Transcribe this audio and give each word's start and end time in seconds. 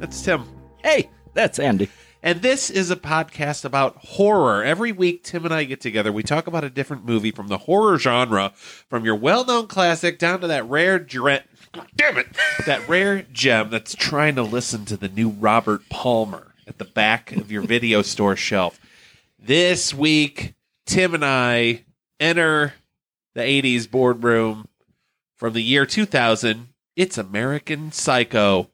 that's 0.00 0.22
Tim. 0.22 0.44
Hey, 0.82 1.10
that's 1.34 1.58
Andy. 1.58 1.88
And 2.22 2.42
this 2.42 2.68
is 2.68 2.90
a 2.90 2.96
podcast 2.96 3.64
about 3.64 3.96
horror. 3.96 4.64
Every 4.64 4.90
week, 4.90 5.22
Tim 5.22 5.44
and 5.44 5.54
I 5.54 5.64
get 5.64 5.80
together. 5.80 6.12
We 6.12 6.22
talk 6.22 6.46
about 6.46 6.64
a 6.64 6.70
different 6.70 7.04
movie 7.04 7.30
from 7.30 7.48
the 7.48 7.58
horror 7.58 7.98
genre, 7.98 8.52
from 8.88 9.04
your 9.04 9.14
well 9.14 9.44
known 9.44 9.66
classic 9.68 10.18
down 10.18 10.40
to 10.40 10.46
that 10.48 10.68
rare 10.68 10.98
dre- 10.98 11.44
Damn 11.96 12.18
it! 12.18 12.26
That 12.66 12.88
rare 12.88 13.22
gem 13.32 13.70
that's 13.70 13.94
trying 13.94 14.34
to 14.36 14.42
listen 14.42 14.84
to 14.86 14.96
the 14.96 15.08
new 15.08 15.28
Robert 15.28 15.88
Palmer 15.90 16.54
at 16.66 16.78
the 16.78 16.84
back 16.84 17.32
of 17.32 17.52
your 17.52 17.62
video 17.62 18.02
store 18.02 18.36
shelf. 18.36 18.80
This 19.38 19.94
week, 19.94 20.54
Tim 20.86 21.14
and 21.14 21.24
I 21.24 21.84
enter 22.18 22.74
the 23.34 23.42
80s 23.42 23.88
boardroom 23.88 24.66
from 25.36 25.52
the 25.52 25.62
year 25.62 25.86
2000. 25.86 26.68
It's 26.96 27.18
American 27.18 27.92
Psycho. 27.92 28.70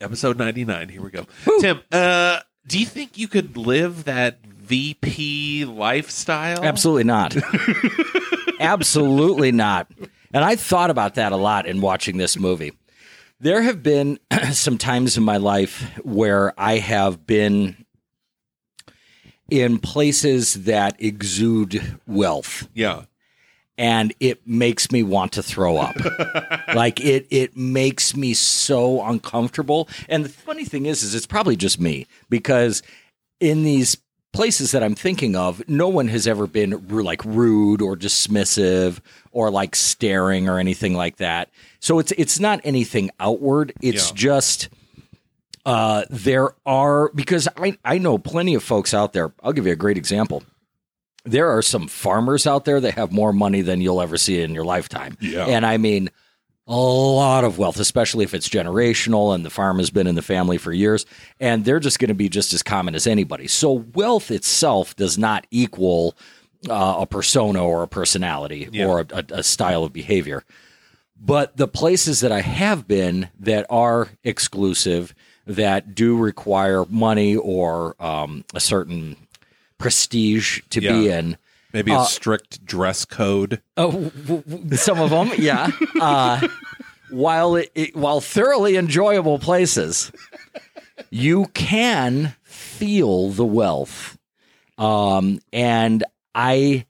Episode 0.00 0.38
99. 0.38 0.88
Here 0.88 1.02
we 1.02 1.10
go. 1.10 1.26
Tim, 1.60 1.80
uh, 1.92 2.40
do 2.66 2.78
you 2.78 2.86
think 2.86 3.18
you 3.18 3.28
could 3.28 3.56
live 3.56 4.04
that 4.04 4.44
VP 4.46 5.64
lifestyle? 5.64 6.62
Absolutely 6.62 7.04
not. 7.04 7.36
Absolutely 8.60 9.52
not. 9.52 9.90
And 10.32 10.44
I 10.44 10.56
thought 10.56 10.90
about 10.90 11.14
that 11.14 11.32
a 11.32 11.36
lot 11.36 11.66
in 11.66 11.80
watching 11.80 12.18
this 12.18 12.38
movie. 12.38 12.72
There 13.40 13.62
have 13.62 13.82
been 13.82 14.18
some 14.52 14.78
times 14.78 15.16
in 15.16 15.22
my 15.22 15.36
life 15.36 15.98
where 16.04 16.52
I 16.60 16.78
have 16.78 17.26
been 17.26 17.84
in 19.50 19.78
places 19.78 20.64
that 20.64 20.96
exude 21.02 21.98
wealth. 22.06 22.68
Yeah. 22.74 23.04
And 23.78 24.12
it 24.20 24.46
makes 24.46 24.90
me 24.92 25.02
want 25.02 25.32
to 25.32 25.42
throw 25.42 25.76
up. 25.78 25.96
like 26.74 27.00
it 27.00 27.26
it 27.30 27.56
makes 27.56 28.14
me 28.16 28.34
so 28.34 29.02
uncomfortable. 29.02 29.88
And 30.08 30.24
the 30.24 30.28
funny 30.28 30.64
thing 30.64 30.84
is 30.86 31.02
is 31.02 31.14
it's 31.14 31.26
probably 31.26 31.56
just 31.56 31.80
me 31.80 32.06
because 32.28 32.82
in 33.40 33.62
these 33.62 33.96
places 34.34 34.72
that 34.72 34.82
I'm 34.82 34.94
thinking 34.94 35.34
of, 35.36 35.66
no 35.68 35.88
one 35.88 36.08
has 36.08 36.26
ever 36.26 36.46
been 36.46 36.86
like 36.88 37.24
rude 37.24 37.80
or 37.80 37.96
dismissive 37.96 38.98
or 39.32 39.50
like 39.50 39.74
staring 39.74 40.48
or 40.48 40.58
anything 40.58 40.94
like 40.94 41.16
that. 41.16 41.48
So 41.80 41.98
it's 41.98 42.12
it's 42.18 42.38
not 42.38 42.60
anything 42.64 43.10
outward. 43.20 43.72
It's 43.80 44.10
Yeah. 44.10 44.14
just 44.16 44.68
uh, 45.64 46.04
there 46.10 46.50
are 46.66 47.10
because 47.14 47.46
I, 47.56 47.78
I 47.84 47.98
know 47.98 48.18
plenty 48.18 48.54
of 48.54 48.62
folks 48.62 48.92
out 48.94 49.12
there. 49.12 49.32
I'll 49.42 49.52
give 49.52 49.66
you 49.66 49.72
a 49.72 49.76
great 49.76 49.96
example 49.98 50.42
there 51.30 51.50
are 51.50 51.62
some 51.62 51.88
farmers 51.88 52.46
out 52.46 52.64
there 52.64 52.80
that 52.80 52.94
have 52.94 53.12
more 53.12 53.32
money 53.32 53.62
than 53.62 53.80
you'll 53.80 54.00
ever 54.00 54.16
see 54.16 54.40
in 54.42 54.54
your 54.54 54.64
lifetime. 54.64 55.16
Yeah. 55.20 55.46
And 55.46 55.64
I 55.66 55.76
mean, 55.76 56.10
a 56.66 56.76
lot 56.76 57.44
of 57.44 57.58
wealth, 57.58 57.78
especially 57.80 58.24
if 58.24 58.34
it's 58.34 58.48
generational 58.48 59.34
and 59.34 59.44
the 59.44 59.50
farm 59.50 59.78
has 59.78 59.90
been 59.90 60.06
in 60.06 60.14
the 60.16 60.22
family 60.22 60.58
for 60.58 60.72
years. 60.72 61.06
And 61.40 61.64
they're 61.64 61.80
just 61.80 61.98
going 61.98 62.08
to 62.08 62.14
be 62.14 62.28
just 62.28 62.52
as 62.52 62.62
common 62.62 62.94
as 62.94 63.06
anybody. 63.06 63.46
So 63.48 63.72
wealth 63.72 64.30
itself 64.30 64.94
does 64.96 65.16
not 65.16 65.46
equal 65.50 66.14
uh, 66.68 66.96
a 67.00 67.06
persona 67.06 67.64
or 67.64 67.82
a 67.82 67.88
personality 67.88 68.68
Yeah. 68.70 68.86
or 68.86 69.00
a, 69.00 69.06
a, 69.12 69.24
a 69.38 69.42
style 69.42 69.84
of 69.84 69.92
behavior. 69.92 70.44
But 71.20 71.56
the 71.56 71.68
places 71.68 72.20
that 72.20 72.32
I 72.32 72.42
have 72.42 72.86
been 72.86 73.28
that 73.40 73.66
are 73.70 74.08
exclusive, 74.22 75.14
that 75.46 75.94
do 75.94 76.16
require 76.16 76.84
money 76.90 77.34
or 77.34 77.96
um, 78.00 78.44
a 78.54 78.60
certain 78.60 79.16
prestige 79.78 80.60
to 80.70 80.80
be 80.80 81.08
in. 81.08 81.36
Maybe 81.72 81.92
a 81.92 81.98
Uh, 81.98 82.04
strict 82.04 82.64
dress 82.64 83.04
code. 83.04 83.60
Oh, 83.76 83.90
w- 84.26 84.42
w- 84.42 84.76
some 84.76 84.98
of 85.00 85.10
them, 85.10 85.30
yeah. 85.38 85.70
Uh, 86.00 86.48
while 87.10 87.56
it, 87.56 87.70
it, 87.74 87.96
while 87.96 88.20
thoroughly 88.20 88.76
enjoyable 88.76 89.38
places, 89.38 90.10
you 91.10 91.46
can 91.54 92.34
feel 92.42 93.30
the 93.30 93.44
wealth, 93.44 94.18
um, 94.78 95.40
and 95.52 96.04
I, 96.34 96.84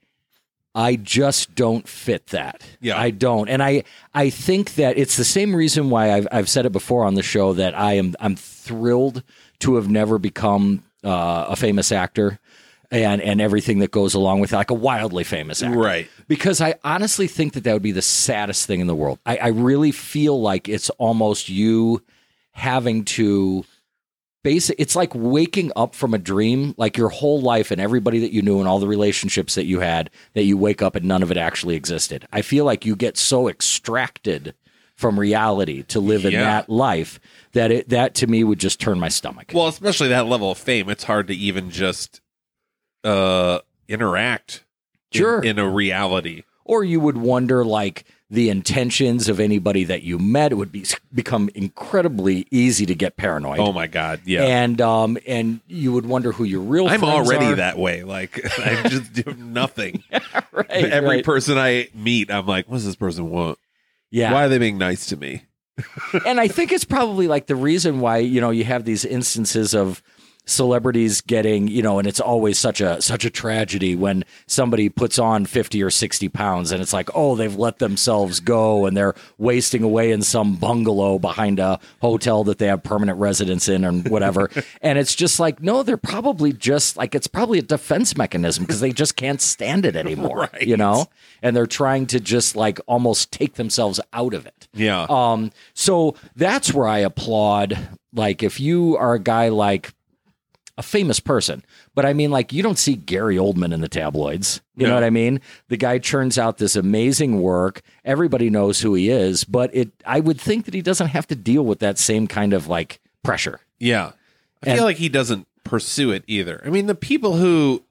I 0.74 0.96
just 0.96 1.54
don't 1.54 1.88
fit 1.88 2.28
that. 2.28 2.62
Yeah. 2.80 2.98
I 2.98 3.10
don't, 3.10 3.48
and 3.48 3.62
I, 3.62 3.84
I 4.14 4.30
think 4.30 4.74
that 4.74 4.96
it's 4.98 5.16
the 5.16 5.24
same 5.24 5.54
reason 5.56 5.88
why 5.90 6.12
I've, 6.12 6.28
I've 6.32 6.48
said 6.48 6.66
it 6.66 6.72
before 6.72 7.04
on 7.04 7.14
the 7.14 7.22
show 7.22 7.52
that 7.54 7.76
I 7.78 7.94
am, 7.94 8.14
I'm 8.20 8.36
thrilled 8.36 9.22
to 9.60 9.74
have 9.76 9.88
never 9.88 10.18
become 10.18 10.82
uh, 11.04 11.46
a 11.48 11.56
famous 11.56 11.90
actor. 11.92 12.38
And, 12.90 13.20
and 13.20 13.38
everything 13.40 13.80
that 13.80 13.90
goes 13.90 14.14
along 14.14 14.40
with 14.40 14.52
it, 14.54 14.56
like 14.56 14.70
a 14.70 14.74
wildly 14.74 15.22
famous 15.22 15.62
actor 15.62 15.78
Right. 15.78 16.08
because 16.26 16.62
I 16.62 16.76
honestly 16.82 17.26
think 17.26 17.52
that 17.52 17.64
that 17.64 17.74
would 17.74 17.82
be 17.82 17.92
the 17.92 18.00
saddest 18.00 18.66
thing 18.66 18.80
in 18.80 18.86
the 18.86 18.94
world. 18.94 19.18
I, 19.26 19.36
I 19.36 19.46
really 19.48 19.92
feel 19.92 20.40
like 20.40 20.70
it's 20.70 20.88
almost 20.90 21.50
you 21.50 22.02
having 22.52 23.04
to 23.04 23.64
basic. 24.42 24.76
It's 24.78 24.96
like 24.96 25.14
waking 25.14 25.70
up 25.76 25.94
from 25.94 26.14
a 26.14 26.18
dream, 26.18 26.74
like 26.78 26.96
your 26.96 27.10
whole 27.10 27.42
life 27.42 27.70
and 27.70 27.78
everybody 27.78 28.20
that 28.20 28.32
you 28.32 28.40
knew 28.40 28.58
and 28.58 28.66
all 28.66 28.78
the 28.78 28.88
relationships 28.88 29.54
that 29.56 29.66
you 29.66 29.80
had. 29.80 30.08
That 30.32 30.44
you 30.44 30.56
wake 30.56 30.80
up 30.80 30.94
and 30.96 31.04
none 31.04 31.22
of 31.22 31.30
it 31.30 31.36
actually 31.36 31.76
existed. 31.76 32.26
I 32.32 32.40
feel 32.40 32.64
like 32.64 32.86
you 32.86 32.96
get 32.96 33.18
so 33.18 33.48
extracted 33.48 34.54
from 34.94 35.20
reality 35.20 35.82
to 35.84 36.00
live 36.00 36.24
in 36.24 36.32
Yeah. 36.32 36.44
that 36.44 36.68
life 36.70 37.20
that 37.52 37.70
it 37.70 37.88
that 37.90 38.14
to 38.16 38.26
me 38.26 38.42
would 38.44 38.58
just 38.58 38.80
turn 38.80 38.98
my 38.98 39.08
stomach. 39.08 39.50
Well, 39.54 39.68
especially 39.68 40.08
that 40.08 40.26
level 40.26 40.50
of 40.50 40.56
fame, 40.58 40.88
it's 40.88 41.04
hard 41.04 41.26
to 41.28 41.34
even 41.36 41.70
just 41.70 42.20
uh 43.04 43.58
interact 43.88 44.64
in- 45.12 45.18
Sure. 45.18 45.42
in, 45.42 45.58
a 45.58 45.68
reality. 45.68 46.42
or 46.64 46.84
you 46.84 47.00
would 47.00 47.16
wonder 47.16 47.64
like 47.64 48.04
the 48.30 48.50
intentions 48.50 49.26
of 49.30 49.40
anybody 49.40 49.84
that 49.84 50.02
you 50.02 50.18
met 50.18 50.52
it 50.52 50.56
would 50.56 50.70
be 50.70 50.84
become 51.14 51.48
incredibly 51.54 52.46
easy 52.50 52.84
to 52.84 52.94
get 52.94 53.16
paranoid 53.16 53.58
Oh 53.58 53.72
my 53.72 53.86
god, 53.86 54.20
yeah. 54.26 54.42
and 54.42 54.78
um 54.82 55.16
and 55.26 55.60
you 55.66 55.92
would 55.92 56.04
wonder 56.04 56.32
who 56.32 56.44
your 56.44 56.60
real 56.60 56.86
I'm 56.88 57.02
already 57.04 57.46
are. 57.46 57.54
that 57.54 57.78
way. 57.78 58.02
Like 58.04 58.38
I 58.58 58.86
just 58.88 59.14
do 59.14 59.32
nothing. 59.38 60.02
right, 60.52 60.68
Every 60.70 61.08
right. 61.08 61.24
person 61.24 61.56
I 61.56 61.88
meet, 61.94 62.30
I'm 62.30 62.46
like, 62.46 62.68
what 62.68 62.76
does 62.76 62.84
this 62.84 62.96
person 62.96 63.30
want? 63.30 63.58
yeah 64.10 64.32
Why 64.32 64.44
are 64.44 64.48
they 64.50 64.58
being 64.58 64.76
nice 64.78 65.06
to 65.06 65.16
me? 65.16 65.44
and 66.26 66.40
i 66.40 66.48
think 66.48 66.72
it's 66.72 66.84
probably 66.84 67.28
like 67.28 67.46
the 67.46 67.54
reason 67.54 68.00
why 68.00 68.16
you 68.18 68.40
know 68.40 68.50
you 68.50 68.64
have 68.64 68.84
these 68.84 69.04
instances 69.04 69.74
of 69.76 70.02
celebrities 70.48 71.20
getting 71.20 71.68
you 71.68 71.82
know 71.82 71.98
and 71.98 72.08
it's 72.08 72.20
always 72.20 72.58
such 72.58 72.80
a 72.80 73.00
such 73.02 73.24
a 73.24 73.30
tragedy 73.30 73.94
when 73.94 74.24
somebody 74.46 74.88
puts 74.88 75.18
on 75.18 75.44
50 75.44 75.82
or 75.82 75.90
60 75.90 76.28
pounds 76.30 76.72
and 76.72 76.80
it's 76.80 76.92
like 76.92 77.10
oh 77.14 77.36
they've 77.36 77.54
let 77.56 77.78
themselves 77.78 78.40
go 78.40 78.86
and 78.86 78.96
they're 78.96 79.14
wasting 79.36 79.82
away 79.82 80.10
in 80.10 80.22
some 80.22 80.56
bungalow 80.56 81.18
behind 81.18 81.58
a 81.58 81.78
hotel 82.00 82.44
that 82.44 82.56
they 82.58 82.66
have 82.66 82.82
permanent 82.82 83.18
residence 83.18 83.68
in 83.68 83.84
and 83.84 84.08
whatever 84.08 84.50
and 84.82 84.98
it's 84.98 85.14
just 85.14 85.38
like 85.38 85.62
no 85.62 85.82
they're 85.82 85.98
probably 85.98 86.52
just 86.52 86.96
like 86.96 87.14
it's 87.14 87.26
probably 87.26 87.58
a 87.58 87.62
defense 87.62 88.16
mechanism 88.16 88.64
because 88.64 88.80
they 88.80 88.90
just 88.90 89.16
can't 89.16 89.42
stand 89.42 89.84
it 89.84 89.96
anymore 89.96 90.48
Right. 90.52 90.66
you 90.66 90.76
know 90.78 91.06
and 91.42 91.54
they're 91.54 91.66
trying 91.66 92.06
to 92.06 92.20
just 92.20 92.56
like 92.56 92.80
almost 92.86 93.30
take 93.30 93.54
themselves 93.54 94.00
out 94.14 94.32
of 94.32 94.46
it 94.46 94.66
Yeah. 94.72 95.06
um, 95.10 95.52
so 95.74 96.14
that's 96.36 96.72
where 96.72 96.88
I 96.88 96.98
applaud. 97.00 97.78
Like, 98.14 98.42
if 98.42 98.58
you 98.58 98.96
are 98.96 99.14
a 99.14 99.18
guy 99.20 99.48
like 99.50 99.92
a 100.78 100.82
famous 100.82 101.18
person, 101.20 101.62
but 101.94 102.06
I 102.06 102.12
mean, 102.14 102.30
like, 102.30 102.52
you 102.52 102.62
don't 102.62 102.78
see 102.78 102.94
Gary 102.94 103.36
Oldman 103.36 103.74
in 103.74 103.80
the 103.82 103.88
tabloids. 103.88 104.62
You 104.76 104.86
know 104.86 104.94
what 104.94 105.02
I 105.02 105.10
mean? 105.10 105.40
The 105.68 105.76
guy 105.76 105.98
churns 105.98 106.38
out 106.38 106.58
this 106.58 106.76
amazing 106.76 107.42
work. 107.42 107.82
Everybody 108.04 108.48
knows 108.48 108.80
who 108.80 108.94
he 108.94 109.10
is, 109.10 109.42
but 109.42 109.74
it. 109.74 109.90
I 110.06 110.20
would 110.20 110.40
think 110.40 110.64
that 110.66 110.74
he 110.74 110.80
doesn't 110.80 111.08
have 111.08 111.26
to 111.26 111.34
deal 111.34 111.64
with 111.64 111.80
that 111.80 111.98
same 111.98 112.28
kind 112.28 112.52
of 112.54 112.68
like 112.68 113.00
pressure. 113.24 113.58
Yeah. 113.80 114.12
I 114.62 114.70
And- 114.70 114.76
feel 114.78 114.84
like 114.84 114.98
he 114.98 115.08
doesn't 115.08 115.46
pursue 115.64 116.12
it 116.12 116.22
either. 116.28 116.62
I 116.64 116.70
mean, 116.70 116.86
the 116.86 116.94
people 116.94 117.36
who 117.36 117.82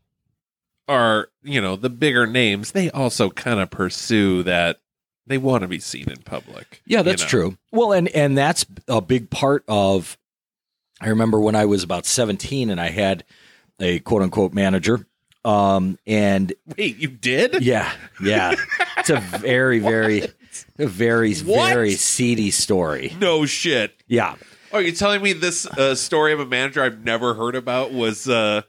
are, 0.88 1.30
you 1.44 1.60
know, 1.62 1.75
the 1.75 1.89
bigger 1.89 2.25
names, 2.25 2.72
they 2.72 2.89
also 2.92 3.30
kind 3.30 3.60
of 3.60 3.69
pursue 3.69 4.44
that 4.44 4.80
they 5.25 5.38
want 5.38 5.63
to 5.63 5.68
be 5.68 5.80
seen 5.80 6.10
in 6.10 6.18
public. 6.24 6.81
Yeah, 6.86 7.00
you 7.00 7.04
that's 7.04 7.24
know? 7.24 7.28
true. 7.30 7.57
Well, 7.72 7.92
and 7.92 8.07
and 8.10 8.38
that's 8.38 8.66
a 8.88 9.01
big 9.01 9.30
part 9.30 9.63
of. 9.68 10.18
I 10.99 11.09
remember 11.09 11.39
when 11.39 11.55
I 11.55 11.65
was 11.65 11.83
about 11.83 12.05
seventeen 12.05 12.69
and 12.69 12.79
I 12.81 12.89
had 12.89 13.23
a 13.79 13.99
quote 13.99 14.21
unquote 14.23 14.53
manager, 14.53 15.05
um, 15.45 15.99
and 16.07 16.53
Wait, 16.77 16.97
you 16.97 17.07
did? 17.09 17.61
Yeah, 17.61 17.91
yeah. 18.23 18.55
It's 18.97 19.09
a 19.11 19.19
very, 19.19 19.79
very, 19.79 20.23
a 20.79 20.88
very, 20.88 21.35
What? 21.35 21.69
very 21.73 21.91
seedy 21.94 22.49
story. 22.51 23.15
No 23.19 23.45
shit. 23.45 23.94
Yeah. 24.07 24.35
Oh, 24.73 24.79
you're 24.79 24.91
telling 24.95 25.21
me 25.21 25.33
this 25.33 25.65
uh, 25.65 25.95
story 25.95 26.33
of 26.33 26.39
a 26.39 26.45
manager 26.45 26.81
I've 26.83 27.03
never 27.03 27.35
heard 27.35 27.55
about 27.55 27.93
was 27.93 28.27
uh, 28.27 28.63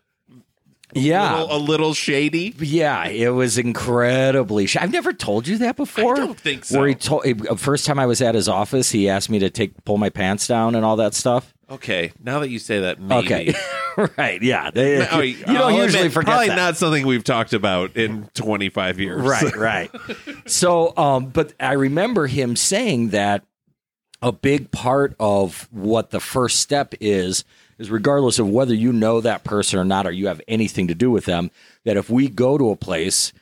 Yeah. 0.94 1.40
little, 1.40 1.56
a 1.56 1.58
little 1.58 1.94
shady? 1.94 2.54
Yeah, 2.58 3.08
it 3.08 3.31
was 3.31 3.58
incredibly. 3.58 4.66
Sh- 4.66 4.76
I've 4.76 4.92
never 4.92 5.12
told 5.12 5.48
you 5.48 5.58
that 5.58 5.76
before. 5.76 6.14
I 6.14 6.19
don't 6.19 6.38
think 6.38 6.64
so. 6.66 6.78
Where 6.78 6.88
he 6.88 6.94
told 6.94 7.24
uh, 7.26 7.56
first 7.56 7.84
time 7.84 7.98
I 7.98 8.06
was 8.06 8.22
at 8.22 8.34
his 8.34 8.48
office, 8.48 8.90
he 8.90 9.08
asked 9.08 9.28
me 9.31 9.38
to 9.40 9.50
take 9.50 9.84
pull 9.84 9.98
my 9.98 10.10
pants 10.10 10.46
down 10.46 10.74
and 10.76 10.84
all 10.84 10.96
that 10.96 11.14
stuff. 11.14 11.52
Okay, 11.70 12.12
now 12.23 12.38
that 12.41 12.49
you 12.49 12.59
say 12.59 12.81
that, 12.81 12.99
maybe. 13.00 13.26
Okay, 13.26 13.55
right? 14.17 14.41
Yeah, 14.43 14.70
They- 14.75 15.06
Oh, 15.06 15.20
you 15.20 15.44
don't 15.44 15.56
I'll 15.56 15.73
usually 15.73 16.00
admit, 16.03 16.12
forget 16.12 16.26
Probably 16.26 16.49
that. 16.49 16.56
not 16.56 16.76
something 16.76 17.06
we've 17.06 17.25
talked 17.25 17.53
about 17.53 17.97
in 17.97 18.29
25 18.35 18.99
years. 19.00 19.23
right, 19.23 19.56
right. 19.56 19.91
So, 20.47 20.97
um, 20.97 21.26
but 21.26 21.53
I 21.61 21.73
remember 21.75 22.26
him 22.26 22.56
saying 22.56 23.11
that 23.11 23.44
a 24.23 24.32
big 24.32 24.70
part 24.70 25.15
of 25.20 25.69
what 25.70 26.11
the 26.11 26.20
first 26.20 26.61
step 26.61 26.94
is 27.00 27.44
is 27.79 27.91
regardless 27.91 28.38
of 28.41 28.49
whether 28.49 28.75
you 28.75 28.93
know 28.93 29.20
that 29.20 29.44
person 29.44 29.79
or 29.79 29.85
not, 29.85 30.06
or 30.06 30.11
you 30.11 30.26
have 30.26 30.41
anything 30.49 30.88
to 30.88 30.94
do 30.94 31.11
with 31.11 31.26
them, 31.26 31.50
that 31.85 31.97
if 31.97 32.11
we 32.11 32.29
go 32.29 32.59
to 32.59 32.70
a 32.70 32.76
place 32.76 33.32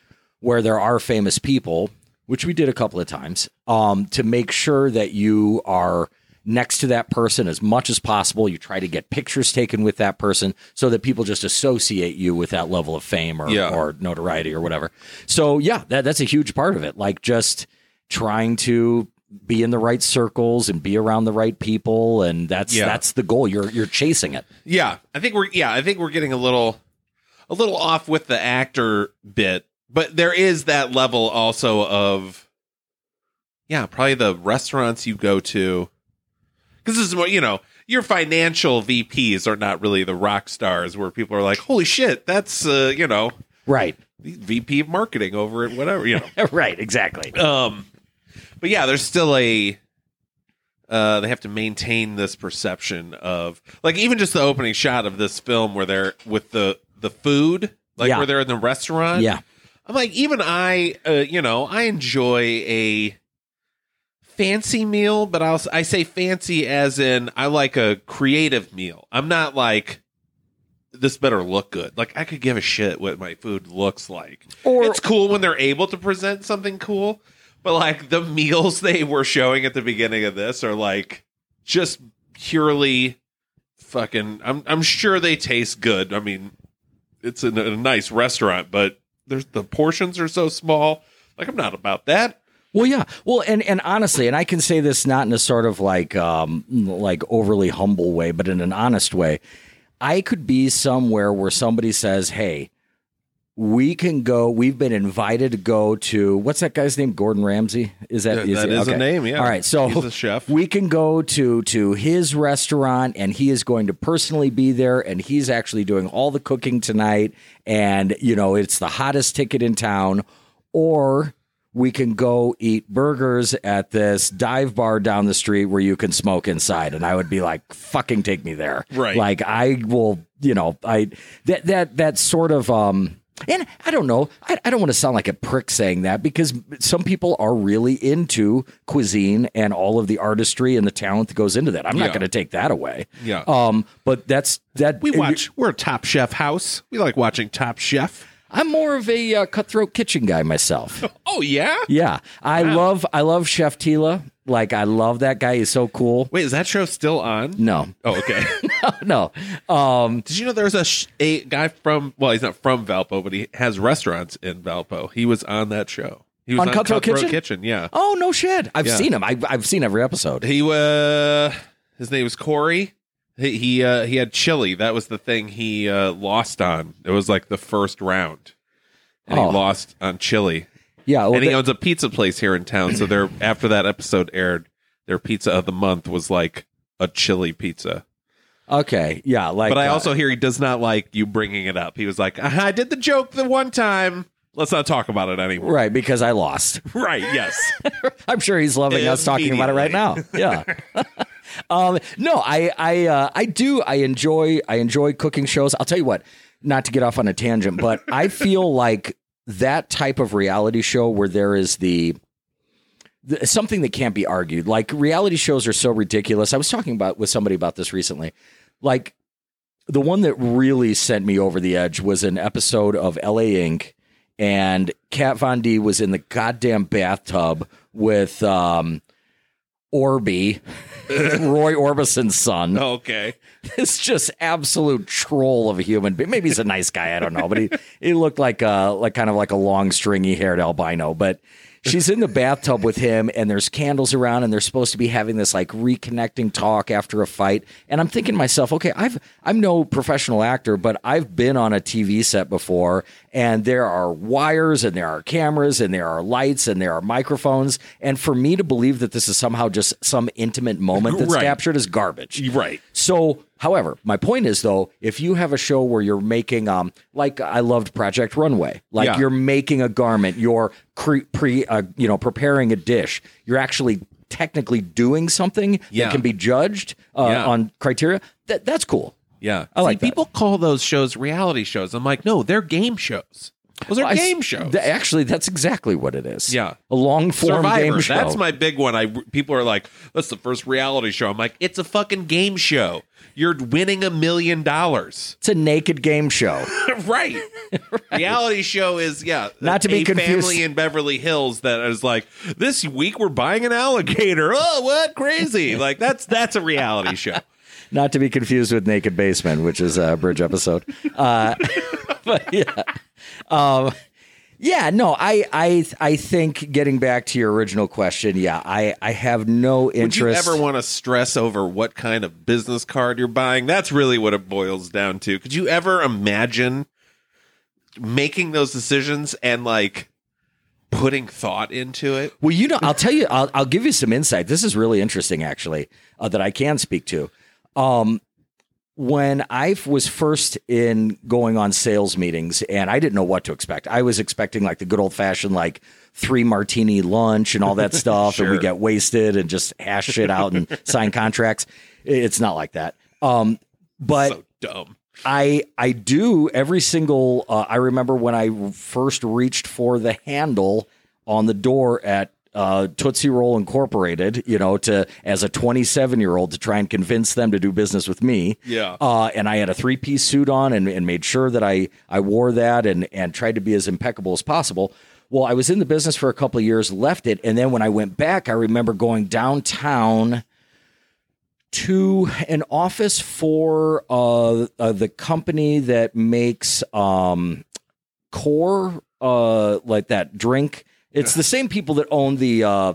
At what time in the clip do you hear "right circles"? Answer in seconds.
19.79-20.69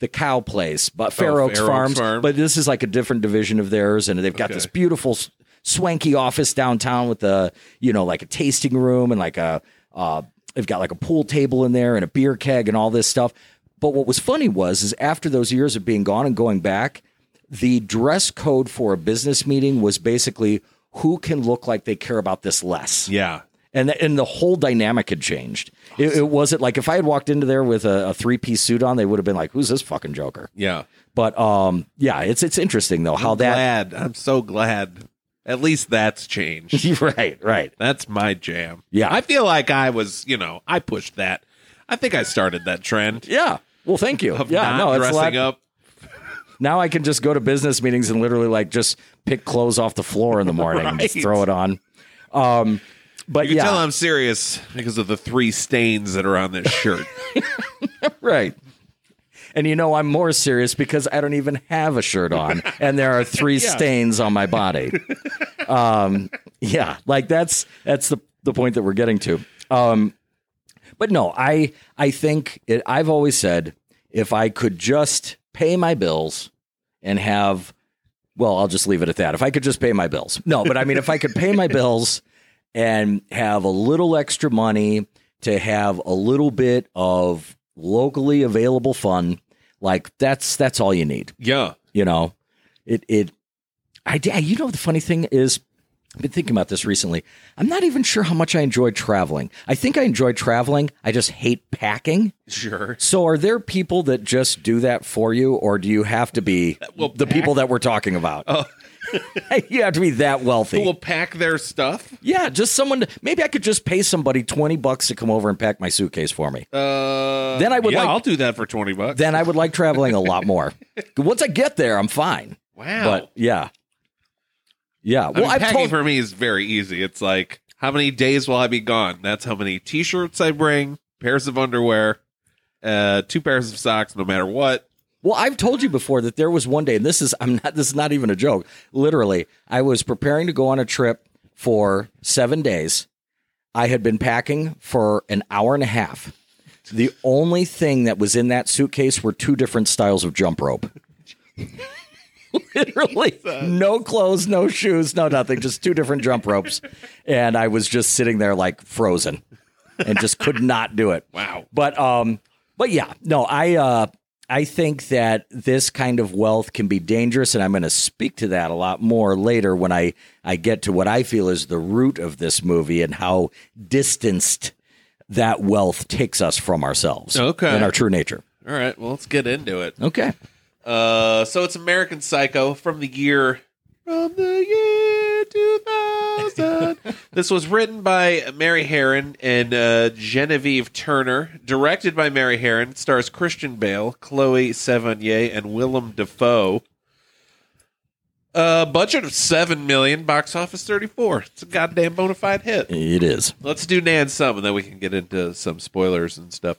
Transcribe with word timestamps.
the 0.00 0.08
cow 0.08 0.40
place, 0.40 0.88
but 0.90 1.12
Fair 1.12 1.40
Oh, 1.40 1.44
Oaks 1.46 1.58
Fair 1.58 1.64
Oaks 1.66 1.68
Farms. 1.72 1.98
Farm. 1.98 2.20
But 2.22 2.36
this 2.36 2.56
is 2.56 2.68
like 2.68 2.82
a 2.82 2.86
different 2.86 3.22
division 3.22 3.58
of 3.60 3.70
theirs, 3.70 4.08
and 4.08 4.18
they've 4.20 4.34
got 4.36 4.46
Okay. 4.46 4.54
this 4.54 4.66
beautiful, 4.66 5.12
s- 5.12 5.30
swanky 5.62 6.14
office 6.14 6.52
downtown 6.52 7.08
with 7.08 7.22
a 7.24 7.50
you 7.80 7.92
know 7.92 8.04
like 8.04 8.22
a 8.22 8.26
tasting 8.26 8.76
room 8.76 9.10
and 9.12 9.18
like 9.18 9.36
a 9.36 9.62
uh, 9.94 10.22
they've 10.54 10.66
got 10.66 10.78
like 10.80 10.90
a 10.92 10.96
pool 10.96 11.24
table 11.24 11.64
in 11.64 11.72
there 11.72 11.96
and 11.96 12.04
a 12.04 12.08
beer 12.08 12.36
keg 12.36 12.68
and 12.68 12.76
all 12.76 12.90
this 12.90 13.06
stuff. 13.06 13.32
But 13.80 13.94
what 13.94 14.06
was 14.06 14.18
funny 14.18 14.48
was 14.48 14.82
is 14.82 14.94
after 14.98 15.28
those 15.28 15.52
years 15.52 15.74
of 15.76 15.84
being 15.84 16.04
gone 16.04 16.26
and 16.26 16.36
going 16.36 16.60
back, 16.60 17.02
the 17.50 17.80
dress 17.80 18.30
code 18.30 18.68
for 18.70 18.92
a 18.92 18.96
business 18.96 19.46
meeting 19.46 19.80
was 19.82 19.98
basically 19.98 20.62
who 20.98 21.18
can 21.18 21.42
look 21.42 21.66
like 21.66 21.84
they 21.84 21.96
care 21.96 22.18
about 22.18 22.42
this 22.42 22.62
less 22.62 23.08
Yeah. 23.08 23.42
And 23.74 23.88
the, 23.88 24.02
and 24.02 24.16
the 24.16 24.24
whole 24.24 24.56
dynamic 24.56 25.10
had 25.10 25.20
changed. 25.20 25.72
It, 25.98 26.16
it 26.16 26.28
wasn't 26.28 26.62
like 26.62 26.78
if 26.78 26.88
I 26.88 26.94
had 26.94 27.04
walked 27.04 27.28
into 27.28 27.46
there 27.46 27.64
with 27.64 27.84
a, 27.84 28.10
a 28.10 28.14
three 28.14 28.38
piece 28.38 28.60
suit 28.60 28.82
on, 28.82 28.96
they 28.96 29.04
would 29.04 29.18
have 29.18 29.24
been 29.24 29.36
like, 29.36 29.52
"Who's 29.52 29.68
this 29.68 29.82
fucking 29.82 30.14
joker?" 30.14 30.48
Yeah. 30.54 30.84
But 31.14 31.38
um, 31.38 31.86
yeah, 31.98 32.20
it's 32.20 32.42
it's 32.42 32.56
interesting 32.56 33.02
though 33.02 33.16
how 33.16 33.32
I'm 33.32 33.38
that 33.38 33.90
glad. 33.90 33.94
I'm 34.02 34.14
so 34.14 34.40
glad. 34.40 35.08
At 35.46 35.60
least 35.60 35.90
that's 35.90 36.26
changed. 36.26 37.02
right 37.02 37.38
right 37.42 37.74
That's 37.76 38.08
my 38.08 38.32
jam. 38.32 38.82
Yeah. 38.90 39.12
I 39.12 39.20
feel 39.20 39.44
like 39.44 39.70
I 39.70 39.90
was, 39.90 40.24
you 40.26 40.38
know, 40.38 40.62
I 40.66 40.78
pushed 40.78 41.16
that. 41.16 41.44
I 41.86 41.96
think 41.96 42.14
I 42.14 42.22
started 42.22 42.64
that 42.64 42.82
trend 42.82 43.28
yeah. 43.28 43.58
Well, 43.84 43.98
thank 43.98 44.22
you. 44.22 44.34
of 44.34 44.50
yeah, 44.50 44.78
no, 44.78 44.92
it's 44.92 45.10
dressing 45.10 45.36
up. 45.36 45.60
Now 46.58 46.80
I 46.80 46.88
can 46.88 47.02
just 47.02 47.20
go 47.20 47.34
to 47.34 47.40
business 47.40 47.82
meetings 47.82 48.08
and 48.08 48.22
literally 48.22 48.46
like 48.46 48.70
just 48.70 48.98
pick 49.26 49.44
clothes 49.44 49.78
off 49.78 49.94
the 49.94 50.02
floor 50.02 50.40
in 50.40 50.46
the 50.46 50.52
morning 50.54 50.86
and 50.86 50.98
just 50.98 51.18
throw 51.20 51.42
it 51.42 51.50
on. 51.50 51.78
Um, 52.32 52.80
but 53.28 53.46
You 53.46 53.50
can 53.50 53.56
yeah, 53.56 53.64
tell 53.64 53.78
I'm 53.78 53.90
serious 53.90 54.60
because 54.74 54.98
of 54.98 55.06
the 55.06 55.16
three 55.16 55.50
stains 55.50 56.14
that 56.14 56.26
are 56.26 56.36
on 56.36 56.52
this 56.52 56.70
shirt. 56.70 57.06
right. 58.20 58.54
And 59.54 59.66
you 59.66 59.76
know 59.76 59.94
I'm 59.94 60.06
more 60.06 60.32
serious 60.32 60.74
because 60.74 61.06
I 61.12 61.20
don't 61.20 61.34
even 61.34 61.60
have 61.68 61.96
a 61.96 62.02
shirt 62.02 62.32
on, 62.32 62.60
and 62.80 62.98
there 62.98 63.12
are 63.12 63.22
three 63.22 63.60
stains 63.60 64.18
on 64.18 64.32
my 64.32 64.46
body. 64.46 64.90
Um, 65.68 66.28
yeah, 66.60 66.96
like 67.06 67.28
that's 67.28 67.64
that's 67.84 68.08
the 68.08 68.18
the 68.42 68.52
point 68.52 68.74
that 68.74 68.82
we're 68.82 68.94
getting 68.94 69.18
to. 69.20 69.40
Um, 69.70 70.12
but 70.98 71.12
no, 71.12 71.32
I 71.36 71.72
I 71.96 72.10
think 72.10 72.62
it, 72.66 72.82
I've 72.84 73.08
always 73.08 73.38
said 73.38 73.74
if 74.10 74.32
I 74.32 74.48
could 74.48 74.78
just 74.78 75.36
pay 75.52 75.76
my 75.76 75.94
bills 75.94 76.50
and 77.02 77.18
have, 77.18 77.72
well, 78.36 78.58
I'll 78.58 78.68
just 78.68 78.88
leave 78.88 79.02
it 79.02 79.08
at 79.08 79.16
that. 79.16 79.34
If 79.34 79.42
I 79.42 79.50
could 79.50 79.62
just 79.62 79.80
pay 79.80 79.92
my 79.92 80.08
bills, 80.08 80.40
no, 80.44 80.64
but 80.64 80.76
I 80.76 80.84
mean 80.84 80.96
if 80.96 81.08
I 81.08 81.18
could 81.18 81.34
pay 81.34 81.52
my 81.52 81.66
bills 81.68 82.22
and 82.74 83.22
have 83.30 83.64
a 83.64 83.68
little 83.68 84.16
extra 84.16 84.50
money 84.50 85.06
to 85.42 85.58
have 85.58 86.00
a 86.04 86.12
little 86.14 86.50
bit 86.50 86.88
of 86.94 87.56
locally 87.76 88.42
available 88.42 88.94
fun, 88.94 89.40
like 89.80 90.16
that's 90.18 90.56
that's 90.56 90.80
all 90.80 90.94
you 90.94 91.04
need. 91.04 91.32
Yeah. 91.38 91.74
you 91.92 92.04
know 92.04 92.32
it 92.86 93.04
it 93.08 93.30
i 94.06 94.20
you 94.38 94.56
know 94.56 94.70
the 94.70 94.78
funny 94.78 95.00
thing 95.00 95.24
is 95.24 95.60
i've 96.14 96.22
been 96.22 96.30
thinking 96.30 96.52
about 96.52 96.68
this 96.68 96.84
recently. 96.84 97.24
I'm 97.56 97.68
not 97.68 97.82
even 97.82 98.02
sure 98.02 98.22
how 98.22 98.34
much 98.34 98.54
i 98.54 98.60
enjoy 98.60 98.90
traveling. 98.90 99.50
I 99.66 99.74
think 99.74 99.96
i 99.96 100.02
enjoy 100.02 100.32
traveling. 100.32 100.90
I 101.02 101.12
just 101.12 101.30
hate 101.30 101.70
packing. 101.70 102.32
Sure. 102.46 102.96
so 102.98 103.26
are 103.26 103.38
there 103.38 103.58
people 103.58 104.02
that 104.04 104.22
just 104.22 104.62
do 104.62 104.80
that 104.80 105.04
for 105.04 105.32
you 105.32 105.54
or 105.54 105.78
do 105.78 105.88
you 105.88 106.02
have 106.02 106.30
to 106.32 106.42
be 106.42 106.78
Well, 106.96 107.08
the 107.08 107.26
people 107.26 107.54
that 107.54 107.68
we're 107.68 107.78
talking 107.78 108.16
about 108.16 108.44
oh. 108.48 108.64
you 109.68 109.82
have 109.82 109.94
to 109.94 110.00
be 110.00 110.10
that 110.10 110.42
wealthy 110.42 110.78
Who 110.78 110.84
will 110.84 110.94
pack 110.94 111.34
their 111.34 111.58
stuff? 111.58 112.12
yeah 112.20 112.48
just 112.48 112.72
someone 112.74 113.00
to, 113.00 113.08
maybe 113.22 113.42
i 113.42 113.48
could 113.48 113.62
just 113.62 113.84
pay 113.84 114.02
somebody 114.02 114.42
20 114.42 114.76
bucks 114.76 115.08
to 115.08 115.14
come 115.14 115.30
over 115.30 115.48
and 115.48 115.58
pack 115.58 115.80
my 115.80 115.88
suitcase 115.88 116.30
for 116.30 116.50
me 116.50 116.66
Uh, 116.72 117.58
Then 117.58 117.72
I 117.72 117.80
would 117.80 117.92
yeah, 117.92 118.00
like- 118.00 118.08
I'll 118.08 118.20
do 118.20 118.36
that 118.36 118.56
for 118.56 118.66
20 118.66 118.92
bucks. 118.94 119.18
then 119.18 119.34
i 119.34 119.42
would 119.42 119.56
like 119.56 119.72
traveling 119.72 120.14
a 120.14 120.20
lot 120.20 120.44
more 120.46 120.72
once 121.16 121.42
i 121.42 121.46
get 121.46 121.76
there 121.76 121.98
i'm 121.98 122.08
fine 122.08 122.56
wow. 122.74 123.04
but 123.04 123.32
yeah 123.34 123.68
yeah 125.02 125.26
I 125.26 125.30
well 125.30 125.42
mean, 125.42 125.50
i've 125.50 125.60
packing 125.60 125.76
told 125.78 125.90
for 125.90 126.02
me 126.04 126.18
is 126.18 126.32
very 126.32 126.64
easy. 126.66 127.02
It's 127.02 127.20
like, 127.20 127.60
how 127.76 127.90
many 127.90 128.10
days 128.10 128.48
will 128.48 128.56
I 128.56 128.66
be 128.68 128.80
gone? 128.80 129.18
That's 129.22 129.44
how 129.44 129.54
many 129.54 129.78
t 129.78 130.02
shirts 130.02 130.40
I 130.40 130.50
bring, 130.52 130.98
pairs 131.20 131.46
of 131.46 131.58
underwear, 131.58 132.18
uh, 132.82 133.22
two 133.28 133.40
pairs 133.42 133.70
of 133.70 133.78
socks, 133.78 134.16
no 134.16 134.24
matter 134.24 134.46
what. 134.46 134.88
Well, 135.24 135.34
I've 135.34 135.56
told 135.56 135.82
you 135.82 135.88
before 135.88 136.20
that 136.20 136.36
there 136.36 136.50
was 136.50 136.68
one 136.68 136.84
day, 136.84 136.96
and 136.96 137.04
this 137.04 137.22
is 137.22 137.34
I'm 137.40 137.54
not 137.64 137.74
this 137.74 137.88
is 137.88 137.94
not 137.94 138.12
even 138.12 138.28
a 138.28 138.36
joke. 138.36 138.66
Literally, 138.92 139.46
I 139.66 139.80
was 139.80 140.02
preparing 140.02 140.46
to 140.46 140.52
go 140.52 140.68
on 140.68 140.78
a 140.78 140.84
trip 140.84 141.26
for 141.54 142.10
seven 142.20 142.60
days. 142.60 143.08
I 143.74 143.88
had 143.88 144.02
been 144.02 144.18
packing 144.18 144.74
for 144.78 145.24
an 145.30 145.42
hour 145.50 145.72
and 145.74 145.82
a 145.82 145.86
half. 145.86 146.36
The 146.92 147.10
only 147.24 147.64
thing 147.64 148.04
that 148.04 148.18
was 148.18 148.36
in 148.36 148.48
that 148.48 148.68
suitcase 148.68 149.24
were 149.24 149.32
two 149.32 149.56
different 149.56 149.88
styles 149.88 150.24
of 150.24 150.34
jump 150.34 150.60
rope. 150.60 150.90
Literally, 152.74 153.40
no 153.62 154.00
clothes, 154.00 154.46
no 154.46 154.68
shoes, 154.68 155.16
no 155.16 155.28
nothing, 155.28 155.60
just 155.60 155.82
two 155.82 155.94
different 155.94 156.20
jump 156.20 156.46
ropes. 156.46 156.82
And 157.24 157.56
I 157.56 157.68
was 157.68 157.88
just 157.88 158.10
sitting 158.10 158.36
there 158.36 158.54
like 158.54 158.82
frozen 158.82 159.42
and 159.98 160.20
just 160.20 160.38
could 160.38 160.62
not 160.62 160.94
do 160.96 161.12
it. 161.12 161.26
Wow. 161.32 161.64
But 161.72 161.98
um 161.98 162.40
but 162.76 162.90
yeah, 162.90 163.14
no, 163.22 163.44
I 163.44 163.76
uh 163.76 164.06
I 164.48 164.64
think 164.64 165.08
that 165.08 165.46
this 165.50 165.88
kind 165.90 166.20
of 166.20 166.34
wealth 166.34 166.72
can 166.72 166.86
be 166.86 166.98
dangerous 166.98 167.54
and 167.54 167.64
I'm 167.64 167.70
going 167.72 167.82
to 167.82 167.90
speak 167.90 168.36
to 168.36 168.48
that 168.48 168.70
a 168.70 168.74
lot 168.74 169.00
more 169.00 169.36
later 169.36 169.74
when 169.74 169.90
I 169.92 170.12
I 170.44 170.56
get 170.56 170.82
to 170.82 170.92
what 170.92 171.08
I 171.08 171.22
feel 171.22 171.48
is 171.48 171.66
the 171.66 171.78
root 171.78 172.18
of 172.18 172.36
this 172.36 172.62
movie 172.62 173.00
and 173.02 173.14
how 173.14 173.50
distanced 173.88 174.72
that 175.30 175.60
wealth 175.62 176.06
takes 176.08 176.40
us 176.40 176.58
from 176.58 176.84
ourselves 176.84 177.38
Okay. 177.38 177.68
and 177.74 177.82
our 177.82 177.90
true 177.90 178.10
nature. 178.10 178.42
All 178.68 178.74
right. 178.74 178.98
Well, 178.98 179.10
let's 179.12 179.26
get 179.26 179.46
into 179.46 179.80
it. 179.80 179.94
Okay. 180.00 180.32
Uh, 180.84 181.44
so 181.46 181.64
it's 181.64 181.76
American 181.76 182.20
Psycho 182.20 182.74
from 182.74 183.00
the 183.00 183.06
year 183.06 183.60
from 184.04 184.34
the 184.34 184.64
year 184.66 185.44
2000. 185.44 186.98
this 187.32 187.50
was 187.50 187.66
written 187.66 188.02
by 188.02 188.44
Mary 188.54 188.84
Harron 188.84 189.34
and 189.40 189.72
uh, 189.72 190.10
Guinevere 190.10 190.84
Turner, 190.92 191.58
directed 191.64 192.14
by 192.14 192.28
Mary 192.28 192.58
Harron, 192.58 192.96
stars 192.96 193.30
Christian 193.30 193.76
Bale, 193.76 194.12
Chloe 194.20 194.70
Sevigny, 194.70 195.54
and 195.54 195.72
Willem 195.72 196.12
Dafoe. 196.12 196.82
Uh, 198.54 198.84
budget 198.86 199.24
of 199.24 199.32
seven 199.32 199.84
million, 199.84 200.22
box 200.22 200.54
office 200.54 200.86
thirty-four. 200.86 201.40
It's 201.40 201.64
a 201.64 201.66
goddamn 201.66 202.14
bona 202.14 202.34
fide 202.34 202.62
hit. 202.62 202.88
It 202.88 203.24
is. 203.24 203.52
Let's 203.60 203.84
do 203.84 204.00
Nan 204.00 204.28
some, 204.28 204.56
and 204.56 204.64
then 204.64 204.74
we 204.74 204.84
can 204.84 205.00
get 205.00 205.12
into 205.12 205.54
some 205.54 205.80
spoilers 205.80 206.38
and 206.38 206.52
stuff. 206.52 206.76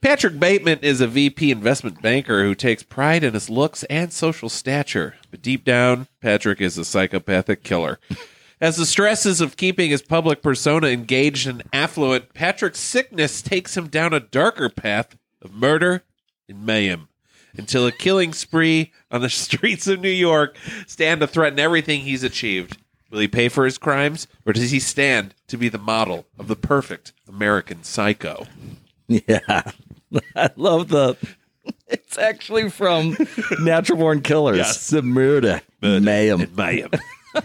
Patrick 0.00 0.38
Bateman 0.38 0.78
is 0.80 1.00
a 1.00 1.08
VP 1.08 1.50
investment 1.50 2.00
banker 2.00 2.44
who 2.44 2.54
takes 2.54 2.84
pride 2.84 3.24
in 3.24 3.34
his 3.34 3.50
looks 3.50 3.82
and 3.84 4.12
social 4.12 4.48
stature, 4.48 5.16
but 5.30 5.42
deep 5.42 5.64
down, 5.64 6.06
Patrick 6.20 6.60
is 6.60 6.78
a 6.78 6.84
psychopathic 6.84 7.64
killer. 7.64 7.98
As 8.60 8.76
the 8.76 8.86
stresses 8.86 9.40
of 9.40 9.56
keeping 9.56 9.90
his 9.90 10.02
public 10.02 10.42
persona 10.42 10.88
engaged 10.88 11.46
and 11.48 11.62
affluent, 11.72 12.32
Patrick's 12.32 12.80
sickness 12.80 13.42
takes 13.42 13.76
him 13.76 13.88
down 13.88 14.12
a 14.12 14.20
darker 14.20 14.68
path 14.68 15.16
of 15.42 15.52
murder 15.52 16.04
and 16.48 16.64
mayhem 16.64 17.08
until 17.56 17.86
a 17.86 17.92
killing 17.92 18.32
spree 18.32 18.92
on 19.10 19.20
the 19.20 19.28
streets 19.30 19.86
of 19.86 20.00
New 20.00 20.08
York 20.08 20.56
stand 20.86 21.20
to 21.20 21.26
threaten 21.26 21.58
everything 21.58 22.00
he's 22.00 22.24
achieved. 22.24 22.78
Will 23.10 23.20
he 23.20 23.28
pay 23.28 23.48
for 23.48 23.64
his 23.64 23.78
crimes, 23.78 24.28
or 24.44 24.52
does 24.52 24.70
he 24.70 24.80
stand 24.80 25.34
to 25.48 25.56
be 25.56 25.68
the 25.68 25.78
model 25.78 26.26
of 26.38 26.46
the 26.46 26.56
perfect 26.56 27.12
American 27.28 27.82
psycho? 27.82 28.46
Yeah. 29.10 29.72
I 30.36 30.50
love 30.56 30.88
the 30.88 31.16
it's 31.88 32.18
actually 32.18 32.70
from 32.70 33.16
Natural 33.60 33.98
Born 33.98 34.20
Killers. 34.22 34.58
Yes. 34.58 34.90
The 34.90 35.02
murder. 35.02 35.62
Mayhem. 35.80 36.50
Mayhem. 36.56 36.90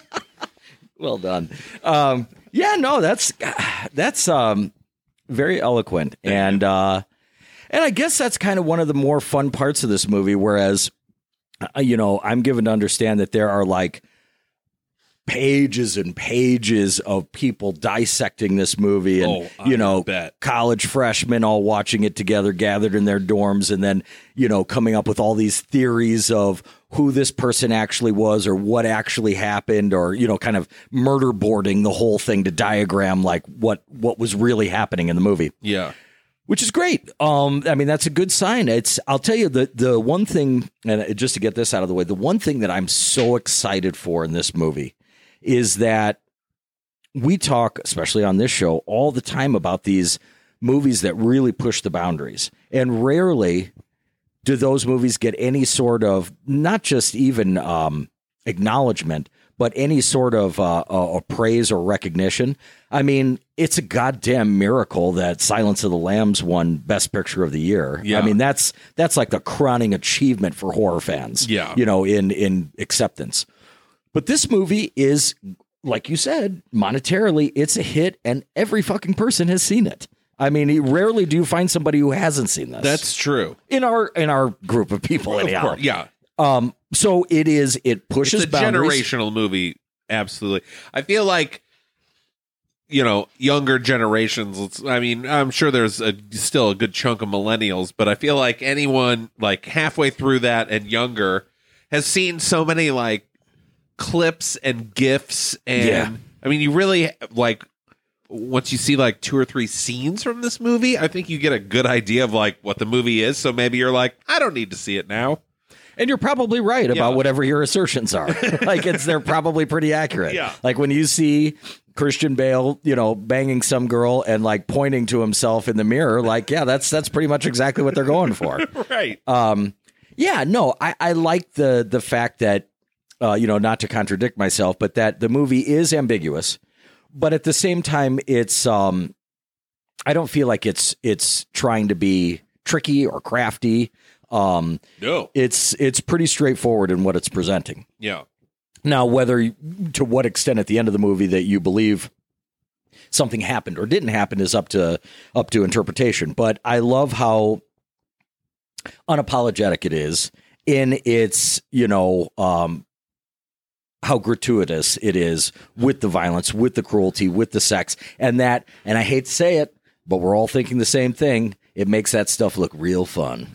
Well 0.99 1.17
done. 1.17 1.49
Um, 1.83 2.29
yeah, 2.53 2.75
no, 2.75 3.01
that's 3.01 3.33
that's 3.93 4.29
um, 4.29 4.71
very 5.27 5.59
eloquent, 5.59 6.15
and 6.23 6.63
uh, 6.63 7.01
and 7.69 7.83
I 7.83 7.89
guess 7.89 8.17
that's 8.17 8.37
kind 8.37 8.57
of 8.57 8.63
one 8.63 8.79
of 8.79 8.87
the 8.87 8.93
more 8.93 9.19
fun 9.19 9.51
parts 9.51 9.83
of 9.83 9.89
this 9.89 10.07
movie. 10.07 10.35
Whereas, 10.35 10.91
uh, 11.75 11.81
you 11.81 11.97
know, 11.97 12.21
I'm 12.23 12.41
given 12.41 12.63
to 12.65 12.71
understand 12.71 13.19
that 13.19 13.33
there 13.33 13.49
are 13.49 13.65
like 13.65 14.01
pages 15.25 15.97
and 15.97 16.15
pages 16.15 16.99
of 17.01 17.31
people 17.31 17.71
dissecting 17.71 18.55
this 18.55 18.77
movie, 18.77 19.21
and 19.21 19.49
Oh, 19.59 19.65
you 19.65 19.77
know, 19.77 20.03
bet. 20.03 20.39
college 20.39 20.85
freshmen 20.85 21.43
all 21.43 21.63
watching 21.63 22.03
it 22.03 22.15
together, 22.15 22.51
gathered 22.51 22.95
in 22.95 23.05
their 23.05 23.19
dorms, 23.19 23.71
and 23.71 23.83
then 23.83 24.03
you 24.35 24.47
know, 24.49 24.63
coming 24.63 24.95
up 24.95 25.07
with 25.07 25.19
all 25.19 25.35
these 25.35 25.61
theories 25.61 26.31
of 26.31 26.63
who 26.93 27.11
this 27.11 27.31
person 27.31 27.71
actually 27.71 28.11
was 28.11 28.45
or 28.47 28.53
what 28.55 28.85
actually 28.85 29.33
happened 29.33 29.93
or 29.93 30.13
you 30.13 30.27
know 30.27 30.37
kind 30.37 30.55
of 30.57 30.67
murder 30.91 31.31
boarding 31.33 31.81
the 31.83 31.89
whole 31.91 32.19
thing 32.19 32.43
to 32.43 32.51
diagram 32.51 33.23
like 33.23 33.43
what 33.47 33.83
what 33.87 34.19
was 34.19 34.35
really 34.35 34.67
happening 34.69 35.09
in 35.09 35.15
the 35.15 35.21
movie 35.21 35.51
yeah. 35.61 35.93
which 36.45 36.61
is 36.61 36.69
great 36.69 37.09
um 37.19 37.63
i 37.67 37.73
mean 37.73 37.87
that's 37.87 38.05
a 38.05 38.11
good 38.11 38.31
sign 38.31 38.67
it's 38.69 38.99
i'll 39.07 39.17
tell 39.17 39.35
you 39.35 39.49
the 39.49 39.71
the 39.73 39.99
one 39.99 40.23
thing 40.23 40.69
and 40.85 41.17
just 41.17 41.33
to 41.33 41.39
get 41.39 41.55
this 41.55 41.73
out 41.73 41.81
of 41.81 41.89
the 41.89 41.95
way 41.95 42.03
the 42.03 42.13
one 42.13 42.37
thing 42.37 42.59
that 42.59 42.69
i'm 42.69 42.87
so 42.87 43.35
excited 43.35 43.97
for 43.97 44.23
in 44.23 44.31
this 44.33 44.53
movie 44.55 44.93
is 45.43 45.75
that 45.77 46.19
we 47.15 47.37
talk 47.37 47.79
especially 47.85 48.23
on 48.23 48.37
this 48.37 48.51
show 48.51 48.77
all 48.85 49.11
the 49.11 49.21
time 49.21 49.55
about 49.55 49.83
these 49.83 50.19
movies 50.59 51.01
that 51.01 51.13
really 51.15 51.51
push 51.51 51.81
the 51.81 51.89
boundaries 51.89 52.49
and 52.71 53.03
rarely 53.03 53.71
do 54.43 54.55
those 54.55 54.85
movies 54.85 55.17
get 55.17 55.35
any 55.37 55.65
sort 55.65 56.03
of 56.03 56.31
not 56.45 56.83
just 56.83 57.15
even 57.15 57.57
um, 57.57 58.09
acknowledgement, 58.45 59.29
but 59.57 59.71
any 59.75 60.01
sort 60.01 60.33
of 60.33 60.59
uh, 60.59 60.79
uh, 60.89 61.19
praise 61.21 61.71
or 61.71 61.81
recognition? 61.81 62.57
I 62.91 63.03
mean, 63.03 63.39
it's 63.55 63.77
a 63.77 63.81
goddamn 63.81 64.57
miracle 64.57 65.11
that 65.13 65.41
Silence 65.41 65.83
of 65.83 65.91
the 65.91 65.97
Lambs 65.97 66.41
won 66.43 66.77
Best 66.77 67.11
Picture 67.11 67.43
of 67.43 67.51
the 67.51 67.59
Year. 67.59 68.01
Yeah. 68.03 68.19
I 68.19 68.21
mean, 68.23 68.37
that's 68.37 68.73
that's 68.95 69.15
like 69.15 69.29
the 69.29 69.39
crowning 69.39 69.93
achievement 69.93 70.55
for 70.55 70.73
horror 70.73 71.01
fans. 71.01 71.47
Yeah. 71.47 71.73
you 71.77 71.85
know, 71.85 72.03
in 72.03 72.31
in 72.31 72.71
acceptance. 72.79 73.45
But 74.13 74.25
this 74.27 74.49
movie 74.49 74.91
is, 74.95 75.35
like 75.83 76.07
you 76.09 76.15
said, 76.15 76.61
monetarily, 76.73 77.51
it's 77.55 77.77
a 77.77 77.81
hit, 77.83 78.19
and 78.23 78.45
every 78.55 78.81
fucking 78.81 79.15
person 79.15 79.47
has 79.47 79.63
seen 79.63 79.87
it. 79.87 80.07
I 80.39 80.49
mean, 80.49 80.81
rarely 80.81 81.25
do 81.25 81.35
you 81.37 81.45
find 81.45 81.69
somebody 81.69 81.99
who 81.99 82.11
hasn't 82.11 82.49
seen 82.49 82.71
this 82.71 82.81
That's 82.83 83.15
true. 83.15 83.55
in 83.69 83.83
our 83.83 84.07
in 84.07 84.29
our 84.29 84.49
group 84.65 84.91
of 84.91 85.01
people 85.01 85.33
Of 85.39 85.45
anyhow. 85.45 85.61
course. 85.61 85.79
Yeah. 85.81 86.07
Um 86.39 86.73
so 86.91 87.25
it 87.29 87.47
is 87.47 87.79
it 87.83 88.09
pushes 88.09 88.43
It's 88.43 88.49
a 88.49 88.51
boundaries. 88.51 89.03
generational 89.03 89.31
movie. 89.31 89.77
Absolutely. 90.09 90.67
I 90.93 91.01
feel 91.03 91.23
like 91.25 91.61
you 92.89 93.03
know 93.03 93.27
younger 93.37 93.79
generations 93.79 94.83
i 94.85 94.99
mean 94.99 95.25
i'm 95.25 95.49
sure 95.49 95.71
there's 95.71 96.01
a, 96.01 96.13
still 96.31 96.69
a 96.71 96.75
good 96.75 96.93
chunk 96.93 97.21
of 97.21 97.29
millennials 97.29 97.93
but 97.95 98.09
i 98.09 98.13
feel 98.13 98.35
like 98.35 98.61
anyone 98.61 99.29
like 99.39 99.65
halfway 99.65 100.09
through 100.09 100.37
that 100.39 100.69
and 100.69 100.91
younger 100.91 101.47
has 101.91 102.05
seen 102.05 102.39
so 102.39 102.65
many 102.65 102.91
like 102.91 103.25
clips 103.97 104.55
and 104.57 104.93
gifs 104.95 105.57
and 105.67 105.87
Yeah. 105.87 106.11
i 106.43 106.49
mean 106.49 106.61
you 106.61 106.71
really 106.71 107.09
like 107.31 107.63
once 108.29 108.71
you 108.71 108.77
see 108.77 108.95
like 108.95 109.21
two 109.21 109.37
or 109.37 109.45
three 109.45 109.67
scenes 109.67 110.23
from 110.23 110.41
this 110.41 110.59
movie 110.59 110.97
i 110.97 111.07
think 111.07 111.29
you 111.29 111.37
get 111.37 111.53
a 111.53 111.59
good 111.59 111.85
idea 111.85 112.23
of 112.23 112.33
like 112.33 112.57
what 112.61 112.79
the 112.79 112.85
movie 112.85 113.21
is 113.21 113.37
so 113.37 113.53
maybe 113.53 113.77
you're 113.77 113.91
like 113.91 114.15
i 114.27 114.39
don't 114.39 114.53
need 114.55 114.71
to 114.71 114.77
see 114.77 114.97
it 114.97 115.07
now 115.07 115.39
And 115.95 116.07
you're 116.09 116.17
probably 116.17 116.59
right 116.59 116.89
about 116.89 117.11
Yeah. 117.11 117.15
whatever 117.15 117.43
your 117.43 117.61
assertions 117.61 118.15
are. 118.15 118.27
like 118.63 118.87
it's 118.87 119.05
they're 119.05 119.19
probably 119.19 119.67
pretty 119.67 119.93
accurate. 119.93 120.33
Yeah. 120.33 120.51
Like 120.63 120.79
when 120.79 120.89
you 120.89 121.05
see 121.05 121.53
Christian 121.95 122.33
Bale, 122.33 122.79
you 122.81 122.95
know, 122.95 123.13
banging 123.13 123.61
some 123.61 123.87
girl 123.87 124.23
and 124.25 124.43
like 124.43 124.65
pointing 124.65 125.05
to 125.13 125.21
himself 125.21 125.67
in 125.67 125.77
the 125.77 125.83
mirror, 125.83 126.23
like, 126.23 126.49
yeah, 126.49 126.65
that's 126.65 126.89
that's 126.89 127.09
pretty 127.09 127.27
much 127.27 127.45
exactly 127.45 127.83
what 127.83 127.93
they're 127.93 128.03
going 128.09 128.33
for. 128.33 128.57
right 128.89 129.21
Um, 129.27 129.75
yeah, 130.17 130.43
no, 130.47 130.73
I, 130.81 130.95
I 130.99 131.11
like 131.11 131.53
the 131.53 131.85
the 131.87 132.01
fact 132.01 132.39
that 132.39 132.69
uh, 133.21 133.33
you 133.33 133.47
know, 133.47 133.57
not 133.57 133.79
to 133.81 133.87
contradict 133.87 134.37
myself, 134.37 134.77
but 134.79 134.95
that 134.95 135.19
the 135.19 135.29
movie 135.29 135.61
is 135.61 135.93
ambiguous, 135.93 136.59
but 137.13 137.33
at 137.33 137.43
the 137.43 137.53
same 137.53 137.81
time, 137.81 138.19
it's 138.27 138.65
um, 138.65 139.13
I 140.05 140.13
don't 140.13 140.29
feel 140.29 140.47
like 140.47 140.65
it's 140.65 140.95
it's 141.03 141.45
trying 141.53 141.89
to 141.89 141.95
be 141.95 142.41
tricky 142.65 143.05
or 143.05 143.21
crafty. 143.21 143.91
Um, 144.31 144.79
no 144.99 145.29
it's 145.35 145.75
it's 145.75 145.99
pretty 145.99 146.25
straightforward 146.25 146.89
in 146.89 147.03
what 147.03 147.15
it's 147.15 147.29
presenting. 147.29 147.85
yeah 147.99 148.23
Now, 148.83 149.05
whether 149.05 149.51
to 149.93 150.05
what 150.05 150.25
extent 150.25 150.59
at 150.59 150.67
the 150.67 150.79
end 150.79 150.87
of 150.87 150.93
the 150.93 150.99
movie 150.99 151.27
that 151.27 151.43
you 151.43 151.59
believe 151.59 152.09
something 153.11 153.41
happened 153.41 153.77
or 153.77 153.85
didn't 153.85 154.09
happen 154.09 154.41
is 154.41 154.55
up 154.55 154.69
to 154.69 154.99
up 155.35 155.51
to 155.51 155.63
interpretation. 155.63 156.33
But 156.33 156.59
I 156.65 156.79
love 156.79 157.13
how 157.13 157.61
unapologetic 159.07 159.85
it 159.85 159.93
is 159.93 160.31
in 160.65 160.99
its 161.05 161.61
you 161.71 161.87
know 161.87 162.29
um, 162.37 162.85
how 164.03 164.19
gratuitous 164.19 164.97
it 165.01 165.15
is 165.15 165.51
with 165.77 166.01
the 166.01 166.07
violence, 166.07 166.53
with 166.53 166.75
the 166.75 166.83
cruelty, 166.83 167.27
with 167.27 167.51
the 167.51 167.61
sex, 167.61 167.95
and 168.19 168.39
that. 168.39 168.65
And 168.85 168.97
I 168.97 169.01
hate 169.01 169.25
to 169.25 169.31
say 169.31 169.57
it, 169.57 169.75
but 170.05 170.17
we're 170.17 170.35
all 170.35 170.47
thinking 170.47 170.77
the 170.77 170.85
same 170.85 171.13
thing. 171.13 171.55
It 171.75 171.87
makes 171.87 172.11
that 172.11 172.29
stuff 172.29 172.55
look 172.55 172.71
real 172.75 173.03
fun. 173.03 173.47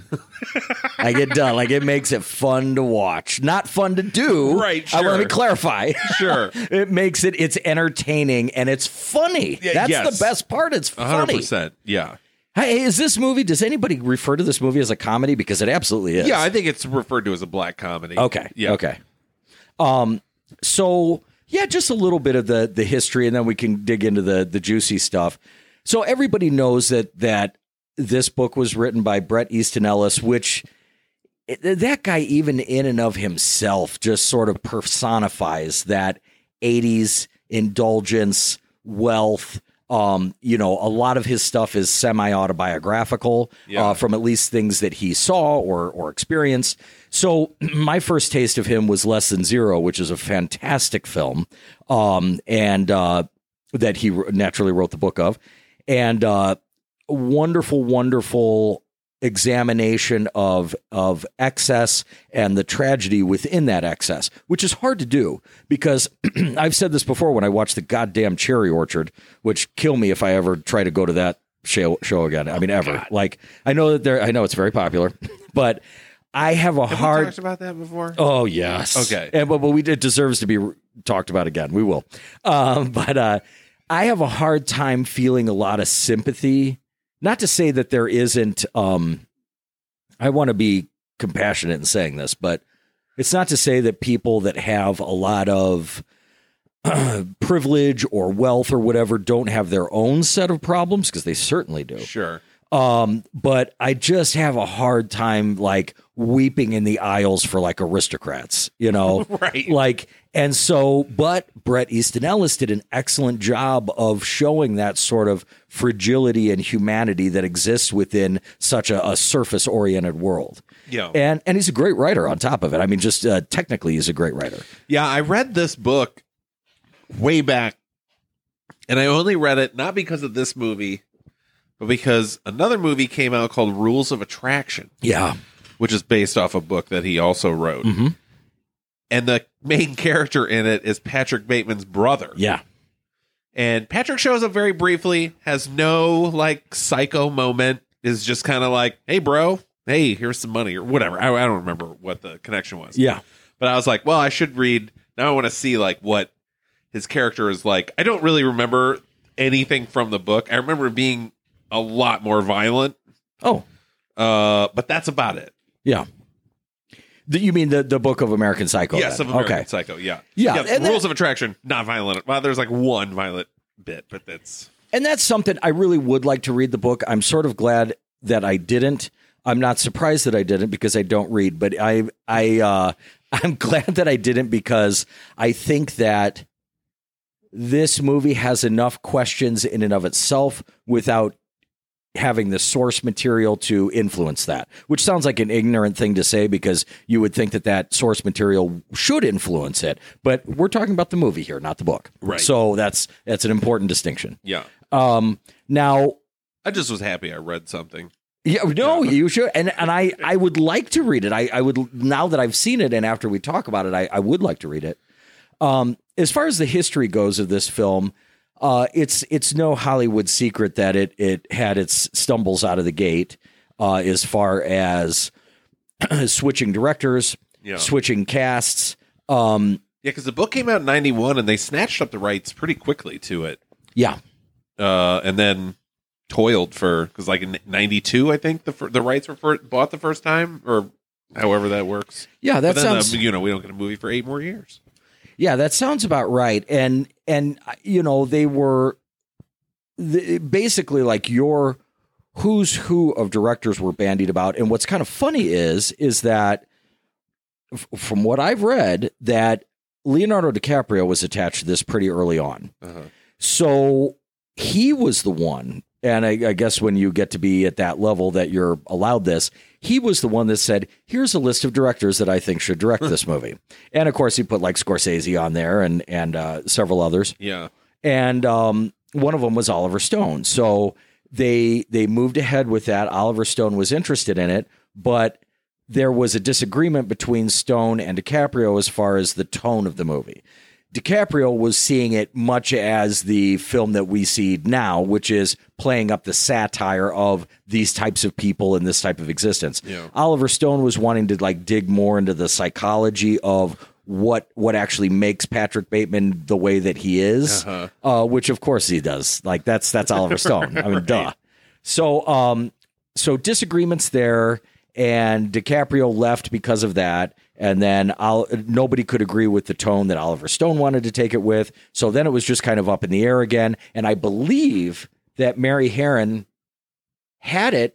I 0.99 1.13
get 1.13 1.31
done. 1.31 1.55
Like 1.55 1.71
it 1.71 1.85
makes 1.85 2.11
it 2.11 2.25
fun 2.25 2.75
to 2.75 2.83
watch, 2.83 3.41
not 3.41 3.69
fun 3.69 3.95
to 3.95 4.03
do. 4.03 4.61
Right, 4.61 4.93
I 4.93 5.03
want 5.03 5.23
to 5.23 5.29
clarify. 5.29 5.93
Sure. 6.17 6.51
it 6.55 6.91
makes 6.91 7.23
it. 7.23 7.39
It's 7.39 7.57
entertaining 7.65 8.51
and 8.51 8.69
it's 8.69 8.89
funny. 8.89 9.61
Yeah, 9.63 9.75
That's 9.75 9.91
yes. 9.91 10.19
the 10.19 10.25
best 10.25 10.49
part. 10.49 10.75
It's 10.75 10.89
funny. 10.89 11.35
100% 11.35 11.73
yeah 11.85 12.17
Hey, 12.59 12.81
is 12.81 12.97
this 12.97 13.17
movie? 13.17 13.45
Does 13.45 13.63
anybody 13.63 14.01
refer 14.01 14.35
to 14.35 14.43
this 14.43 14.61
movie 14.61 14.81
as 14.81 14.91
a 14.91 14.97
comedy? 14.97 15.37
Because 15.37 15.63
it 15.63 15.69
absolutely 15.69 16.17
is. 16.17 16.27
Yeah, 16.27 16.41
I 16.41 16.51
think 16.51 16.67
it's 16.67 16.85
referred 16.85 17.25
to 17.27 17.33
as 17.33 17.41
a 17.41 17.47
black 17.47 17.77
comedy. 17.77 18.19
Okay. 18.19 18.51
Yeah. 18.57 18.73
Okay. 18.73 18.99
Um. 19.79 20.21
So 20.63 21.23
yeah, 21.47 21.67
just 21.67 21.91
a 21.91 21.95
little 21.95 22.21
bit 22.21 22.37
of 22.37 22.47
the 22.47 22.71
the 22.73 22.85
history, 22.85 23.27
and 23.27 23.35
then 23.35 23.45
we 23.47 23.55
can 23.55 23.85
dig 23.85 24.05
into 24.05 24.23
the 24.23 24.45
the 24.45 24.61
juicy 24.61 24.99
stuff. 24.99 25.39
So 25.85 26.03
everybody 26.03 26.51
knows 26.51 26.89
that 26.89 27.19
that 27.19 27.57
this 27.97 28.29
book 28.29 28.57
was 28.57 28.77
written 28.77 29.03
by 29.03 29.21
Bret 29.21 29.51
Easton 29.51 29.85
Ellis, 29.87 30.23
which 30.23 30.65
that 31.63 32.03
guy, 32.03 32.19
even 32.21 32.61
in 32.61 32.85
and 32.87 33.01
of 33.01 33.17
himself, 33.17 33.99
just 34.01 34.27
sort 34.27 34.49
of 34.51 34.63
personifies 34.63 35.85
that 35.85 36.21
80s 36.63 37.27
indulgence, 37.49 38.59
wealth. 38.85 39.61
Um, 39.91 40.35
you 40.43 40.59
know, 40.59 40.79
a 40.79 40.89
lot 40.91 41.17
of 41.17 41.25
his 41.25 41.43
stuff 41.43 41.75
is 41.75 41.89
semi 41.89 42.31
autobiographical 42.35 43.51
Yeah. 43.67 43.87
uh, 43.87 43.95
from 43.95 44.13
at 44.13 44.21
least 44.21 44.51
things 44.51 44.81
that 44.81 44.93
he 44.95 45.15
saw 45.15 45.59
or 45.59 45.91
or 45.91 46.11
experienced. 46.11 46.79
So 47.11 47.55
my 47.75 48.01
first 48.01 48.33
taste 48.33 48.59
of 48.59 48.67
him 48.67 48.87
was 48.87 49.05
Less 49.05 49.29
Than 49.29 49.45
Zero, 49.45 49.79
which 49.81 50.01
is 50.01 50.11
a 50.11 50.17
fantastic 50.17 51.07
film, 51.07 51.47
um, 51.89 52.41
and 52.47 52.91
uh, 52.91 53.25
that 53.73 53.99
he 53.99 54.11
naturally 54.11 54.73
wrote 54.73 54.91
the 54.91 54.97
book 54.97 55.19
of, 55.19 55.39
and 55.87 56.25
uh, 56.25 56.57
wonderful, 57.09 57.85
wonderful 57.85 58.83
examination 59.21 60.29
of 60.35 60.77
of 60.93 61.27
excess 61.39 62.05
and 62.31 62.57
the 62.57 62.65
tragedy 62.65 63.23
within 63.23 63.67
that 63.67 63.85
excess, 63.85 64.31
which 64.47 64.63
is 64.63 64.75
hard 64.75 64.99
to 64.99 65.07
do 65.07 65.43
because 65.69 66.09
I've 66.57 66.75
said 66.77 66.93
this 66.93 67.05
before 67.05 67.33
when 67.33 67.45
I 67.45 67.49
watched 67.49 67.75
the 67.75 67.83
goddamn 67.83 68.37
Cherry 68.37 68.71
Orchard, 68.71 69.11
which 69.43 69.75
kill 69.77 69.97
me 69.97 70.11
if 70.11 70.23
I 70.23 70.33
ever 70.33 70.57
try 70.57 70.85
to 70.85 70.91
go 70.91 71.05
to 71.05 71.13
that 71.15 71.41
show 71.65 71.99
show 72.03 72.25
again. 72.25 72.49
I 72.49 72.59
mean, 72.59 72.71
ever. 72.71 73.07
Like 73.11 73.39
I 73.67 73.73
know 73.73 73.93
that 73.93 74.05
there, 74.05 74.23
I 74.23 74.31
know 74.31 74.45
it's 74.45 74.55
very 74.55 74.71
popular, 74.71 75.13
but 75.55 75.83
I 76.39 76.55
have 76.55 76.79
a 76.79 76.87
Have 76.87 76.91
we 76.91 76.97
hard. 76.97 77.25
talked 77.27 77.39
about 77.39 77.59
that 77.59 77.77
before? 77.79 78.15
Oh 78.17 78.45
yes. 78.45 79.11
Okay. 79.11 79.29
And 79.33 79.49
but, 79.49 79.59
but 79.59 79.71
we 79.71 79.83
it 79.83 80.01
deserves 80.01 80.39
to 80.41 80.47
be 80.47 80.57
re- 80.59 80.75
talked 81.05 81.31
about 81.31 81.47
again. 81.49 81.73
We 81.73 81.83
will. 81.83 82.05
Um, 82.45 82.91
but 82.93 83.17
uh, 83.17 83.41
I 83.91 84.05
have 84.05 84.21
a 84.21 84.29
hard 84.29 84.67
time 84.67 85.05
feeling 85.05 85.49
a 85.49 85.53
lot 85.53 85.81
of 85.81 85.89
sympathy. 85.89 86.79
Not 87.21 87.41
to 87.41 87.49
say 87.49 87.73
that 87.73 87.91
there 87.91 88.07
isn't. 88.07 88.65
Um, 88.75 89.27
I 90.21 90.31
want 90.31 90.49
to 90.49 90.55
be 90.55 90.87
compassionate 91.19 91.81
in 91.81 91.85
saying 91.85 92.17
this, 92.17 92.35
but 92.35 92.63
it's 93.17 93.33
not 93.33 93.49
to 93.49 93.57
say 93.57 93.81
that 93.81 94.01
people 94.01 94.43
that 94.43 94.57
have 94.57 95.01
a 95.01 95.05
lot 95.05 95.49
of 95.49 96.05
privilege 97.41 98.05
or 98.13 98.31
wealth 98.31 98.73
or 98.73 98.79
whatever 98.79 99.19
don't 99.19 99.49
have 99.49 99.71
their 99.71 99.93
own 99.93 100.23
set 100.23 100.51
of 100.53 100.61
problems 100.61 101.11
because 101.11 101.25
they 101.25 101.35
certainly 101.35 101.83
do. 101.83 101.99
Sure. 101.99 102.41
Um, 102.71 103.25
but 103.33 103.75
I 103.81 103.95
just 103.95 104.35
have 104.35 104.57
a 104.57 104.67
hard 104.67 105.11
time 105.11 105.57
like 105.57 105.97
weeping 106.19 106.73
in 106.73 106.83
the 106.85 106.99
aisles 106.99 107.45
for 107.45 107.61
like 107.61 107.81
aristocrats, 107.81 108.71
you 108.79 108.91
know? 108.93 109.25
Right. 109.41 109.69
Like, 109.69 110.09
and 110.35 110.55
so, 110.55 111.05
but 111.05 111.49
Bret 111.65 111.93
Easton 111.93 112.25
Ellis 112.25 112.57
did 112.57 112.71
an 112.71 112.83
excellent 112.91 113.39
job 113.39 113.91
of 113.97 114.25
showing 114.25 114.75
that 114.75 114.99
sort 114.99 115.29
of 115.29 115.45
fragility 115.69 116.51
and 116.51 116.61
humanity 116.61 117.29
that 117.31 117.45
exists 117.45 117.93
within 117.93 118.41
such 118.59 118.91
a, 118.91 119.07
a 119.09 119.17
surface 119.17 119.67
oriented 119.69 120.19
world. 120.21 120.61
Yeah. 120.91 121.11
And 121.15 121.41
and 121.47 121.57
he's 121.57 121.69
a 121.69 121.73
great 121.73 121.97
writer 121.97 122.27
on 122.27 122.39
top 122.39 122.63
of 122.65 122.75
it. 122.75 122.81
I 122.81 122.87
mean, 122.87 122.99
just 122.99 123.25
uh, 123.25 123.43
technically, 123.49 123.95
he's 123.95 124.09
a 124.09 124.13
great 124.13 124.35
writer. 124.35 124.63
Yeah, 124.89 125.07
I 125.07 125.21
read 125.21 125.55
this 125.55 125.77
book 125.77 126.23
way 127.19 127.41
back, 127.43 127.77
and 128.89 128.99
I 128.99 129.07
only 129.07 129.37
read 129.37 129.59
it 129.59 129.77
not 129.77 129.95
because 129.95 130.23
of 130.23 130.35
this 130.35 130.57
movie, 130.57 131.03
but 131.79 131.87
because 131.87 132.41
another 132.45 132.77
movie 132.77 133.07
came 133.07 133.33
out 133.35 133.51
called 133.51 133.75
Rules 133.77 134.11
of 134.11 134.21
Attraction, 134.21 134.91
Yeah. 135.01 135.35
Which 135.79 135.93
is 135.93 136.03
based 136.03 136.37
off 136.37 136.55
a 136.55 136.61
book 136.61 136.89
that 136.91 137.05
he 137.05 137.19
also 137.19 137.51
wrote. 137.51 137.85
Mhm. 137.85 138.15
And 139.11 139.27
the 139.27 139.45
main 139.63 139.95
character 139.97 140.47
in 140.47 140.67
it 140.67 140.85
is 140.85 140.99
Patrick 141.01 141.47
Bateman's 141.47 141.85
brother. 141.87 142.33
Yeah. 142.37 142.61
And 143.55 143.89
Patrick 143.89 144.19
shows 144.19 144.43
up 144.43 144.53
very 144.53 144.73
briefly, 144.73 145.33
has 145.45 145.69
no 145.69 146.21
like 146.21 146.75
psycho 146.75 147.31
moment, 147.31 147.81
is 148.03 148.25
just 148.25 148.45
kind 148.45 148.63
of 148.63 148.71
like, 148.71 148.99
hey, 149.07 149.19
bro, 149.19 149.61
hey, 149.87 150.15
here's 150.15 150.39
some 150.39 150.51
money 150.51 150.77
or 150.77 150.85
whatever. 150.85 151.21
I, 151.21 151.29
I 151.35 151.47
don't 151.47 151.57
remember 151.61 151.87
what 151.87 152.21
the 152.23 152.39
connection 152.41 152.79
was. 152.79 152.97
Yeah. 152.99 153.21
But 153.59 153.69
I 153.69 153.75
was 153.77 153.87
like, 153.87 154.05
well, 154.05 154.21
I 154.21 154.29
should 154.29 154.57
read. 154.57 154.93
Now 155.17 155.29
I 155.29 155.31
want 155.33 155.47
to 155.47 155.51
see 155.51 155.79
like 155.79 155.99
what 156.01 156.31
his 156.93 157.07
character 157.07 157.51
is 157.51 157.65
like. 157.65 157.91
I 157.99 158.03
don't 158.05 158.23
really 158.23 158.45
remember 158.45 159.01
anything 159.37 159.87
from 159.87 160.11
the 160.11 160.19
book. 160.21 160.53
I 160.53 160.57
remember 160.57 160.91
being 160.91 161.33
a 161.71 161.81
lot 161.81 162.23
more 162.23 162.41
violent, 162.43 162.97
Oh, 163.43 163.65
uh, 164.17 164.69
but 164.75 164.87
that's 164.89 165.09
about 165.09 165.37
it. 165.37 165.53
Yeah. 165.89 166.05
The, 167.27 167.41
you 167.41 167.53
mean 167.53 167.71
the, 167.71 167.83
the 167.83 167.99
book 167.99 168.21
of 168.21 168.33
American 168.33 168.69
Psycho? 168.69 168.99
yes, 168.99 169.19
then? 169.19 169.27
of 169.27 169.33
American 169.33 169.57
okay. 169.59 169.65
Psycho. 169.67 169.97
Yeah, 169.97 170.21
Yeah, 170.35 170.65
and 170.77 170.85
Rules 170.87 171.05
of 171.05 171.11
Attraction, 171.11 171.57
not 171.65 171.87
violent. 171.87 172.27
Well, 172.27 172.41
there's 172.41 172.59
like 172.59 172.71
one 172.71 173.15
violent 173.15 173.49
bit, 173.83 174.05
but 174.11 174.27
that's 174.27 174.69
And 174.93 175.05
that's 175.05 175.23
something 175.23 175.59
I 175.63 175.69
really 175.69 175.99
would 175.99 176.27
like 176.27 176.43
to 176.43 176.53
read 176.53 176.73
the 176.73 176.79
book. 176.79 177.03
I'm 177.07 177.23
sort 177.23 177.47
of 177.47 177.57
glad 177.57 177.95
that 178.23 178.45
I 178.45 178.59
didn't. 178.59 179.11
I'm 179.47 179.61
not 179.61 179.79
surprised 179.79 180.27
that 180.27 180.35
I 180.35 180.43
didn't 180.43 180.69
because 180.69 180.95
I 180.95 181.03
don't 181.03 181.31
read, 181.31 181.59
but 181.59 181.79
I 181.81 182.05
I 182.27 182.61
uh 182.61 182.93
I'm 183.33 183.55
glad 183.55 183.87
that 183.87 184.09
I 184.09 184.17
didn't 184.17 184.49
because 184.49 185.07
I 185.37 185.53
think 185.53 185.97
that 185.97 186.45
this 187.51 188.03
movie 188.03 188.35
has 188.35 188.63
enough 188.63 189.01
questions 189.01 189.65
in 189.65 189.83
and 189.83 189.93
of 189.93 190.05
itself 190.05 190.63
without 190.87 191.35
having 192.19 192.51
the 192.51 192.59
source 192.59 193.03
material 193.03 193.57
to 193.57 193.91
influence 193.95 194.45
that, 194.45 194.69
which 194.89 195.03
sounds 195.03 195.25
like 195.25 195.41
an 195.41 195.51
ignorant 195.51 195.97
thing 195.97 196.15
to 196.17 196.25
say 196.25 196.47
because 196.47 196.85
you 197.07 197.21
would 197.21 197.35
think 197.35 197.53
that 197.53 197.65
that 197.65 197.95
source 197.95 198.25
material 198.25 198.83
should 198.93 199.25
influence 199.25 199.83
it. 199.83 199.99
But 200.23 200.47
we're 200.47 200.69
talking 200.69 200.93
about 200.93 201.11
the 201.11 201.17
movie 201.17 201.43
here, 201.43 201.61
not 201.61 201.79
the 201.79 201.85
book. 201.85 202.11
Right. 202.21 202.41
So 202.41 202.77
that's 202.77 203.09
that's 203.25 203.45
an 203.45 203.51
important 203.51 203.89
distinction. 203.89 204.39
yeah. 204.43 204.65
Um, 204.91 205.39
now, 205.69 206.15
I 206.65 206.71
just 206.71 206.91
was 206.91 207.01
happy 207.01 207.33
I 207.33 207.37
read 207.37 207.69
something. 207.69 208.11
yeah, 208.45 208.63
no, 208.63 209.03
you 209.03 209.29
should, 209.29 209.51
and 209.55 209.71
and 209.79 209.91
I 209.91 210.13
I 210.25 210.37
would 210.37 210.57
like 210.59 210.91
to 210.91 211.03
read 211.03 211.25
it. 211.25 211.33
I 211.33 211.49
I 211.53 211.61
would 211.61 211.93
now 211.95 212.29
that 212.29 212.41
I've 212.41 212.57
seen 212.57 212.81
it, 212.81 212.93
and 212.95 213.05
after 213.05 213.29
we 213.29 213.39
talk 213.39 213.69
about 213.69 213.87
it, 213.87 213.95
I 213.95 214.09
I 214.11 214.21
would 214.21 214.43
like 214.43 214.61
to 214.61 214.69
read 214.69 214.85
it. 214.85 214.99
Um, 215.61 215.97
as 216.17 216.31
far 216.31 216.47
as 216.47 216.59
the 216.59 216.67
history 216.67 217.09
goes 217.09 217.39
of 217.39 217.49
this 217.49 217.69
film, 217.69 218.13
uh, 218.61 218.87
it's 218.95 219.25
it's 219.31 219.55
no 219.55 219.75
Hollywood 219.75 220.29
secret 220.29 220.75
that 220.77 220.97
it 220.97 221.15
it 221.19 221.51
had 221.53 221.79
its 221.79 222.09
stumbles 222.13 222.65
out 222.65 222.79
of 222.79 222.85
the 222.85 222.93
gate, 222.93 223.37
uh, 223.79 223.97
as 223.97 224.25
far 224.25 224.63
as 224.63 225.31
switching 226.27 226.73
directors, 226.73 227.37
Yeah. 227.63 227.77
switching 227.77 228.25
casts. 228.25 228.97
Um, 229.29 229.81
Yeah, 230.03 230.11
because 230.11 230.25
the 230.25 230.33
book 230.33 230.51
came 230.53 230.69
out 230.69 230.81
in 230.81 230.87
'91, 230.87 231.39
and 231.39 231.49
they 231.49 231.57
snatched 231.57 232.01
up 232.01 232.11
the 232.11 232.19
rights 232.19 232.53
pretty 232.53 232.75
quickly 232.75 233.19
to 233.21 233.45
it, 233.45 233.61
yeah, 233.95 234.19
uh, 234.79 235.21
and 235.25 235.39
then 235.39 235.75
toiled 236.29 236.75
for 236.75 237.07
because 237.07 237.27
like 237.29 237.43
in 237.43 237.59
'92, 237.67 238.33
I 238.33 238.37
think 238.37 238.65
the 238.65 238.73
the 238.91 239.03
rights 239.03 239.29
were 239.29 239.37
for, 239.37 239.59
bought 239.59 239.91
the 239.91 239.99
first 239.99 240.23
time, 240.23 240.63
or 240.65 240.91
however 241.37 241.69
that 241.69 241.87
works. 241.87 242.27
yeah, 242.41 242.61
that 242.61 242.75
but 242.75 242.83
then 242.83 242.85
sounds 242.95 243.11
the, 243.13 243.19
you 243.19 243.31
know 243.31 243.41
we 243.41 243.51
don't 243.51 243.61
get 243.61 243.71
a 243.71 243.75
movie 243.75 243.97
for 243.97 244.11
eight 244.11 244.25
more 244.25 244.41
years. 244.41 244.81
Yeah, 245.39 245.57
that 245.57 245.73
sounds 245.73 246.05
about 246.05 246.31
right. 246.31 246.65
And 246.69 247.09
and 247.27 247.59
you 247.83 248.03
know 248.03 248.27
they 248.27 248.45
were 248.45 248.99
the, 249.97 250.39
basically 250.39 251.03
like 251.03 251.31
your 251.31 251.79
who's 252.35 252.75
who 252.75 253.13
of 253.13 253.31
directors 253.31 253.81
were 253.81 253.93
bandied 253.93 254.29
about. 254.29 254.57
And 254.59 254.69
what's 254.69 254.85
kind 254.85 255.01
of 255.01 255.09
funny 255.09 255.49
is 255.49 255.93
is 255.93 256.21
that 256.23 256.67
f- 257.73 257.87
from 257.97 258.25
what 258.25 258.41
I've 258.41 258.63
read 258.63 259.13
that 259.21 259.65
Leonardo 260.05 260.51
DiCaprio 260.51 261.07
was 261.07 261.23
attached 261.23 261.61
to 261.61 261.67
this 261.67 261.83
pretty 261.83 262.11
early 262.11 262.39
on. 262.39 262.73
Uh-huh. 262.83 263.03
So 263.39 264.17
he 264.57 264.93
was 264.93 265.23
the 265.23 265.31
one, 265.31 265.85
and 266.03 266.27
I, 266.27 266.31
I 266.31 266.53
guess 266.53 266.81
when 266.81 266.97
you 266.97 267.13
get 267.13 267.31
to 267.33 267.39
be 267.39 267.67
at 267.67 267.77
that 267.77 268.01
level 268.01 268.33
that 268.33 268.51
you're 268.51 268.81
allowed 268.89 269.25
this, 269.25 269.51
he 269.81 269.99
was 269.99 270.21
the 270.21 270.29
one 270.29 270.47
that 270.49 270.57
said, 270.57 270.89
"Here's 271.07 271.35
a 271.35 271.39
list 271.39 271.65
of 271.65 271.73
directors 271.73 272.19
that 272.19 272.29
I 272.29 272.41
think 272.41 272.61
should 272.61 272.79
direct 272.79 273.05
this 273.05 273.27
movie." 273.27 273.59
And 273.93 274.09
of 274.09 274.15
course, 274.15 274.37
he 274.37 274.43
put 274.43 274.61
like 274.61 274.77
Scorsese 274.77 275.41
on 275.41 275.53
there 275.53 275.83
and 275.83 276.03
and 276.09 276.35
uh, 276.37 276.67
several 276.67 277.01
others, 277.01 277.35
Yeah, 277.39 277.69
and 278.03 278.45
um, 278.45 278.93
one 279.13 279.35
of 279.35 279.41
them 279.41 279.55
was 279.55 279.69
Oliver 279.69 280.01
Stone. 280.01 280.45
So 280.45 280.95
they 281.31 281.85
they 281.91 282.07
moved 282.07 282.37
ahead 282.37 282.69
with 282.69 282.87
that. 282.87 283.09
Oliver 283.09 283.45
Stone 283.45 283.77
was 283.77 283.93
interested 283.93 284.39
in 284.39 284.51
it, 284.51 284.69
but 284.97 285.43
there 285.89 286.13
was 286.13 286.35
a 286.35 286.41
disagreement 286.41 287.09
between 287.09 287.49
Stone 287.49 288.01
and 288.01 288.19
DiCaprio 288.19 288.79
as 288.79 288.89
far 288.89 289.17
as 289.17 289.35
the 289.35 289.45
tone 289.45 289.87
of 289.87 289.97
the 289.97 290.05
movie. 290.05 290.43
DiCaprio 290.95 291.55
was 291.57 291.77
seeing 291.77 292.13
it 292.13 292.35
much 292.35 292.73
as 292.73 293.23
the 293.25 293.59
film 293.59 293.93
that 293.93 294.05
we 294.05 294.25
see 294.25 294.59
now, 294.65 295.01
which 295.01 295.31
is 295.31 295.57
playing 295.77 296.11
up 296.11 296.25
the 296.25 296.33
satire 296.33 297.13
of 297.13 297.47
these 297.67 297.93
types 297.93 298.25
of 298.25 298.35
people 298.37 298.75
and 298.75 298.87
this 298.87 299.01
type 299.03 299.21
of 299.21 299.29
existence. 299.29 299.83
Yeah. 299.85 300.09
Oliver 300.15 300.49
Stone 300.49 300.83
was 300.83 300.97
wanting 300.97 301.27
to 301.29 301.37
like 301.43 301.65
dig 301.67 301.89
more 301.91 302.19
into 302.19 302.33
the 302.33 302.49
psychology 302.49 303.39
of 303.41 303.77
what 304.07 304.49
what 304.55 304.75
actually 304.75 305.11
makes 305.11 305.45
Patrick 305.45 305.91
Bateman 305.91 306.43
the 306.47 306.57
way 306.57 306.79
that 306.79 306.97
he 306.97 307.21
is, 307.21 307.67
Uh-huh. 307.67 307.89
uh, 308.23 308.25
which 308.25 308.49
of 308.49 308.61
course 308.61 308.89
he 308.89 309.01
does. 309.03 309.43
Like 309.45 309.65
that's 309.65 309.93
that's 309.93 310.11
Oliver 310.11 310.39
Stone. 310.39 310.79
I 310.79 310.89
mean, 310.89 311.05
duh. 311.05 311.33
So 311.83 312.27
um, 312.27 312.73
so 313.15 313.37
disagreements 313.37 314.09
there, 314.09 314.63
and 314.99 315.53
DiCaprio 315.53 316.13
left 316.13 316.51
because 316.51 316.83
of 316.83 316.95
that. 316.95 317.39
And 317.57 317.81
then 317.81 318.13
I'll, 318.19 318.47
nobody 318.67 319.05
could 319.05 319.23
agree 319.23 319.47
with 319.47 319.67
the 319.67 319.75
tone 319.75 320.09
that 320.09 320.19
Oliver 320.19 320.49
Stone 320.49 320.79
wanted 320.79 321.05
to 321.05 321.13
take 321.13 321.33
it 321.33 321.43
with. 321.43 321.73
So 321.93 322.11
then 322.11 322.27
it 322.27 322.31
was 322.31 322.45
just 322.45 322.63
kind 322.65 322.79
of 322.79 322.89
up 322.89 323.05
in 323.05 323.11
the 323.11 323.25
air 323.25 323.41
again. 323.41 323.77
And 323.95 324.07
I 324.07 324.15
believe 324.15 325.09
that 325.37 325.57
Mary 325.57 325.89
Harron 325.89 326.47
had 327.39 327.75
it 327.75 327.95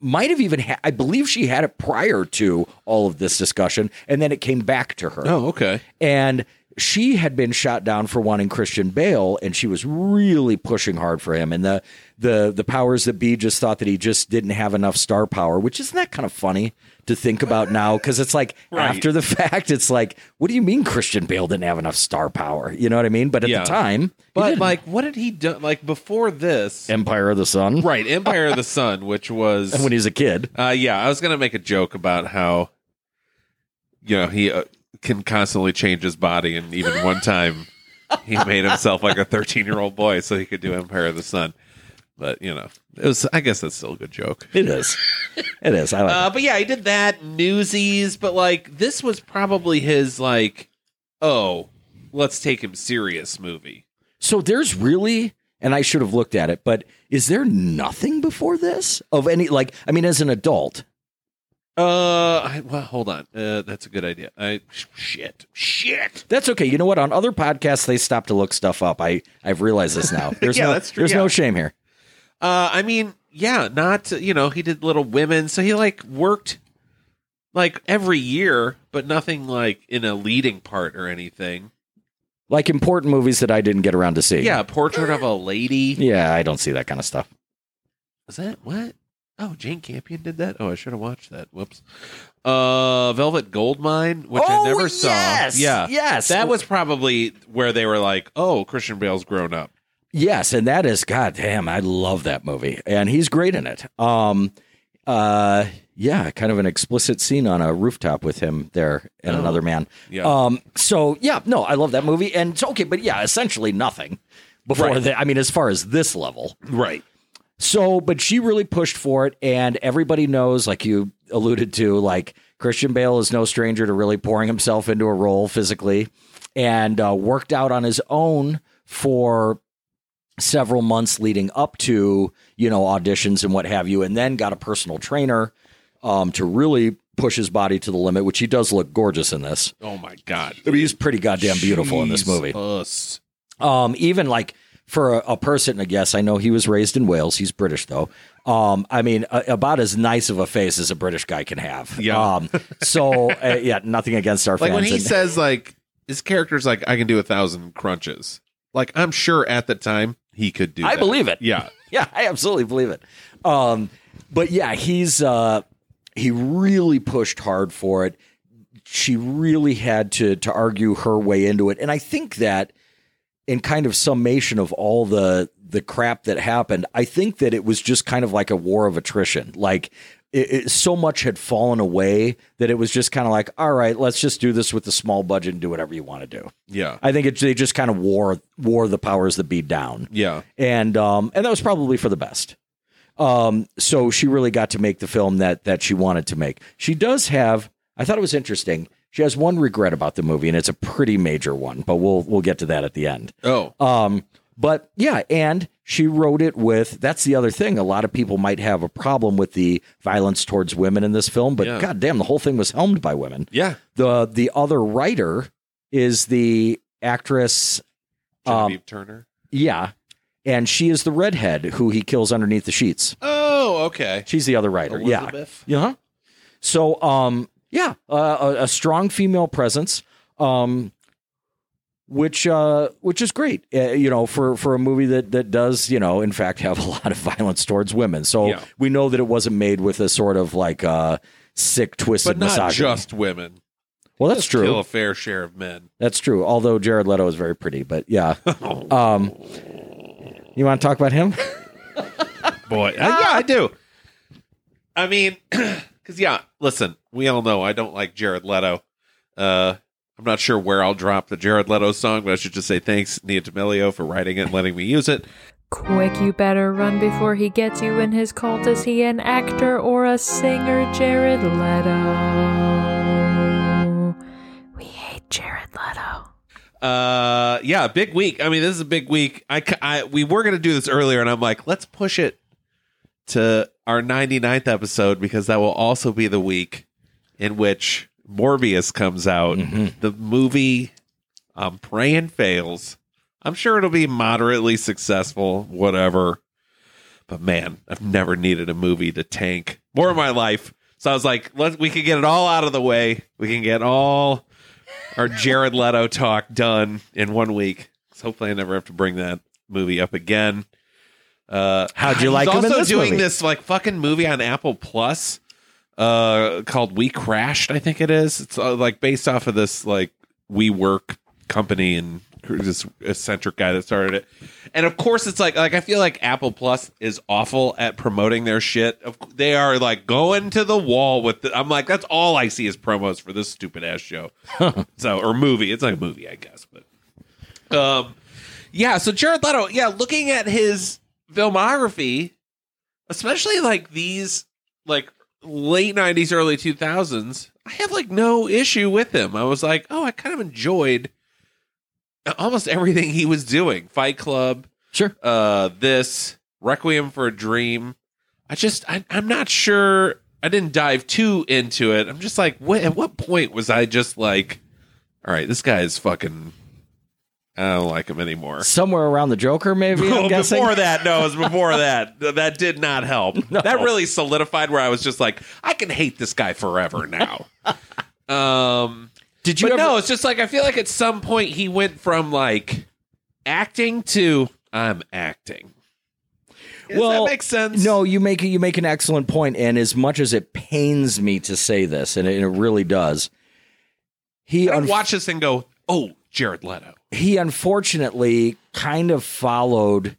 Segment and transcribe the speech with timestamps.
[0.00, 3.88] might have even ha- I believe she had it prior to all of this discussion
[4.08, 5.22] and then it came back to her.
[5.24, 5.80] Oh, okay.
[6.00, 6.44] And
[6.78, 11.20] she had been shot down for wanting Christian Bale, and she was really pushing hard
[11.20, 11.52] for him.
[11.52, 11.82] And the
[12.18, 15.58] the the powers that be just thought that he just didn't have enough star power,
[15.58, 16.72] which isn't that kind of funny
[17.06, 17.96] to think about now?
[17.98, 18.88] Because it's like Right.
[18.88, 22.30] after the fact, it's like, what do you mean Christian Bale didn't have enough star
[22.30, 22.72] power?
[22.72, 23.28] You know what I mean?
[23.30, 23.60] But at Yeah.
[23.64, 25.58] the time, But like, what did he do?
[25.58, 28.06] Like before this, Empire of the Sun, right?
[28.06, 30.48] Empire of the Sun, which was when he was a kid.
[30.58, 32.70] Uh, yeah, I was gonna make a joke about how,
[34.04, 34.64] you know, he uh,
[35.00, 37.66] can constantly change his body, and even one time
[38.24, 41.54] he made himself like a thirteen-year-old boy so he could do Empire of the Sun.
[42.18, 43.26] But you know, it was.
[43.32, 44.46] I guess that's still a good joke.
[44.52, 44.96] It is.
[45.36, 45.92] It is.
[45.92, 46.12] I like.
[46.12, 50.68] Uh, but yeah, he did that Newsies, but like this was probably his like,
[51.20, 51.70] oh,
[52.12, 53.86] let's take him serious movie.
[54.20, 58.56] So there's really, and I should have looked at it, but is there nothing before
[58.56, 59.74] this of any like?
[59.88, 60.84] I mean, as an adult,
[61.76, 63.26] Uh, I, well, hold on.
[63.34, 64.30] Uh, that's a good idea.
[64.36, 64.60] I
[64.94, 66.24] shit, shit.
[66.28, 66.66] that's okay.
[66.66, 66.98] You know what?
[66.98, 69.00] On other podcasts, they stop to look stuff up.
[69.00, 70.30] I I've realized this now.
[70.40, 71.16] There's Yeah, no that's true, there's yeah.
[71.18, 71.72] no shame here.
[72.42, 76.58] Uh, I mean, yeah, not you know he did Little Women, so he like worked
[77.54, 81.70] like every year, but nothing like in a leading part or anything.
[82.50, 84.40] Like important movies that I didn't get around to see.
[84.42, 85.96] Yeah, Portrait of a Lady.
[85.98, 86.34] yeah.
[86.34, 87.26] I don't see that kind of stuff.
[88.26, 88.94] Was that what?
[89.42, 90.56] Oh, Jane Campion did that.
[90.60, 91.48] Oh, I should have watched that.
[91.50, 91.82] Whoops.
[92.44, 95.08] Uh, Velvet Goldmine, which I Oh, never saw.
[95.08, 96.28] yes, Yeah, yes.
[96.28, 99.70] that was probably where they were like, "Oh, Christian Bale's grown up."
[100.12, 102.80] Yes, and that is god damn, I love that movie.
[102.86, 103.84] And he's great in it.
[103.98, 104.52] Um
[105.06, 109.40] uh yeah, kind of an explicit scene on a rooftop with him there and Oh.
[109.40, 109.86] another man.
[110.10, 110.24] Yeah.
[110.24, 114.18] Um so yeah, no, I love that movie and it's okay, but yeah, essentially nothing
[114.66, 115.02] before Right.
[115.02, 115.18] that.
[115.18, 116.56] I mean as far as this level.
[116.68, 117.02] Right.
[117.58, 122.34] So, but she really pushed for it, and everybody knows, like you alluded to, like
[122.58, 126.08] Christian Bale is no stranger to really pouring himself into a role physically,
[126.56, 129.60] and uh, worked out on his own for
[130.40, 134.52] several months leading up to you know auditions and what have you, and then got
[134.52, 135.52] a personal trainer
[136.02, 139.42] um, to really push his body to the limit, which he does look gorgeous in
[139.42, 139.72] this.
[139.80, 140.54] Oh my god.
[140.66, 142.52] I mean, he's pretty goddamn beautiful in this movie.
[142.52, 143.20] Jesus.
[143.60, 144.54] Um, even like
[144.92, 147.36] for a, a person, I guess I know he was raised in Wales.
[147.38, 148.10] He's British though.
[148.44, 151.56] Um, I mean, a, about as nice of a face as a British guy can
[151.56, 151.98] have.
[151.98, 152.20] Yeah.
[152.34, 152.50] Um,
[152.82, 154.70] so uh, yeah, nothing against our Like fans.
[154.70, 155.74] Like when he And- says like
[156.06, 158.42] his character's like, "I can do a thousand crunches."
[158.74, 160.84] Like I'm sure at the time he could do.
[160.84, 160.98] I that.
[160.98, 161.38] believe it.
[161.40, 161.70] Yeah.
[161.90, 163.02] yeah, I absolutely believe it.
[163.46, 163.88] Um,
[164.30, 165.62] but yeah, he's uh,
[166.14, 168.16] he really pushed hard for it.
[168.84, 172.74] She really had to to argue her way into it, and I think that
[173.52, 177.64] in kind of summation of all the the crap that happened, I think that it
[177.64, 179.52] was just kind of like a war of attrition.
[179.54, 179.90] Like
[180.32, 183.72] it, it, so much had fallen away that it was just kind of like, all
[183.72, 186.26] right, let's just do this with a small budget and do whatever you want to
[186.26, 186.48] do.
[186.68, 186.98] Yeah.
[187.02, 190.42] I think it, they just kind of wore wore the powers that be down Yeah.
[190.58, 192.56] and um, and that was probably for the best.
[193.18, 196.60] Um, so she really got to make the film that that she wanted to make.
[196.76, 197.70] She does have.
[197.96, 198.88] I thought it was interesting.
[199.12, 202.22] She has one regret about the movie, and it's a pretty major one, but we'll
[202.22, 203.32] we'll get to that at the end.
[203.44, 203.74] Oh.
[203.78, 204.24] Um,
[204.58, 207.00] but yeah, and she wrote it with.
[207.00, 207.78] That's the other thing.
[207.78, 211.28] A lot of people might have a problem with the violence towards women in this
[211.28, 211.80] film, but Yeah.
[211.80, 213.48] god damn, the whole thing was helmed by women.
[213.52, 213.74] Yeah.
[213.96, 215.48] The the other writer
[215.90, 217.80] is the actress
[218.46, 219.26] Um, Turner.
[219.50, 219.90] yeah.
[220.44, 223.14] And she is the redhead who he kills underneath the sheets.
[223.22, 224.24] Oh, okay.
[224.26, 224.98] She's the other writer.
[224.98, 225.62] Elizabeth?
[225.66, 225.80] Yeah.
[225.88, 225.94] Yeah.
[226.60, 230.02] So, um, yeah, uh, a, a strong female presence,
[230.38, 230.92] um,
[232.06, 233.64] which uh, which is great.
[233.74, 236.78] Uh, you know, for for a movie that that does, you know, in fact, have
[236.78, 238.24] a lot of violence towards women.
[238.24, 238.60] So Yeah.
[238.78, 241.18] we know that it wasn't made with a sort of like uh,
[241.54, 242.74] sick, twisted But not misogyny.
[242.76, 243.60] just women.
[244.18, 244.76] well, that's true.
[244.76, 245.88] A fair share of men.
[245.98, 246.44] That's true.
[246.44, 248.34] Although Jared Leto is very pretty, but yeah.
[248.90, 249.32] Um,
[250.54, 251.32] you want to talk about him?
[252.68, 253.70] Boy, yeah, I do.
[254.94, 258.82] I mean, because yeah, listen, we all know I don't like Jared Leto.
[259.36, 259.74] Uh,
[260.18, 262.78] I'm not sure where I'll drop the Jared Leto song, but I should just say
[262.78, 265.26] thanks, Nia D'Amelio, for writing it and letting me use it.
[265.70, 268.66] Quick, you better run before he gets you in his cult.
[268.66, 270.90] Is he an actor or a singer?
[270.94, 271.52] Jared Leto.
[274.76, 276.28] We hate Jared Leto.
[276.86, 278.42] Uh, yeah, big week.
[278.42, 279.44] I mean, this is a big week.
[279.48, 282.38] I, c- I- we were gonna do this earlier, and I'm like, let's push it
[283.28, 286.86] to our 99th episode because that will also be the week
[287.38, 289.58] in which Morbius comes out.
[289.58, 290.00] Mm-hmm.
[290.00, 290.92] The movie,
[291.54, 292.96] um, I'm praying fails.
[293.42, 296.40] I'm sure it'll be moderately successful, whatever.
[297.26, 300.72] But man, I've never needed a movie to tank more in my life.
[300.98, 303.22] So I was like, let we can get it all out of the way.
[303.38, 304.46] We can get all
[305.16, 307.90] our Jared Leto talk done in one week.
[308.14, 310.64] So hopefully, I never have to bring that movie up again.
[311.52, 313.22] Uh, How'd you like him in also this doing movie?
[313.22, 315.38] this like fucking movie on Apple Plus
[315.98, 318.40] uh called We Crashed, I think it is.
[318.40, 320.10] It's uh, like based off of this like
[320.48, 324.28] We Work company and this eccentric guy that started it.
[324.74, 328.44] And of course it's like like I feel like Apple Plus is awful at promoting
[328.44, 329.00] their shit.
[329.36, 332.66] They are like going to the wall with the, I'm like that's all I see
[332.66, 334.30] is promos for this stupid ass show.
[334.96, 335.70] so or movie.
[335.70, 338.14] It's like a movie, I guess, but um
[338.72, 340.98] yeah, so Jared Leto, yeah, looking at his
[341.32, 342.32] filmography,
[343.08, 344.46] especially like these
[344.86, 345.12] like
[345.44, 349.34] late 90s early 2000s i have like no issue with him.
[349.34, 351.10] I was like oh i kind of enjoyed
[352.38, 353.88] almost everything he was doing.
[353.88, 355.16] Fight club Sure.
[355.22, 357.96] uh this requiem for a dream.
[358.48, 362.08] I just I, i'm not sure i didn't dive too into it.
[362.08, 364.60] I'm just like what, at what point was i just like
[365.26, 366.52] all right this guy is fucking
[367.56, 370.02] i don't like him anymore Somewhere around the Joker, maybe.
[370.10, 372.18] Well, before that, no, it was before that.
[372.20, 373.36] That did not help.
[373.50, 377.46] That really solidified where I was just like, I can hate this guy forever now.
[378.34, 379.10] um,
[379.42, 379.82] Did you but ever?
[379.90, 382.86] no, it's just like I feel like at some point he went from like
[383.44, 385.74] acting to I'm acting.
[386.88, 387.84] Does Well, that make sense?
[387.84, 391.40] No, you make you make an excellent point, and as much as it pains me
[391.40, 393.28] to say this, and it, and it really does,
[394.44, 396.94] he I un- watch this and go, oh, Jared Leto.
[397.12, 400.16] He unfortunately kind of followed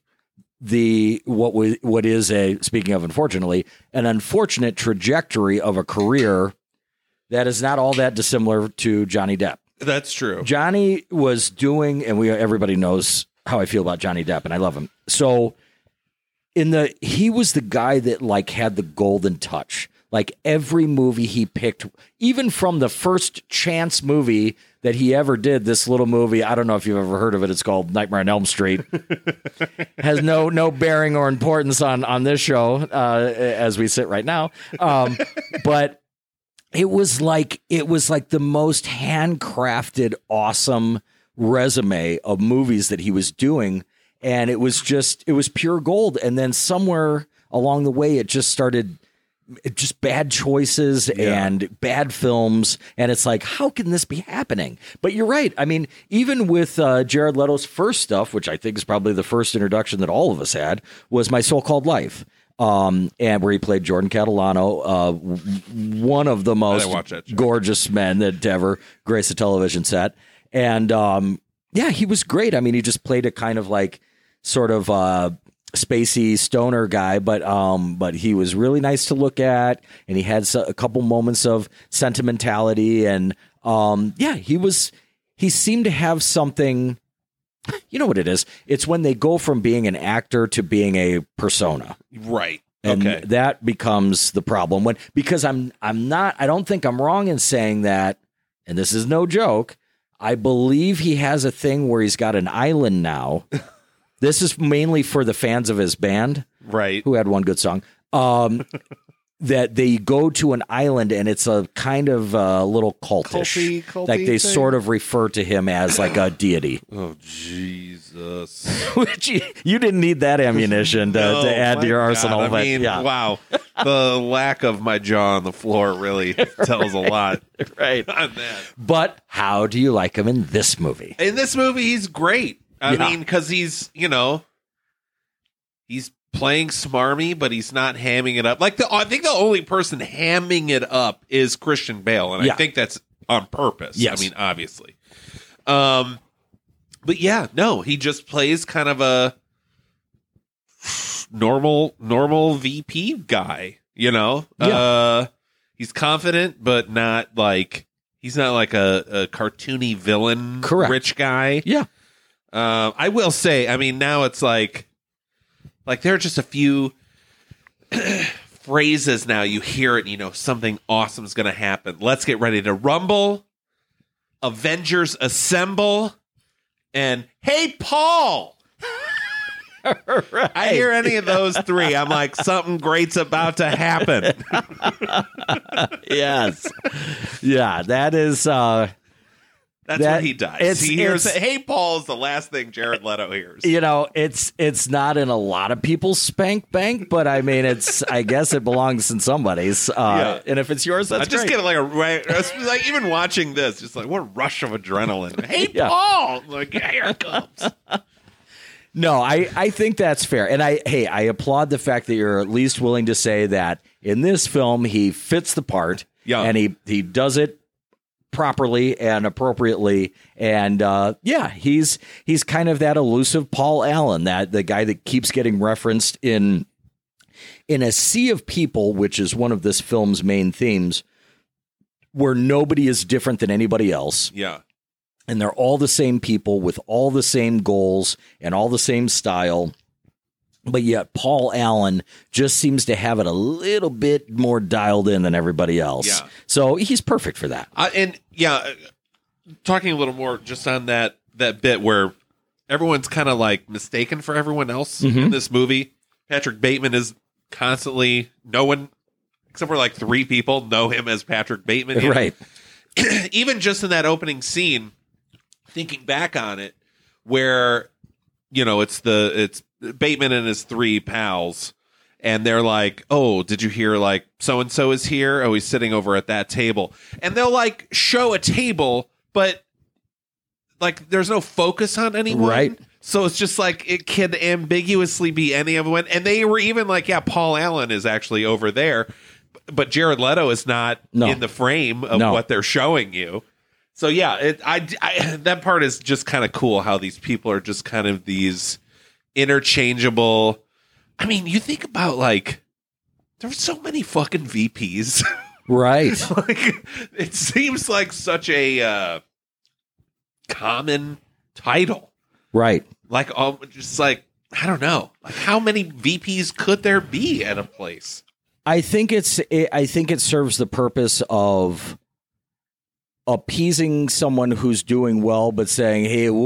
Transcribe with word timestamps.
the 0.62 1.22
what 1.26 1.54
was 1.54 1.76
what 1.82 2.06
is 2.06 2.32
a 2.32 2.58
speaking 2.62 2.94
of 2.94 3.04
unfortunately 3.04 3.66
an 3.92 4.06
unfortunate 4.06 4.78
trajectory 4.78 5.60
of 5.60 5.76
a 5.76 5.84
career 5.84 6.54
that 7.34 7.48
is 7.48 7.62
not 7.62 7.80
all 7.80 7.94
that 7.94 8.14
dissimilar 8.14 8.70
to 8.70 9.06
Johnny 9.08 9.36
Depp. 9.36 9.58
That's 9.80 10.14
true. 10.14 10.44
Johnny 10.44 11.06
was 11.10 11.50
doing, 11.50 12.06
and 12.06 12.20
we 12.20 12.30
everybody 12.30 12.76
knows 12.76 13.26
how 13.46 13.60
I 13.60 13.66
feel 13.66 13.82
about 13.82 14.00
Johnny 14.00 14.24
Depp, 14.24 14.46
and 14.46 14.54
I 14.54 14.58
love 14.58 14.78
him. 14.78 14.90
So, 15.08 15.56
in 16.56 16.70
the 16.70 16.94
he 17.02 17.30
was 17.30 17.54
the 17.54 17.62
guy 17.62 18.00
that 18.00 18.22
like 18.22 18.52
had 18.52 18.76
the 18.76 18.84
golden 18.84 19.38
touch. 19.38 19.90
Like 20.14 20.32
every 20.46 20.86
movie 20.86 21.26
he 21.26 21.48
picked, 21.48 21.88
even 22.20 22.52
from 22.52 22.78
the 22.78 22.88
first 22.88 23.50
chance 23.50 24.04
movie 24.04 24.56
that 24.84 24.94
he 24.94 25.16
ever 25.16 25.38
did, 25.38 25.66
this 25.66 25.88
little 25.88 26.06
movie. 26.06 26.44
I 26.44 26.54
don't 26.54 26.68
know 26.68 26.76
if 26.76 26.86
you've 26.86 27.00
ever 27.00 27.18
heard 27.18 27.34
of 27.34 27.42
it. 27.42 27.50
It's 27.50 27.64
called 27.64 27.92
Nightmare 27.92 28.20
on 28.20 28.30
Elm 28.30 28.46
Street. 28.46 28.82
Has 29.98 30.22
no 30.22 30.50
no 30.50 30.70
bearing 30.70 31.16
or 31.16 31.28
importance 31.28 31.82
on 31.82 32.04
on 32.04 32.22
this 32.24 32.40
show 32.40 32.76
uh, 32.76 33.34
as 33.36 33.80
we 33.80 33.88
sit 33.88 34.08
right 34.08 34.24
now. 34.24 34.52
Um, 34.80 35.18
but 35.64 36.04
it 36.72 36.92
was 36.92 37.20
like 37.20 37.60
it 37.68 37.88
was 37.88 38.12
like 38.12 38.30
the 38.30 38.40
most 38.40 38.86
handcrafted 38.86 40.14
awesome 40.30 41.02
resume 41.38 42.20
of 42.20 42.40
movies 42.40 42.90
that 42.90 43.00
he 43.00 43.10
was 43.10 43.32
doing 43.32 43.84
and 44.22 44.52
it 44.52 44.60
was 44.60 44.80
just 44.80 45.24
it 45.26 45.32
was 45.32 45.50
pure 45.50 45.80
gold 45.80 46.18
and 46.18 46.38
then 46.38 46.54
somewhere 46.54 47.26
along 47.50 47.84
the 47.84 47.92
way 47.92 48.20
it 48.20 48.28
just 48.28 48.52
started 48.52 49.00
just 49.76 50.00
bad 50.02 50.32
choices 50.32 51.10
and 51.10 51.80
bad 51.82 52.14
films 52.14 52.78
and 52.98 53.12
it's 53.12 53.26
like 53.26 53.44
how 53.44 53.70
can 53.70 53.92
this 53.92 54.06
be 54.06 54.18
happening? 54.18 54.78
But 55.02 55.14
you're 55.14 55.26
right. 55.26 55.54
I 55.58 55.66
mean 55.66 55.88
even 56.10 56.48
with 56.48 56.80
uh, 56.80 57.04
jared 57.04 57.36
leto's 57.36 57.66
first 57.66 58.02
stuff 58.02 58.34
which 58.34 58.48
i 58.48 58.58
think 58.58 58.78
is 58.78 58.84
probably 58.84 59.14
the 59.14 59.24
first 59.24 59.56
introduction 59.56 60.00
that 60.00 60.10
all 60.10 60.32
of 60.32 60.40
us 60.40 60.54
had 60.54 60.82
was 61.10 61.30
my 61.30 61.42
so-called 61.42 61.86
life 61.86 62.26
um, 62.60 63.10
and 63.20 63.42
where 63.42 63.52
he 63.52 63.60
played 63.60 63.84
jordan 63.84 64.10
catalano 64.10 64.82
uh, 64.86 65.12
one 66.06 66.28
of 66.28 66.44
the 66.44 66.56
most 66.56 66.88
gorgeous 67.36 67.90
men 67.90 68.20
that 68.20 68.46
ever 68.46 68.80
graced 69.06 69.32
a 69.32 69.36
television 69.36 69.84
set. 69.84 70.16
And 70.52 70.92
um, 70.92 71.40
yeah 71.72 71.90
he 71.90 72.06
was 72.06 72.24
great. 72.24 72.54
I 72.56 72.60
mean 72.60 72.74
he 72.74 72.82
just 72.82 73.04
played 73.04 73.26
a 73.26 73.32
kind 73.32 73.58
of 73.58 73.68
like 73.70 74.00
sort 74.42 74.72
of 74.72 74.90
uh, 74.90 75.32
spacey 75.76 76.38
stoner 76.38 76.88
guy, 76.88 77.20
but 77.20 77.42
um, 77.42 77.96
but 77.96 78.16
he 78.16 78.34
was 78.34 78.56
really 78.56 78.80
nice 78.80 79.06
to 79.06 79.16
look 79.16 79.40
at, 79.40 79.82
and 80.08 80.18
he 80.18 80.24
had 80.24 80.48
a 80.56 80.74
couple 80.74 81.02
moments 81.02 81.46
of 81.46 81.70
sentimentality, 81.90 83.06
and 83.06 83.36
um, 83.64 84.14
yeah, 84.18 84.36
he 84.36 84.58
was. 84.58 84.92
He 85.36 85.50
seemed 85.50 85.86
to 85.86 85.92
have 85.92 86.24
something. 86.24 86.98
You 87.90 87.98
know 87.98 88.06
what 88.06 88.18
it 88.18 88.28
is? 88.28 88.46
It's 88.68 88.86
when 88.86 89.04
they 89.04 89.14
go 89.14 89.38
from 89.38 89.62
being 89.62 89.88
an 89.88 89.96
actor 89.96 90.48
to 90.48 90.62
being 90.62 90.96
a 90.96 91.22
persona. 91.38 91.98
Right. 92.14 92.62
And 92.84 93.08
okay. 93.08 93.26
that 93.28 93.66
becomes 93.66 94.32
the 94.32 94.42
problem 94.42 94.84
when 94.84 94.98
because 95.14 95.46
I'm 95.46 95.72
I'm 95.82 96.10
not 96.10 96.36
I 96.38 96.46
don't 96.46 96.68
think 96.68 96.84
I'm 96.84 97.02
wrong 97.02 97.30
in 97.30 97.40
saying 97.40 97.84
that, 97.84 98.20
and 98.68 98.78
this 98.78 98.92
is 98.92 99.08
no 99.08 99.26
joke. 99.26 99.78
I 100.20 100.36
believe 100.36 101.00
he 101.00 101.16
has 101.16 101.46
a 101.46 101.52
thing 101.52 101.88
where 101.88 102.02
he's 102.02 102.18
got 102.18 102.36
an 102.36 102.50
island 102.50 103.02
now. 103.02 103.46
This 104.24 104.42
is 104.42 104.58
mainly 104.58 105.04
for 105.04 105.24
the 105.26 105.34
fans 105.34 105.70
of 105.70 105.78
his 105.78 105.96
band 105.96 106.46
Right. 106.66 107.04
who 107.04 107.16
had 107.16 107.28
one 107.28 107.42
good 107.44 107.60
song. 107.60 107.84
Um, 108.14 108.66
that 109.40 109.76
they 109.76 109.98
go 109.98 110.30
to 110.30 110.54
an 110.54 110.64
island 110.70 111.12
and 111.12 111.28
it's 111.28 111.48
a 111.48 111.68
kind 111.76 112.08
of 112.08 112.34
uh, 112.34 112.64
little 112.64 112.94
cultish. 113.04 113.58
Culty- 113.58 113.84
culty 113.84 114.08
like 114.08 114.20
they 114.22 114.38
thing? 114.38 114.40
sort 114.40 114.74
of 114.74 114.88
refer 114.88 115.28
to 115.30 115.44
him 115.44 115.68
as 115.68 116.00
like 116.00 116.16
a 116.16 116.30
deity. 116.30 116.80
Oh 116.94 117.16
Jesus. 117.20 118.68
Which 118.96 119.28
you, 119.28 119.42
you 119.64 119.80
didn't 119.80 120.00
need 120.00 120.20
that 120.22 120.40
ammunition 120.40 121.14
to, 121.14 121.24
Oh, 121.24 121.44
to 121.44 121.56
add 121.56 121.82
to 121.82 121.88
your 121.88 122.00
God. 122.00 122.06
arsenal. 122.10 122.40
I 122.42 122.48
but 122.50 122.64
mean, 122.64 122.82
yeah, 122.82 123.02
wow. 123.02 123.40
The 123.84 124.20
lack 124.20 124.64
of 124.64 124.82
my 124.82 125.00
jaw 125.00 125.38
on 125.38 125.44
the 125.44 125.52
floor 125.52 125.94
really 125.94 126.34
tells 126.36 126.94
a 126.94 127.00
lot 127.00 127.42
right. 127.78 128.08
on 128.08 128.34
that. 128.36 128.60
But 128.78 129.20
how 129.28 129.66
do 129.68 129.80
you 129.80 129.92
like 129.92 130.16
him 130.18 130.28
in 130.28 130.46
this 130.46 130.80
movie? 130.80 131.16
In 131.20 131.36
this 131.36 131.56
movie, 131.56 131.82
he's 131.84 132.08
great. 132.08 132.62
I 132.84 132.94
Yeah. 132.94 133.10
mean, 133.10 133.20
because 133.20 133.48
he's, 133.50 133.90
you 133.94 134.10
know, 134.10 134.44
he's 135.88 136.12
playing 136.34 136.68
smarmy, 136.70 137.38
but 137.38 137.52
he's 137.52 137.72
not 137.72 137.96
hamming 137.96 138.38
it 138.38 138.46
up. 138.46 138.60
Like, 138.60 138.78
the, 138.78 138.88
I 138.92 139.06
think 139.06 139.24
the 139.24 139.30
only 139.30 139.62
person 139.62 140.00
hamming 140.00 140.70
it 140.70 140.84
up 140.92 141.26
is 141.30 141.56
Christian 141.56 142.02
Bale. 142.02 142.34
And 142.34 142.46
Yeah. 142.46 142.54
I 142.54 142.56
think 142.56 142.76
that's 142.76 143.00
on 143.30 143.46
purpose. 143.48 143.98
Yes. 143.98 144.20
I 144.20 144.24
mean, 144.24 144.34
obviously. 144.36 144.96
Um, 145.66 146.20
but 147.06 147.20
yeah, 147.20 147.48
no, 147.54 147.82
he 147.82 147.98
just 147.98 148.28
plays 148.28 148.66
kind 148.66 148.90
of 148.90 149.00
a 149.02 149.36
normal 151.32 151.96
normal 152.00 152.56
VP 152.56 153.24
guy, 153.28 153.80
you 153.96 154.12
know? 154.12 154.46
Yeah. 154.60 154.68
Uh 154.78 155.26
he's 155.76 155.92
confident 155.92 156.64
but 156.64 156.90
not 156.90 157.30
like 157.36 157.88
he's 158.20 158.38
not 158.38 158.54
like 158.54 158.74
a, 158.74 159.04
a 159.10 159.28
cartoony 159.28 159.96
villain 159.96 160.62
Correct. 160.62 160.92
rich 160.92 161.16
guy. 161.16 161.62
Yeah. 161.66 161.86
Um 162.54 162.94
I 162.98 163.10
will 163.10 163.32
say, 163.32 163.68
I 163.68 163.78
mean 163.78 163.98
now 163.98 164.24
it's 164.24 164.42
like 164.42 164.88
like 165.86 166.02
there 166.02 166.14
are 166.14 166.20
just 166.20 166.38
a 166.38 166.44
few 166.44 166.94
phrases 168.62 169.28
now 169.28 169.42
you 169.42 169.60
hear 169.60 169.98
it 169.98 170.02
and 170.02 170.10
you 170.10 170.18
know 170.18 170.32
something 170.32 170.80
awesome 170.88 171.26
is 171.26 171.34
going 171.34 171.46
to 171.46 171.52
happen. 171.52 171.98
Let's 172.00 172.24
get 172.26 172.40
ready 172.40 172.62
to 172.62 172.74
rumble. 172.74 173.46
Avengers 174.42 175.18
assemble 175.20 176.14
and 176.94 177.26
hey 177.42 177.76
Paul. 177.80 178.58
I 179.86 180.70
hear 180.72 180.92
any 180.92 181.18
of 181.18 181.26
those 181.26 181.58
three, 181.58 181.94
I'm 181.94 182.08
like 182.08 182.38
something 182.38 182.78
great's 182.78 183.18
about 183.18 183.58
to 183.58 183.70
happen. 183.70 184.34
yes. 186.10 186.72
Yeah, 187.42 187.82
that 187.84 188.14
is 188.16 188.48
uh 188.48 188.92
That's 189.86 190.02
That- 190.02 190.12
what 190.16 190.24
he 190.24 190.34
does. 190.34 190.56
it's- 190.62 190.82
he 190.82 190.96
hears, 190.96 191.30
"Hey, 191.30 191.60
Paul" 191.60 192.00
is 192.00 192.06
the 192.06 192.16
last 192.16 192.52
thing 192.52 192.72
Jared 192.72 193.04
Leto 193.04 193.30
hears. 193.32 193.66
you 193.66 193.82
know, 193.82 194.08
it's 194.16 194.54
it's 194.58 194.88
not 194.90 195.18
in 195.18 195.28
a 195.28 195.36
lot 195.38 195.72
of 195.72 195.82
people's 195.82 196.20
spank 196.22 196.72
bank, 196.72 197.10
but 197.10 197.28
I 197.28 197.42
mean, 197.42 197.66
it's 197.66 198.02
I 198.04 198.22
guess 198.22 198.54
it 198.54 198.64
belongs 198.64 199.12
in 199.12 199.20
somebody's. 199.20 199.90
Uh, 199.90 199.94
Yeah. 200.46 200.52
And 200.52 200.60
if 200.60 200.72
it's 200.72 200.86
yours, 200.86 201.10
that's 201.10 201.24
I 201.24 201.26
just 201.26 201.48
great. 201.48 201.58
get 201.58 201.64
like 201.66 201.76
a 201.76 201.82
right, 201.84 202.26
like 202.62 202.88
even 202.88 203.10
watching 203.10 203.56
this, 203.56 203.82
just 203.82 203.96
like 203.96 204.08
what 204.08 204.20
a 204.20 204.24
rush 204.26 204.64
of 204.64 204.70
adrenaline. 204.72 205.44
Hey, 205.54 205.68
Yeah. 205.74 205.90
Paul, 205.90 206.44
like 206.48 206.72
here 206.74 207.04
it 207.06 207.20
comes. 207.20 207.70
No, 208.96 209.22
I, 209.24 209.50
I 209.56 209.70
think 209.72 209.98
that's 209.98 210.24
fair. 210.24 210.48
And 210.48 210.62
I 210.62 210.80
hey, 210.86 211.08
I 211.08 211.22
applaud 211.22 211.72
the 211.72 211.80
fact 211.80 212.06
that 212.08 212.14
you're 212.16 212.40
at 212.40 212.48
least 212.48 212.80
willing 212.80 213.08
to 213.08 213.16
say 213.16 213.48
that 213.48 213.82
in 214.04 214.22
this 214.22 214.46
film 214.46 214.86
he 214.86 215.10
fits 215.12 215.56
the 215.56 215.64
part. 215.64 216.06
Yeah. 216.26 216.42
And 216.44 216.56
he 216.56 216.76
he 216.86 217.02
does 217.02 217.38
it 217.38 217.60
properly 218.34 219.00
and 219.00 219.26
appropriately. 219.26 220.14
And 220.36 220.82
uh, 220.82 221.14
yeah, 221.22 221.50
he's 221.50 222.00
he's 222.26 222.44
kind 222.44 222.68
of 222.68 222.80
that 222.80 222.98
elusive 222.98 223.50
Paul 223.52 223.84
Allen, 223.84 224.26
that 224.26 224.52
the 224.52 224.64
guy 224.64 224.84
that 224.84 225.06
keeps 225.06 225.32
getting 225.32 225.60
referenced 225.60 226.18
in 226.22 226.66
in 227.68 227.82
a 227.82 227.92
sea 227.92 228.30
of 228.30 228.46
people, 228.46 228.94
which 228.94 229.20
is 229.20 229.36
one 229.36 229.52
of 229.52 229.62
this 229.62 229.80
film's 229.80 230.24
main 230.24 230.52
themes, 230.52 231.04
where 232.12 232.36
nobody 232.36 232.88
is 232.88 233.06
different 233.06 233.40
than 233.40 233.52
anybody 233.52 233.92
else 233.92 234.32
Yeah, 234.34 234.62
and 235.28 235.40
they're 235.40 235.54
all 235.54 235.78
the 235.78 235.88
same 235.88 236.20
people 236.20 236.60
with 236.60 236.80
all 236.88 237.12
the 237.12 237.24
same 237.24 237.60
goals 237.60 238.18
and 238.42 238.54
all 238.54 238.70
the 238.70 238.80
same 238.80 239.08
style. 239.08 239.72
But 240.66 240.84
yet, 240.84 241.14
Paul 241.14 241.52
Allen 241.54 242.04
just 242.32 242.56
seems 242.58 242.86
to 242.86 242.96
have 242.96 243.20
it 243.20 243.26
a 243.26 243.32
little 243.32 243.90
bit 243.90 244.30
more 244.30 244.60
dialed 244.62 245.10
in 245.10 245.24
than 245.24 245.36
everybody 245.36 245.80
else. 245.80 246.08
Yeah. 246.08 246.28
So 246.48 246.76
he's 246.76 247.02
perfect 247.02 247.38
for 247.38 247.50
that. 247.50 247.68
uh, 247.76 247.90
and 247.94 248.18
yeah, 248.32 248.66
talking 249.66 249.92
a 249.92 249.96
little 249.96 250.14
more 250.14 250.38
just 250.38 250.66
on 250.68 250.86
that 250.86 251.18
that 251.36 251.62
bit 251.62 251.82
where 251.82 252.14
everyone's 252.70 253.08
kind 253.10 253.28
of 253.28 253.38
like 253.38 253.68
mistaken 253.70 254.22
for 254.22 254.36
everyone 254.36 254.70
else 254.70 255.02
Mm-hmm. 255.02 255.20
in 255.20 255.30
this 255.32 255.52
movie. 255.52 255.94
Patrick 256.30 256.62
Bateman 256.62 256.94
is 256.94 257.14
constantly 257.52 258.32
no 258.46 258.64
one 258.66 258.88
except 259.50 259.68
for 259.70 259.78
like 259.78 259.94
three 259.94 260.24
people 260.26 260.66
know 260.66 260.90
him 260.90 261.08
as 261.08 261.24
Patrick 261.24 261.66
Bateman. 261.66 262.08
Right. 262.10 262.34
even 263.32 263.60
just 263.60 263.84
in 263.84 263.90
that 263.90 264.06
opening 264.06 264.42
scene, 264.42 264.92
thinking 265.70 266.06
back 266.06 266.36
on 266.36 266.60
it, 266.60 266.76
where 267.24 267.90
you 268.52 268.64
know 268.66 268.82
it's 268.82 269.02
the 269.02 269.32
it's 269.36 269.64
Bateman 269.98 270.32
and 270.32 270.48
his 270.48 270.64
three 270.64 271.00
pals, 271.00 271.74
and 272.20 272.46
they're 272.46 272.62
like, 272.62 273.04
"Oh, 273.10 273.44
did 273.44 273.62
you 273.62 273.70
hear 273.70 273.98
like 273.98 274.26
so 274.40 274.60
and 274.62 274.72
so 274.72 274.92
is 274.92 275.06
here? 275.08 275.42
Oh, 275.44 275.54
he's 275.54 275.66
sitting 275.66 275.94
over 275.94 276.16
at 276.16 276.28
that 276.28 276.48
table," 276.50 276.94
and 277.22 277.36
they'll 277.36 277.52
like 277.52 277.88
show 277.92 278.34
a 278.34 278.40
table, 278.40 279.10
but 279.34 279.64
like 280.80 281.10
there's 281.10 281.30
no 281.30 281.42
focus 281.42 281.98
on 281.98 282.16
anyone, 282.16 282.48
Right. 282.50 282.80
So 283.06 283.26
it's 283.26 283.38
just 283.38 283.60
like 283.60 283.84
it 283.90 284.06
can 284.06 284.34
ambiguously 284.36 285.30
be 285.32 285.54
any 285.54 285.76
of 285.76 285.86
them. 285.86 286.06
and 286.10 286.26
they 286.26 286.46
were 286.46 286.60
even 286.60 286.88
like, 286.88 287.08
"Yeah, 287.10 287.20
Paul 287.20 287.58
Allen 287.58 287.92
is 287.92 288.06
actually 288.06 288.46
over 288.46 288.72
there." 288.72 289.08
But 289.68 289.92
Jared 289.92 290.20
Leto 290.20 290.50
is 290.50 290.66
not 290.66 291.00
No. 291.14 291.28
in 291.28 291.40
the 291.40 291.48
frame 291.48 292.04
of 292.04 292.20
No. 292.20 292.32
what 292.34 292.48
they're 292.48 292.64
showing 292.64 293.14
you. 293.14 293.44
So 293.94 294.08
yeah, 294.08 294.36
it, 294.38 294.62
I, 294.66 294.88
I 295.02 295.36
that 295.44 295.62
part 295.62 295.84
is 295.84 296.00
just 296.00 296.26
kind 296.26 296.44
of 296.46 296.52
cool 296.54 296.82
how 296.82 296.98
these 296.98 297.20
people 297.20 297.52
are 297.52 297.60
just 297.62 297.86
kind 297.86 298.08
of 298.08 298.26
these 298.26 298.80
interchangeable. 299.36 300.64
I 301.20 301.26
mean, 301.26 301.48
you 301.48 301.60
think 301.60 301.84
about 301.84 302.18
like 302.18 302.64
there 303.40 303.50
there's 303.50 303.60
so 303.60 303.80
many 303.82 304.02
fucking 304.02 304.46
VPs. 304.46 305.24
Right. 305.68 306.12
like 306.38 306.86
it 307.18 307.34
seems 307.34 307.88
like 307.88 308.12
such 308.12 308.50
a 308.50 308.82
uh, 308.82 309.20
common 310.50 311.20
title. 311.56 312.12
right. 312.52 312.86
Like 313.08 313.32
um, 313.38 313.60
just 313.70 313.98
like 313.98 314.26
I 314.62 314.66
don't 314.66 314.82
know, 314.82 315.12
like 315.24 315.36
how 315.36 315.60
many 315.60 315.86
VPs 315.86 316.54
could 316.56 316.84
there 316.84 317.00
be 317.00 317.46
at 317.46 317.58
a 317.58 317.64
place? 317.64 318.24
I 318.66 318.82
think 318.82 319.12
it's 319.12 319.40
it, 319.50 319.70
I 319.72 319.86
think 319.86 320.12
it 320.12 320.20
serves 320.20 320.58
the 320.58 320.68
purpose 320.68 321.22
of 321.30 321.98
appeasing 323.26 324.10
someone 324.10 324.52
who's 324.52 324.84
doing 324.84 325.22
well 325.22 325.52
but 325.52 325.70
saying, 325.70 326.06
"Hey, 326.06 326.30
whoa, 326.30 326.44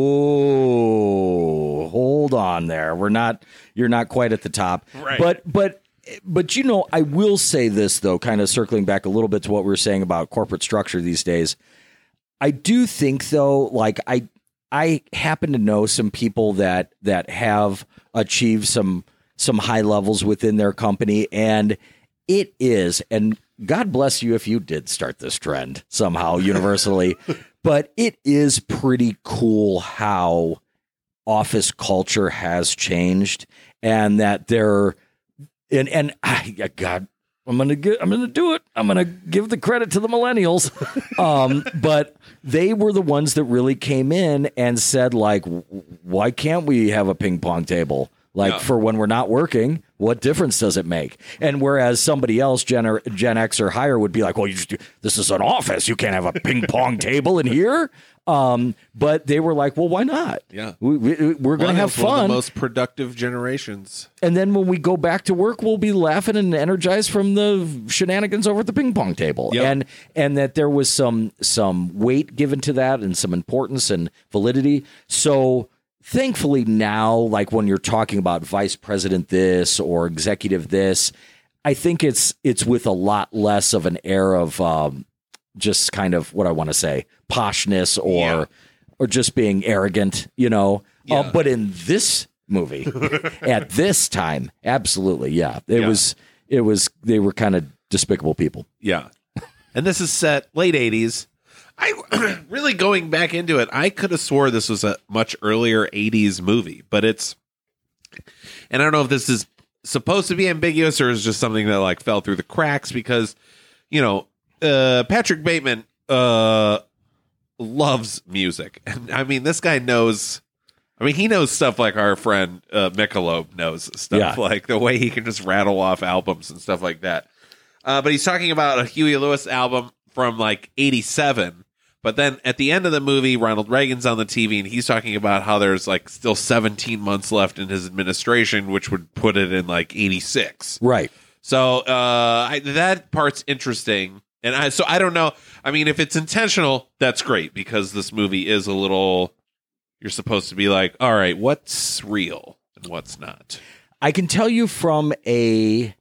hold 1.90 2.34
on 2.34 2.68
there. 2.68 2.96
We're 2.96 3.10
not 3.10 3.44
you're 3.74 3.90
not 3.90 4.10
quite 4.10 4.34
at 4.34 4.42
the 4.42 4.50
top." 4.50 4.86
Right. 4.94 5.20
But 5.20 5.42
but 5.52 5.82
but 6.24 6.56
you 6.56 6.64
know, 6.64 6.86
I 6.92 7.02
will 7.02 7.38
say 7.38 7.68
this 7.68 8.00
though, 8.00 8.20
kind 8.20 8.42
of 8.42 8.50
circling 8.50 8.86
back 8.86 9.06
a 9.06 9.10
little 9.10 9.28
bit 9.28 9.44
to 9.44 9.52
what 9.52 9.64
we 9.64 9.70
were 9.70 9.76
saying 9.78 10.02
about 10.02 10.30
corporate 10.30 10.64
structure 10.64 11.02
these 11.02 11.24
days. 11.24 11.56
I 12.40 12.52
do 12.52 12.86
think 12.86 13.30
though, 13.30 13.66
like 13.66 14.00
I 14.08 14.28
I 14.72 15.02
happen 15.14 15.54
to 15.54 15.58
know 15.58 15.86
some 15.86 16.12
people 16.12 16.54
that 16.54 16.94
that 17.02 17.30
have 17.30 17.86
achieved 18.14 18.68
some 18.68 19.04
some 19.38 19.58
high 19.58 19.82
levels 19.82 20.24
within 20.26 20.58
their 20.58 20.74
company 20.74 21.28
and 21.32 21.78
it 22.28 22.54
is 22.60 23.02
and 23.10 23.38
God 23.66 23.92
bless 23.92 24.22
you 24.22 24.36
if 24.36 24.48
you 24.48 24.60
did 24.60 24.90
start 24.90 25.20
this 25.20 25.36
trend 25.36 25.84
somehow 25.88 26.38
universally 26.38 27.16
but 27.64 27.92
it 27.98 28.18
is 28.24 28.60
pretty 28.60 29.18
cool 29.24 29.80
how 29.80 30.62
office 31.26 31.72
culture 31.72 32.30
has 32.30 32.76
changed 32.76 33.46
and 33.84 34.20
that 34.20 34.48
there 34.48 34.96
and 35.72 35.90
and 35.90 36.14
I, 36.24 36.52
God 36.76 37.08
I'm 37.46 37.58
gonna 37.58 37.76
get, 37.78 37.98
I'm 38.02 38.10
gonna 38.10 38.28
do 38.28 38.56
it. 38.56 38.62
I'm 38.76 38.88
gonna 38.88 39.06
give 39.06 39.48
the 39.48 39.58
credit 39.58 39.92
to 39.92 40.02
the 40.02 40.10
millennials, 40.10 40.70
um, 41.20 41.64
but 41.76 42.14
they 42.44 42.74
were 42.74 42.92
the 42.92 43.02
ones 43.02 43.36
that 43.36 43.46
really 43.46 43.74
came 43.76 44.12
in 44.12 44.52
and 44.58 44.78
said 44.78 45.14
like, 45.14 45.46
why 46.04 46.32
can't 46.32 46.66
we 46.66 46.90
have 46.90 47.08
a 47.08 47.16
ping 47.16 47.40
pong 47.40 47.64
table? 47.64 48.12
Like 48.34 48.52
Yeah. 48.52 48.60
for 48.60 48.78
when 48.78 48.98
we're 48.98 49.06
not 49.06 49.30
working, 49.30 49.82
what 49.98 50.22
difference 50.22 50.60
does 50.60 50.78
it 50.78 50.86
make? 50.86 51.18
And 51.42 51.62
whereas 51.62 52.00
somebody 52.00 52.40
else, 52.40 52.64
Gen, 52.64 52.86
or, 52.86 53.02
Gen 53.02 53.38
X 53.38 53.60
or 53.60 53.72
higher, 53.72 53.98
would 53.98 54.12
be 54.12 54.22
like, 54.22 54.38
well, 54.38 54.48
you 54.48 54.54
just 54.54 54.76
this 55.02 55.18
is 55.18 55.32
an 55.32 55.42
office. 55.42 55.88
You 55.88 55.96
can't 55.96 56.14
have 56.14 56.26
a 56.26 56.34
ping 56.34 56.66
pong 56.68 56.98
table 57.00 57.40
in 57.40 57.48
here. 57.48 57.92
Um, 58.28 58.76
but 58.94 59.26
they 59.26 59.40
were 59.40 59.54
like, 59.54 59.78
well, 59.78 59.88
why 59.88 60.04
not? 60.04 60.44
Yeah. 60.52 60.74
we, 60.82 60.98
we, 60.98 61.34
we're 61.36 61.56
gonna 61.56 61.74
have 61.76 61.94
Millennials, 61.96 62.04
one 62.04 62.14
of 62.14 62.18
fun. 62.18 62.28
the 62.28 62.36
most 62.36 62.56
productive 62.56 63.16
generations. 63.16 64.10
And 64.22 64.36
then 64.36 64.54
when 64.54 64.68
we 64.68 64.78
go 64.78 64.98
back 64.98 65.24
to 65.26 65.34
work, 65.34 65.62
we'll 65.62 65.78
be 65.78 65.94
laughing 65.94 66.36
and 66.36 66.54
energized 66.54 67.10
from 67.10 67.36
the 67.36 67.84
shenanigans 67.88 68.46
over 68.46 68.60
at 68.60 68.66
the 68.66 68.74
ping 68.74 68.94
pong 68.94 69.16
table. 69.16 69.52
Yep. 69.54 69.64
And 69.64 69.86
and 70.14 70.38
that 70.38 70.56
there 70.56 70.70
was 70.70 70.90
some 70.90 71.32
some 71.40 71.98
weight 71.98 72.36
given 72.36 72.60
to 72.62 72.74
that 72.74 73.00
and 73.00 73.18
some 73.18 73.34
importance 73.34 73.90
and 73.90 74.12
validity. 74.30 74.84
So 75.08 75.70
thankfully 76.08 76.64
now, 76.66 77.16
like 77.18 77.52
when 77.52 77.68
you're 77.68 77.78
talking 77.78 78.18
about 78.18 78.42
vice 78.44 78.76
president 78.76 79.28
this 79.28 79.80
or 79.80 80.08
executive 80.08 80.70
this, 80.70 81.12
I 81.66 81.74
think 81.74 82.04
it's 82.04 82.34
it's 82.44 82.66
with 82.66 82.86
a 82.88 82.92
lot 82.92 83.34
less 83.34 83.74
of 83.74 83.86
an 83.86 83.98
air 84.06 84.34
of 84.36 84.60
um, 84.62 85.06
just 85.58 85.92
kind 85.92 86.14
of 86.14 86.34
what 86.34 86.48
I 86.48 86.52
want 86.52 86.70
to 86.70 86.74
say 86.74 87.06
poshness 87.30 88.00
or 88.02 88.20
Yeah. 88.26 88.46
or 89.00 89.08
just 89.08 89.36
being 89.36 89.66
arrogant, 89.66 90.28
you 90.38 90.50
know. 90.50 90.84
Yeah. 91.04 91.20
Uh, 91.20 91.32
but 91.32 91.46
in 91.46 91.72
this 91.86 92.28
movie, 92.48 92.88
at 93.42 93.72
this 93.72 94.08
time, 94.08 94.50
absolutely, 94.64 95.32
yeah, 95.32 95.60
it 95.68 95.82
Yeah. 95.82 95.88
was 95.88 96.16
it 96.48 96.62
was 96.62 96.90
they 97.04 97.20
were 97.20 97.34
kind 97.34 97.56
of 97.56 97.66
despicable 97.90 98.34
people. 98.34 98.66
Yeah. 98.80 99.10
And 99.76 99.86
this 99.86 100.00
is 100.02 100.12
set 100.12 100.48
late 100.56 100.74
80s. 100.74 101.28
I 101.78 102.40
really 102.50 102.74
going 102.74 103.10
back 103.10 103.34
into 103.34 103.60
it, 103.60 103.70
I 103.72 103.90
could 103.90 104.12
have 104.12 104.20
swore 104.20 104.50
this 104.50 104.70
was 104.70 104.84
a 104.84 104.98
much 105.10 105.36
earlier 105.42 105.88
80s 105.88 106.42
movie, 106.42 106.84
but 106.90 107.06
it's 107.06 107.36
and 108.72 108.82
I 108.82 108.86
don't 108.86 108.94
know 108.94 109.02
if 109.02 109.10
this 109.10 109.30
is 109.30 109.46
supposed 109.84 110.28
to 110.30 110.36
be 110.36 110.50
ambiguous 110.50 111.00
or 111.00 111.10
is 111.10 111.24
just 111.24 111.40
something 111.40 111.68
that 111.68 111.80
like 111.80 112.02
fell 112.02 112.22
through 112.22 112.36
the 112.38 112.44
cracks 112.44 112.92
because 112.92 113.36
you 113.90 114.02
know, 114.02 114.28
uh 114.62 115.04
Patrick 115.08 115.44
Bateman 115.44 115.84
uh 116.10 116.80
loves 117.60 118.22
music. 118.28 118.82
And 118.88 119.12
I 119.12 119.24
mean, 119.24 119.44
this 119.44 119.60
guy 119.62 119.80
knows 119.80 120.42
I 121.00 121.04
mean, 121.04 121.14
he 121.16 121.28
knows 121.28 121.52
stuff 121.52 121.78
like 121.78 121.96
our 121.96 122.16
friend 122.16 122.64
uh, 122.74 122.90
Michelob 122.90 123.56
knows 123.56 123.90
stuff 124.00 124.20
Yeah. 124.20 124.34
like 124.36 124.66
the 124.66 124.80
way 124.80 124.98
he 124.98 125.12
can 125.12 125.26
just 125.26 125.44
rattle 125.44 125.80
off 125.80 126.02
albums 126.02 126.50
and 126.50 126.60
stuff 126.60 126.82
like 126.82 127.02
that. 127.02 127.28
Uh, 127.86 128.02
but 128.02 128.12
he's 128.12 128.24
talking 128.26 128.50
about 128.52 128.80
a 128.80 128.86
Huey 128.86 129.16
Lewis 129.16 129.46
album 129.46 129.92
from 130.10 130.40
like 130.40 130.72
87. 130.78 131.64
But 132.08 132.16
then 132.16 132.40
at 132.46 132.56
the 132.56 132.72
end 132.72 132.86
of 132.86 132.94
the 132.94 133.02
movie, 133.02 133.36
Ronald 133.36 133.68
Reagan's 133.68 134.06
on 134.06 134.18
the 134.18 134.26
TV 134.26 134.60
and 134.60 134.68
he's 134.70 134.88
talking 134.88 135.18
about 135.18 135.44
how 135.44 135.60
there's 135.60 135.90
like 135.90 136.08
still 136.08 136.36
17 136.36 137.02
months 137.02 137.34
left 137.34 137.60
in 137.60 137.68
his 137.68 137.86
administration, 137.86 138.68
which 138.68 138.90
would 138.90 139.14
put 139.14 139.36
it 139.36 139.52
in 139.52 139.68
like 139.68 139.94
86. 139.94 140.80
Right. 140.82 141.12
So 141.42 141.80
uh, 141.80 142.48
I, 142.50 142.62
that 142.64 143.12
part's 143.12 143.44
interesting. 143.46 144.22
And 144.42 144.56
I, 144.56 144.70
so 144.70 144.86
I 144.88 145.00
don't 145.00 145.14
know. 145.14 145.34
I 145.66 145.72
mean, 145.72 145.90
if 145.90 146.00
it's 146.00 146.16
intentional, 146.16 146.88
that's 146.98 147.22
great 147.22 147.54
because 147.54 147.92
this 147.92 148.14
movie 148.14 148.48
is 148.48 148.68
a 148.68 148.74
little. 148.74 149.34
You're 150.00 150.10
supposed 150.10 150.48
to 150.48 150.56
be 150.56 150.70
like, 150.70 150.96
all 151.02 151.14
right, 151.14 151.38
what's 151.38 152.06
real 152.06 152.58
and 152.78 152.88
what's 152.88 153.20
not. 153.20 153.60
I 154.02 154.14
can 154.14 154.28
tell 154.28 154.48
you 154.48 154.68
from 154.68 155.12
a 155.26 155.94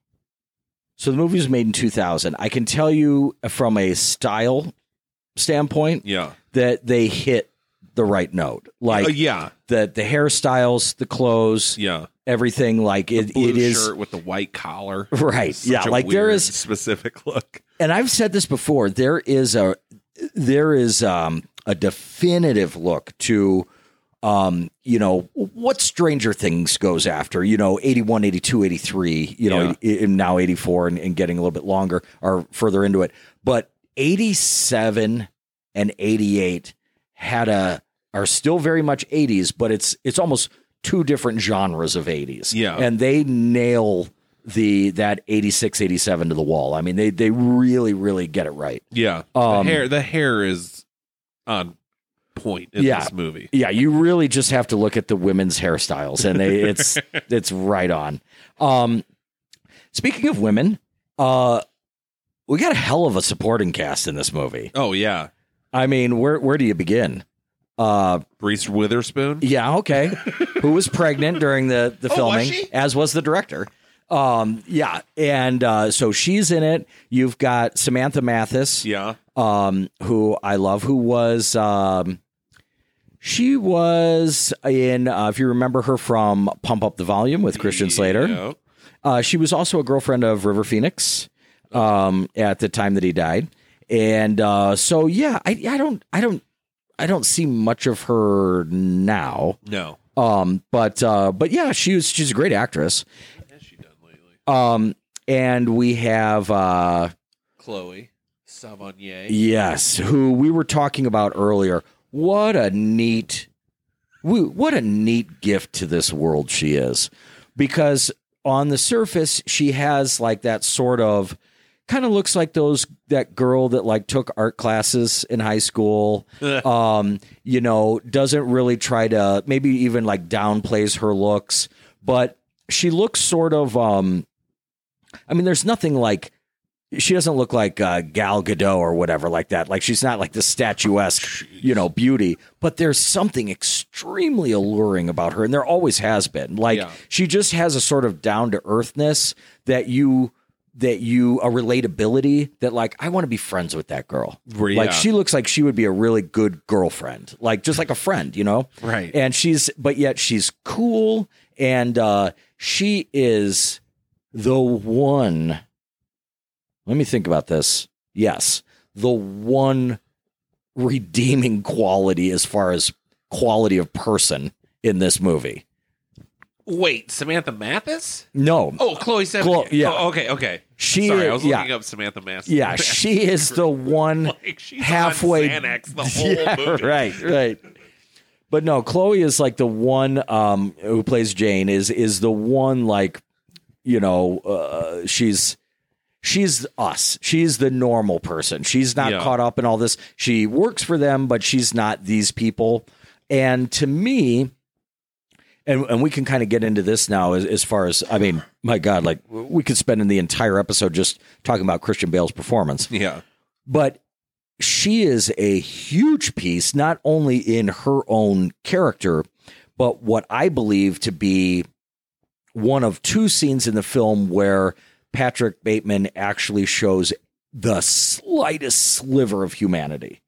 so 0.94 1.10
the 1.10 1.16
movie 1.16 1.38
was 1.38 1.48
made 1.48 1.66
in 1.66 1.72
2000. 1.72 2.36
I 2.38 2.48
can 2.48 2.64
tell 2.64 2.92
you 2.92 3.34
from 3.48 3.76
a 3.76 3.94
style 3.94 4.72
standpoint 5.36 6.04
Yeah. 6.06 6.32
that 6.52 6.86
they 6.86 7.06
hit 7.08 7.50
the 7.94 8.04
right 8.04 8.32
note. 8.32 8.68
Like 8.80 9.06
Uh, 9.06 9.10
yeah. 9.10 9.50
the 9.68 9.90
the 9.92 10.02
hairstyles, 10.02 10.96
the 10.96 11.06
clothes, 11.06 11.78
Yeah. 11.78 12.06
everything. 12.26 12.82
Like 12.82 13.10
it, 13.12 13.32
Blue 13.32 13.48
it 13.48 13.56
is 13.56 13.82
shirt 13.84 13.96
with 13.96 14.10
the 14.10 14.18
white 14.18 14.52
collar. 14.52 15.08
Right. 15.12 15.54
Such 15.54 15.70
Yeah, 15.72 15.82
like 15.84 16.08
there 16.08 16.30
is- 16.30 16.44
specific 16.44 17.26
look. 17.26 17.62
and 17.80 17.92
I've 17.92 18.10
said 18.10 18.32
this 18.32 18.46
before. 18.46 18.90
There 18.90 19.18
is 19.20 19.54
a 19.54 19.76
there 20.34 20.74
is 20.74 21.02
um, 21.02 21.42
a 21.66 21.74
definitive 21.74 22.74
look 22.76 23.12
to 23.18 23.66
um, 24.22 24.70
you 24.82 24.98
know 24.98 25.28
what 25.34 25.80
Stranger 25.80 26.32
Things 26.32 26.78
goes 26.78 27.06
after. 27.06 27.44
You 27.44 27.56
know, 27.58 27.78
81, 27.82 28.24
82, 28.24 28.64
83, 28.64 29.36
You 29.38 29.50
know, 29.50 29.74
Yeah. 29.82 30.06
now 30.06 30.38
eighty 30.38 30.54
four 30.54 30.88
and, 30.88 30.98
and 30.98 31.14
getting 31.14 31.38
a 31.38 31.40
little 31.42 31.50
bit 31.52 31.64
longer 31.64 32.02
or 32.22 32.46
further 32.50 32.82
into 32.84 33.02
it. 33.02 33.12
But 33.44 33.70
eighty 33.96 34.32
seven 34.34 35.28
and 35.74 35.92
eighty 35.98 36.40
eight 36.40 36.74
had 37.14 37.48
a 37.48 37.82
are 38.14 38.26
still 38.26 38.58
very 38.58 38.82
much 38.82 39.04
eighties, 39.10 39.52
but 39.52 39.70
it's 39.70 39.96
it's 40.04 40.18
almost 40.18 40.48
two 40.82 41.04
different 41.04 41.40
genres 41.40 41.96
of 41.96 42.08
eighties. 42.08 42.54
Yeah. 42.54 42.76
and 42.76 42.98
they 42.98 43.24
nail 43.24 44.08
the 44.44 44.90
that 44.90 45.20
86 45.26 45.80
87 45.80 46.28
to 46.28 46.34
the 46.36 46.40
wall 46.40 46.72
i 46.74 46.80
mean 46.80 46.94
they 46.94 47.10
they 47.10 47.32
really 47.32 47.94
really 47.94 48.28
get 48.28 48.46
it 48.46 48.52
right 48.52 48.80
Yeah. 48.92 49.24
Um, 49.34 49.66
the 49.66 49.72
hair 49.72 49.88
the 49.88 50.00
hair 50.00 50.44
is 50.44 50.84
on 51.48 51.76
point 52.36 52.68
in 52.72 52.84
Yeah. 52.84 53.00
this 53.00 53.12
movie. 53.12 53.48
yeah 53.50 53.70
you 53.70 53.90
really 53.90 54.28
just 54.28 54.52
have 54.52 54.68
to 54.68 54.76
look 54.76 54.96
at 54.96 55.08
the 55.08 55.16
women's 55.16 55.58
hairstyles 55.58 56.24
and 56.24 56.38
they 56.38 56.60
it's 56.62 56.96
it's 57.28 57.50
right 57.50 57.90
on 57.90 58.20
um 58.60 59.02
speaking 59.90 60.28
of 60.28 60.38
women 60.38 60.78
uh 61.18 61.62
we 62.46 62.58
got 62.58 62.72
a 62.72 62.76
hell 62.76 63.06
of 63.06 63.16
a 63.16 63.22
supporting 63.22 63.72
cast 63.72 64.06
in 64.08 64.14
this 64.14 64.32
movie 64.32 64.70
Oh 64.74 64.92
yeah. 64.92 65.28
i 65.72 65.86
mean 65.86 66.18
where 66.18 66.38
where 66.38 66.56
do 66.58 66.64
you 66.64 66.74
begin 66.74 67.24
uh 67.78 68.20
Reese 68.40 68.68
Witherspoon. 68.68 69.38
yeah 69.42 69.76
okay 69.76 70.06
who 70.62 70.72
was 70.72 70.88
pregnant 70.88 71.40
during 71.40 71.68
the 71.68 71.96
the 72.00 72.10
Oh, 72.12 72.14
filming 72.16 72.50
she? 72.50 72.72
as 72.72 72.94
was 72.96 73.12
the 73.12 73.22
director 73.22 73.66
um 74.08 74.62
yeah 74.66 75.00
and 75.16 75.62
uh 75.64 75.90
so 75.90 76.12
she's 76.12 76.50
in 76.52 76.62
it 76.62 76.86
you've 77.10 77.38
got 77.38 77.76
samantha 77.78 78.22
mathis 78.22 78.84
Yeah. 78.84 79.14
um, 79.36 79.88
who 80.04 80.36
I 80.42 80.56
love, 80.56 80.82
who 80.84 80.94
was 80.96 81.54
um, 81.56 82.20
she 83.18 83.56
was 83.56 84.54
in 84.64 85.08
uh, 85.08 85.28
if 85.28 85.38
you 85.38 85.48
remember 85.48 85.82
her 85.82 85.98
from 85.98 86.48
Pump 86.62 86.84
Up 86.84 86.96
the 86.96 87.04
Volume 87.04 87.42
with 87.42 87.58
Christian 87.58 87.90
Slater. 87.90 88.26
Yeah. 88.28 88.52
Uh, 89.02 89.20
she 89.22 89.36
was 89.36 89.52
also 89.52 89.78
a 89.80 89.84
girlfriend 89.84 90.24
of 90.24 90.44
River 90.46 90.64
Phoenix 90.64 91.28
um, 91.72 92.28
at 92.36 92.58
the 92.58 92.68
time 92.68 92.94
that 92.94 93.02
he 93.02 93.12
died, 93.12 93.48
and 93.88 94.40
uh, 94.40 94.76
so 94.76 95.06
yeah, 95.06 95.40
I, 95.44 95.62
I 95.68 95.76
don't 95.76 96.04
I 96.12 96.20
don't 96.20 96.42
I 96.98 97.06
don't 97.06 97.26
see 97.26 97.46
much 97.46 97.86
of 97.86 98.02
her 98.02 98.64
now. 98.64 99.58
No. 99.66 99.98
Um, 100.16 100.62
but 100.70 101.02
uh, 101.02 101.30
but 101.32 101.50
yeah, 101.50 101.72
she 101.72 101.94
was 101.94 102.08
she's 102.08 102.30
a 102.30 102.34
great 102.34 102.52
actress. 102.52 103.04
What 103.36 103.50
has 103.50 103.62
she 103.62 103.76
done 103.76 103.92
lately? 104.02 104.38
Um, 104.46 104.94
and 105.28 105.76
we 105.76 105.96
have 105.96 106.50
uh, 106.50 107.10
Chloe 107.58 108.10
Sevigny. 108.48 109.26
Yes, 109.28 109.98
who 109.98 110.32
we 110.32 110.50
were 110.50 110.64
talking 110.64 111.04
about 111.04 111.32
earlier. 111.34 111.82
What 112.12 112.56
a 112.56 112.70
neat, 112.70 113.48
what 114.22 114.72
a 114.72 114.80
neat 114.80 115.42
gift 115.42 115.74
to 115.74 115.86
this 115.86 116.12
world 116.14 116.48
she 116.48 116.76
is, 116.76 117.10
because 117.54 118.10
on 118.42 118.68
the 118.68 118.78
surface 118.78 119.42
she 119.46 119.72
has 119.72 120.18
like 120.18 120.40
that 120.42 120.64
sort 120.64 121.00
of, 121.00 121.36
kind 121.88 122.04
of 122.04 122.10
looks 122.12 122.34
like 122.34 122.52
those 122.52 122.86
that 123.08 123.34
girl 123.34 123.68
that 123.70 123.84
like 123.84 124.06
took 124.06 124.30
art 124.36 124.56
classes 124.56 125.24
in 125.30 125.40
high 125.40 125.58
school. 125.58 126.26
um, 126.64 127.18
you 127.44 127.60
know, 127.60 128.00
doesn't 128.00 128.44
really 128.48 128.76
try 128.76 129.08
to 129.08 129.42
maybe 129.46 129.70
even 129.84 130.04
like 130.04 130.28
downplays 130.28 130.98
her 130.98 131.14
looks, 131.14 131.68
but 132.02 132.38
she 132.68 132.90
looks 132.90 133.20
sort 133.20 133.52
of. 133.52 133.76
um 133.76 134.26
I 135.28 135.34
mean, 135.34 135.44
there's 135.44 135.64
nothing 135.64 135.94
like 135.94 136.32
she 136.98 137.14
doesn't 137.14 137.34
look 137.34 137.52
like 137.52 137.80
uh, 137.80 138.00
Gal 138.00 138.42
Gadot 138.44 138.76
or 138.76 138.94
whatever 138.94 139.28
like 139.28 139.48
that. 139.48 139.68
Like 139.68 139.82
she's 139.82 140.02
not 140.04 140.20
like 140.20 140.32
the 140.32 140.42
statuesque, 140.42 141.44
you 141.50 141.74
know, 141.74 141.88
beauty. 141.88 142.38
But 142.60 142.76
there's 142.76 142.98
something 142.98 143.48
extremely 143.48 144.52
alluring 144.52 145.08
about 145.08 145.32
her, 145.32 145.44
and 145.44 145.52
there 145.52 145.64
always 145.64 145.98
has 145.98 146.28
been. 146.28 146.56
Like 146.56 146.78
Yeah. 146.78 146.90
she 147.08 147.26
just 147.26 147.52
has 147.52 147.74
a 147.76 147.80
sort 147.80 148.04
of 148.04 148.22
down 148.22 148.50
to 148.52 148.60
earthness 148.64 149.34
that 149.64 149.88
you 149.88 150.32
that 150.76 151.00
you 151.00 151.40
a 151.40 151.46
relatability 151.46 152.50
that 152.60 152.72
like 152.72 152.96
I 152.98 153.08
want 153.08 153.24
to 153.24 153.28
be 153.28 153.36
friends 153.36 153.74
with 153.74 153.88
that 153.88 154.08
girl. 154.08 154.40
Yeah. 154.46 154.76
Like 154.76 154.92
she 154.92 155.12
looks 155.12 155.32
like 155.32 155.48
she 155.48 155.62
would 155.62 155.74
be 155.74 155.84
a 155.84 155.90
really 155.90 156.22
good 156.22 156.66
girlfriend, 156.66 157.36
like 157.40 157.62
just 157.62 157.78
like 157.78 157.90
a 157.90 157.94
friend, 157.94 158.36
you 158.36 158.44
know. 158.44 158.68
Right. 158.82 159.14
And 159.14 159.34
she's 159.34 159.70
but 159.78 159.96
yet 159.96 160.18
she's 160.18 160.52
cool 160.64 161.28
and 161.58 161.98
uh 161.98 162.32
she 162.56 163.08
is 163.12 163.80
the 164.32 164.58
one 164.58 165.60
let 166.86 166.96
me 166.96 167.04
think 167.04 167.26
about 167.26 167.48
this. 167.48 167.88
Yes, 168.14 168.62
the 168.94 169.10
one 169.10 169.98
redeeming 170.76 171.62
quality 171.62 172.30
as 172.30 172.44
far 172.44 172.70
as 172.70 172.92
quality 173.30 173.78
of 173.78 173.92
person 173.92 174.52
in 174.82 174.98
this 174.98 175.20
movie. 175.20 175.65
Wait, 176.66 177.10
Samantha 177.12 177.52
Mathis? 177.52 178.26
No. 178.34 178.74
Oh, 178.80 178.96
Chloe 178.96 179.24
Sevigny. 179.24 179.42
Chloe- 179.42 179.68
yeah. 179.70 179.92
Oh, 179.94 180.08
okay, 180.08 180.28
okay. 180.30 180.62
She- 180.76 181.06
Sorry, 181.08 181.28
I 181.28 181.32
was 181.32 181.44
yeah. 181.44 181.58
looking 181.58 181.72
up 181.72 181.84
Samantha 181.84 182.20
Mathis. 182.20 182.48
Yeah, 182.48 182.74
she 182.76 183.22
is 183.22 183.50
the 183.50 183.68
one 183.68 184.24
like 184.24 184.58
she's 184.58 184.82
halfway 184.82 185.54
on 185.54 185.62
Xanax 185.62 185.94
the 185.94 186.04
whole 186.18 186.32
yeah, 186.32 186.56
movie. 186.58 186.84
right, 186.84 187.22
right. 187.22 187.58
But 188.50 188.64
no, 188.64 188.82
Chloe 188.82 189.22
is 189.22 189.38
like 189.40 189.56
the 189.56 189.66
one 189.66 190.22
um, 190.28 190.74
who 190.80 191.02
plays 191.02 191.34
Jane 191.34 191.68
is 191.68 191.90
is 191.90 192.20
the 192.20 192.30
one 192.30 192.86
like 192.86 193.20
you 193.84 194.00
know 194.00 194.38
uh, 194.38 195.06
she's 195.06 195.56
she's 196.22 196.66
us. 196.78 197.18
She's 197.22 197.58
the 197.58 197.70
normal 197.70 198.18
person. 198.20 198.62
She's 198.64 198.96
not 198.96 199.12
Yeah. 199.12 199.20
caught 199.20 199.40
up 199.40 199.58
in 199.58 199.64
all 199.64 199.76
this. 199.78 199.96
She 200.16 200.46
works 200.46 200.82
for 200.82 200.98
them, 200.98 201.26
but 201.28 201.42
she's 201.42 201.74
not 201.74 202.04
these 202.04 202.30
people. 202.32 202.86
And 203.30 203.70
to 203.72 203.86
me, 203.86 204.50
and 205.66 205.84
and 205.88 206.02
we 206.02 206.10
can 206.10 206.24
kind 206.24 206.42
of 206.42 206.48
get 206.48 206.62
into 206.64 206.82
this 206.82 207.08
now 207.08 207.32
as, 207.34 207.44
as 207.44 207.64
far 207.64 207.86
as 207.86 208.02
I 208.10 208.18
mean, 208.18 208.42
my 208.62 208.78
God, 208.78 209.04
like 209.04 209.18
we 209.28 209.62
could 209.62 209.76
spend 209.76 210.00
in 210.00 210.08
the 210.08 210.18
entire 210.18 210.58
episode 210.58 210.92
just 210.94 211.20
talking 211.44 211.62
about 211.64 211.80
Christian 211.80 212.10
Bale's 212.10 212.32
performance 212.32 212.90
Yeah. 212.90 213.20
but 213.66 214.02
she 214.58 215.02
is 215.02 215.30
a 215.36 215.58
huge 215.60 216.34
piece, 216.34 216.74
not 216.74 216.98
only 217.04 217.36
in 217.36 217.68
her 217.68 218.00
own 218.08 218.52
character, 218.64 219.22
but 219.76 220.02
what 220.02 220.24
I 220.30 220.48
believe 220.48 220.98
to 221.00 221.12
be 221.12 221.64
one 222.54 222.82
of 222.82 223.02
two 223.02 223.28
scenes 223.28 223.66
in 223.66 223.74
the 223.74 223.82
film 223.82 224.30
where 224.30 224.74
Patrick 225.12 225.62
Bateman 225.62 226.08
actually 226.16 226.64
shows 226.64 227.12
the 227.52 227.82
slightest 227.82 228.80
sliver 228.94 229.42
of 229.44 229.52
humanity. 229.54 230.22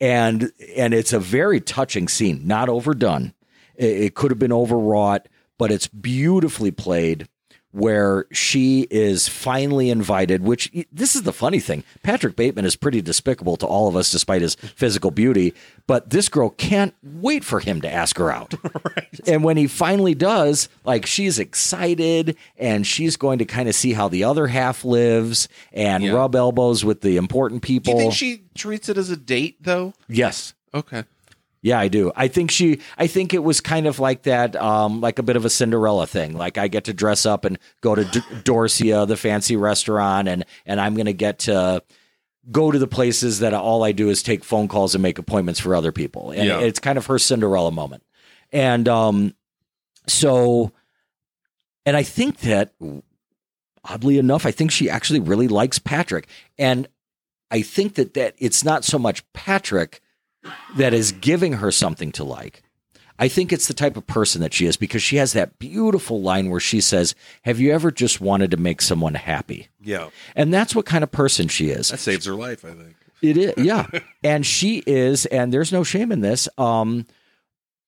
And 0.00 0.52
and 0.76 0.94
it's 0.94 1.12
a 1.12 1.18
very 1.20 1.60
touching 1.60 2.06
scene, 2.08 2.46
not 2.46 2.68
overdone. 2.68 3.34
It, 3.76 3.86
it 4.02 4.14
could 4.14 4.30
have 4.30 4.38
been 4.38 4.52
overwrought, 4.52 5.28
but 5.58 5.70
it's 5.72 5.86
beautifully 5.88 6.70
played 6.70 7.28
where 7.74 8.26
she 8.32 8.86
is 8.90 9.28
finally 9.28 9.88
invited, 9.88 10.42
which 10.42 10.70
this 10.92 11.16
is 11.16 11.22
the 11.22 11.32
funny 11.32 11.58
thing. 11.58 11.82
Patrick 12.02 12.36
Bateman 12.36 12.66
is 12.66 12.76
pretty 12.76 13.00
despicable 13.00 13.56
to 13.56 13.66
all 13.66 13.88
of 13.88 13.96
us 13.96 14.10
despite 14.10 14.42
his 14.42 14.56
physical 14.56 15.10
beauty, 15.10 15.54
but 15.86 16.10
this 16.10 16.28
girl 16.28 16.50
can't 16.50 16.94
wait 17.02 17.42
for 17.44 17.60
him 17.60 17.80
to 17.80 17.90
ask 17.90 18.18
her 18.18 18.30
out. 18.30 18.52
And 19.26 19.44
when 19.44 19.56
he 19.56 19.66
finally 19.68 20.14
does, 20.14 20.68
like 20.84 21.06
she's 21.06 21.38
excited 21.38 22.36
and 22.58 22.86
she's 22.86 23.16
going 23.16 23.38
to 23.38 23.44
kind 23.44 23.68
of 23.68 23.74
see 23.74 23.92
how 23.92 24.08
the 24.08 24.24
other 24.24 24.46
half 24.48 24.84
lives 24.84 25.48
and 25.72 26.02
Yeah. 26.02 26.12
rub 26.12 26.34
elbows 26.34 26.84
with 26.84 27.02
the 27.02 27.16
important 27.18 27.62
people. 27.62 27.92
Do 27.92 27.98
you 27.98 28.02
think 28.10 28.14
she 28.14 28.42
treats 28.54 28.88
it 28.88 28.96
as 28.98 29.10
a 29.10 29.16
date 29.16 29.56
though? 29.62 29.92
yes. 30.08 30.54
Okay. 30.74 31.04
Yeah, 31.64 31.78
I 31.78 31.86
do. 31.86 32.10
I 32.16 32.26
think 32.26 32.50
she. 32.50 32.80
I 32.98 33.06
think 33.06 33.32
it 33.32 33.44
was 33.44 33.60
kind 33.60 33.86
of 33.86 34.00
like 34.00 34.24
that, 34.24 34.56
um, 34.56 35.00
like 35.00 35.20
a 35.20 35.22
bit 35.22 35.36
of 35.36 35.44
a 35.44 35.50
Cinderella 35.50 36.08
thing. 36.08 36.36
Like 36.36 36.58
I 36.58 36.66
get 36.66 36.84
to 36.84 36.92
dress 36.92 37.24
up 37.24 37.44
and 37.44 37.56
go 37.80 37.94
to 37.94 38.04
D- 38.04 38.20
Dorsia, 38.42 39.06
the 39.06 39.16
fancy 39.16 39.54
restaurant, 39.56 40.26
and 40.26 40.44
and 40.66 40.80
I'm 40.80 40.94
going 40.94 41.06
to 41.06 41.12
get 41.12 41.38
to 41.40 41.82
go 42.50 42.72
to 42.72 42.78
the 42.80 42.88
places 42.88 43.38
that 43.38 43.54
all 43.54 43.84
I 43.84 43.92
do 43.92 44.08
is 44.10 44.24
take 44.24 44.42
phone 44.42 44.66
calls 44.66 44.96
and 44.96 45.02
make 45.02 45.18
appointments 45.20 45.60
for 45.60 45.76
other 45.76 45.92
people. 45.92 46.32
And 46.32 46.44
Yeah. 46.48 46.58
it's 46.58 46.80
kind 46.80 46.98
of 46.98 47.06
her 47.06 47.16
Cinderella 47.20 47.70
moment. 47.70 48.02
And 48.50 48.88
um, 48.88 49.34
so, 50.08 50.72
and 51.86 51.96
I 51.96 52.02
think 52.02 52.40
that 52.40 52.72
oddly 53.84 54.18
enough, 54.18 54.44
I 54.46 54.50
think 54.50 54.72
she 54.72 54.90
actually 54.90 55.20
really 55.20 55.46
likes 55.46 55.78
Patrick, 55.78 56.26
and 56.58 56.88
I 57.52 57.62
think 57.62 57.94
that 57.94 58.14
that 58.14 58.34
it's 58.38 58.64
not 58.64 58.84
so 58.84 58.98
much 58.98 59.22
Patrick 59.32 60.00
that 60.76 60.94
is 60.94 61.12
giving 61.12 61.54
her 61.54 61.70
something 61.70 62.12
to 62.12 62.24
like. 62.24 62.62
I 63.18 63.28
think 63.28 63.52
it's 63.52 63.68
the 63.68 63.74
type 63.74 63.96
of 63.96 64.06
person 64.06 64.40
that 64.40 64.52
she 64.52 64.66
is 64.66 64.76
because 64.76 65.02
she 65.02 65.16
has 65.16 65.32
that 65.34 65.58
beautiful 65.58 66.22
line 66.22 66.50
where 66.50 66.60
she 66.60 66.80
says, 66.80 67.14
Have 67.42 67.60
you 67.60 67.72
ever 67.72 67.90
just 67.90 68.20
wanted 68.20 68.50
to 68.50 68.56
make 68.56 68.82
someone 68.82 69.14
happy? 69.14 69.68
Yeah. 69.80 70.10
And 70.34 70.52
that's 70.52 70.74
what 70.74 70.86
kind 70.86 71.04
of 71.04 71.12
person 71.12 71.48
she 71.48 71.68
is. 71.68 71.90
That 71.90 71.98
saves 71.98 72.26
her 72.26 72.34
life, 72.34 72.64
I 72.64 72.70
think. 72.72 72.96
It 73.22 73.36
is, 73.36 73.54
yeah. 73.64 73.86
and 74.24 74.44
she 74.44 74.82
is, 74.86 75.26
and 75.26 75.52
there's 75.52 75.72
no 75.72 75.84
shame 75.84 76.10
in 76.10 76.20
this. 76.20 76.48
Um, 76.58 77.06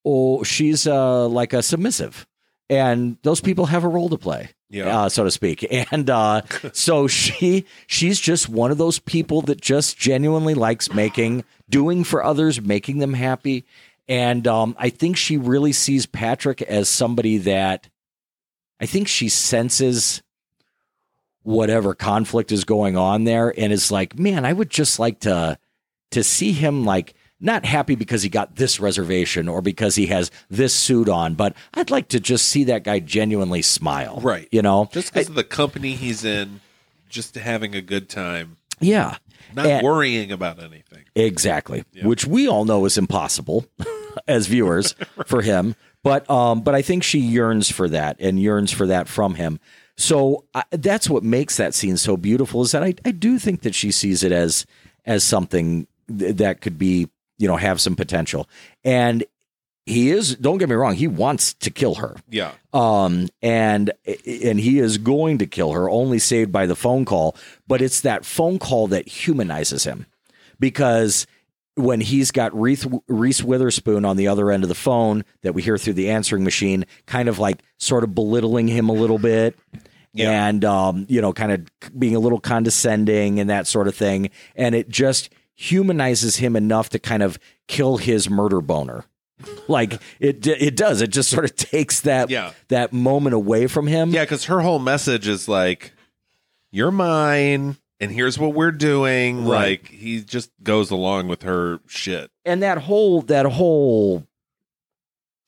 oh, 0.05 0.43
she's 0.43 0.87
uh 0.87 1.27
like 1.27 1.51
a 1.51 1.61
submissive, 1.61 2.25
and 2.69 3.17
those 3.23 3.41
people 3.41 3.65
have 3.65 3.83
a 3.83 3.89
role 3.89 4.07
to 4.09 4.17
play, 4.17 4.51
Yeah. 4.69 5.03
uh, 5.03 5.09
so 5.09 5.23
to 5.23 5.31
speak. 5.31 5.65
And 5.91 6.09
uh, 6.09 6.41
so 6.73 7.07
she 7.07 7.65
she's 7.87 8.19
just 8.19 8.49
one 8.49 8.71
of 8.71 8.77
those 8.77 8.99
people 8.99 9.41
that 9.43 9.61
just 9.61 9.97
genuinely 9.97 10.53
likes 10.53 10.93
making, 10.93 11.43
doing 11.69 12.03
for 12.03 12.23
others, 12.23 12.61
making 12.61 12.99
them 12.99 13.13
happy. 13.13 13.65
And 14.07 14.47
um, 14.47 14.75
I 14.77 14.89
think 14.89 15.17
she 15.17 15.37
really 15.37 15.71
sees 15.71 16.05
Patrick 16.05 16.61
as 16.61 16.89
somebody 16.89 17.37
that 17.39 17.89
I 18.79 18.85
think 18.85 19.07
she 19.07 19.29
senses 19.29 20.21
whatever 21.43 21.93
conflict 21.93 22.51
is 22.51 22.63
going 22.63 22.97
on 22.97 23.23
there 23.23 23.53
and 23.57 23.71
is 23.71 23.91
like, 23.91 24.17
man, 24.17 24.45
I 24.45 24.53
would 24.53 24.69
just 24.69 24.99
like 24.99 25.19
to 25.21 25.57
to 26.11 26.23
see 26.23 26.51
him 26.51 26.85
like 26.85 27.13
not 27.39 27.65
happy 27.65 27.95
because 27.95 28.23
he 28.23 28.29
got 28.29 28.55
this 28.55 28.79
reservation 28.79 29.47
or 29.47 29.61
because 29.61 29.95
he 29.95 30.07
has 30.07 30.31
this 30.49 30.73
suit 30.73 31.09
on, 31.09 31.35
but 31.35 31.53
I'd 31.73 31.91
like 31.91 32.07
to 32.09 32.19
just 32.19 32.47
see 32.47 32.63
that 32.65 32.83
guy 32.83 32.99
genuinely 32.99 33.61
smile. 33.61 34.19
Right. 34.21 34.47
You 34.51 34.61
know? 34.61 34.89
Just 34.91 35.13
because 35.13 35.29
of 35.29 35.35
the 35.35 35.43
company 35.43 35.93
he's 35.95 36.23
in, 36.23 36.61
just 37.09 37.35
having 37.35 37.75
a 37.75 37.81
good 37.81 38.09
time, 38.09 38.57
yeah. 38.79 39.17
not 39.53 39.65
And- 39.65 39.85
worrying 39.85 40.31
about 40.31 40.59
anything. 40.61 41.03
Exactly. 41.15 41.83
Which 42.03 42.25
we 42.25 42.47
all 42.47 42.65
know 42.65 42.85
is 42.85 42.97
impossible 42.97 43.65
as 44.27 44.47
viewers 44.47 44.93
for 45.25 45.41
him. 45.41 45.75
But 46.03 46.29
um, 46.29 46.61
but 46.61 46.75
I 46.75 46.81
think 46.83 47.03
she 47.03 47.19
yearns 47.19 47.71
for 47.71 47.89
that 47.89 48.17
and 48.19 48.39
yearns 48.39 48.71
for 48.71 48.85
that 48.87 49.07
from 49.07 49.35
him. 49.35 49.59
So 49.97 50.43
I, 50.53 50.63
that's 50.71 51.09
what 51.09 51.23
makes 51.23 51.57
that 51.57 51.73
scene 51.73 51.97
so 51.97 52.15
beautiful 52.15 52.61
is 52.61 52.73
that 52.73 52.83
I, 52.83 52.93
I 53.05 53.11
do 53.11 53.39
think 53.39 53.61
that 53.61 53.73
she 53.73 53.91
sees 53.91 54.23
it 54.23 54.31
as 54.31 54.65
as 55.05 55.23
something 55.23 55.87
th- 56.07 56.35
that 56.35 56.61
could 56.61 56.77
be 56.77 57.07
you 57.37 57.47
know 57.47 57.57
have 57.57 57.79
some 57.81 57.95
potential. 57.95 58.47
And 58.83 59.23
he 59.85 60.09
is 60.09 60.35
don't 60.37 60.57
get 60.57 60.67
me 60.67 60.73
wrong 60.73 60.95
he 60.95 61.07
wants 61.07 61.53
to 61.53 61.69
kill 61.69 61.93
her 61.93 62.15
Yeah. 62.27 62.53
um 62.73 63.27
and 63.43 63.91
and 64.25 64.59
he 64.59 64.79
is 64.79 64.97
going 64.97 65.37
to 65.37 65.45
kill 65.45 65.73
her 65.73 65.87
only 65.87 66.17
saved 66.17 66.51
by 66.51 66.65
the 66.65 66.75
phone 66.75 67.05
call 67.05 67.35
but 67.67 67.83
it's 67.83 68.01
that 68.01 68.25
phone 68.25 68.57
call 68.57 68.87
that 68.87 69.07
humanizes 69.07 69.83
him 69.83 70.07
because 70.59 71.27
when 71.75 72.01
he's 72.01 72.31
got 72.31 72.59
Reese, 72.59 72.87
Reese 73.07 73.43
Witherspoon 73.43 74.05
on 74.05 74.17
the 74.17 74.27
other 74.29 74.49
end 74.49 74.63
of 74.63 74.69
the 74.69 74.75
phone 74.75 75.23
that 75.43 75.53
we 75.53 75.61
hear 75.61 75.77
through 75.77 75.93
the 75.93 76.09
answering 76.09 76.45
machine, 76.45 76.85
kind 77.05 77.27
of 77.27 77.37
like 77.37 77.61
sort 77.77 78.05
of 78.05 78.15
belittling 78.15 78.67
him 78.69 78.87
a 78.87 78.93
little 78.93 79.19
bit. 79.19 79.57
Yeah. 80.13 80.47
And, 80.47 80.63
um, 80.63 81.05
you 81.09 81.19
know, 81.19 81.33
kind 81.33 81.51
of 81.51 81.99
being 81.99 82.15
a 82.15 82.19
little 82.19 82.39
condescending 82.39 83.41
and 83.41 83.49
that 83.49 83.67
sort 83.67 83.89
of 83.89 83.95
thing. 83.95 84.29
And 84.55 84.73
it 84.73 84.87
just 84.87 85.29
humanizes 85.55 86.37
him 86.37 86.55
enough 86.55 86.89
to 86.89 86.99
kind 86.99 87.23
of 87.23 87.39
kill 87.67 87.97
his 87.97 88.29
murder 88.29 88.61
boner. 88.61 89.05
Like 89.67 89.93
it, 90.19 90.45
it 90.47 90.75
does. 90.77 91.01
It 91.01 91.09
just 91.09 91.29
sort 91.29 91.43
of 91.45 91.55
takes 91.55 92.01
that, 92.01 92.29
Yeah. 92.29 92.53
that 92.69 92.93
moment 92.93 93.33
away 93.33 93.67
from 93.67 93.87
him. 93.87 94.11
Yeah, 94.11 94.23
because 94.23 94.45
her 94.45 94.61
whole 94.61 94.77
message 94.79 95.27
is 95.27 95.47
like, 95.49 95.91
"You're 96.71 96.91
mine, 96.91 97.75
and 97.99 98.11
here's 98.11 98.37
what 98.39 98.53
we're 98.53 98.71
doing." 98.71 99.45
Right. 99.45 99.81
Like 99.81 99.87
he 99.89 100.21
just 100.21 100.51
goes 100.63 100.91
along 100.91 101.27
with 101.29 101.41
her 101.43 101.79
shit. 101.87 102.29
and 102.45 102.61
that 102.63 102.77
whole 102.77 103.21
that 103.23 103.45
whole 103.47 104.25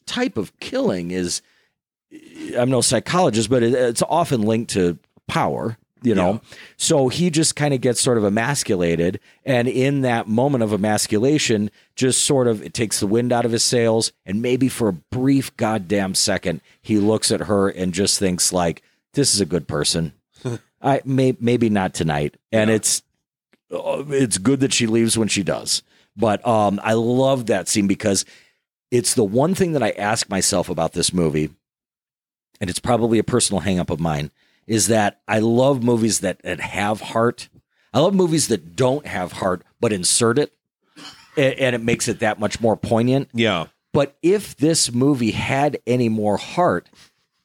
type 0.05 0.37
of 0.37 0.57
killing 0.59 1.11
is 1.11 1.41
i'm 2.57 2.69
no 2.69 2.79
psychologist 2.81 3.49
but 3.49 3.61
it, 3.61 3.73
it's 3.73 4.01
often 4.03 4.41
linked 4.43 4.71
to 4.71 4.97
power 5.27 5.77
you 6.01 6.13
know 6.15 6.33
Yeah. 6.33 6.57
so 6.77 7.07
he 7.07 7.29
just 7.29 7.55
kind 7.55 7.73
of 7.73 7.81
gets 7.81 7.99
sort 8.01 8.17
of 8.17 8.23
emasculated 8.23 9.19
and 9.45 9.67
in 9.67 10.01
that 10.01 10.27
moment 10.27 10.63
of 10.63 10.73
emasculation 10.73 11.69
just 11.95 12.23
sort 12.23 12.47
of 12.47 12.61
it 12.63 12.73
takes 12.73 12.99
the 12.99 13.07
wind 13.07 13.31
out 13.33 13.45
of 13.45 13.51
his 13.51 13.63
sails 13.65 14.11
and 14.25 14.41
maybe 14.41 14.69
for 14.69 14.87
a 14.89 14.93
brief 14.93 15.55
goddamn 15.57 16.13
second 16.15 16.61
he 16.81 16.97
looks 16.97 17.31
at 17.31 17.41
her 17.41 17.69
and 17.69 17.93
just 17.93 18.19
thinks 18.19 18.51
like 18.53 18.81
this 19.13 19.33
is 19.33 19.41
a 19.41 19.45
good 19.45 19.67
person 19.67 20.13
i 20.81 21.01
may 21.05 21.35
maybe 21.39 21.69
not 21.69 21.93
tonight 21.93 22.35
and 22.51 22.69
Yeah. 22.69 22.75
it's 22.75 23.01
uh, 23.71 24.03
it's 24.09 24.37
good 24.37 24.61
that 24.61 24.71
she 24.73 24.87
leaves 24.87 25.17
when 25.17 25.27
she 25.27 25.43
does. 25.43 25.83
But 26.15 26.47
um, 26.47 26.79
I 26.83 26.93
love 26.93 27.47
that 27.47 27.67
scene 27.67 27.85
because 27.85 28.23
it's 28.91 29.13
the 29.13 29.25
one 29.25 29.53
thing 29.55 29.73
that 29.73 29.83
I 29.83 29.89
ask 29.91 30.29
myself 30.29 30.69
about 30.69 30.93
this 30.93 31.11
movie, 31.13 31.49
and 32.61 32.69
it's 32.69 32.79
probably 32.79 33.19
a 33.19 33.23
personal 33.25 33.61
hangup 33.61 33.89
of 33.89 33.99
mine, 33.99 34.31
is 34.67 34.87
that 34.87 35.21
I 35.27 35.39
love 35.39 35.81
movies 35.83 36.19
that, 36.19 36.41
that 36.43 36.59
have 36.59 37.01
heart. 37.01 37.49
I 37.93 37.99
love 37.99 38.13
movies 38.13 38.49
that 38.49 38.75
don't 38.75 39.07
have 39.07 39.31
heart 39.31 39.63
but 39.79 39.93
insert 39.93 40.37
it, 40.39 40.53
and, 41.35 41.75
it 41.75 41.81
makes 41.81 42.07
it 42.07 42.19
that 42.19 42.39
much 42.39 42.59
more 42.59 42.75
poignant. 42.75 43.29
Yeah. 43.33 43.67
But 43.93 44.17
if 44.21 44.55
this 44.57 44.91
movie 44.91 45.31
had 45.31 45.79
any 45.87 46.09
more 46.09 46.37
heart, 46.37 46.89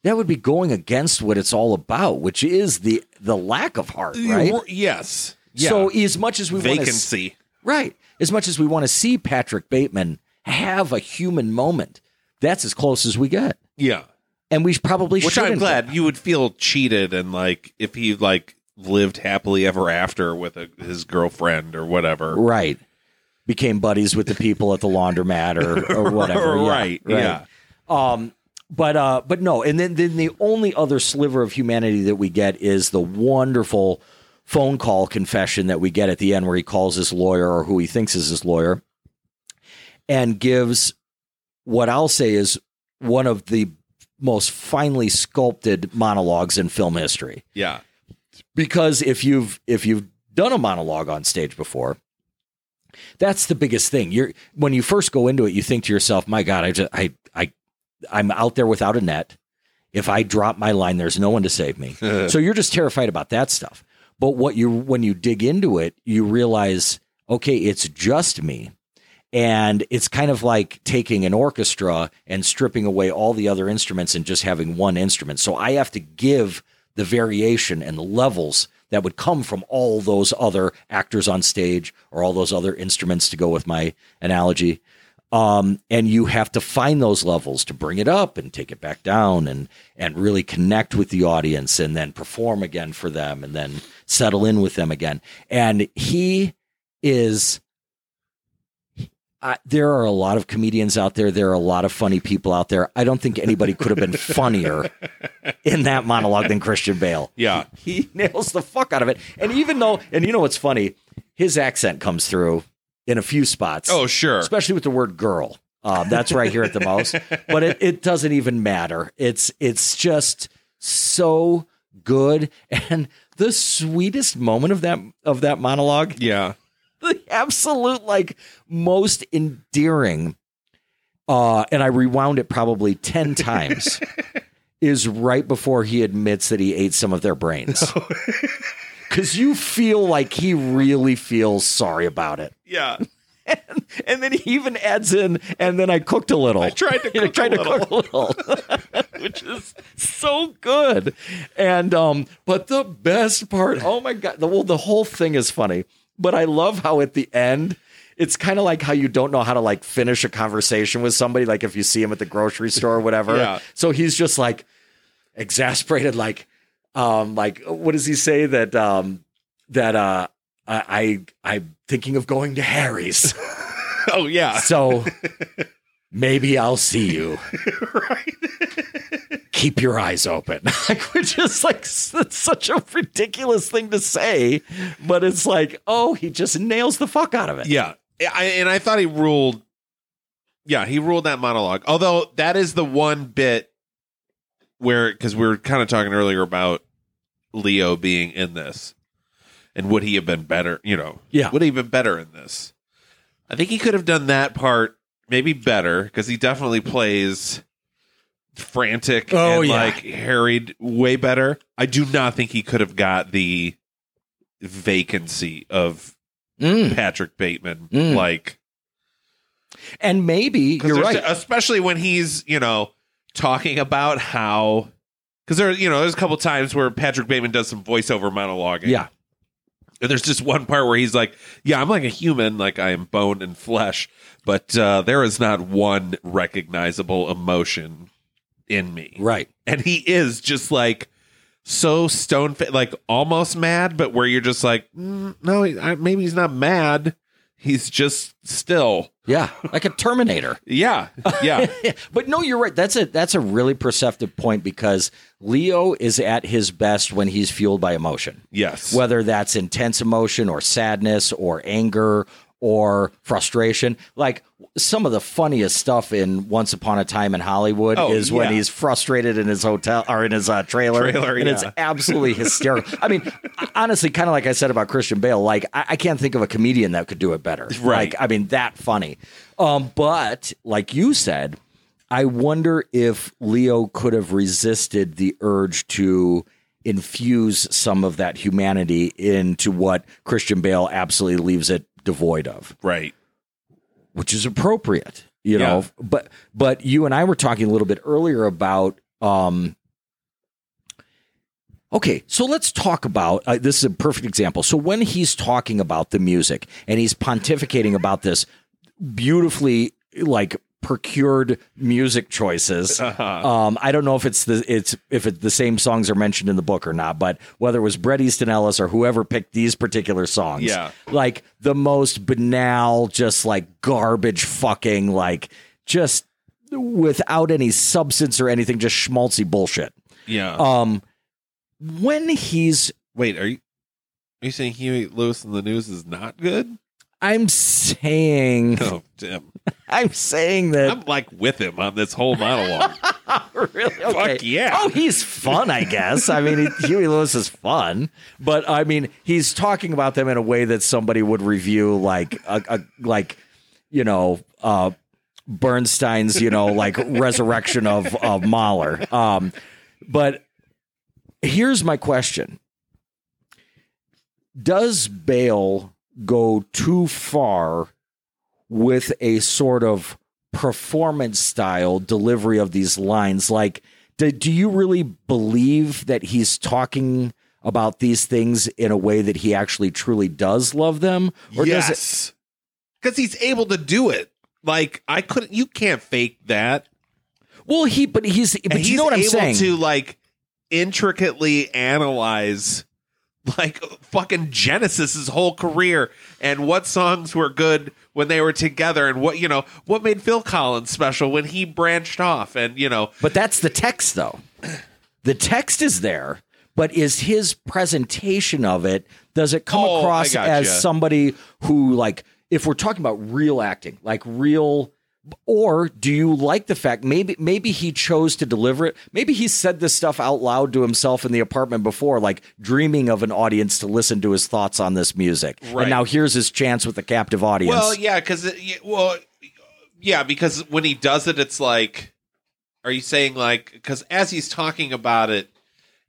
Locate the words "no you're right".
252.27-252.75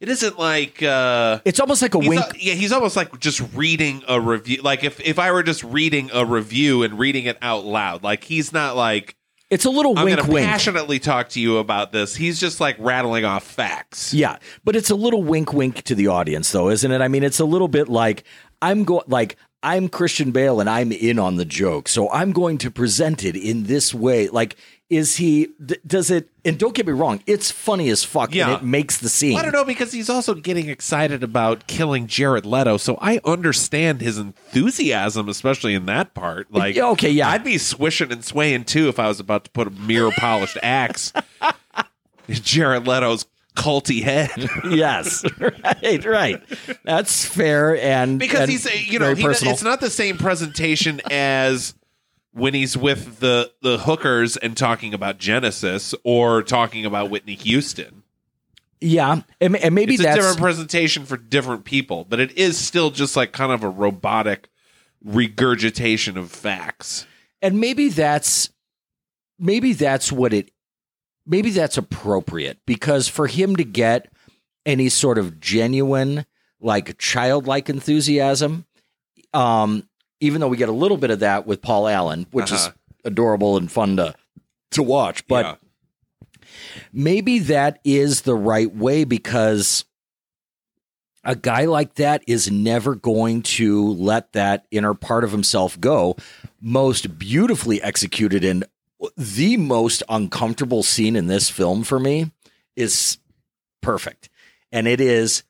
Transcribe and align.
it 0.04 0.10
isn't 0.10 0.38
like 0.38 0.84
uh 0.84 1.39
It's 1.45 1.60
almost 1.62 1.82
like 1.82 1.93
a 1.93 1.99
wink. 1.99 2.22
a- 2.22 2.38
yeah, 2.38 2.54
he's 2.56 2.74
almost 2.74 2.97
like 2.97 3.18
just 3.20 3.41
reading 3.56 4.04
a 4.08 4.20
review. 4.20 4.62
Like 4.62 4.84
if 4.84 4.99
if 4.99 5.18
I 5.18 5.32
were 5.32 5.43
just 5.43 5.64
reading 5.64 6.10
a 6.14 6.26
review 6.26 6.84
and 6.84 6.99
reading 6.99 7.24
it 7.26 7.38
out 7.41 7.64
loud, 7.66 8.04
like 8.04 8.26
he's 8.26 8.51
not 8.51 8.76
like 8.76 9.16
it's 9.49 9.66
a 9.66 9.70
little 9.70 9.93
wink. 9.93 9.99
I'm 9.99 10.06
wink, 10.06 10.18
going 10.18 10.28
to 10.28 10.34
wink. 10.34 10.47
passionately 10.47 10.99
talk 10.99 11.30
to 11.30 11.39
you 11.39 11.58
about 11.58 11.91
this. 11.91 12.16
He's 12.16 12.39
just 12.39 12.60
like 12.60 12.76
rattling 12.80 13.24
off 13.24 13.43
facts. 13.45 14.14
Yeah, 14.14 14.38
but 14.66 14.76
it's 14.76 14.89
a 14.89 14.95
little 14.95 15.24
wink, 15.24 15.54
wink 15.54 15.84
to 15.84 15.95
the 15.95 16.08
audience, 16.08 16.51
though, 16.51 16.70
isn't 16.70 16.91
it? 16.91 17.01
I 17.01 17.08
mean, 17.08 17.24
it's 17.24 17.39
a 17.39 17.45
little 17.45 17.68
bit 17.68 17.88
like 17.88 18.24
I'm 18.62 18.84
going, 18.84 19.04
like 19.08 19.38
I'm 19.62 19.88
Christian 19.89 20.32
Bale, 20.32 20.60
and 20.60 20.70
I'm 20.70 20.91
in 20.91 21.20
on 21.20 21.36
the 21.38 21.45
joke, 21.45 21.88
so 21.88 22.10
I'm 22.12 22.32
going 22.34 22.58
to 22.60 22.72
present 22.72 23.24
it 23.24 23.36
in 23.38 23.64
this 23.66 23.93
way. 23.93 24.28
Like, 24.28 24.58
is 24.97 25.15
he? 25.17 25.49
D- 25.65 25.77
does 25.85 26.09
it? 26.11 26.29
And 26.45 26.57
don't 26.57 26.73
get 26.75 26.85
me 26.85 26.93
wrong, 26.93 27.21
it's 27.25 27.51
funny 27.51 27.89
as 27.89 28.03
fuck, 28.03 28.33
Yeah. 28.33 28.49
and 28.49 28.57
it 28.61 28.63
makes 28.65 28.97
the 28.97 29.09
scene. 29.09 29.37
I 29.37 29.41
don't 29.41 29.51
know 29.53 29.63
because 29.63 29.91
he's 29.93 30.09
also 30.09 30.33
getting 30.33 30.69
excited 30.69 31.23
about 31.23 31.67
killing 31.67 32.07
Jared 32.07 32.45
Leto, 32.45 32.77
so 32.77 32.97
I 33.01 33.19
understand 33.25 34.01
his 34.01 34.17
enthusiasm, 34.17 35.29
especially 35.29 35.73
in 35.73 35.85
that 35.85 36.13
part. 36.13 36.51
Like, 36.51 36.77
okay, 36.77 37.09
yeah. 37.11 37.29
I'd 37.29 37.43
be 37.43 37.57
swishing 37.57 38.11
and 38.11 38.23
swaying 38.25 38.65
too 38.65 38.89
if 38.89 38.99
I 38.99 39.07
was 39.07 39.19
about 39.19 39.45
to 39.45 39.51
put 39.51 39.67
a 39.67 39.71
mirror 39.71 40.11
polished 40.17 40.57
axe 40.61 41.13
in 42.27 42.35
Jared 42.35 42.87
Leto's 42.87 43.25
culty 43.55 44.01
head. 44.03 44.31
yes, 44.71 45.23
right, 45.39 46.03
right. 46.05 46.43
That's 46.83 47.25
fair, 47.25 47.77
and 47.77 48.19
because 48.19 48.41
and 48.41 48.51
he's 48.51 48.91
you 48.91 48.99
know 48.99 49.13
he, 49.15 49.23
it's 49.25 49.63
not 49.63 49.79
the 49.79 49.89
same 49.89 50.17
presentation 50.17 51.01
as 51.11 51.73
when 52.34 52.53
he's 52.53 52.75
with 52.75 53.19
the 53.19 53.51
the 53.61 53.77
hookers 53.79 54.38
and 54.38 54.57
talking 54.57 54.93
about 54.93 55.17
Genesis 55.19 55.93
or 56.03 56.41
talking 56.43 56.86
about 56.86 57.09
Whitney 57.09 57.36
Houston. 57.36 58.03
yeah, 58.81 59.21
and, 59.39 59.55
and 59.55 59.73
maybe 59.75 59.93
It's 59.93 60.01
a 60.01 60.03
that's 60.03 60.17
different 60.17 60.39
presentation 60.39 61.05
for 61.05 61.15
different 61.17 61.63
people, 61.63 62.05
but 62.09 62.19
it 62.19 62.38
is 62.38 62.57
still 62.57 62.91
just 62.91 63.15
like 63.15 63.31
kind 63.31 63.51
of 63.51 63.63
a 63.63 63.69
robotic 63.69 64.49
regurgitation 65.03 66.17
of 66.17 66.31
facts. 66.31 67.05
and 67.41 67.59
maybe 67.59 67.89
that's 67.89 68.49
maybe 69.38 69.73
that's 69.73 70.11
what 70.11 70.34
it 70.34 70.49
maybe 71.25 71.49
that's 71.49 71.77
appropriate 71.77 72.59
because 72.65 73.07
for 73.07 73.27
him 73.27 73.55
to 73.55 73.63
get 73.63 74.11
any 74.65 74.88
sort 74.89 75.17
of 75.17 75.39
genuine 75.39 76.25
like 76.61 76.97
childlike 76.97 77.69
enthusiasm 77.69 78.65
um 79.34 79.88
even 80.24 80.41
though 80.41 80.47
we 80.47 80.57
get 80.57 80.69
a 80.69 80.74
little 80.74 80.97
bit 80.97 81.11
of 81.11 81.19
that 81.19 81.45
with 81.45 81.61
Paul 81.61 81.88
Allen 81.88 82.26
which 82.32 82.51
Uh-huh. 82.51 82.69
is 82.69 82.74
adorable 83.05 83.57
and 83.57 83.71
fun 83.71 83.97
to 83.97 84.13
to 84.71 84.82
watch 84.84 85.28
but 85.28 85.45
Yeah. 85.45 85.55
maybe 86.91 87.39
that 87.39 87.80
is 87.84 88.21
the 88.21 88.36
right 88.36 88.74
way 88.74 89.03
because 89.03 89.86
a 91.24 91.36
guy 91.36 91.65
like 91.65 91.95
that 91.95 92.21
is 92.28 92.51
never 92.51 92.95
going 92.95 93.41
to 93.43 93.93
let 93.93 94.34
that 94.34 94.65
inner 94.71 94.93
part 94.93 95.24
of 95.24 95.32
himself 95.32 95.80
go. 95.80 96.17
Most 96.59 97.17
beautifully 97.17 97.82
executed 97.82 98.43
and 98.43 98.65
the 99.17 99.55
most 99.57 100.03
uncomfortable 100.09 100.84
scene 100.84 101.15
in 101.15 101.28
this 101.28 101.49
film 101.49 101.84
for 101.84 101.97
me 101.99 102.32
is 102.76 103.19
perfect. 103.82 104.30
And 104.71 104.86
it 104.86 104.99
is 104.99 105.43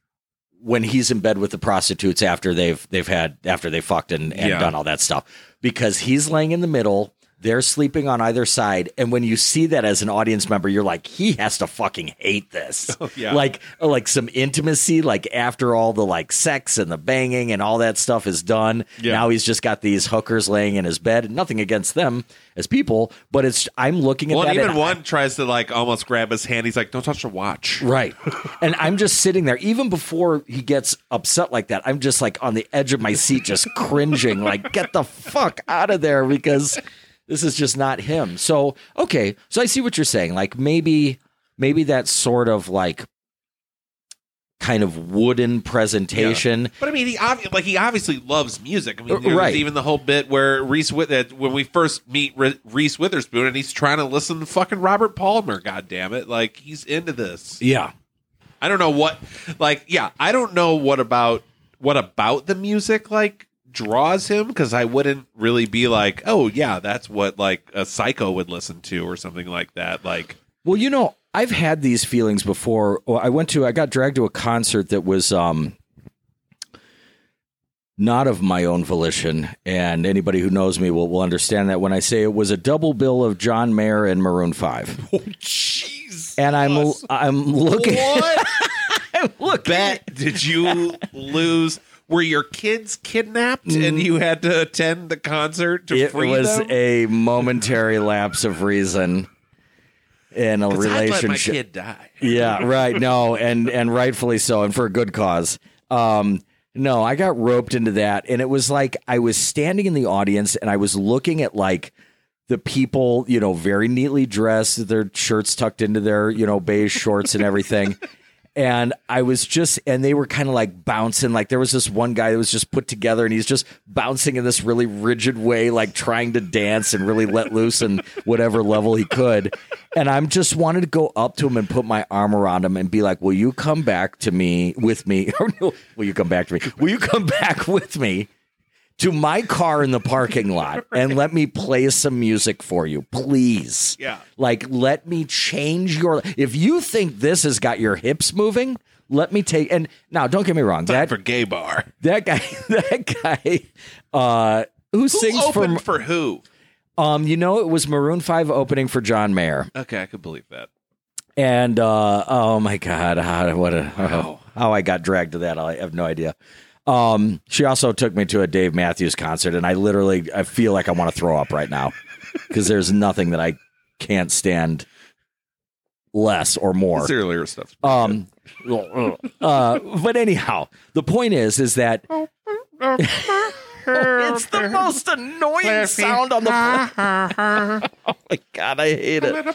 when 0.64 0.84
he's 0.84 1.11
in 1.11 1.20
bed 1.20 1.38
with 1.38 1.51
the 1.51 1.57
prostitutes 1.57 2.22
after 2.22 2.53
they've 2.53 2.88
they've 2.89 3.07
had 3.07 3.38
after 3.45 3.70
they 3.70 3.82
fucked 3.82 4.11
and, 4.11 4.34
and 4.34 4.49
Yeah. 4.49 4.59
done 4.59 4.76
all 4.76 4.86
that 4.86 5.01
stuff. 5.01 5.26
Because 5.61 5.99
he's 5.99 6.30
laying 6.30 6.51
in 6.51 6.61
the 6.61 6.68
middle, 6.68 7.14
they're 7.43 7.61
sleeping 7.61 8.07
on 8.07 8.21
either 8.21 8.45
side. 8.45 8.89
And 8.97 9.11
when 9.11 9.23
you 9.23 9.35
see 9.37 9.67
that 9.67 9.85
as 9.85 10.01
an 10.01 10.09
audience 10.09 10.49
member, 10.49 10.67
you're 10.69 10.83
like, 10.83 11.05
he 11.05 11.33
has 11.33 11.59
to 11.59 11.67
fucking 11.67 12.15
hate 12.17 12.49
this. 12.51 12.95
Oh, 13.03 13.09
yeah. 13.15 13.33
Like 13.33 13.59
like 13.81 14.07
some 14.07 14.29
intimacy, 14.33 15.01
like 15.01 15.27
after 15.33 15.75
all 15.75 15.93
the 15.93 16.05
like 16.05 16.31
sex 16.31 16.77
and 16.77 16.89
the 16.91 16.97
banging 16.97 17.51
and 17.51 17.61
all 17.61 17.79
that 17.79 17.97
stuff 17.97 18.25
is 18.27 18.41
done. 18.43 18.85
Yeah. 19.01 19.13
Now 19.13 19.29
he's 19.29 19.43
just 19.43 19.61
got 19.61 19.81
these 19.81 20.07
hookers 20.07 20.47
laying 20.47 20.75
in 20.75 20.85
his 20.85 20.99
bed. 20.99 21.29
Nothing 21.29 21.59
against 21.59 21.95
them 21.95 22.23
as 22.55 22.65
people, 22.67 23.11
but 23.31 23.43
it's 23.45 23.67
I'm 23.77 23.99
looking 23.99 24.31
at 24.31 24.37
Well, 24.37 24.45
that. 24.45 24.55
even 24.55 24.75
one 24.75 25.03
tries 25.03 25.35
to 25.35 25.45
like 25.45 25.71
almost 25.71 26.05
grab 26.05 26.31
his 26.31 26.45
hand. 26.45 26.65
He's 26.65 26.77
like, 26.77 26.91
"Don't 26.91 27.03
touch 27.03 27.23
the 27.23 27.29
watch." 27.29 27.81
Right. 27.81 28.15
And 28.61 28.75
I'm 28.75 28.95
just 28.97 29.17
sitting 29.17 29.45
there, 29.45 29.57
even 29.57 29.89
before 29.89 30.43
he 30.47 30.61
gets 30.61 30.95
upset 31.11 31.51
like 31.51 31.67
that, 31.67 31.81
I'm 31.85 31.99
just 31.99 32.21
like 32.21 32.41
on 32.41 32.53
the 32.53 32.65
edge 32.71 32.93
of 32.93 33.01
my 33.01 33.13
seat, 33.13 33.43
just 33.43 33.67
cringing, 33.75 34.43
like, 34.43 34.71
get 34.71 34.93
the 34.93 35.03
fuck 35.03 35.59
out 35.67 35.89
of 35.89 35.99
there 36.01 36.23
because 36.25 36.79
this 37.34 37.43
is 37.43 37.55
just 37.55 37.75
not 37.75 37.99
him. 37.99 38.38
So, 38.38 38.75
okay. 38.97 39.36
So 39.49 39.61
I 39.61 39.65
see 39.65 39.81
what 39.81 39.97
you're 39.97 40.05
saying. 40.05 40.36
Like 40.36 40.57
maybe, 40.57 41.19
maybe 41.57 41.84
that 41.86 42.07
sort 42.07 42.47
of 42.47 42.69
like 42.69 43.03
kind 44.59 44.81
of 44.84 45.11
wooden 45.11 45.61
presentation. 45.61 46.71
But 46.79 46.88
I 46.89 46.91
mean, 46.93 47.07
he 47.07 47.17
obvi- 47.17 47.51
like 47.51 47.65
he 47.65 47.75
obviously 47.75 48.17
loves 48.19 48.61
music. 48.61 49.01
I 49.01 49.03
mean, 49.03 49.15
Uh, 49.15 49.19
there's 49.19 49.36
right. 49.36 49.55
even 49.55 49.73
the 49.73 49.81
whole 49.81 49.97
bit 49.97 50.29
where 50.29 50.63
Reese 50.63 50.91
with 50.91 51.34
when 51.34 51.51
we 51.51 51.63
first 51.65 52.07
meet 52.07 52.34
Re- 52.38 52.59
Reese 52.63 52.97
Witherspoon 52.97 53.45
and 53.47 53.55
he's 53.55 53.73
trying 53.73 53.97
to 53.97 54.05
listen 54.05 54.39
to 54.39 54.45
fucking 54.45 54.79
Robert 54.79 55.15
Palmer. 55.15 55.59
God 55.59 55.88
damn 55.89 56.13
it! 56.13 56.29
Like 56.29 56.57
he's 56.57 56.86
into 56.86 57.11
this. 57.11 57.61
Yeah. 57.61 57.91
I 58.61 58.69
don't 58.69 58.79
know 58.79 58.91
what, 58.91 59.17
like, 59.59 59.84
yeah, 59.88 60.11
I 60.17 60.31
don't 60.31 60.53
know 60.53 60.75
what 60.75 61.01
about 61.01 61.43
what 61.79 61.97
about 61.97 62.45
the 62.45 62.55
music 62.55 63.11
like 63.11 63.47
draws 63.74 64.28
him 64.28 64.47
because 64.47 64.74
I 64.74 64.86
wouldn't 64.86 65.28
really 65.36 65.65
be 65.65 65.88
like, 65.88 66.24
oh 66.26 66.47
yeah, 66.47 66.80
that's 66.80 67.09
what 67.09 67.38
like 67.38 67.69
a 67.74 67.86
psycho 67.86 68.32
would 68.32 68.49
listen 68.49 68.80
to 68.82 69.05
or 69.07 69.17
something 69.17 69.47
like 69.47 69.74
that. 69.74 70.05
Like, 70.05 70.38
Well, 70.63 70.78
you 70.78 70.89
know, 70.89 71.15
I've 71.34 71.51
had 71.51 71.82
these 71.82 72.05
feelings 72.05 72.43
before. 72.43 73.01
I 73.07 73.30
went 73.30 73.49
to, 73.49 73.65
I 73.65 73.71
got 73.71 73.89
dragged 73.89 74.15
to 74.17 74.26
a 74.26 74.30
concert 74.30 74.89
that 74.89 75.01
was 75.03 75.32
um, 75.34 75.76
not 77.97 78.28
of 78.28 78.41
my 78.41 78.65
own 78.65 78.84
volition, 78.84 79.49
and 79.65 80.05
anybody 80.05 80.39
who 80.39 80.49
knows 80.49 80.80
me 80.80 80.89
will, 80.91 81.07
will 81.07 81.21
understand 81.21 81.69
that 81.69 81.80
when 81.82 81.93
I 81.93 81.99
say 81.99 82.24
it 82.24 82.34
was 82.34 82.51
a 82.51 82.57
double 82.57 82.93
bill 82.93 83.24
of 83.24 83.38
John 83.38 83.76
Mayer 83.76 84.05
and 84.05 84.21
Maroon 84.21 84.53
Five. 84.53 84.99
Oh, 85.13 85.19
jeez, 85.39 86.36
And 86.38 86.55
I'm 86.55 86.93
I'm 87.09 87.45
looking, 87.53 87.95
what 87.95 88.47
I'm 89.13 89.30
looking. 89.39 89.71
bet 89.71 90.13
did 90.13 90.43
you 90.43 90.93
lose? 91.13 91.80
Were 92.14 92.22
your 92.22 92.43
kids 92.43 92.95
kidnapped 92.95 93.72
and 93.72 93.99
you 94.01 94.16
had 94.16 94.41
to 94.43 94.61
attend 94.61 95.09
the 95.09 95.18
concert 95.18 95.88
to 95.88 95.95
It 95.97 96.11
free 96.11 96.28
them? 96.34 96.36
It 96.36 96.41
was 96.41 96.72
a 96.72 97.05
momentary 97.07 97.99
lapse 97.99 98.43
of 98.43 98.61
reason 98.61 99.28
in 100.36 100.61
a 100.64 100.70
'Cause 100.70 100.86
I'd 100.86 100.89
let 100.89 100.93
my 100.93 100.99
relationship. 100.99 101.53
kid 101.53 101.72
die. 101.74 102.09
yeah, 102.22 102.64
right. 102.64 102.99
No, 102.99 103.36
and 103.36 103.70
and 103.70 103.93
rightfully 103.93 104.38
so, 104.38 104.64
and 104.64 104.74
for 104.74 104.86
a 104.86 104.89
good 104.91 105.11
cause. 105.14 105.59
Um, 105.91 106.41
no, 106.76 107.03
I 107.03 107.16
got 107.16 107.38
roped 107.39 107.76
into 107.76 107.91
that, 107.93 108.26
and 108.30 108.41
it 108.41 108.49
was 108.49 108.70
like 108.72 108.97
I 109.07 109.20
was 109.20 109.38
standing 109.38 109.86
in 109.86 109.93
the 109.93 110.05
audience, 110.05 110.55
and 110.55 110.70
I 110.70 110.78
was 110.78 110.95
looking 110.95 111.41
at 111.43 111.55
like 111.55 111.93
the 112.49 112.57
people, 112.57 113.26
you 113.28 113.39
know, 113.39 113.53
very 113.53 113.88
neatly 113.88 114.26
dressed, 114.26 114.88
their 114.88 115.09
shirts 115.14 115.55
tucked 115.55 115.82
into 115.82 115.99
their, 115.99 116.30
you 116.30 116.45
know, 116.45 116.59
beige 116.59 116.91
shorts 116.91 117.36
and 117.36 117.43
everything. 117.43 117.95
And 118.56 118.93
I 119.10 119.24
was 119.24 119.45
just, 119.45 119.80
and 119.88 120.06
they 120.06 120.14
were 120.14 120.28
kind 120.28 120.47
of 120.47 120.54
like 120.54 120.86
bouncing. 120.86 121.34
Like 121.34 121.49
there 121.49 121.58
was 121.58 121.72
this 121.72 121.89
one 121.89 122.14
guy 122.14 122.32
that 122.32 122.38
was 122.38 122.51
just 122.51 122.70
put 122.70 122.88
together 122.88 123.26
and 123.26 123.34
he's 123.34 123.47
just 123.47 123.66
bouncing 123.88 124.36
in 124.36 124.43
this 124.43 124.62
really 124.62 124.86
rigid 124.86 125.38
way, 125.38 125.72
like 125.72 125.93
trying 125.93 126.34
to 126.34 126.41
dance 126.41 126.93
and 126.93 127.08
really 127.08 127.26
let 127.26 127.51
loose 127.51 127.82
in 127.82 128.01
whatever 128.26 128.62
level 128.62 128.93
he 128.93 129.06
could. 129.06 129.56
And 129.95 130.08
I'm 130.08 130.28
just 130.28 130.56
wanted 130.56 130.82
to 130.82 130.88
go 130.88 131.12
up 131.16 131.36
to 131.38 131.47
him 131.47 131.58
and 131.58 131.68
put 131.68 131.86
my 131.86 132.06
arm 132.12 132.36
around 132.36 132.64
him 132.64 132.78
and 132.78 132.91
be 132.91 133.01
like, 133.01 133.22
Will 133.22 133.34
you 133.34 133.54
come 133.54 133.82
back 133.82 134.20
to 134.20 134.32
me 134.32 134.76
with 134.78 135.08
me? 135.08 135.32
Or 135.39 135.49
no, 135.60 135.74
will 135.95 136.06
you 136.06 136.14
come 136.14 136.30
back 136.30 136.47
to 136.47 136.54
me? 136.54 136.62
Will 136.78 136.89
you 136.89 136.99
come 136.99 137.26
back 137.26 137.68
with 137.68 137.97
me? 137.97 138.30
To 138.99 139.11
my 139.11 139.41
car 139.41 139.83
in 139.83 139.91
the 139.91 139.99
parking 139.99 140.49
lot 140.55 140.85
and 140.93 141.15
let 141.15 141.33
me 141.33 141.45
play 141.47 141.89
some 141.89 142.19
music 142.19 142.61
for 142.63 142.85
you, 142.87 143.01
please. 143.01 143.97
Yeah. 143.99 144.19
Like, 144.37 144.65
let 144.69 145.07
me 145.07 145.25
change 145.25 145.97
your. 145.97 146.21
If 146.37 146.55
you 146.55 146.79
think 146.79 147.19
this 147.19 147.43
has 147.43 147.59
got 147.59 147.79
your 147.79 147.95
hips 147.95 148.33
moving, 148.33 148.77
let 149.09 149.31
me 149.33 149.41
take. 149.43 149.71
And 149.73 149.87
now, 150.11 150.27
don't 150.27 150.45
get 150.45 150.55
me 150.55 150.61
wrong. 150.61 150.85
Time 150.85 150.93
That 150.95 151.09
for 151.09 151.17
gay 151.17 151.43
bar. 151.43 151.85
that 152.01 152.25
guy, 152.25 152.37
that 152.69 153.15
guy, 153.23 153.59
uh, 154.13 154.65
who 154.91 154.99
Who 155.01 155.07
sings 155.09 155.43
for? 155.49 155.79
for 155.79 155.99
who? 155.99 156.41
Um, 156.97 157.25
you 157.25 157.35
know, 157.35 157.59
it 157.59 157.67
was 157.67 157.87
Maroon 157.87 158.19
Five 158.21 158.51
opening 158.51 158.87
for 158.87 159.01
John 159.01 159.33
Mayer, 159.33 159.67
Okay, 159.75 160.01
I 160.03 160.05
could 160.05 160.21
believe 160.21 160.47
that. 160.49 160.69
and 161.35 161.79
uh, 161.79 162.23
oh 162.27 162.59
my 162.59 162.77
god, 162.77 163.17
how 163.17 163.55
what 163.55 163.73
a 163.73 163.83
how, 163.83 164.39
how 164.53 164.71
I 164.73 164.83
got 164.83 165.01
dragged 165.01 165.31
to 165.31 165.39
that, 165.39 165.57
I 165.57 165.75
have 165.77 165.95
no 165.95 166.05
idea. 166.05 166.35
Um, 166.86 167.41
she 167.47 167.65
also 167.65 167.93
took 167.93 168.13
me 168.13 168.25
to 168.25 168.41
a 168.41 168.47
Dave 168.47 168.75
Matthews 168.75 169.15
concert, 169.15 169.55
and 169.55 169.65
I 169.65 169.73
literally 169.73 170.31
I 170.34 170.43
feel 170.43 170.73
like 170.73 170.89
I 170.89 170.91
want 170.91 171.13
to 171.13 171.17
throw 171.17 171.38
up 171.38 171.51
right 171.51 171.69
now 171.69 171.91
because 172.47 172.67
there's 172.67 172.91
nothing 172.91 173.29
that 173.31 173.39
I 173.39 173.57
can't 173.99 174.31
stand 174.31 174.86
less 176.13 176.57
or 176.57 176.73
more. 176.73 177.01
His 177.01 177.11
earlier 177.11 177.45
stuff. 177.45 177.75
Um, 177.84 178.27
uh, 179.41 179.79
but 179.79 180.17
anyhow, 180.17 180.67
the 180.93 181.03
point 181.03 181.34
is, 181.34 181.59
is 181.59 181.75
that 181.75 182.05
it's 182.79 184.45
the 184.47 184.69
most 184.71 185.07
annoying 185.07 185.86
sound 185.88 186.34
on 186.34 186.43
the 186.43 186.49
planet. 186.95 187.91
oh 188.05 188.13
my 188.29 188.39
god, 188.53 188.79
I 188.79 188.89
hate 188.89 189.23
it. 189.23 189.45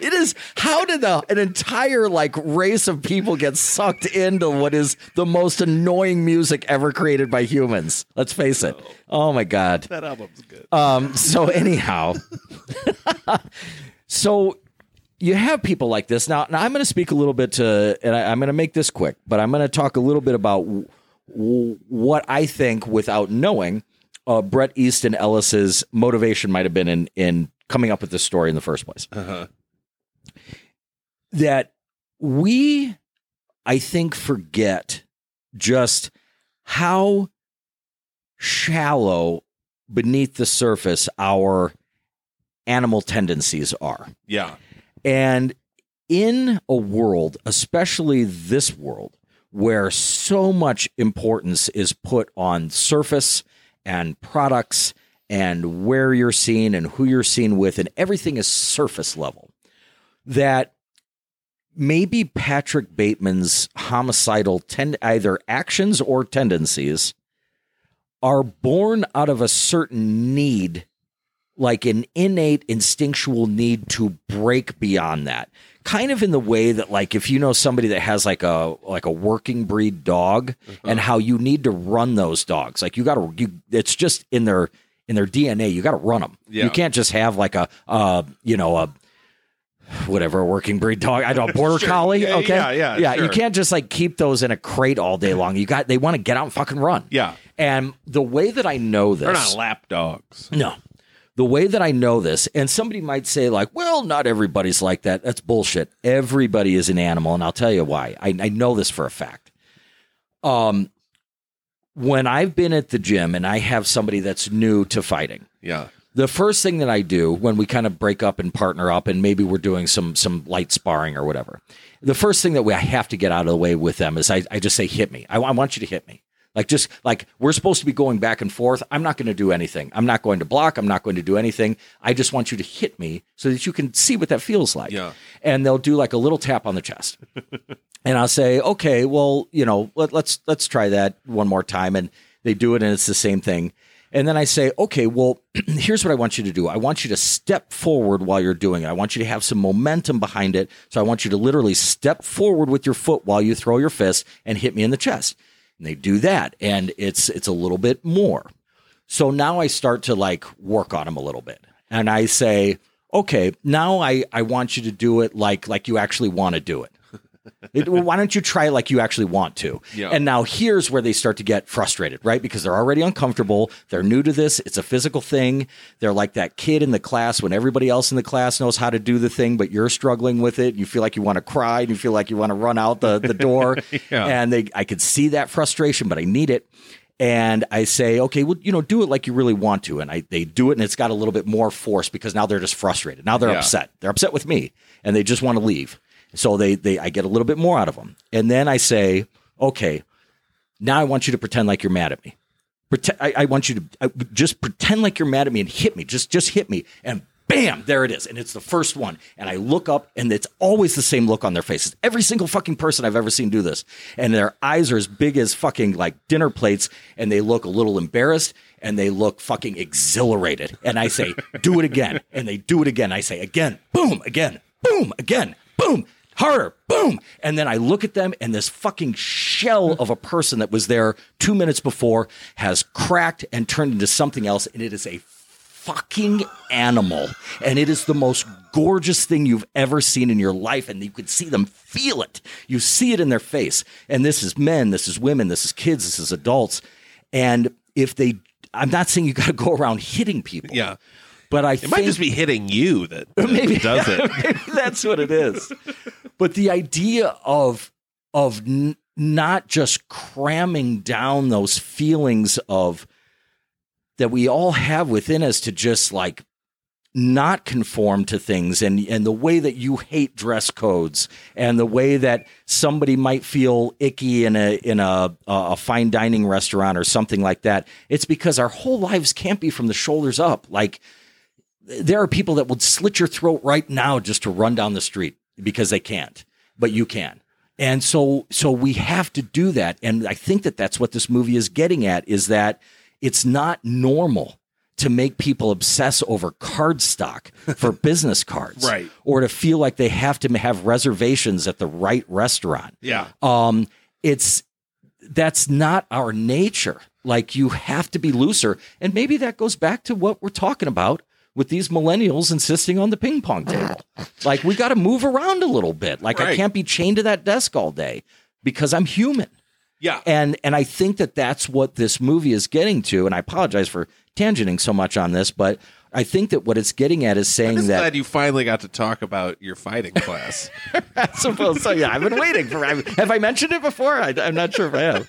It 0.00 0.12
is. 0.12 0.34
How 0.56 0.84
did 0.84 1.00
the, 1.00 1.22
an 1.28 1.38
entire 1.38 2.08
like 2.08 2.34
race 2.36 2.88
of 2.88 3.02
people 3.02 3.36
get 3.36 3.56
sucked 3.56 4.06
into 4.06 4.50
what 4.50 4.74
is 4.74 4.96
the 5.14 5.26
most 5.26 5.60
annoying 5.60 6.24
music 6.24 6.64
ever 6.68 6.92
created 6.92 7.30
by 7.30 7.42
humans? 7.44 8.06
Let's 8.16 8.32
face 8.32 8.62
it. 8.62 8.74
Oh 9.08 9.32
my 9.32 9.44
god. 9.44 9.82
That 9.84 10.04
album's 10.04 10.42
good. 10.42 10.66
Um, 10.72 11.14
so 11.14 11.48
anyhow, 11.48 12.14
so 14.06 14.58
you 15.18 15.34
have 15.34 15.62
people 15.62 15.88
like 15.88 16.08
this 16.08 16.28
now. 16.28 16.46
Now 16.50 16.62
I'm 16.62 16.72
going 16.72 16.80
to 16.80 16.86
speak 16.86 17.10
a 17.10 17.14
little 17.14 17.34
bit 17.34 17.52
to, 17.52 17.98
and 18.02 18.14
I, 18.16 18.30
I'm 18.30 18.38
going 18.38 18.48
to 18.48 18.52
make 18.52 18.72
this 18.72 18.90
quick, 18.90 19.16
but 19.26 19.40
I'm 19.40 19.50
going 19.50 19.62
to 19.62 19.68
talk 19.68 19.96
a 19.96 20.00
little 20.00 20.22
bit 20.22 20.34
about 20.34 20.64
w- 20.64 20.88
w- 21.30 21.78
what 21.88 22.24
I 22.28 22.46
think, 22.46 22.86
without 22.86 23.30
knowing, 23.30 23.82
uh, 24.26 24.42
Bret 24.42 24.72
Easton 24.76 25.14
Ellis's 25.14 25.84
motivation 25.92 26.50
might 26.50 26.64
have 26.64 26.74
been 26.74 26.88
in 26.88 27.08
in 27.16 27.50
coming 27.68 27.90
up 27.90 28.00
with 28.00 28.10
this 28.10 28.22
story 28.22 28.48
in 28.48 28.54
the 28.54 28.60
first 28.60 28.84
place. 28.86 29.06
Uh-huh. 29.12 29.46
That 31.32 31.72
we, 32.18 32.96
I 33.64 33.78
think, 33.78 34.14
forget 34.14 35.04
just 35.56 36.10
how 36.64 37.28
shallow 38.36 39.44
beneath 39.92 40.36
the 40.36 40.46
surface 40.46 41.08
our 41.18 41.72
animal 42.66 43.00
tendencies 43.00 43.74
are. 43.74 44.08
Yeah. 44.26 44.56
And 45.04 45.54
in 46.08 46.60
a 46.68 46.74
world, 46.74 47.36
especially 47.46 48.24
this 48.24 48.76
world, 48.76 49.16
where 49.50 49.90
so 49.90 50.52
much 50.52 50.88
importance 50.96 51.68
is 51.70 51.92
put 51.92 52.30
on 52.36 52.70
surface 52.70 53.42
and 53.84 54.20
products 54.20 54.94
and 55.28 55.86
where 55.86 56.14
you're 56.14 56.32
seen 56.32 56.74
and 56.74 56.86
who 56.88 57.04
you're 57.04 57.22
seen 57.22 57.56
with, 57.56 57.78
and 57.78 57.88
everything 57.96 58.36
is 58.36 58.46
surface 58.46 59.16
level, 59.16 59.50
that 60.26 60.74
maybe 61.76 62.24
Patrick 62.24 62.94
Bateman's 62.96 63.68
homicidal 63.76 64.58
ten- 64.60 64.96
either 65.02 65.38
actions 65.48 66.00
or 66.00 66.24
tendencies 66.24 67.14
are 68.22 68.42
born 68.42 69.04
out 69.14 69.28
of 69.28 69.40
a 69.40 69.48
certain 69.48 70.34
need 70.34 70.86
like 71.56 71.84
an 71.84 72.04
innate 72.14 72.64
instinctual 72.68 73.46
need 73.46 73.86
to 73.90 74.10
break 74.28 74.78
beyond 74.78 75.26
that. 75.26 75.50
Kind 75.84 76.10
of 76.10 76.22
in 76.22 76.30
the 76.30 76.40
way 76.40 76.72
that 76.72 76.90
like 76.90 77.14
if 77.14 77.28
you 77.30 77.38
know 77.38 77.52
somebody 77.52 77.88
that 77.88 78.00
has 78.00 78.24
like 78.26 78.42
a 78.42 78.76
like 78.82 79.04
a 79.06 79.10
working 79.10 79.64
breed 79.64 80.04
dog 80.04 80.54
and 80.84 80.98
how 81.00 81.18
you 81.18 81.38
need 81.38 81.64
to 81.64 81.70
run 81.70 82.14
those 82.14 82.44
dogs. 82.44 82.80
Like 82.82 82.96
you 82.96 83.04
got 83.04 83.14
to 83.16 83.32
you 83.36 83.52
it's 83.70 83.94
just 83.94 84.24
in 84.30 84.44
their 84.44 84.68
in 85.08 85.16
their 85.16 85.26
DNA 85.26 85.72
you 85.72 85.82
got 85.82 85.90
to 85.92 85.96
run 85.96 86.20
them 86.20 86.36
Yeah. 86.48 86.64
you 86.64 86.70
can't 86.70 86.94
just 86.94 87.12
have 87.12 87.36
like 87.36 87.54
a 87.54 87.68
uh 87.88 88.22
you 88.44 88.56
know 88.56 88.76
a 88.76 88.92
whatever 90.06 90.40
a 90.40 90.44
working 90.44 90.78
breed 90.78 91.00
dog 91.00 91.24
I 91.24 91.32
don't 91.32 91.54
border 91.54 91.78
Sure. 91.80 91.88
collie 91.88 92.22
Yeah, 92.22 92.36
okay 92.36 92.54
yeah, 92.56 92.70
yeah, 92.72 92.96
yeah 92.96 93.14
you 93.14 93.28
can't 93.28 93.54
just 93.54 93.72
like 93.72 93.90
keep 93.90 94.16
those 94.18 94.42
in 94.42 94.50
a 94.50 94.56
crate 94.56 94.98
all 94.98 95.18
day 95.18 95.34
long 95.34 95.56
you 95.56 95.66
got 95.66 95.88
they 95.88 95.98
want 95.98 96.14
to 96.14 96.22
get 96.22 96.36
out 96.36 96.44
and 96.44 96.52
fucking 96.52 96.78
run 96.78 97.06
Yeah. 97.10 97.34
and 97.58 97.94
the 98.06 98.22
way 98.22 98.50
that 98.50 98.66
I 98.66 98.76
know 98.76 99.14
this 99.14 99.24
They're 99.26 99.32
not 99.34 99.54
lap 99.56 99.88
dogs. 99.88 100.48
no. 100.52 100.74
The 101.36 101.44
way 101.44 101.68
that 101.68 101.80
I 101.80 101.90
know 101.92 102.20
this, 102.20 102.48
and 102.48 102.68
somebody 102.68 103.00
might 103.00 103.26
say, 103.26 103.48
like, 103.48 103.70
well, 103.72 104.02
not 104.02 104.26
everybody's 104.26 104.82
like 104.82 105.02
that. 105.02 105.22
That's 105.22 105.40
bullshit. 105.40 105.90
Everybody 106.04 106.74
is 106.74 106.90
an 106.90 106.98
animal, 106.98 107.32
and 107.34 107.42
I'll 107.42 107.52
tell 107.52 107.72
you 107.72 107.82
why. 107.82 108.14
I, 108.20 108.34
I 108.38 108.48
know 108.50 108.74
this 108.74 108.90
for 108.90 109.06
a 109.06 109.10
fact. 109.10 109.50
Um, 110.42 110.90
when 111.94 112.26
I've 112.26 112.54
been 112.54 112.74
at 112.74 112.90
the 112.90 112.98
gym 112.98 113.34
and 113.34 113.46
I 113.46 113.58
have 113.58 113.86
somebody 113.86 114.20
that's 114.20 114.50
new 114.50 114.84
to 114.86 115.02
fighting, 115.02 115.46
Yeah. 115.62 115.88
The 116.14 116.28
first 116.28 116.62
thing 116.62 116.78
that 116.78 116.90
I 116.90 117.02
do 117.02 117.32
when 117.32 117.56
we 117.56 117.66
kind 117.66 117.86
of 117.86 117.98
break 117.98 118.22
up 118.22 118.38
and 118.38 118.52
partner 118.52 118.90
up, 118.90 119.06
and 119.06 119.22
maybe 119.22 119.44
we're 119.44 119.58
doing 119.58 119.86
some 119.86 120.16
some 120.16 120.44
light 120.46 120.72
sparring 120.72 121.16
or 121.16 121.24
whatever, 121.24 121.60
the 122.02 122.14
first 122.14 122.42
thing 122.42 122.54
that 122.54 122.62
we 122.62 122.74
I 122.74 122.78
have 122.78 123.08
to 123.08 123.16
get 123.16 123.32
out 123.32 123.42
of 123.42 123.46
the 123.46 123.56
way 123.56 123.74
with 123.74 123.98
them 123.98 124.18
is 124.18 124.30
I, 124.30 124.42
I 124.50 124.58
just 124.58 124.76
say, 124.76 124.86
hit 124.86 125.12
me. 125.12 125.26
I, 125.28 125.38
I 125.38 125.50
want 125.52 125.76
you 125.76 125.80
to 125.80 125.86
hit 125.86 126.06
me. 126.08 126.22
Like 126.54 126.66
just 126.66 126.88
like 127.04 127.26
we're 127.38 127.52
supposed 127.52 127.78
to 127.80 127.86
be 127.86 127.92
going 127.92 128.18
back 128.18 128.40
and 128.40 128.52
forth. 128.52 128.82
I'm 128.90 129.04
not 129.04 129.16
going 129.16 129.28
to 129.28 129.34
do 129.34 129.52
anything. 129.52 129.92
I'm 129.94 130.06
not 130.06 130.22
going 130.22 130.40
to 130.40 130.44
block. 130.44 130.78
I'm 130.78 130.88
not 130.88 131.04
going 131.04 131.14
to 131.16 131.22
do 131.22 131.36
anything. 131.36 131.76
I 132.02 132.12
just 132.12 132.32
want 132.32 132.50
you 132.50 132.58
to 132.58 132.64
hit 132.64 132.98
me 132.98 133.22
so 133.36 133.50
that 133.50 133.66
you 133.66 133.72
can 133.72 133.94
see 133.94 134.16
what 134.16 134.30
that 134.30 134.42
feels 134.42 134.74
like. 134.74 134.90
Yeah. 134.90 135.12
And 135.42 135.64
they'll 135.64 135.78
do 135.78 135.94
like 135.94 136.12
a 136.12 136.16
little 136.16 136.38
tap 136.38 136.66
on 136.66 136.74
the 136.74 136.82
chest. 136.82 137.18
and 138.04 138.18
I'll 138.18 138.26
say, 138.26 138.60
okay, 138.60 139.04
well, 139.04 139.46
you 139.52 139.64
know, 139.64 139.92
let, 139.94 140.12
let's 140.12 140.40
let's 140.48 140.66
try 140.66 140.88
that 140.88 141.18
one 141.24 141.46
more 141.46 141.62
time. 141.62 141.94
And 141.94 142.10
they 142.42 142.54
do 142.54 142.74
it, 142.74 142.82
and 142.82 142.92
it's 142.92 143.06
the 143.06 143.14
same 143.14 143.40
thing. 143.40 143.72
And 144.12 144.26
then 144.26 144.36
I 144.36 144.44
say, 144.44 144.72
okay, 144.78 145.06
well, 145.06 145.40
here's 145.66 146.04
what 146.04 146.10
I 146.10 146.16
want 146.16 146.36
you 146.36 146.44
to 146.44 146.52
do. 146.52 146.66
I 146.68 146.76
want 146.76 147.04
you 147.04 147.08
to 147.10 147.16
step 147.16 147.72
forward 147.72 148.22
while 148.22 148.40
you're 148.40 148.54
doing 148.54 148.82
it. 148.82 148.86
I 148.86 148.92
want 148.92 149.14
you 149.14 149.20
to 149.20 149.28
have 149.28 149.44
some 149.44 149.58
momentum 149.58 150.18
behind 150.18 150.56
it. 150.56 150.70
So 150.88 151.00
I 151.00 151.04
want 151.04 151.24
you 151.24 151.30
to 151.30 151.36
literally 151.36 151.74
step 151.74 152.24
forward 152.24 152.68
with 152.68 152.86
your 152.86 152.94
foot 152.94 153.24
while 153.24 153.40
you 153.40 153.54
throw 153.54 153.78
your 153.78 153.90
fist 153.90 154.26
and 154.44 154.58
hit 154.58 154.74
me 154.74 154.82
in 154.82 154.90
the 154.90 154.96
chest. 154.96 155.36
And 155.78 155.86
they 155.86 155.94
do 155.94 156.18
that, 156.18 156.56
and 156.60 156.92
it's 156.98 157.30
it's 157.30 157.48
a 157.48 157.52
little 157.52 157.78
bit 157.78 158.04
more. 158.04 158.50
So 159.06 159.30
now 159.30 159.60
I 159.60 159.66
start 159.66 160.02
to 160.04 160.14
like 160.14 160.44
work 160.60 160.92
on 160.92 161.06
them 161.06 161.16
a 161.16 161.22
little 161.22 161.40
bit. 161.40 161.64
And 161.90 162.10
I 162.10 162.26
say, 162.26 162.78
okay, 163.14 163.52
now 163.64 163.98
I, 164.00 164.24
I 164.32 164.42
want 164.42 164.76
you 164.76 164.82
to 164.84 164.92
do 164.92 165.22
it 165.22 165.34
like 165.34 165.68
like 165.68 165.88
you 165.88 165.96
actually 165.96 166.28
want 166.28 166.54
to 166.54 166.60
do 166.60 166.82
it. 166.82 166.92
It- 167.74 167.88
well, 167.88 168.02
why 168.02 168.16
don't 168.16 168.34
you 168.34 168.40
try 168.40 168.66
it 168.66 168.70
like 168.72 168.90
you 168.90 169.00
actually 169.00 169.24
want 169.26 169.56
to? 169.56 169.80
Yeah. 169.94 170.10
And 170.10 170.24
now 170.24 170.42
here's 170.42 170.90
where 170.90 171.02
they 171.02 171.12
start 171.12 171.36
to 171.38 171.42
get 171.42 171.68
frustrated, 171.68 172.20
right? 172.24 172.40
Because 172.42 172.62
they're 172.62 172.74
already 172.76 173.02
uncomfortable. 173.02 173.70
They're 173.88 174.02
new 174.02 174.22
to 174.22 174.32
this. 174.32 174.60
It's 174.66 174.78
a 174.78 174.82
physical 174.82 175.20
thing. 175.20 175.66
They're 175.98 176.12
like 176.12 176.34
that 176.34 176.56
kid 176.56 176.82
in 176.82 176.90
the 176.90 176.98
class 177.00 177.42
when 177.42 177.52
everybody 177.52 177.88
else 177.88 178.10
in 178.12 178.16
the 178.16 178.22
class 178.22 178.60
knows 178.60 178.76
how 178.76 178.90
to 178.90 178.98
do 178.98 179.18
the 179.18 179.30
thing, 179.30 179.56
but 179.56 179.70
you're 179.70 179.88
struggling 179.88 180.40
with 180.40 180.58
it. 180.58 180.74
You 180.74 180.86
feel 180.86 181.02
like 181.02 181.16
you 181.16 181.22
want 181.22 181.36
to 181.36 181.42
cry 181.42 181.80
and 181.80 181.90
you 181.90 181.96
feel 181.96 182.12
like 182.12 182.30
you 182.30 182.36
want 182.36 182.50
to 182.50 182.54
run 182.54 182.78
out 182.78 183.00
the, 183.00 183.18
the 183.18 183.34
door. 183.34 183.76
Yeah. 184.10 184.26
And 184.26 184.52
they 184.52 184.66
I 184.74 184.84
could 184.84 185.00
see 185.02 185.28
that 185.28 185.50
frustration, 185.50 186.08
but 186.08 186.18
I 186.18 186.24
need 186.24 186.50
it. 186.50 186.66
And 187.18 187.64
I 187.70 187.84
say, 187.84 188.18
okay, 188.20 188.44
well, 188.44 188.56
you 188.62 188.72
know, 188.72 188.80
do 188.80 189.02
it 189.02 189.08
like 189.10 189.26
you 189.26 189.34
really 189.34 189.52
want 189.52 189.82
to. 189.84 190.00
And 190.00 190.10
I 190.10 190.22
they 190.30 190.44
do 190.44 190.70
it 190.70 190.74
and 190.74 190.82
it's 190.82 190.96
got 190.96 191.10
a 191.10 191.14
little 191.14 191.32
bit 191.32 191.46
more 191.46 191.70
force 191.70 192.08
because 192.08 192.34
now 192.34 192.46
they're 192.46 192.58
just 192.60 192.74
frustrated. 192.74 193.26
Now 193.26 193.36
they're 193.36 193.50
Yeah. 193.50 193.58
upset. 193.58 193.90
They're 194.00 194.10
upset 194.10 194.32
with 194.32 194.46
me 194.46 194.72
and 195.04 195.14
they 195.14 195.22
just 195.22 195.42
want 195.42 195.58
to 195.58 195.64
leave. 195.64 196.00
So 196.34 196.56
they 196.56 196.74
they 196.74 196.98
I 196.98 197.08
get 197.08 197.24
a 197.24 197.28
little 197.28 197.44
bit 197.44 197.58
more 197.58 197.78
out 197.78 197.88
of 197.88 197.96
them. 197.96 198.16
And 198.32 198.50
then 198.50 198.68
I 198.68 198.76
say, 198.76 199.26
okay, 199.60 200.02
now 200.78 200.98
I 201.00 201.04
want 201.04 201.26
you 201.26 201.32
to 201.32 201.38
pretend 201.38 201.68
like 201.68 201.82
you're 201.82 201.92
mad 201.92 202.12
at 202.12 202.24
me. 202.24 202.36
Pretend, 202.88 203.18
I, 203.20 203.32
I 203.36 203.44
want 203.44 203.68
you 203.68 203.76
to 203.76 203.84
I, 204.00 204.08
just 204.32 204.60
pretend 204.60 205.02
like 205.02 205.18
you're 205.18 205.28
mad 205.28 205.46
at 205.46 205.52
me 205.52 205.60
and 205.60 205.68
hit 205.68 205.96
me. 205.96 206.04
Just 206.04 206.30
just 206.30 206.50
hit 206.50 206.70
me. 206.70 206.84
And 207.04 207.22
bam, 207.50 207.82
there 207.86 208.04
it 208.04 208.12
is. 208.12 208.26
And 208.26 208.38
it's 208.38 208.52
the 208.52 208.60
first 208.60 208.96
one. 208.96 209.18
And 209.36 209.48
I 209.48 209.56
look 209.56 209.88
up 209.88 210.10
and 210.16 210.32
it's 210.32 210.46
always 210.60 210.94
the 210.94 211.02
same 211.02 211.26
look 211.26 211.44
on 211.44 211.52
their 211.52 211.62
faces. 211.62 211.96
Every 212.02 212.22
single 212.22 212.46
fucking 212.46 212.76
person 212.76 213.04
I've 213.04 213.16
ever 213.16 213.30
seen 213.30 213.50
do 213.50 213.60
this. 213.60 213.84
And 214.16 214.32
their 214.32 214.54
eyes 214.62 214.92
are 214.92 214.96
as 214.96 215.08
big 215.08 215.36
as 215.36 215.52
fucking 215.52 215.94
like 215.94 216.14
dinner 216.28 216.50
plates 216.50 216.88
and 217.16 217.30
they 217.30 217.40
look 217.40 217.64
a 217.64 217.68
little 217.68 217.98
embarrassed 217.98 218.54
and 218.80 218.98
they 218.98 219.10
look 219.10 219.40
fucking 219.40 219.76
exhilarated. 219.76 220.78
And 220.84 220.98
I 220.98 221.08
say, 221.08 221.34
do 221.60 221.80
it 221.80 221.84
again. 221.84 222.20
And 222.32 222.46
they 222.46 222.56
do 222.56 222.82
it 222.82 222.88
again. 222.88 223.12
I 223.12 223.20
say, 223.20 223.40
again, 223.40 223.78
boom, 223.92 224.22
again, 224.24 224.60
boom, 224.82 225.12
again, 225.18 225.56
boom, 225.76 226.06
harder, 226.40 226.74
boom. 226.88 227.20
And 227.42 227.56
then 227.58 227.68
I 227.68 227.76
look 227.76 228.02
at 228.04 228.14
them, 228.14 228.34
and 228.40 228.54
this 228.54 228.68
fucking 228.68 229.12
shell 229.14 229.92
of 229.92 230.10
a 230.10 230.16
person 230.16 230.58
that 230.58 230.70
was 230.70 230.86
there 230.86 231.14
two 231.38 231.54
minutes 231.54 231.80
before 231.80 232.28
has 232.56 232.82
cracked 232.82 233.44
and 233.52 233.68
turned 233.68 233.92
into 233.92 234.06
something 234.06 234.46
else. 234.46 234.66
And 234.68 234.82
it 234.82 234.92
is 234.92 235.06
a 235.06 235.18
fucking 235.22 236.42
animal. 236.70 237.28
And 237.64 237.78
it 237.78 237.88
is 237.88 238.04
the 238.04 238.14
most 238.14 238.46
gorgeous 238.72 239.24
thing 239.24 239.46
you've 239.46 239.66
ever 239.74 240.00
seen 240.00 240.30
in 240.30 240.38
your 240.38 240.52
life. 240.52 240.88
And 240.88 241.02
you 241.02 241.10
could 241.10 241.28
see 241.28 241.48
them 241.48 241.64
feel 241.64 242.22
it. 242.22 242.40
You 242.68 242.78
see 242.80 243.12
it 243.12 243.20
in 243.20 243.28
their 243.28 243.38
face. 243.40 243.84
And 244.08 244.24
this 244.24 244.42
is 244.42 244.58
men, 244.58 244.90
this 244.90 245.08
is 245.08 245.18
women, 245.18 245.48
this 245.48 245.64
is 245.64 245.72
kids, 245.72 246.04
this 246.04 246.18
is 246.18 246.32
adults. 246.32 246.82
And 247.32 247.74
if 247.94 248.14
they, 248.14 248.34
I'm 248.74 248.90
not 248.90 249.08
saying 249.08 249.26
you 249.26 249.32
got 249.34 249.46
to 249.46 249.52
go 249.52 249.72
around 249.74 250.00
hitting 250.00 250.42
people. 250.42 250.70
Yeah. 250.72 250.96
But 251.50 251.64
I 251.64 251.74
think 251.74 251.84
It 251.92 251.96
think 251.96 252.02
might 252.02 252.06
just 252.06 252.20
be 252.20 252.30
hitting 252.30 252.68
you 252.68 253.08
that, 253.08 253.26
that 253.34 253.50
Maybe. 253.50 253.78
does 253.78 254.06
it. 254.08 254.30
Maybe 254.44 254.58
that's 254.72 255.02
what 255.02 255.18
it 255.18 255.30
is. 255.32 255.72
But 256.40 256.54
the 256.54 256.70
idea 256.70 257.36
of 257.44 257.92
of 258.32 258.66
n- 258.66 258.96
not 259.14 259.66
just 259.66 260.08
cramming 260.08 261.00
down 261.00 261.50
those 261.50 261.76
feelings 261.76 262.56
of 262.66 263.06
that 264.16 264.30
we 264.30 264.48
all 264.48 264.72
have 264.72 265.10
within 265.10 265.42
us 265.42 265.60
to 265.60 265.70
just 265.70 266.14
like 266.14 266.42
not 267.14 267.66
conform 267.66 268.24
to 268.24 268.38
things 268.38 268.80
and 268.80 269.06
and 269.06 269.26
the 269.26 269.32
way 269.32 269.58
that 269.58 269.76
you 269.76 269.98
hate 269.98 270.34
dress 270.34 270.70
codes 270.70 271.28
and 271.56 271.78
the 271.78 271.84
way 271.84 272.16
that 272.16 272.46
somebody 272.64 273.16
might 273.16 273.44
feel 273.44 273.92
icky 274.00 274.46
in 274.46 274.56
a 274.56 274.76
in 274.76 274.98
a 274.98 275.36
a 275.46 275.76
fine 275.76 276.08
dining 276.08 276.46
restaurant 276.46 276.96
or 276.96 277.04
something 277.04 277.42
like 277.42 277.60
that 277.62 277.86
it's 278.08 278.24
because 278.24 278.58
our 278.58 278.68
whole 278.68 278.98
lives 278.98 279.34
can't 279.34 279.60
be 279.60 279.68
from 279.68 279.88
the 279.88 279.94
shoulders 279.94 280.40
up. 280.40 280.66
Like 280.70 281.00
there 281.82 282.22
are 282.22 282.28
people 282.28 282.54
that 282.54 282.68
would 282.68 282.80
slit 282.80 283.18
your 283.18 283.28
throat 283.28 283.60
right 283.62 283.90
now 283.90 284.20
just 284.20 284.44
to 284.44 284.50
run 284.50 284.74
down 284.74 284.94
the 284.94 285.02
street 285.02 285.36
because 285.64 285.90
they 285.90 286.00
can't, 286.00 286.44
but 286.78 286.92
you 286.92 287.06
can. 287.06 287.40
And 287.78 288.04
so, 288.04 288.46
so 288.50 288.70
we 288.70 288.92
have 288.94 289.32
to 289.32 289.42
do 289.42 289.72
that. 289.72 289.98
And 290.02 290.26
I 290.26 290.34
think 290.34 290.64
that 290.64 290.76
that's 290.76 291.00
what 291.00 291.12
this 291.12 291.30
movie 291.30 291.56
is 291.56 291.68
getting 291.70 292.04
at 292.04 292.28
is 292.28 292.48
that 292.48 292.80
it's 293.22 293.44
not 293.44 293.80
normal 293.82 294.58
to 294.98 295.08
make 295.08 295.38
people 295.38 295.70
obsess 295.70 296.22
over 296.28 296.50
card 296.50 297.00
stock 297.00 297.50
for 297.76 297.90
business 298.02 298.44
cards, 298.44 298.84
Right. 298.84 299.10
Or 299.24 299.40
to 299.40 299.48
feel 299.48 299.78
like 299.78 299.96
they 299.96 300.10
have 300.10 300.38
to 300.40 300.58
have 300.58 300.84
reservations 300.84 301.66
at 301.66 301.78
the 301.78 301.86
right 301.86 302.24
restaurant. 302.28 302.98
Yeah. 303.00 303.28
Um, 303.40 303.88
it's 304.22 304.62
that's 305.22 305.70
not 305.70 306.06
our 306.10 306.34
nature. 306.34 307.00
Like 307.24 307.54
you 307.54 307.70
have 307.70 308.10
to 308.10 308.18
be 308.18 308.30
looser, 308.30 308.76
and 309.00 309.14
maybe 309.14 309.38
that 309.38 309.56
goes 309.56 309.74
back 309.74 310.04
to 310.04 310.14
what 310.14 310.42
we're 310.42 310.50
talking 310.50 310.88
about 310.88 311.22
with 311.60 311.68
these 311.68 311.90
millennials 311.90 312.50
insisting 312.50 312.98
on 312.98 313.10
the 313.10 313.18
ping 313.18 313.42
pong 313.42 313.66
table. 313.66 314.00
Like 314.46 314.64
we 314.64 314.74
got 314.74 314.88
to 314.88 314.96
move 314.96 315.22
around 315.22 315.62
a 315.62 315.66
little 315.66 315.92
bit. 315.92 316.22
Like 316.22 316.40
I 316.40 316.56
can't 316.56 316.72
be 316.72 316.82
chained 316.82 317.18
to 317.18 317.22
that 317.24 317.44
desk 317.44 317.76
all 317.76 317.90
day 317.90 318.22
because 318.62 318.94
I'm 318.94 319.04
human. 319.04 319.48
Yeah. 319.98 320.22
And 320.24 320.56
and 320.64 320.74
I 320.74 320.82
think 320.82 321.18
that 321.18 321.34
that's 321.34 321.68
what 321.68 321.96
this 321.96 322.20
movie 322.22 322.54
is 322.54 322.66
getting 322.66 323.02
to. 323.02 323.26
And 323.26 323.34
I 323.34 323.38
apologize 323.38 323.88
for 323.88 324.08
tangenting 324.36 324.80
so 324.80 324.94
much 324.94 325.18
on 325.18 325.32
this, 325.32 325.50
but 325.50 325.78
I 326.14 326.22
think 326.22 326.50
that 326.50 326.64
what 326.64 326.78
it's 326.78 326.92
getting 326.92 327.26
at 327.26 327.36
is 327.36 327.48
saying 327.48 327.78
I'm 327.78 327.86
that 327.88 327.98
glad 327.98 328.16
you 328.16 328.24
finally 328.24 328.64
got 328.64 328.80
to 328.80 328.88
talk 328.88 329.20
about 329.20 329.60
your 329.60 329.76
fighting 329.76 330.14
class. 330.14 330.70
so, 331.34 331.50
well, 331.52 331.74
so 331.74 331.90
yeah, 331.90 332.10
I've 332.10 332.22
been 332.22 332.40
waiting 332.40 332.66
for. 332.66 332.82
I, 332.82 333.02
have 333.18 333.30
I 333.30 333.38
mentioned 333.38 333.72
it 333.72 333.82
before? 333.82 334.14
I, 334.14 334.32
I'm 334.38 334.54
not 334.54 334.72
sure 334.72 334.86
if 334.86 334.94
I 334.94 335.00
have. 335.02 335.28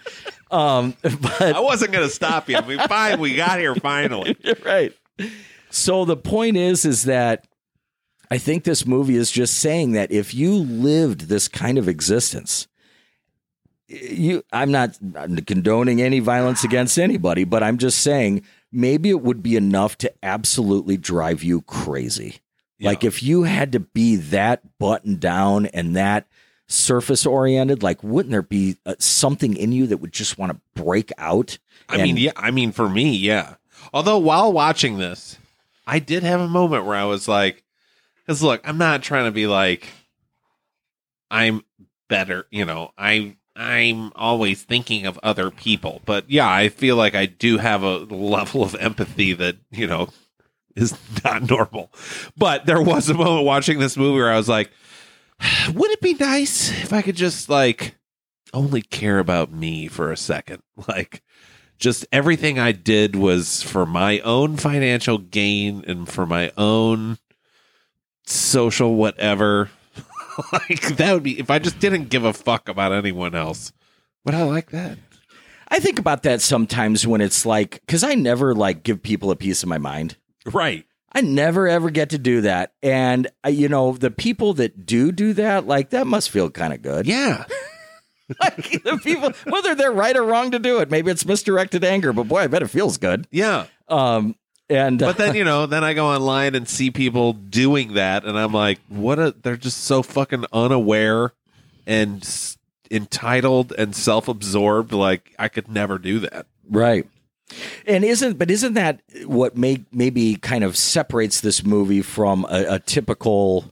Um, 0.49 0.95
but 1.01 1.41
I 1.41 1.59
wasn't 1.59 1.91
going 1.91 2.07
to 2.07 2.13
stop 2.13 2.47
you. 2.49 2.61
We 2.61 2.77
fine. 2.77 3.19
We 3.19 3.35
got 3.35 3.59
here 3.59 3.75
finally. 3.75 4.37
You're 4.41 4.55
right. 4.63 4.93
So 5.71 6.05
the 6.05 6.17
point 6.17 6.57
is, 6.57 6.85
is 6.85 7.03
that 7.03 7.47
I 8.29 8.37
think 8.37 8.63
this 8.63 8.85
movie 8.85 9.15
is 9.15 9.31
just 9.31 9.55
saying 9.55 9.93
that 9.93 10.11
if 10.11 10.33
you 10.33 10.53
lived 10.53 11.21
this 11.21 11.47
kind 11.47 11.77
of 11.77 11.87
existence, 11.87 12.67
you, 13.87 14.43
I'm 14.51 14.71
not 14.71 14.97
condoning 15.47 16.01
any 16.01 16.19
violence 16.19 16.63
against 16.63 16.97
anybody, 16.97 17.43
but 17.43 17.63
I'm 17.63 17.77
just 17.77 17.99
saying 17.99 18.43
maybe 18.71 19.09
it 19.09 19.21
would 19.21 19.43
be 19.43 19.55
enough 19.55 19.97
to 19.99 20.13
absolutely 20.23 20.97
drive 20.97 21.43
you 21.43 21.61
crazy. 21.61 22.39
Like 22.83 23.03
if 23.03 23.21
you 23.21 23.43
had 23.43 23.73
to 23.73 23.79
be 23.79 24.15
that 24.15 24.79
buttoned 24.79 25.19
down 25.19 25.67
and 25.67 25.95
that 25.95 26.27
surface 26.67 27.25
oriented, 27.25 27.83
like 27.83 28.03
wouldn't 28.03 28.31
there 28.31 28.41
be 28.41 28.77
uh, 28.85 28.95
something 28.97 29.55
in 29.55 29.71
you 29.71 29.87
that 29.87 29.97
would 29.97 30.11
just 30.13 30.37
want 30.37 30.51
to 30.51 30.81
break 30.81 31.11
out? 31.17 31.59
I 31.87 31.97
mean, 31.97 32.17
yeah. 32.17 32.31
I 32.35 32.49
mean, 32.49 32.71
for 32.71 32.89
me, 32.89 33.15
yeah. 33.15 33.55
Although 33.93 34.17
while 34.17 34.51
watching 34.51 34.97
this, 34.97 35.37
I 35.85 35.99
did 35.99 36.23
have 36.23 36.41
a 36.41 36.47
moment 36.47 36.85
where 36.85 36.95
I 36.95 37.05
was 37.05 37.27
like, 37.27 37.63
because 38.17 38.41
look, 38.43 38.61
I'm 38.63 38.77
not 38.77 39.03
trying 39.03 39.25
to 39.25 39.31
be 39.31 39.47
like, 39.47 39.87
I'm 41.29 41.63
better. 42.09 42.45
You 42.51 42.65
know, 42.65 42.91
I 42.97 43.35
I'm 43.55 44.11
always 44.15 44.63
thinking 44.63 45.05
of 45.05 45.19
other 45.23 45.51
people, 45.51 46.01
but 46.05 46.29
yeah, 46.29 46.49
I 46.49 46.69
feel 46.69 46.95
like 46.95 47.15
I 47.15 47.25
do 47.25 47.57
have 47.57 47.83
a 47.83 47.97
level 47.99 48.63
of 48.63 48.75
empathy 48.75 49.33
that 49.33 49.57
you 49.71 49.87
know 49.87 50.09
is 50.75 50.97
not 51.23 51.49
normal. 51.49 51.91
But 52.37 52.65
there 52.65 52.81
was 52.81 53.09
a 53.09 53.13
moment 53.13 53.45
watching 53.45 53.79
this 53.79 53.97
movie 53.97 54.17
where 54.19 54.31
I 54.31 54.37
was 54.37 54.49
like, 54.49 54.71
would 55.73 55.91
it 55.91 56.01
be 56.01 56.13
nice 56.13 56.71
if 56.83 56.93
I 56.93 57.01
could 57.01 57.15
just 57.15 57.49
like 57.49 57.95
only 58.53 58.81
care 58.81 59.19
about 59.19 59.51
me 59.51 59.87
for 59.87 60.11
a 60.11 60.17
second? 60.17 60.61
Like, 60.87 61.21
just 61.81 62.05
everything 62.11 62.59
I 62.59 62.71
did 62.71 63.15
was 63.15 63.61
for 63.61 63.85
my 63.85 64.19
own 64.19 64.55
financial 64.55 65.17
gain 65.17 65.83
and 65.87 66.07
for 66.07 66.25
my 66.25 66.51
own 66.55 67.17
social 68.23 68.95
whatever. 68.95 69.71
like, 70.53 70.95
that 70.97 71.13
would 71.13 71.23
be 71.23 71.39
if 71.39 71.49
I 71.49 71.59
just 71.59 71.79
didn't 71.79 72.09
give 72.09 72.23
a 72.23 72.31
fuck 72.31 72.69
about 72.69 72.93
anyone 72.93 73.35
else. 73.35 73.73
Would 74.23 74.35
I 74.35 74.43
like 74.43 74.69
that? 74.69 74.99
I 75.67 75.79
think 75.79 75.99
about 75.99 76.23
that 76.23 76.41
sometimes 76.41 77.07
when 77.07 77.19
it's 77.19 77.45
like, 77.45 77.81
because 77.85 78.03
I 78.03 78.13
never 78.13 78.53
like 78.53 78.83
give 78.83 79.01
people 79.01 79.31
a 79.31 79.35
piece 79.35 79.63
of 79.63 79.69
my 79.69 79.79
mind. 79.79 80.17
Right. 80.45 80.85
I 81.13 81.21
never 81.21 81.67
ever 81.67 81.89
get 81.89 82.11
to 82.11 82.17
do 82.17 82.41
that. 82.41 82.73
And, 82.83 83.27
uh, 83.45 83.49
you 83.49 83.67
know, 83.67 83.93
the 83.93 84.11
people 84.11 84.53
that 84.55 84.85
do 84.85 85.11
do 85.11 85.33
that, 85.33 85.65
like, 85.65 85.89
that 85.89 86.07
must 86.07 86.29
feel 86.29 86.49
kind 86.49 86.73
of 86.73 86.81
good. 86.81 87.07
Yeah. 87.07 87.45
like, 88.41 88.83
the 88.83 88.99
people, 89.03 89.31
whether 89.51 89.75
they're 89.75 89.91
right 89.91 90.15
or 90.15 90.23
wrong 90.23 90.51
to 90.51 90.59
do 90.59 90.79
it, 90.79 90.89
maybe 90.91 91.11
it's 91.11 91.25
misdirected 91.25 91.83
anger, 91.83 92.13
but 92.13 92.27
boy, 92.27 92.39
I 92.41 92.47
bet 92.47 92.61
it 92.61 92.67
feels 92.69 92.97
good. 92.97 93.27
Yeah. 93.31 93.65
Um, 93.87 94.35
and, 94.69 94.99
But 94.99 95.17
then, 95.17 95.35
you 95.35 95.43
know, 95.43 95.65
then 95.65 95.83
I 95.83 95.93
go 95.93 96.07
online 96.07 96.55
and 96.55 96.67
see 96.67 96.91
people 96.91 97.33
doing 97.33 97.93
that 97.93 98.23
and 98.25 98.37
I'm 98.39 98.53
like, 98.53 98.79
what 98.87 99.19
a 99.19 99.35
they're 99.41 99.57
just 99.57 99.83
so 99.83 100.01
fucking 100.01 100.45
unaware 100.53 101.33
and 101.85 102.21
s- 102.21 102.57
entitled 102.89 103.73
and 103.77 103.95
self-absorbed 103.95 104.93
like 104.93 105.33
I 105.39 105.47
could 105.49 105.67
never 105.67 105.97
do 105.97 106.19
that. 106.19 106.45
Right. 106.69 107.05
And 107.85 108.05
isn't 108.05 108.37
but 108.37 108.49
isn't 108.49 108.75
that 108.75 109.01
what 109.25 109.57
may 109.57 109.83
maybe 109.91 110.35
kind 110.35 110.63
of 110.63 110.77
separates 110.77 111.41
this 111.41 111.65
movie 111.65 112.01
from 112.01 112.45
a, 112.49 112.75
a 112.75 112.79
typical 112.79 113.65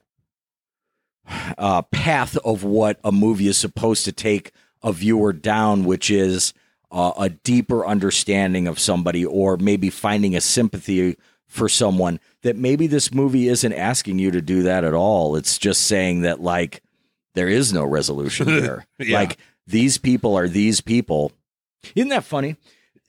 uh, 1.58 1.82
path 1.84 2.38
of 2.38 2.64
what 2.64 3.00
a 3.04 3.12
movie 3.12 3.48
is 3.48 3.58
supposed 3.58 4.06
to 4.06 4.12
take 4.12 4.52
a 4.82 4.94
viewer 4.94 5.34
down, 5.34 5.84
which 5.84 6.10
is 6.10 6.54
uh, 6.92 7.14
a 7.18 7.30
deeper 7.30 7.86
understanding 7.86 8.68
of 8.68 8.80
somebody, 8.80 9.26
or 9.26 9.58
maybe 9.58 9.90
finding 9.90 10.36
a 10.36 10.42
sympathy 10.42 11.18
for 11.48 11.70
someone. 11.70 12.20
That 12.44 12.56
maybe 12.56 12.88
this 12.88 13.14
movie 13.14 13.48
isn't 13.48 13.74
asking 13.74 14.20
you 14.20 14.32
to 14.32 14.42
do 14.42 14.64
that 14.64 14.84
at 14.84 14.94
all. 14.94 15.36
It's 15.36 15.58
just 15.58 15.84
saying 15.88 16.22
that 16.22 16.42
like 16.42 16.82
there 17.36 17.50
is 17.50 17.74
no 17.74 17.84
resolution 17.84 18.48
there. 18.62 18.86
Yeah. 18.98 19.18
Like 19.18 19.38
these 19.68 19.98
people 19.98 20.38
are 20.38 20.48
these 20.48 20.82
people. 20.82 21.32
Isn't 21.96 22.10
that 22.10 22.24
funny? 22.24 22.56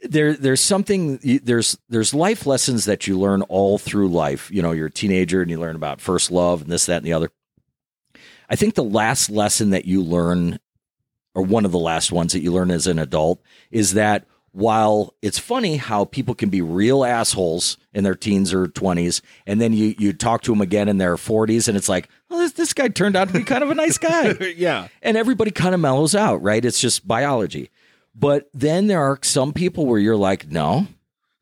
there 0.03 0.35
there's 0.35 0.61
something 0.61 1.19
there's 1.43 1.77
there's 1.89 2.15
life 2.15 2.47
lessons 2.47 2.87
that 2.87 3.07
you 3.07 3.19
learn 3.19 3.43
all 3.43 3.79
through 3.79 4.09
life 4.09 4.51
you 4.51 4.63
know 4.63 4.73
you're 4.73 4.87
a 4.87 4.91
teenager 4.91 5.43
and 5.43 5.51
you 5.51 5.61
learn 5.61 5.77
about 5.77 6.01
first 6.01 6.31
love 6.31 6.63
and 6.63 6.71
this 6.71 6.87
that 6.87 6.99
and 6.99 7.07
the 7.07 7.13
other 7.13 7.31
i 8.51 8.57
think 8.57 8.75
the 8.75 8.85
last 8.85 9.31
lesson 9.31 9.71
that 9.71 9.87
you 9.87 10.03
learn 10.03 10.59
or 11.35 11.43
one 11.43 11.65
of 11.65 11.73
the 11.73 11.79
last 11.79 12.13
ones 12.13 12.33
that 12.33 12.43
you 12.43 12.53
learn 12.53 12.71
as 12.71 12.87
an 12.87 12.99
adult 12.99 13.41
is 13.71 13.95
that 13.95 14.27
while 14.53 15.15
it's 15.23 15.39
funny 15.39 15.77
how 15.77 16.05
people 16.05 16.35
can 16.35 16.51
be 16.51 16.61
real 16.61 17.05
assholes 17.05 17.79
in 17.95 18.03
their 18.03 18.17
teens 18.17 18.53
or 18.53 18.67
20s 18.67 19.21
and 19.47 19.61
then 19.61 19.73
you 19.73 19.95
you 19.99 20.13
talk 20.13 20.43
to 20.43 20.51
them 20.51 20.61
again 20.61 20.89
in 20.89 20.99
their 20.99 21.17
40s 21.17 21.69
and 21.69 21.77
it's 21.77 21.89
like 21.89 22.09
well 22.29 22.41
this, 22.41 22.53
this 22.53 22.73
guy 22.73 22.89
turned 22.89 23.17
out 23.17 23.29
to 23.29 23.35
be 23.35 23.45
kind 23.45 23.63
of 23.63 23.71
a 23.71 23.75
nice 23.75 23.99
guy 23.99 24.31
yeah. 24.57 24.89
and 25.03 25.17
everybody 25.17 25.51
kind 25.51 25.75
of 25.75 25.81
mellows 25.81 26.15
out, 26.15 26.43
right? 26.43 26.65
It's 26.65 26.81
just 26.81 27.07
biology. 27.07 27.71
But 28.15 28.49
then 28.53 28.87
there 28.87 29.01
are 29.01 29.19
some 29.23 29.53
people 29.53 29.87
where 29.87 29.99
you're 29.99 30.17
like, 30.17 30.49
no, 30.49 30.87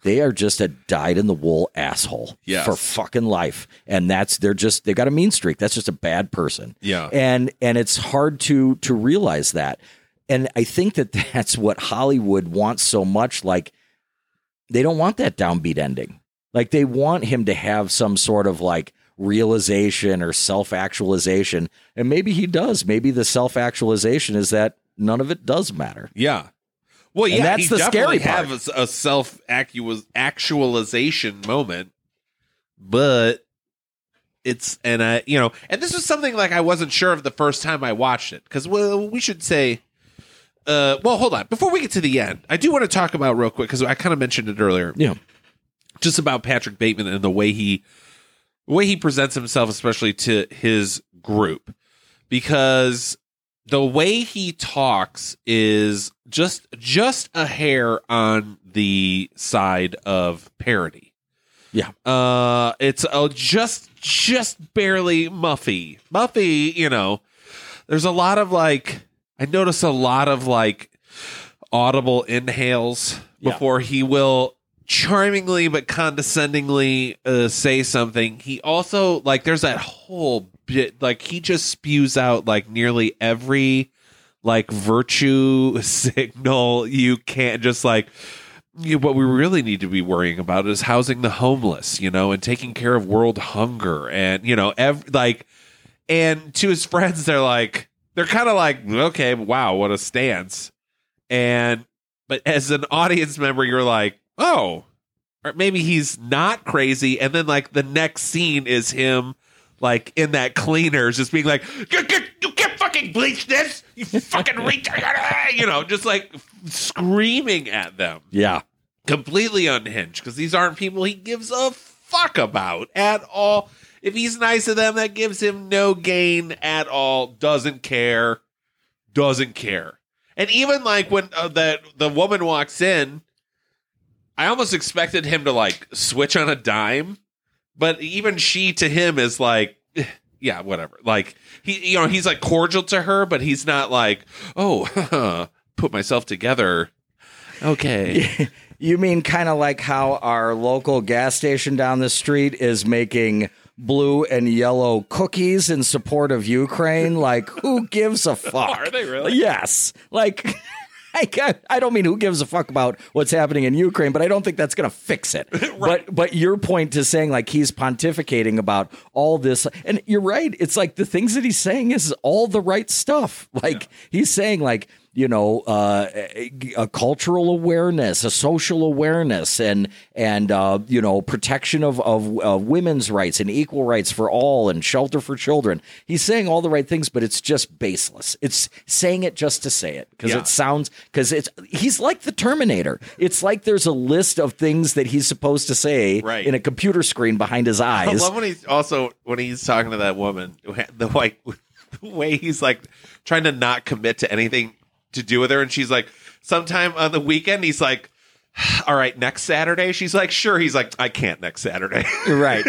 they 0.09 0.23
are 0.23 0.33
just 0.33 0.61
a 0.63 0.69
dyed 0.69 1.19
in 1.19 1.27
the 1.27 1.35
wool 1.35 1.71
asshole 1.75 2.39
Yes. 2.47 2.65
for 2.65 2.75
fucking 2.75 3.27
life. 3.27 3.69
And 3.87 4.09
that's 4.11 4.39
they're 4.39 4.55
just 4.55 4.85
they 4.85 4.95
got 4.95 5.07
a 5.07 5.11
mean 5.11 5.31
streak. 5.31 5.59
That's 5.59 5.75
just 5.75 5.89
a 5.89 5.93
bad 5.93 6.33
person. 6.33 6.75
Yeah. 6.81 7.11
And 7.13 7.53
and 7.61 7.77
it's 7.77 7.97
hard 7.99 8.41
to 8.41 8.77
to 8.77 8.95
realize 8.95 9.53
that. 9.53 9.81
And 10.31 10.49
I 10.57 10.65
think 10.65 10.95
that 10.95 11.13
that's 11.35 11.59
what 11.59 11.79
Hollywood 11.81 12.49
wants 12.49 12.83
so 12.83 13.05
much 13.05 13.45
like 13.45 13.73
they 14.71 14.83
don't 14.83 14.99
want 14.99 15.19
that 15.19 15.37
downbeat 15.37 15.77
ending. 15.77 16.21
Like 16.55 16.71
they 16.71 16.85
want 16.87 17.25
him 17.27 17.45
to 17.45 17.55
have 17.55 17.93
some 17.93 18.17
sort 18.17 18.47
of 18.47 18.61
like 18.63 18.95
realization 19.19 20.23
or 20.23 20.33
self 20.33 20.73
actualization. 20.73 21.69
And 21.97 22.09
maybe 22.09 22.33
he 22.33 22.47
does. 22.47 22.87
Maybe 22.87 23.11
the 23.11 23.25
self 23.25 23.57
actualization 23.57 24.37
is 24.37 24.51
that 24.51 24.77
none 24.97 25.21
of 25.21 25.31
it 25.31 25.45
does 25.45 25.73
matter. 25.73 26.11
Yeah. 26.15 26.49
Well, 27.19 27.27
And 27.27 27.35
yeah, 27.39 27.43
that's 27.43 27.63
he 27.65 27.69
the 27.69 27.79
definitely 27.79 28.19
scary 28.21 28.35
part. 28.35 28.49
have 28.49 28.69
a, 28.69 28.83
a 28.83 28.87
self 28.87 29.41
actualization 29.49 31.41
moment, 31.47 31.93
but 32.79 33.45
it's 34.45 34.79
and 34.85 35.03
I, 35.03 35.23
you 35.27 35.39
know, 35.39 35.53
and 35.69 35.83
this 35.83 35.93
was 35.93 36.05
something 36.05 36.35
like 36.35 36.53
I 36.53 36.61
wasn't 36.61 36.93
sure 36.93 37.13
of 37.13 37.23
the 37.23 37.31
first 37.31 37.63
time 37.63 37.83
I 37.85 37.93
watched 37.93 38.33
it 38.33 38.45
because 38.45 38.67
well, 38.69 39.09
we 39.09 39.21
should 39.21 39.43
say. 39.43 39.81
Uh, 40.67 40.99
well, 41.03 41.17
hold 41.17 41.33
on. 41.33 41.47
Before 41.49 41.71
we 41.73 41.81
get 41.81 41.91
to 41.93 42.01
the 42.01 42.21
end, 42.21 42.41
I 42.51 42.59
do 42.59 42.71
want 42.71 42.83
to 42.83 42.89
talk 42.89 43.15
about 43.15 43.39
real 43.39 43.49
quick 43.51 43.69
because 43.69 43.83
I 43.83 43.95
kind 43.95 44.13
of 44.13 44.19
mentioned 44.19 44.49
it 44.51 44.61
earlier. 44.61 44.93
Yeah. 44.97 45.15
just 46.01 46.19
about 46.19 46.43
Patrick 46.43 46.79
Bateman 46.79 47.07
and 47.07 47.25
the 47.25 47.31
way 47.31 47.53
he 47.53 47.83
the 48.67 48.75
way 48.75 48.85
he 48.85 48.95
presents 48.97 49.35
himself, 49.35 49.71
especially 49.71 50.13
to 50.13 50.47
his 50.51 51.03
group, 51.23 51.75
because 52.29 53.17
the 53.69 53.85
way 53.85 54.21
he 54.21 54.53
talks 54.53 55.37
is 55.47 56.11
just 56.29 56.67
just 56.79 57.29
a 57.35 57.47
hair 57.47 58.01
on 58.11 58.59
the 58.65 59.31
side 59.37 59.95
of 60.07 60.51
parody. 60.59 61.13
Yeah. 61.73 61.91
Uh, 62.05 62.73
it's 62.81 63.05
uh, 63.05 63.29
just 63.29 63.95
just 63.97 64.73
barely 64.75 65.29
Muffy. 65.29 65.99
Muffy, 66.13 66.75
you 66.75 66.89
know, 66.89 67.21
there's 67.87 68.05
a 68.07 68.11
lot 68.11 68.39
of 68.39 68.51
like 68.53 69.03
I 69.39 69.45
notice 69.47 69.83
a 69.83 69.91
lot 69.91 70.29
of 70.29 70.47
like 70.47 70.91
audible 71.73 72.23
inhales 72.25 73.21
Yeah. 73.41 73.53
before 73.53 73.81
he 73.81 74.03
will 74.03 74.55
charmingly 74.87 75.69
but 75.69 75.87
condescendingly 75.87 77.17
uh, 77.27 77.49
say 77.49 77.83
something. 77.83 78.41
He 78.41 78.61
also 78.63 79.21
like 79.21 79.45
there's 79.45 79.61
that 79.61 79.79
whole 79.79 80.49
bit 80.69 81.03
like 81.03 81.23
he 81.23 81.41
just 81.41 81.67
spews 81.67 82.17
out 82.17 82.47
like 82.47 82.69
nearly 82.69 83.17
every 83.21 83.91
like 84.45 84.71
virtue 84.71 85.79
signal 85.83 86.87
you 86.87 87.17
can't 87.17 87.63
just 87.63 87.85
like 87.85 88.07
you 88.79 88.99
what 88.99 89.15
we 89.15 89.25
really 89.25 89.63
need 89.63 89.81
to 89.81 89.89
be 89.89 90.01
worrying 90.01 90.39
about 90.39 90.67
is 90.67 90.83
housing 90.83 91.23
the 91.23 91.31
homeless, 91.31 92.01
you 92.01 92.11
know, 92.11 92.33
and 92.33 92.43
taking 92.43 92.75
care 92.75 92.95
of 92.95 93.07
world 93.07 93.39
hunger, 93.39 94.09
and 94.09 94.45
you 94.47 94.57
know, 94.57 94.73
ev- 94.79 95.13
like, 95.13 95.47
and 96.09 96.55
to 96.55 96.69
his 96.69 96.85
friends, 96.85 97.25
they're 97.25 97.41
like, 97.41 97.89
they're 98.15 98.27
kind 98.27 98.49
of 98.49 98.57
like, 98.57 98.89
okay, 98.89 99.35
wow, 99.35 99.75
what 99.75 99.91
a 99.91 99.99
stance, 99.99 100.71
and 101.29 101.85
but 102.29 102.41
as 102.47 102.71
an 102.71 102.85
audience 102.91 103.39
member, 103.39 103.65
you're 103.65 103.83
like, 103.83 104.19
oh, 104.37 104.85
or 105.45 105.53
maybe 105.55 105.83
he's 105.83 106.19
not 106.19 106.65
crazy, 106.65 107.21
and 107.21 107.33
then 107.33 107.47
like 107.47 107.73
the 107.73 107.83
next 107.83 108.23
scene 108.23 108.67
is 108.67 108.93
him. 108.93 109.35
Like 109.81 110.13
in 110.17 110.33
that 110.33 110.55
cleaners, 110.55 111.17
just 111.17 111.31
being 111.33 111.45
like, 111.45 111.63
you, 111.77 111.99
you, 112.11 112.19
you 112.43 112.53
can't 112.53 112.79
fucking 112.79 113.13
bleach 113.13 113.47
this, 113.47 113.83
you 113.95 114.05
fucking 114.05 114.55
retard, 114.57 115.53
you 115.57 115.67
know, 115.67 115.85
just 115.85 116.05
like 116.05 116.33
screaming 116.67 117.69
at 117.69 117.97
them 117.97 118.21
Yeah. 118.31 118.63
completely 119.07 119.67
unhinged 119.67 120.17
because 120.23 120.37
these 120.37 120.55
aren't 120.55 120.77
people 120.77 121.05
he 121.05 121.15
gives 121.15 121.51
a 121.51 121.71
fuck 121.71 122.39
about 122.39 122.89
at 122.95 123.23
all. 123.33 123.71
If 124.03 124.15
he's 124.15 124.39
nice 124.39 124.65
to 124.67 124.75
them, 124.75 124.95
that 124.97 125.15
gives 125.15 125.43
him 125.43 125.69
no 125.69 125.95
gain 125.95 126.53
at 126.63 126.87
all. 126.89 127.27
Doesn't 127.27 127.83
care. 127.83 128.41
Doesn't 129.13 129.55
care. 129.55 129.99
And 130.37 130.49
even 130.51 130.85
like 130.85 131.11
when 131.11 131.31
uh, 131.37 131.49
that 131.49 131.81
the 131.97 132.09
woman 132.09 132.45
walks 132.45 132.81
in, 132.81 133.23
I 134.37 134.47
almost 134.47 134.73
expected 134.73 135.25
him 135.25 135.45
to 135.45 135.53
like 135.53 135.89
switch 135.93 136.37
on 136.37 136.49
a 136.49 136.55
dime, 136.55 137.19
but 137.79 138.01
even 138.01 138.37
she 138.37 138.73
to 138.75 138.89
him 138.89 139.19
is 139.19 139.39
like. 139.41 139.77
"Eh, 139.97 140.05
Yeah, 140.41 140.61
whatever. 140.61 141.01
Like 141.05 141.35
he, 141.65 141.91
you 141.91 141.99
know, 141.99 142.07
he's 142.07 142.25
like 142.25 142.41
cordial 142.41 142.85
to 142.85 143.03
her, 143.03 143.27
but 143.27 143.41
he's 143.41 143.67
not 143.67 143.91
like, 143.91 144.21
oh, 144.55 145.49
put 145.77 145.91
myself 145.93 146.27
together. 146.27 146.91
Okay. 147.61 148.49
You 148.81 148.97
mean 148.97 149.23
kind 149.23 149.49
of 149.49 149.59
like 149.59 149.81
how 149.81 150.19
our 150.23 150.55
local 150.55 151.01
gas 151.01 151.35
station 151.35 151.75
down 151.75 151.99
the 151.99 152.09
street 152.09 152.55
is 152.55 152.87
making 152.87 153.51
blue 153.77 154.23
and 154.23 154.49
yellow 154.49 155.05
cookies 155.09 155.69
in 155.69 155.83
support 155.83 156.31
of 156.31 156.47
Ukraine? 156.47 157.17
Like, 157.17 157.49
who 157.49 157.89
gives 157.89 158.25
a 158.25 158.37
fuck? 158.37 158.55
Are 158.79 158.89
they 158.89 159.05
really? 159.05 159.33
Yes. 159.35 159.93
Like, 160.13 160.47
I, 161.15 161.55
I 161.71 161.81
don't 161.81 161.93
mean 161.93 162.05
who 162.05 162.17
gives 162.17 162.41
a 162.41 162.47
fuck 162.47 162.71
about 162.71 162.99
what's 163.13 163.31
happening 163.31 163.65
in 163.65 163.75
Ukraine, 163.75 164.13
but 164.13 164.23
I 164.23 164.29
don't 164.29 164.45
think 164.45 164.57
that's 164.57 164.75
going 164.75 164.89
to 164.89 164.95
fix 164.95 165.35
it. 165.35 165.49
But 165.79 166.13
but 166.13 166.35
your 166.35 166.57
point 166.57 166.93
to 166.95 167.05
saying 167.05 167.31
like 167.31 167.49
he's 167.49 167.71
pontificating 167.71 168.59
about 168.59 168.93
all 169.13 169.39
this, 169.39 169.67
and 169.85 170.03
you're 170.07 170.21
right. 170.21 170.55
It's 170.59 170.77
like 170.77 170.97
the 170.97 171.07
things 171.07 171.35
that 171.35 171.45
he's 171.45 171.57
saying 171.57 171.93
is 171.93 172.13
all 172.23 172.49
the 172.49 172.61
right 172.61 172.91
stuff. 172.91 173.49
Like 173.63 173.89
he's 174.11 174.31
saying 174.31 174.61
like 174.61 174.89
you 175.19 175.27
know 175.27 175.61
uh, 175.67 176.07
a, 176.15 176.87
cultural 176.93 177.51
awareness, 177.51 178.23
a 178.23 178.31
social 178.31 178.85
awareness, 178.85 179.59
and 179.59 179.89
and 180.15 180.53
uh, 180.53 180.79
you 180.87 181.03
know 181.03 181.21
protection 181.21 181.83
of 181.83 182.01
of 182.03 182.39
uh, 182.47 182.57
women's 182.57 183.11
rights 183.11 183.41
and 183.41 183.51
equal 183.51 183.83
rights 183.83 184.13
for 184.13 184.31
all, 184.31 184.69
and 184.69 184.85
shelter 184.85 185.21
for 185.21 185.35
children. 185.35 185.83
He's 186.07 186.23
saying 186.23 186.47
all 186.47 186.63
the 186.63 186.71
right 186.71 186.87
things, 186.87 187.09
but 187.09 187.25
it's 187.25 187.41
just 187.41 187.81
baseless. 187.81 188.37
It's 188.41 188.69
saying 188.87 189.25
it 189.25 189.35
just 189.35 189.65
to 189.65 189.71
say 189.71 189.97
it 189.97 190.09
because 190.13 190.31
Yeah. 190.31 190.39
it 190.39 190.47
sounds 190.47 190.89
because 191.07 191.33
it's 191.33 191.49
he's 191.69 191.99
like 191.99 192.21
the 192.21 192.31
Terminator. 192.31 193.01
It's 193.19 193.43
like 193.43 193.65
there's 193.65 193.87
a 193.87 193.93
list 193.93 194.39
of 194.39 194.53
things 194.53 194.95
that 194.95 195.09
he's 195.09 195.27
supposed 195.27 195.67
to 195.67 195.75
say 195.75 196.21
Right. 196.21 196.47
in 196.47 196.55
a 196.55 196.61
computer 196.61 197.03
screen 197.03 197.39
behind 197.39 197.67
his 197.67 197.81
I 197.81 198.07
eyes. 198.07 198.21
love 198.23 198.37
when 198.37 198.45
he's 198.45 198.65
also 198.67 199.11
when 199.25 199.41
he's 199.41 199.65
talking 199.65 199.91
to 199.91 199.97
that 199.97 200.15
woman, 200.15 200.55
the 200.97 201.09
like 201.09 201.41
the 202.01 202.09
way 202.09 202.37
he's 202.37 202.63
like 202.63 202.83
trying 203.25 203.43
to 203.45 203.53
not 203.53 203.85
commit 203.85 204.19
to 204.19 204.31
anything 204.31 204.75
to 205.13 205.23
do 205.23 205.41
with 205.41 205.51
her, 205.51 205.61
and 205.63 205.71
she's 205.73 205.91
like, 205.91 206.09
sometime 206.43 206.93
on 206.97 207.13
the 207.13 207.21
weekend, 207.21 207.65
he's 207.65 207.81
like, 207.81 208.11
all 208.87 208.95
right, 208.97 209.17
next 209.19 209.43
Saturday. 209.43 209.93
She's 209.93 210.15
like, 210.15 210.31
sure. 210.31 210.59
He's 210.59 210.75
like, 210.75 210.93
I 210.99 211.09
can't 211.09 211.41
next 211.41 211.61
Saturday. 211.63 212.05
right. 212.29 212.65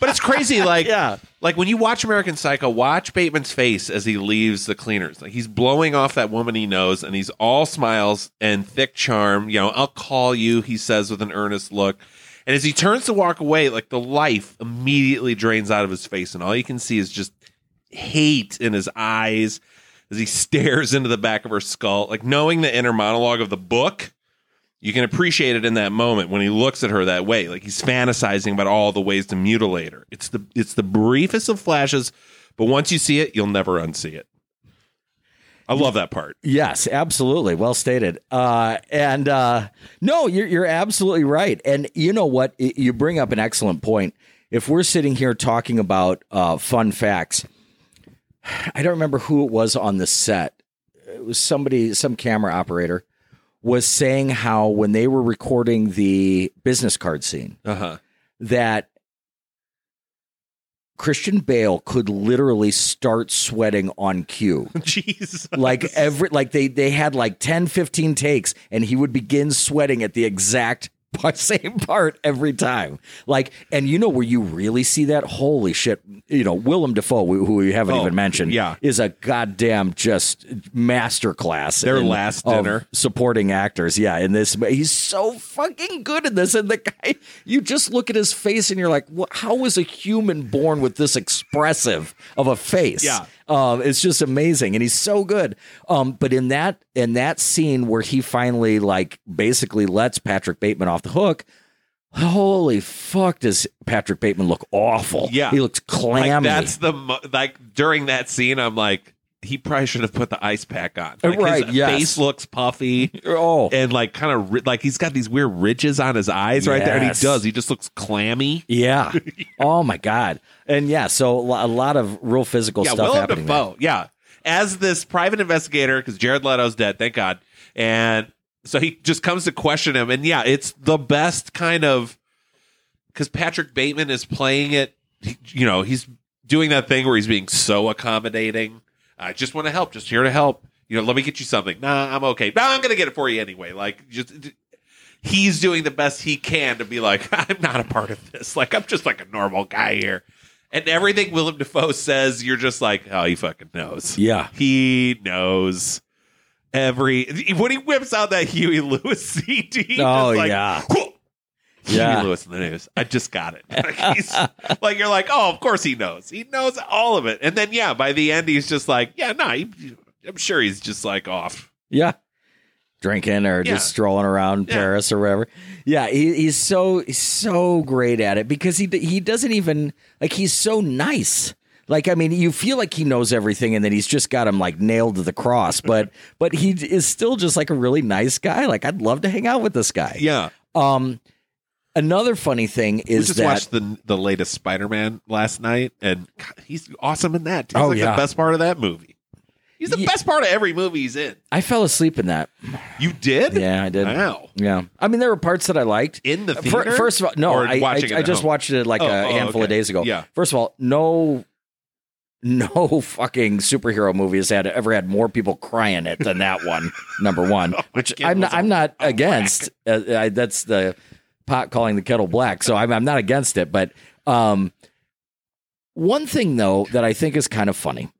but 0.00 0.08
it's 0.08 0.18
crazy, 0.20 0.62
like 0.62 0.86
Yeah. 0.86 1.18
like 1.40 1.56
when 1.56 1.68
you 1.68 1.76
watch 1.76 2.02
American 2.04 2.36
Psycho, 2.36 2.68
watch 2.68 3.14
Bateman's 3.14 3.52
face 3.52 3.88
as 3.88 4.04
he 4.04 4.16
leaves 4.16 4.66
the 4.66 4.74
cleaners. 4.74 5.22
Like 5.22 5.32
he's 5.32 5.46
blowing 5.46 5.94
off 5.94 6.14
that 6.14 6.30
woman 6.30 6.54
he 6.54 6.66
knows, 6.66 7.04
and 7.04 7.14
he's 7.14 7.30
all 7.30 7.66
smiles 7.66 8.30
and 8.40 8.66
thick 8.66 8.94
charm. 8.94 9.48
You 9.48 9.60
know, 9.60 9.68
I'll 9.70 9.86
call 9.86 10.34
you, 10.34 10.60
he 10.60 10.76
says 10.76 11.10
with 11.10 11.22
an 11.22 11.32
earnest 11.32 11.72
look. 11.72 11.98
And 12.46 12.56
as 12.56 12.64
he 12.64 12.72
turns 12.72 13.04
to 13.04 13.12
walk 13.12 13.38
away, 13.38 13.68
like 13.68 13.90
the 13.90 14.00
life 14.00 14.56
immediately 14.60 15.34
drains 15.36 15.70
out 15.70 15.84
of 15.84 15.90
his 15.90 16.04
face, 16.06 16.34
and 16.34 16.42
all 16.42 16.56
you 16.56 16.64
can 16.64 16.78
see 16.80 16.98
is 16.98 17.10
just 17.12 17.32
hate 17.90 18.58
in 18.60 18.72
his 18.72 18.88
eyes 18.96 19.60
as 20.10 20.18
he 20.18 20.26
stares 20.26 20.94
into 20.94 21.08
the 21.08 21.18
back 21.18 21.44
of 21.44 21.50
her 21.50 21.60
skull. 21.60 22.06
Like 22.08 22.24
knowing 22.24 22.60
the 22.60 22.74
inner 22.74 22.92
monologue 22.92 23.40
of 23.40 23.50
the 23.50 23.56
book, 23.56 24.12
you 24.80 24.92
can 24.92 25.04
appreciate 25.04 25.56
it 25.56 25.64
in 25.64 25.74
that 25.74 25.92
moment 25.92 26.30
when 26.30 26.40
he 26.40 26.48
looks 26.48 26.82
at 26.82 26.90
her 26.90 27.04
that 27.04 27.26
way. 27.26 27.48
Like 27.48 27.62
he's 27.62 27.82
fantasizing 27.82 28.52
about 28.54 28.66
all 28.66 28.92
the 28.92 29.00
ways 29.00 29.26
to 29.26 29.36
mutilate 29.36 29.92
her. 29.92 30.06
It's 30.10 30.28
the 30.28 30.44
it's 30.54 30.74
the 30.74 30.82
briefest 30.82 31.48
of 31.48 31.60
flashes, 31.60 32.12
but 32.56 32.64
once 32.64 32.90
you 32.90 32.98
see 32.98 33.20
it, 33.20 33.36
you'll 33.36 33.46
never 33.46 33.78
unsee 33.78 34.14
it. 34.14 34.26
I 35.68 35.74
love 35.74 35.94
that 35.94 36.10
part. 36.10 36.36
Yes, 36.42 36.88
absolutely. 36.90 37.54
Well 37.54 37.74
stated. 37.74 38.18
Uh, 38.28 38.78
and 38.90 39.28
uh, 39.28 39.68
no, 40.00 40.26
you're 40.26 40.46
you're 40.46 40.66
absolutely 40.66 41.22
right. 41.22 41.60
And 41.64 41.88
you 41.94 42.12
know 42.12 42.26
what? 42.26 42.54
You 42.58 42.92
bring 42.92 43.20
up 43.20 43.30
an 43.30 43.38
excellent 43.38 43.80
point. 43.80 44.14
If 44.50 44.68
we're 44.68 44.82
sitting 44.82 45.14
here 45.14 45.32
talking 45.32 45.78
about 45.78 46.24
uh, 46.32 46.56
fun 46.56 46.90
facts, 46.90 47.46
I 48.44 48.82
don't 48.82 48.92
remember 48.92 49.18
who 49.18 49.44
it 49.44 49.50
was 49.50 49.76
on 49.76 49.98
the 49.98 50.06
set. 50.06 50.54
It 51.06 51.24
was 51.24 51.38
somebody, 51.38 51.94
some 51.94 52.16
camera 52.16 52.52
operator, 52.52 53.04
was 53.62 53.86
saying 53.86 54.30
how 54.30 54.68
when 54.68 54.92
they 54.92 55.06
were 55.08 55.22
recording 55.22 55.90
the 55.90 56.52
business 56.64 56.96
card 56.96 57.22
scene, 57.24 57.58
Uh 57.64 57.74
huh. 57.74 57.96
that 58.40 58.88
Christian 60.96 61.38
Bale 61.38 61.80
could 61.80 62.08
literally 62.08 62.70
start 62.70 63.30
sweating 63.30 63.90
on 63.96 64.24
cue 64.24 64.68
Jeez. 64.80 65.48
like 65.56 65.84
every 65.94 66.28
like 66.30 66.50
they 66.52 66.68
they 66.68 66.90
had 66.90 67.14
like 67.14 67.38
10 67.38 67.68
15 67.68 68.14
takes 68.14 68.52
and 68.70 68.84
he 68.84 68.96
would 68.96 69.10
begin 69.12 69.50
sweating 69.50 70.02
at 70.02 70.12
the 70.12 70.26
exact 70.26 70.90
same 71.34 71.78
part 71.78 72.18
every 72.24 72.52
time 72.52 72.98
like 73.26 73.50
and 73.72 73.88
you 73.88 73.98
know 73.98 74.08
where 74.08 74.24
you 74.26 74.40
really 74.40 74.82
see 74.82 75.04
that 75.06 75.24
holy 75.24 75.72
shit 75.72 76.00
you 76.28 76.44
know 76.44 76.54
willem 76.54 76.94
dafoe 76.94 77.26
who 77.26 77.44
who 77.44 77.54
we 77.56 77.72
haven't 77.72 77.94
Oh, 77.96 78.00
even 78.02 78.14
mentioned 78.14 78.52
yeah. 78.52 78.76
is 78.80 79.00
a 79.00 79.08
goddamn 79.10 79.92
just 79.94 80.46
masterclass 80.74 81.82
in 81.82 81.88
Their 81.88 81.96
in- 81.98 82.08
last 82.08 82.44
dinner. 82.44 82.86
supporting 82.92 83.50
actors 83.52 83.98
yeah 83.98 84.18
in 84.18 84.32
this 84.32 84.54
he's 84.68 84.90
so 84.90 85.32
fucking 85.38 86.02
good 86.04 86.26
in 86.26 86.34
this 86.34 86.54
and 86.54 86.68
the 86.68 86.76
guy 86.78 87.14
you 87.44 87.60
just 87.60 87.92
look 87.92 88.10
at 88.10 88.16
his 88.16 88.32
face 88.32 88.70
and 88.70 88.78
you're 88.78 88.88
like 88.88 89.08
what, 89.08 89.28
how 89.32 89.54
was 89.54 89.76
a 89.76 89.82
human 89.82 90.42
born 90.42 90.80
with 90.80 90.96
this 90.96 91.16
expressive 91.16 92.14
of 92.36 92.46
a 92.46 92.56
face 92.56 93.04
Yeah. 93.04 93.26
um, 93.48 93.82
it's 93.82 94.00
just 94.00 94.22
amazing, 94.22 94.76
and 94.76 94.82
he's 94.82 94.92
so 94.94 95.24
good. 95.24 95.56
Um, 95.88 96.12
but 96.12 96.32
in 96.32 96.48
that 96.48 96.80
in 96.94 97.12
that 97.14 97.38
scene 97.40 97.86
where 97.86 98.00
he 98.02 98.20
finally 98.20 98.78
like 98.78 99.18
basically 99.32 99.86
lets 99.86 100.18
Patrick 100.18 100.60
Bateman 100.60 100.88
off 100.88 101.02
the 101.02 101.10
hook, 101.10 101.44
holy 102.12 102.80
fuck, 102.80 103.38
does 103.38 103.66
Patrick 103.86 104.20
Bateman 104.20 104.48
look 104.48 104.64
awful? 104.72 105.28
Yeah. 105.30 105.50
he 105.50 105.60
looks 105.60 105.80
Like 105.88 106.00
clammy. 106.00 106.44
that's 106.48 106.76
the 106.78 106.92
mo- 106.92 107.20
like 107.32 107.74
during 107.74 108.06
that 108.06 108.28
scene, 108.28 108.58
I'm 108.58 108.74
like, 108.74 109.14
he 109.42 109.56
probably 109.56 109.86
should 109.86 110.02
have 110.02 110.12
put 110.12 110.28
the 110.28 110.44
ice 110.44 110.66
pack 110.66 110.98
on. 110.98 111.16
Like 111.22 111.38
Right, 111.38 111.64
His 111.66 111.74
yes. 111.74 111.90
face 111.90 112.18
looks 112.18 112.44
puffy. 112.44 113.22
oh, 113.24 113.70
And 113.70 113.90
like 113.92 114.12
kind 114.12 114.32
of 114.32 114.52
ri- 114.52 114.62
like 114.66 114.82
he's 114.82 114.98
got 114.98 115.14
these 115.14 115.30
weird 115.30 115.50
ridges 115.52 115.98
on 115.98 116.14
his 116.14 116.28
eyes 116.28 116.68
right 116.68 116.84
there, 116.84 116.96
and 116.96 117.04
he 117.04 117.22
does. 117.22 117.42
He 117.42 117.50
just 117.52 117.70
looks 117.70 117.88
clammy. 117.90 118.64
yeah. 118.68 119.12
oh 119.58 119.82
my 119.82 119.96
god. 119.96 120.40
And 120.66 120.88
yeah, 120.88 121.06
so 121.06 121.38
a 121.38 121.66
lot 121.66 121.96
of 121.96 122.18
real 122.20 122.44
physical 122.44 122.84
yeah, 122.84 122.92
stuff 122.92 123.08
Willem 123.08 123.20
happening. 123.20 123.46
there. 123.46 123.74
Yeah, 123.78 124.08
as 124.44 124.78
this 124.78 125.04
private 125.04 125.40
investigator, 125.40 125.98
because 126.00 126.18
Jared 126.18 126.44
Leto's 126.44 126.74
dead, 126.74 126.98
thank 126.98 127.14
God, 127.14 127.38
and 127.76 128.32
so 128.64 128.78
he 128.78 128.92
just 129.02 129.22
comes 129.22 129.44
to 129.44 129.52
question 129.52 129.96
him, 129.96 130.10
and 130.10 130.24
yeah, 130.24 130.42
it's 130.44 130.72
the 130.72 130.98
best 130.98 131.52
kind 131.54 131.84
of 131.84 132.18
because 133.08 133.28
Patrick 133.28 133.74
Bateman 133.74 134.10
is 134.10 134.24
playing 134.24 134.72
it. 134.72 134.94
he- 135.20 135.36
You 135.48 135.66
know, 135.66 135.82
he's 135.82 136.06
doing 136.46 136.70
that 136.70 136.86
thing 136.88 137.06
where 137.06 137.16
he's 137.16 137.26
being 137.26 137.48
so 137.48 137.88
accommodating. 137.88 138.80
I 139.18 139.32
just 139.32 139.54
want 139.54 139.66
to 139.66 139.70
help, 139.70 139.92
just 139.92 140.08
here 140.08 140.22
to 140.22 140.30
help. 140.30 140.64
You 140.88 140.96
know, 140.96 141.02
let 141.02 141.14
me 141.16 141.22
get 141.22 141.38
you 141.40 141.46
something. 141.46 141.78
Nah, 141.80 142.14
I'm 142.16 142.24
okay. 142.24 142.52
Nah, 142.54 142.68
I'm 142.72 142.80
gonna 142.80 142.96
get 142.96 143.08
it 143.08 143.14
for 143.14 143.28
you 143.28 143.40
anyway. 143.40 143.72
Like, 143.72 144.08
just 144.08 144.32
he's 145.22 145.60
doing 145.60 145.82
the 145.84 145.90
best 145.90 146.22
he 146.22 146.36
can 146.36 146.78
to 146.78 146.84
be 146.84 147.00
like, 147.00 147.28
I'm 147.32 147.60
not 147.60 147.80
a 147.80 147.84
part 147.84 148.10
of 148.10 148.32
this. 148.32 148.56
Like, 148.56 148.74
I'm 148.74 148.84
just 148.84 149.06
like 149.06 149.20
a 149.20 149.26
normal 149.26 149.64
guy 149.64 149.94
here. 149.96 150.24
And 150.72 150.88
everything 150.88 151.32
Willem 151.32 151.58
Dafoe 151.58 151.92
says, 151.92 152.44
you're 152.44 152.56
just 152.56 152.80
like, 152.80 153.02
oh, 153.10 153.24
he 153.24 153.34
fucking 153.34 153.70
knows. 153.74 154.16
Yeah. 154.16 154.48
He 154.54 155.20
knows 155.24 156.00
every 156.72 157.24
when 157.56 157.70
he 157.72 157.78
whips 157.78 158.12
out 158.14 158.30
that 158.30 158.46
Huey 158.48 158.80
Lewis 158.80 159.26
CD. 159.30 159.96
Oh, 160.00 160.30
just 160.32 160.38
like, 160.38 160.48
yeah. 160.48 160.82
"Whoa." 160.88 161.12
Huey 161.86 161.98
Yeah. 161.98 162.22
Lewis 162.22 162.46
in 162.46 162.52
the 162.52 162.58
news. 162.60 162.88
I 162.96 163.04
just 163.04 163.32
got 163.32 163.54
it. 163.54 163.64
Like, 163.70 164.82
like 164.82 164.98
you're 164.98 165.08
like, 165.08 165.26
oh, 165.30 165.50
of 165.50 165.60
course 165.60 165.82
he 165.82 165.94
knows. 165.96 166.28
He 166.30 166.44
knows 166.44 166.78
all 166.88 167.16
of 167.16 167.26
it. 167.26 167.40
And 167.42 167.56
then 167.56 167.72
yeah, 167.72 167.94
by 167.94 168.12
the 168.12 168.30
end 168.30 168.48
he's 168.48 168.68
just 168.68 168.86
like, 168.86 169.14
yeah, 169.16 169.32
no, 169.32 169.48
he, 169.48 169.96
I'm 170.26 170.36
sure 170.36 170.60
he's 170.60 170.78
just 170.80 171.04
like 171.04 171.26
off. 171.26 171.72
Yeah. 171.88 172.12
Drinking 173.00 173.46
or 173.46 173.58
Yeah. 173.64 173.72
just 173.74 173.88
strolling 173.88 174.24
around 174.26 174.68
Yeah. 174.68 174.74
Paris 174.74 175.10
or 175.12 175.18
wherever. 175.18 175.48
Yeah, 175.84 176.08
he, 176.08 176.34
he's 176.34 176.56
so 176.56 176.98
he's 177.00 177.18
so 177.18 177.82
great 177.82 178.20
at 178.20 178.38
it 178.38 178.46
because 178.48 178.78
he 178.78 178.86
he 178.86 179.20
doesn't 179.20 179.52
even 179.52 179.92
like 180.20 180.32
he's 180.34 180.52
so 180.52 180.80
nice. 180.80 181.54
Like 181.88 182.06
I 182.08 182.14
mean, 182.14 182.30
you 182.30 182.52
feel 182.52 182.76
like 182.76 182.94
he 182.94 183.02
knows 183.04 183.32
everything, 183.32 183.74
and 183.74 183.84
then 183.84 183.90
he's 183.90 184.06
just 184.06 184.30
got 184.30 184.46
him 184.46 184.58
like 184.60 184.78
nailed 184.78 185.16
to 185.16 185.22
the 185.22 185.32
cross. 185.32 185.80
But 185.90 186.10
but 186.38 186.54
he 186.54 186.70
is 186.70 187.04
still 187.06 187.36
just 187.36 187.56
like 187.56 187.70
a 187.70 187.74
really 187.74 188.02
nice 188.02 188.38
guy. 188.38 188.66
Like 188.66 188.84
I'd 188.84 189.02
love 189.02 189.22
to 189.22 189.28
hang 189.28 189.46
out 189.46 189.60
with 189.62 189.72
this 189.72 189.90
guy. 189.90 190.16
Yeah. 190.20 190.50
Um, 190.76 191.18
another 191.96 192.36
funny 192.36 192.68
thing 192.68 193.00
is 193.00 193.06
We 193.08 193.16
just 193.24 193.36
that 193.38 193.44
watched 193.44 193.70
the 193.72 193.98
the 194.04 194.16
latest 194.16 194.52
Spider 194.52 194.88
Man 194.88 195.20
last 195.26 195.60
night, 195.60 195.92
and 196.00 196.28
God, 196.38 196.64
he's 196.64 196.88
awesome 197.00 197.34
in 197.34 197.44
that. 197.44 197.72
He's 197.72 197.80
Oh, 197.82 197.88
like 197.88 197.98
yeah. 197.98 198.12
the 198.12 198.16
best 198.16 198.36
part 198.36 198.52
of 198.52 198.60
that 198.60 198.78
movie. 198.78 199.16
He's 199.80 199.88
the 199.90 199.98
Ye- 199.98 200.04
best 200.06 200.26
part 200.26 200.42
of 200.42 200.50
every 200.50 200.74
movie 200.74 201.00
he's 201.00 201.16
in. 201.16 201.34
I 201.50 201.62
fell 201.62 201.82
asleep 201.84 202.18
in 202.18 202.26
that. 202.26 202.50
You 202.98 203.14
did? 203.14 203.54
Yeah, 203.54 203.82
I 203.82 203.88
did. 203.88 204.06
Wow. 204.06 204.50
Yeah, 204.54 204.82
I 204.98 205.08
mean 205.08 205.20
there 205.20 205.30
were 205.30 205.36
parts 205.38 205.68
that 205.68 205.78
I 205.78 205.84
liked. 205.84 206.20
In 206.22 206.44
the 206.44 206.54
theater? 206.54 206.92
First 206.92 207.20
of 207.20 207.26
all, 207.26 207.32
no, 207.38 207.54
I, 207.54 207.78
I, 207.78 207.92
I 207.94 208.22
just 208.22 208.42
home? 208.42 208.48
watched 208.48 208.68
it 208.70 208.86
like 208.86 209.00
Oh, 209.00 209.06
a 209.06 209.24
oh, 209.24 209.30
handful 209.30 209.62
of 209.62 209.70
days 209.70 209.88
ago. 209.88 210.04
Yeah. 210.04 210.24
First 210.34 210.52
of 210.52 210.58
all, 210.58 210.74
no, 210.78 211.46
no 212.42 213.00
fucking 213.04 213.58
superhero 213.58 214.14
movie 214.14 214.36
has 214.36 214.50
had 214.50 214.66
ever 214.66 214.92
had 214.92 215.08
more 215.08 215.30
people 215.30 215.56
crying 215.56 216.04
it 216.06 216.18
than 216.18 216.38
that 216.38 216.62
one. 216.64 216.92
number 217.22 217.48
one, 217.50 217.74
which 217.92 218.12
I'm 218.22 218.40
not, 218.40 218.52
I'm 218.52 218.68
not 218.68 218.94
against. 219.00 219.70
Uh, 219.86 220.00
I, 220.14 220.28
that's 220.28 220.64
the 220.64 220.94
pot 221.46 221.70
calling 221.70 221.96
the 221.96 222.02
kettle 222.02 222.26
black. 222.28 222.62
So 222.62 222.76
I'm, 222.76 222.92
I'm 222.92 223.04
not 223.04 223.16
against 223.16 223.56
it. 223.56 223.72
But 223.72 223.92
um, 224.26 224.72
one 225.94 226.26
thing 226.26 226.56
though 226.56 226.86
that 226.92 227.02
I 227.02 227.14
think 227.14 227.34
is 227.34 227.48
kind 227.48 227.70
of 227.70 227.76
funny. 227.76 228.10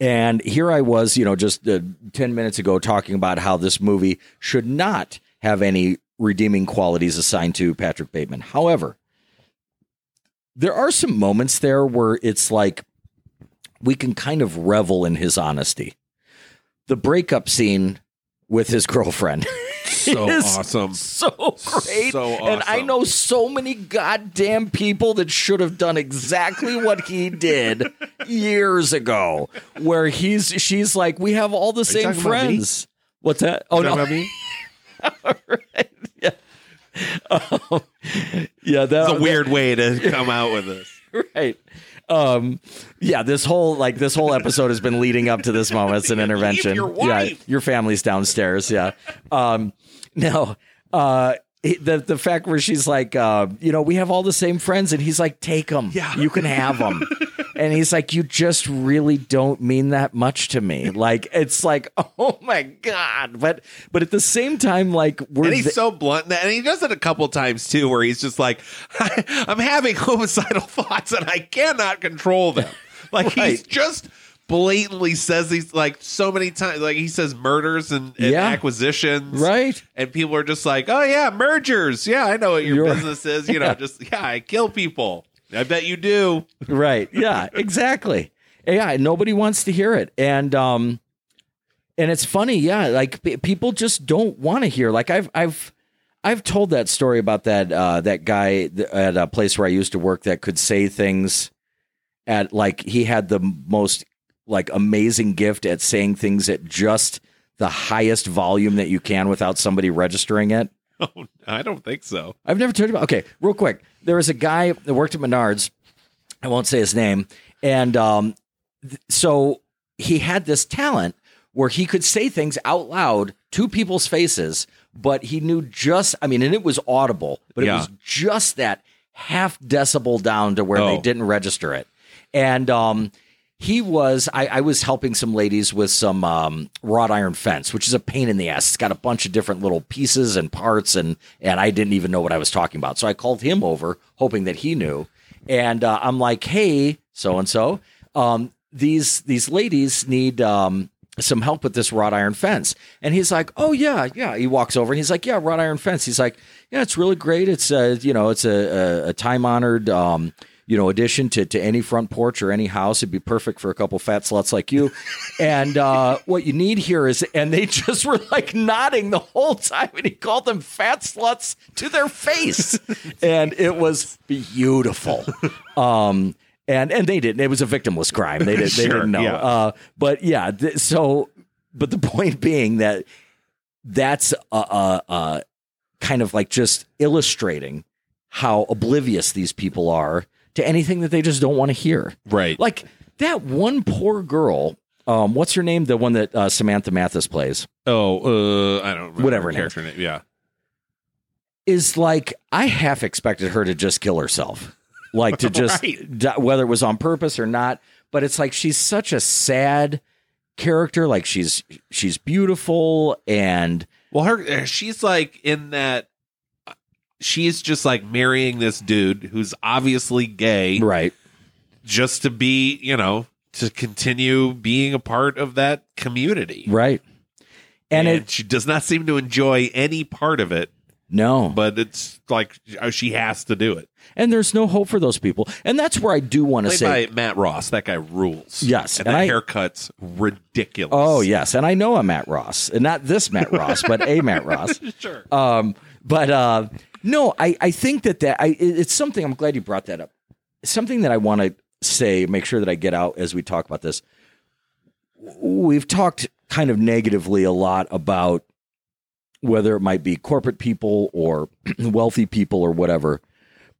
And 0.00 0.42
here 0.42 0.70
I 0.70 0.80
was, 0.80 1.16
you 1.16 1.24
know, 1.24 1.34
just 1.34 1.66
uh, 1.66 1.80
10 2.12 2.34
minutes 2.34 2.58
ago 2.58 2.78
talking 2.78 3.14
about 3.14 3.38
how 3.38 3.56
this 3.56 3.80
movie 3.80 4.18
should 4.38 4.66
not 4.66 5.18
have 5.40 5.62
any 5.62 5.98
redeeming 6.18 6.66
qualities 6.66 7.16
assigned 7.16 7.54
to 7.56 7.74
Patrick 7.74 8.12
Bateman. 8.12 8.40
However, 8.40 8.96
there 10.54 10.74
are 10.74 10.90
some 10.90 11.18
moments 11.18 11.58
there 11.58 11.86
where 11.86 12.18
it's 12.22 12.50
like 12.50 12.84
we 13.80 13.94
can 13.94 14.14
kind 14.14 14.42
of 14.42 14.56
revel 14.56 15.04
in 15.04 15.16
his 15.16 15.38
honesty. 15.38 15.94
The 16.88 16.96
breakup 16.96 17.48
scene 17.48 18.00
with 18.48 18.68
his 18.68 18.86
girlfriend. 18.86 19.46
So 19.84 20.28
awesome. 20.30 20.94
So 20.94 21.56
great. 21.66 22.12
So 22.12 22.46
And 22.46 22.62
I 22.66 22.82
know 22.82 23.04
so 23.04 23.48
many 23.48 23.74
goddamn 23.74 24.70
people 24.70 25.14
that 25.14 25.30
should 25.30 25.60
have 25.60 25.78
done 25.78 25.96
exactly 25.96 26.76
what 26.76 27.06
he 27.06 27.30
did 27.30 27.92
years 28.26 28.92
ago, 28.92 29.48
where 29.80 30.06
he's 30.08 30.48
she's 30.48 30.94
like, 30.96 31.18
We 31.18 31.32
have 31.34 31.52
all 31.52 31.72
the 31.72 31.84
same 31.84 32.04
talking 32.04 32.20
about 32.20 32.42
me? 32.44 32.46
friends. 32.56 32.86
What's 33.20 33.40
that? 33.40 33.66
Oh 33.70 33.80
no. 33.80 34.04
mean? 34.06 34.28
Yeah. 36.20 36.30
Um, 37.30 37.82
yeah, 38.64 38.86
that, 38.86 39.10
It's 39.10 39.18
a 39.18 39.22
weird 39.22 39.46
way 39.46 39.74
to 39.76 40.00
come 40.10 40.28
out 40.28 40.52
with 40.52 40.66
this. 40.66 41.00
right. 41.34 41.56
Um, 42.08 42.60
yeah, 43.00 43.22
this 43.22 43.44
whole 43.44 43.76
like 43.76 43.96
this 43.96 44.14
whole 44.14 44.34
episode 44.34 44.68
has 44.68 44.80
been 44.80 45.00
leading 45.00 45.28
up 45.28 45.42
to 45.42 45.52
this 45.52 45.70
moment. 45.70 45.98
It's 45.98 46.10
an 46.10 46.20
intervention. 46.28 46.74
your 46.74 46.94
Yeah, 46.96 47.28
your 47.46 47.60
family's 47.60 48.02
downstairs. 48.02 48.70
Yeah. 48.70 48.92
Um, 49.30 49.72
no. 50.14 50.56
Uh, 50.92 51.34
the 51.62 51.98
the 51.98 52.16
fact 52.18 52.46
where 52.46 52.58
she's 52.58 52.86
like, 52.86 53.14
uh, 53.16 53.48
you 53.60 53.72
know, 53.72 53.82
we 53.82 53.96
have 53.96 54.10
all 54.10 54.22
the 54.22 54.32
same 54.32 54.58
friends, 54.58 54.92
and 54.92 55.02
he's 55.02 55.18
like, 55.20 55.40
take 55.40 55.68
them. 55.68 55.90
Yeah. 55.92 56.16
you 56.16 56.30
can 56.30 56.44
have 56.44 56.78
them. 56.78 57.02
and 57.58 57.72
he's 57.72 57.92
like, 57.92 58.12
you 58.14 58.22
just 58.22 58.66
really 58.66 59.18
don't 59.18 59.60
mean 59.60 59.90
that 59.90 60.14
much 60.14 60.48
to 60.48 60.60
me. 60.60 60.90
Like 60.98 61.28
it's 61.32 61.64
like, 61.64 61.92
oh 62.18 62.38
my 62.42 62.62
god. 62.62 63.38
But 63.40 63.64
but 63.92 64.02
at 64.02 64.10
the 64.10 64.20
same 64.20 64.58
time, 64.58 64.92
like 64.92 65.20
we're 65.30 65.46
And 65.46 65.54
he's 65.54 65.64
th- 65.64 65.74
so 65.74 65.90
blunt, 65.90 66.32
and 66.32 66.50
he 66.50 66.62
does 66.62 66.82
it 66.82 66.90
a 66.92 66.96
couple 66.96 67.26
times 67.28 67.68
too, 67.68 67.88
where 67.88 68.02
he's 68.02 68.20
just 68.20 68.38
like, 68.38 68.60
"I'm 69.00 69.58
having 69.58 69.94
homicidal 69.96 70.60
thoughts, 70.62 71.12
and 71.12 71.28
I 71.28 71.38
cannot 71.40 72.00
control 72.00 72.52
them." 72.52 72.68
Like 73.12 73.32
he's 73.32 73.62
just 73.62 74.08
blatantly 74.48 75.14
says 75.14 75.50
these 75.50 75.74
like 75.74 75.98
so 76.00 76.32
many 76.32 76.50
times, 76.50 76.80
like 76.80 76.96
he 76.96 77.06
says 77.08 77.34
murders 77.34 77.92
and, 77.92 78.14
and 78.18 78.32
Yeah. 78.32 78.46
acquisitions, 78.46 79.38
right. 79.40 79.80
And 79.94 80.10
people 80.12 80.34
are 80.36 80.42
just 80.44 80.64
like, 80.66 80.88
"Oh 80.88 81.02
yeah, 81.02 81.30
mergers. 81.30 82.06
Yeah, 82.06 82.24
I 82.26 82.36
know 82.38 82.52
what 82.52 82.64
your 82.64 82.76
You're- 82.76 82.94
business 82.94 83.24
is. 83.26 83.48
You 83.48 83.54
Yeah. 83.60 83.68
know, 83.68 83.74
just 83.74 84.02
yeah, 84.10 84.24
I 84.24 84.40
kill 84.40 84.68
people. 84.68 85.26
I 85.52 85.64
bet 85.64 85.84
you 85.84 85.96
do." 85.96 86.46
right 86.66 87.08
yeah 87.12 87.48
exactly 87.54 88.32
yeah 88.66 88.96
nobody 88.98 89.32
wants 89.32 89.64
to 89.64 89.72
hear 89.72 89.94
it 89.94 90.12
and 90.18 90.54
um 90.54 91.00
and 91.96 92.10
it's 92.10 92.24
funny 92.24 92.56
yeah 92.56 92.88
like 92.88 93.22
p- 93.22 93.36
people 93.38 93.72
just 93.72 94.04
don't 94.06 94.38
want 94.38 94.62
to 94.64 94.68
hear 94.68 94.90
like 94.90 95.08
i've 95.10 95.30
i've 95.34 95.72
i've 96.24 96.42
told 96.44 96.70
that 96.70 96.88
story 96.88 97.18
about 97.18 97.44
that 97.44 97.72
uh 97.72 98.00
that 98.00 98.24
guy 98.24 98.68
at 98.92 99.16
a 99.16 99.26
place 99.26 99.56
where 99.58 99.66
i 99.66 99.70
used 99.70 99.92
to 99.92 99.98
work 99.98 100.24
that 100.24 100.42
could 100.42 100.58
say 100.58 100.86
things 100.88 101.50
at 102.26 102.52
like 102.52 102.84
he 102.84 103.04
had 103.04 103.28
the 103.28 103.40
most 103.66 104.04
like 104.46 104.68
amazing 104.72 105.32
gift 105.34 105.64
at 105.64 105.80
saying 105.80 106.14
things 106.14 106.48
at 106.48 106.64
just 106.64 107.20
the 107.56 107.68
highest 107.68 108.26
volume 108.26 108.76
that 108.76 108.88
you 108.88 109.00
can 109.00 109.28
without 109.28 109.56
somebody 109.56 109.88
registering 109.88 110.50
it 110.50 110.70
Oh, 111.00 111.26
I 111.46 111.62
don't 111.62 111.84
think 111.84 112.02
so. 112.02 112.34
I've 112.44 112.58
never 112.58 112.72
told 112.72 112.88
you 112.90 112.92
about. 112.96 113.04
Okay, 113.04 113.22
real 113.40 113.54
quick. 113.54 113.84
There 114.08 114.16
was 114.16 114.30
a 114.30 114.34
guy 114.34 114.72
that 114.72 114.94
worked 114.94 115.14
at 115.14 115.20
Menards. 115.20 115.70
I 116.42 116.48
won't 116.48 116.66
say 116.66 116.78
his 116.78 116.94
name, 116.94 117.28
and 117.62 117.94
um, 117.94 118.34
th- 118.82 119.00
so 119.10 119.60
he 119.98 120.20
had 120.20 120.46
this 120.46 120.64
talent 120.64 121.14
where 121.52 121.68
he 121.68 121.84
could 121.84 122.02
say 122.02 122.30
things 122.30 122.56
out 122.64 122.88
loud 122.88 123.34
to 123.52 123.68
people's 123.68 124.06
faces, 124.06 124.66
but 124.94 125.24
he 125.24 125.40
knew 125.40 125.60
just. 125.60 126.14
I 126.22 126.26
mean, 126.26 126.40
and 126.40 126.54
it 126.54 126.62
was 126.62 126.80
audible, 126.88 127.40
but 127.54 127.64
it 127.64 127.70
was 127.70 127.88
just 128.02 128.56
that 128.56 128.82
half 129.12 129.58
decibel 129.60 130.22
down 130.22 130.54
to 130.56 130.64
where 130.64 130.80
they 130.80 130.96
Oh. 130.96 131.02
didn't 131.02 131.24
register 131.24 131.74
it, 131.74 131.86
and 132.32 132.70
um. 132.70 133.12
He 133.60 133.82
was. 133.82 134.28
I, 134.32 134.46
I 134.46 134.60
was 134.60 134.82
helping 134.82 135.14
some 135.16 135.34
ladies 135.34 135.74
with 135.74 135.90
some 135.90 136.22
um, 136.22 136.70
wrought 136.80 137.10
iron 137.10 137.34
fence, 137.34 137.74
which 137.74 137.88
is 137.88 137.94
a 137.94 137.98
pain 137.98 138.28
in 138.28 138.36
the 138.36 138.48
ass. 138.48 138.68
It's 138.68 138.76
got 138.76 138.92
a 138.92 138.96
bunch 138.96 139.26
of 139.26 139.32
different 139.32 139.62
little 139.62 139.80
pieces 139.80 140.36
and 140.36 140.50
parts, 140.50 140.94
and 140.94 141.16
and 141.40 141.58
I 141.58 141.70
didn't 141.70 141.92
even 141.92 142.12
know 142.12 142.20
what 142.20 142.32
I 142.32 142.38
was 142.38 142.52
talking 142.52 142.78
about. 142.78 142.98
So 142.98 143.08
I 143.08 143.14
called 143.14 143.42
him 143.42 143.64
over, 143.64 143.98
hoping 144.16 144.44
that 144.44 144.56
he 144.56 144.76
knew. 144.76 145.08
And 145.48 145.82
uh, 145.82 145.98
I'm 146.00 146.20
like, 146.20 146.44
"Hey, 146.44 146.98
so 147.12 147.36
and 147.38 147.48
so, 147.48 147.80
these 148.72 149.22
these 149.22 149.48
ladies 149.48 150.06
need 150.06 150.40
um, 150.40 150.90
some 151.18 151.40
help 151.42 151.64
with 151.64 151.74
this 151.74 151.92
wrought 151.92 152.14
iron 152.14 152.34
fence." 152.34 152.76
And 153.02 153.12
he's 153.12 153.32
like, 153.32 153.50
"Oh 153.56 153.72
yeah, 153.72 154.06
yeah." 154.14 154.36
He 154.36 154.46
walks 154.46 154.76
over 154.76 154.92
and 154.92 154.98
he's 154.98 155.10
like, 155.10 155.26
"Yeah, 155.26 155.40
wrought 155.42 155.58
iron 155.58 155.78
fence." 155.78 156.04
He's 156.04 156.20
like, 156.20 156.36
"Yeah, 156.70 156.82
it's 156.82 156.96
really 156.96 157.16
great. 157.16 157.48
It's 157.48 157.72
uh, 157.72 157.96
you 158.00 158.12
know, 158.14 158.28
it's 158.28 158.44
a, 158.44 158.50
a, 159.06 159.08
a 159.08 159.12
time 159.12 159.44
honored." 159.44 159.88
Um, 159.90 160.32
you 160.68 160.76
know, 160.76 160.90
addition 160.90 161.30
to, 161.30 161.46
to 161.46 161.58
any 161.58 161.80
front 161.80 162.10
porch 162.10 162.42
or 162.42 162.52
any 162.52 162.66
house. 162.66 162.98
It'd 163.02 163.10
be 163.10 163.18
perfect 163.18 163.58
for 163.58 163.70
a 163.70 163.74
couple 163.74 163.98
fat 163.98 164.22
sluts 164.22 164.52
like 164.52 164.70
you. 164.70 164.92
And 165.40 165.78
uh, 165.78 166.18
what 166.26 166.44
you 166.44 166.52
need 166.52 166.78
here 166.78 167.06
is, 167.06 167.22
and 167.32 167.52
they 167.52 167.64
just 167.64 168.04
were 168.04 168.18
like 168.32 168.56
nodding 168.56 169.10
the 169.10 169.20
whole 169.20 169.54
time, 169.54 169.88
and 169.94 170.04
he 170.04 170.10
called 170.10 170.46
them 170.46 170.60
fat 170.60 171.02
sluts 171.02 171.54
to 171.76 171.88
their 171.88 172.08
face, 172.08 172.76
and 173.22 173.52
it 173.52 173.76
was 173.76 174.18
beautiful. 174.26 175.24
Um, 175.76 176.34
and 176.66 176.90
and 176.90 177.06
they 177.06 177.20
didn't. 177.20 177.40
It 177.40 177.48
was 177.48 177.62
a 177.62 177.66
victimless 177.66 178.12
crime. 178.12 178.44
They 178.44 178.56
didn't. 178.56 178.76
They 178.76 178.88
didn't 178.88 179.12
know. 179.12 179.22
yeah. 179.22 179.36
Uh, 179.36 179.72
but 179.96 180.24
yeah. 180.24 180.50
Th- 180.50 180.76
so, 180.76 181.30
but 181.72 181.92
the 181.92 181.98
point 181.98 182.40
being 182.40 182.78
that 182.78 183.04
that's 183.84 184.34
a, 184.50 184.56
a, 184.56 185.02
a 185.08 185.42
kind 186.00 186.20
of 186.20 186.34
like 186.34 186.48
just 186.48 186.84
illustrating 186.98 187.84
how 188.28 188.66
oblivious 188.68 189.30
these 189.30 189.52
people 189.52 189.88
are 189.88 190.26
to 190.58 190.66
anything 190.68 191.00
that 191.00 191.10
they 191.10 191.22
just 191.22 191.40
don't 191.40 191.56
want 191.56 191.70
to 191.70 191.72
hear. 191.72 192.12
Right. 192.28 192.58
Like 192.60 192.84
that 193.18 193.42
one 193.42 193.82
poor 193.82 194.22
girl. 194.22 194.76
Um, 195.06 195.32
what's 195.34 195.54
her 195.54 195.62
name? 195.62 195.86
The 195.86 195.96
one 195.96 196.12
that 196.12 196.34
uh, 196.34 196.48
Samantha 196.50 196.90
Mathis 196.90 197.26
plays 197.26 197.66
oh, 197.86 198.78
uh, 198.78 198.82
I 198.82 198.92
don't 198.94 199.14
Whatever 199.20 199.44
her 199.48 199.52
name 199.52 199.58
character 199.60 199.82
name. 199.82 199.94
Yeah. 199.98 200.20
is 201.66 201.96
like 201.96 202.34
I 202.52 202.66
half 202.66 203.02
expected 203.02 203.52
her 203.52 203.64
to 203.64 203.74
just 203.74 204.00
kill 204.00 204.18
herself, 204.18 204.76
like 205.14 205.38
to 205.38 205.50
just 205.50 205.82
Right. 205.82 206.38
whether 206.38 206.62
it 206.62 206.66
was 206.66 206.82
on 206.82 206.96
purpose 206.98 207.38
or 207.38 207.46
not. 207.46 207.80
But 208.10 208.22
it's 208.24 208.38
like 208.38 208.52
she's 208.52 208.76
such 208.76 209.12
a 209.12 209.20
sad 209.20 210.00
character. 210.56 211.06
Like 211.08 211.24
she's 211.26 211.62
she's 211.90 212.18
beautiful 212.18 213.16
and 213.26 213.86
Well, 214.12 214.24
her 214.24 214.66
she's 214.66 215.02
like 215.02 215.40
in 215.42 215.70
that. 215.70 216.07
She's 217.20 217.60
just 217.62 217.84
like 217.84 218.04
marrying 218.04 218.58
this 218.58 218.78
dude 218.80 219.24
who's 219.24 219.54
obviously 219.62 220.26
gay, 220.26 220.78
right. 220.78 221.12
just 221.84 222.22
to 222.22 222.30
be, 222.30 222.76
you 222.82 222.96
know, 222.96 223.26
to 223.54 223.70
continue 223.70 224.54
being 224.54 224.94
a 224.94 224.98
part 225.00 225.36
of 225.38 225.54
that 225.56 225.82
community. 225.96 226.64
Right. 226.68 227.02
And 227.90 228.06
And, 228.06 228.18
it 228.22 228.30
she 228.30 228.42
does 228.42 228.66
not 228.66 228.82
seem 228.82 229.06
to 229.06 229.16
enjoy 229.16 229.70
any 229.74 230.04
part 230.04 230.40
of 230.40 230.52
it. 230.52 230.70
No. 231.10 231.48
but 231.48 231.78
it's 231.78 232.20
like 232.28 232.54
uh, 232.78 232.90
she 232.90 233.12
has 233.12 233.42
to 233.44 233.56
do 233.56 233.78
it. 233.78 233.88
and 234.14 234.30
there's 234.30 234.52
no 234.52 234.66
hope 234.66 234.88
for 234.88 235.00
those 235.00 235.16
people. 235.16 235.48
And 235.64 235.78
that's 235.78 235.98
where 235.98 236.14
I 236.14 236.20
do 236.20 236.44
want 236.44 236.66
to 236.66 236.70
say 236.76 237.06
by 237.06 237.12
Matt 237.14 237.38
Ross. 237.38 237.70
That 237.70 237.86
guy 237.86 237.94
rules. 237.94 238.62
Yes, 238.62 238.98
and, 238.98 239.08
and 239.08 239.16
that 239.16 239.20
I- 239.22 239.24
haircut's 239.26 239.90
ridiculous. 240.02 240.90
Oh 240.92 241.22
yes, 241.22 241.54
and 241.54 241.64
I 241.64 241.72
know 241.72 241.96
a 241.96 242.02
Matt 242.02 242.28
Ross, 242.28 242.68
and 242.68 242.82
not 242.82 243.06
this 243.06 243.32
Matt 243.32 243.50
Ross, 243.50 243.82
but 243.82 244.06
a 244.06 244.20
Matt 244.20 244.44
Ross. 244.44 244.78
sure. 244.98 245.24
Um, 245.32 245.74
but 246.04 246.28
uh, 246.28 246.68
no, 247.08 247.34
I, 247.38 247.56
I 247.60 247.70
think 247.70 248.02
that 248.02 248.20
that 248.20 248.40
I, 248.40 248.56
it's 248.58 248.92
something. 248.92 249.24
I'm 249.24 249.34
glad 249.34 249.54
you 249.54 249.60
brought 249.60 249.86
that 249.86 250.00
up. 250.00 250.10
Something 250.64 251.00
that 251.02 251.12
I 251.12 251.16
want 251.16 251.40
to 251.40 251.54
say, 251.80 252.26
make 252.26 252.44
sure 252.44 252.60
that 252.60 252.68
I 252.68 252.74
get 252.74 252.92
out 252.92 253.18
as 253.18 253.34
we 253.34 253.42
talk 253.42 253.64
about 253.66 253.82
this. 253.82 254.02
We've 255.38 255.88
talked 255.88 256.28
kind 256.48 256.70
of 256.70 256.78
negatively 256.78 257.44
a 257.44 257.52
lot 257.52 257.86
about 257.90 258.44
whether 259.40 259.76
it 259.76 259.80
might 259.80 260.02
be 260.02 260.16
corporate 260.16 260.58
people 260.58 261.10
or 261.12 261.48
wealthy 261.78 262.26
people 262.26 262.60
or 262.60 262.72
whatever. 262.72 263.22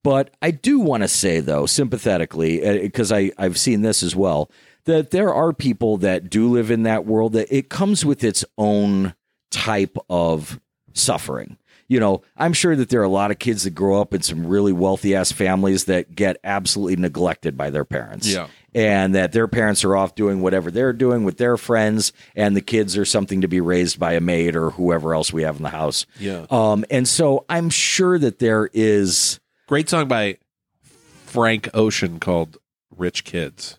But 0.02 0.30
I 0.40 0.50
do 0.52 0.78
want 0.78 1.02
to 1.02 1.08
say, 1.08 1.40
though, 1.40 1.66
sympathetically, 1.66 2.64
uh, 2.64 2.80
because 2.80 3.12
I 3.12 3.32
I've 3.36 3.58
seen 3.58 3.82
this 3.82 4.02
as 4.02 4.16
well, 4.16 4.50
that 4.84 5.10
there 5.10 5.34
are 5.34 5.52
people 5.52 5.98
that 5.98 6.30
do 6.30 6.48
live 6.48 6.70
in 6.70 6.84
that 6.84 7.04
world 7.04 7.34
that 7.34 7.54
it 7.54 7.68
comes 7.68 8.06
with 8.06 8.24
its 8.24 8.44
own 8.56 9.14
type 9.50 9.98
of 10.08 10.60
suffering. 10.94 11.58
You 11.88 12.00
know, 12.00 12.22
I'm 12.36 12.52
sure 12.52 12.76
that 12.76 12.90
there 12.90 13.00
are 13.00 13.04
a 13.04 13.08
lot 13.08 13.30
of 13.30 13.38
kids 13.38 13.64
that 13.64 13.70
grow 13.70 14.00
up 14.00 14.12
in 14.12 14.20
some 14.22 14.46
really 14.46 14.72
wealthy 14.72 15.14
ass 15.14 15.32
families 15.32 15.86
that 15.86 16.14
get 16.14 16.36
absolutely 16.44 16.96
neglected 16.96 17.56
by 17.56 17.70
their 17.70 17.86
parents. 17.86 18.30
Yeah. 18.30 18.48
And 18.74 19.14
that 19.14 19.32
their 19.32 19.48
parents 19.48 19.82
are 19.84 19.96
off 19.96 20.14
doing 20.14 20.42
whatever 20.42 20.70
they're 20.70 20.92
doing 20.92 21.24
with 21.24 21.38
their 21.38 21.56
friends, 21.56 22.12
and 22.36 22.54
the 22.54 22.60
kids 22.60 22.98
are 22.98 23.06
something 23.06 23.40
to 23.40 23.48
be 23.48 23.62
raised 23.62 23.98
by 23.98 24.12
a 24.12 24.20
maid 24.20 24.54
or 24.54 24.70
whoever 24.70 25.14
else 25.14 25.32
we 25.32 25.42
have 25.42 25.56
in 25.56 25.62
the 25.62 25.70
house. 25.70 26.04
Yeah. 26.20 26.44
Um, 26.50 26.84
and 26.90 27.08
so 27.08 27.46
I'm 27.48 27.70
sure 27.70 28.18
that 28.18 28.38
there 28.38 28.68
is. 28.74 29.40
Great 29.66 29.88
song 29.88 30.06
by 30.06 30.36
Frank 31.24 31.70
Ocean 31.72 32.20
called 32.20 32.58
"Rich 32.94 33.24
Kids" 33.24 33.77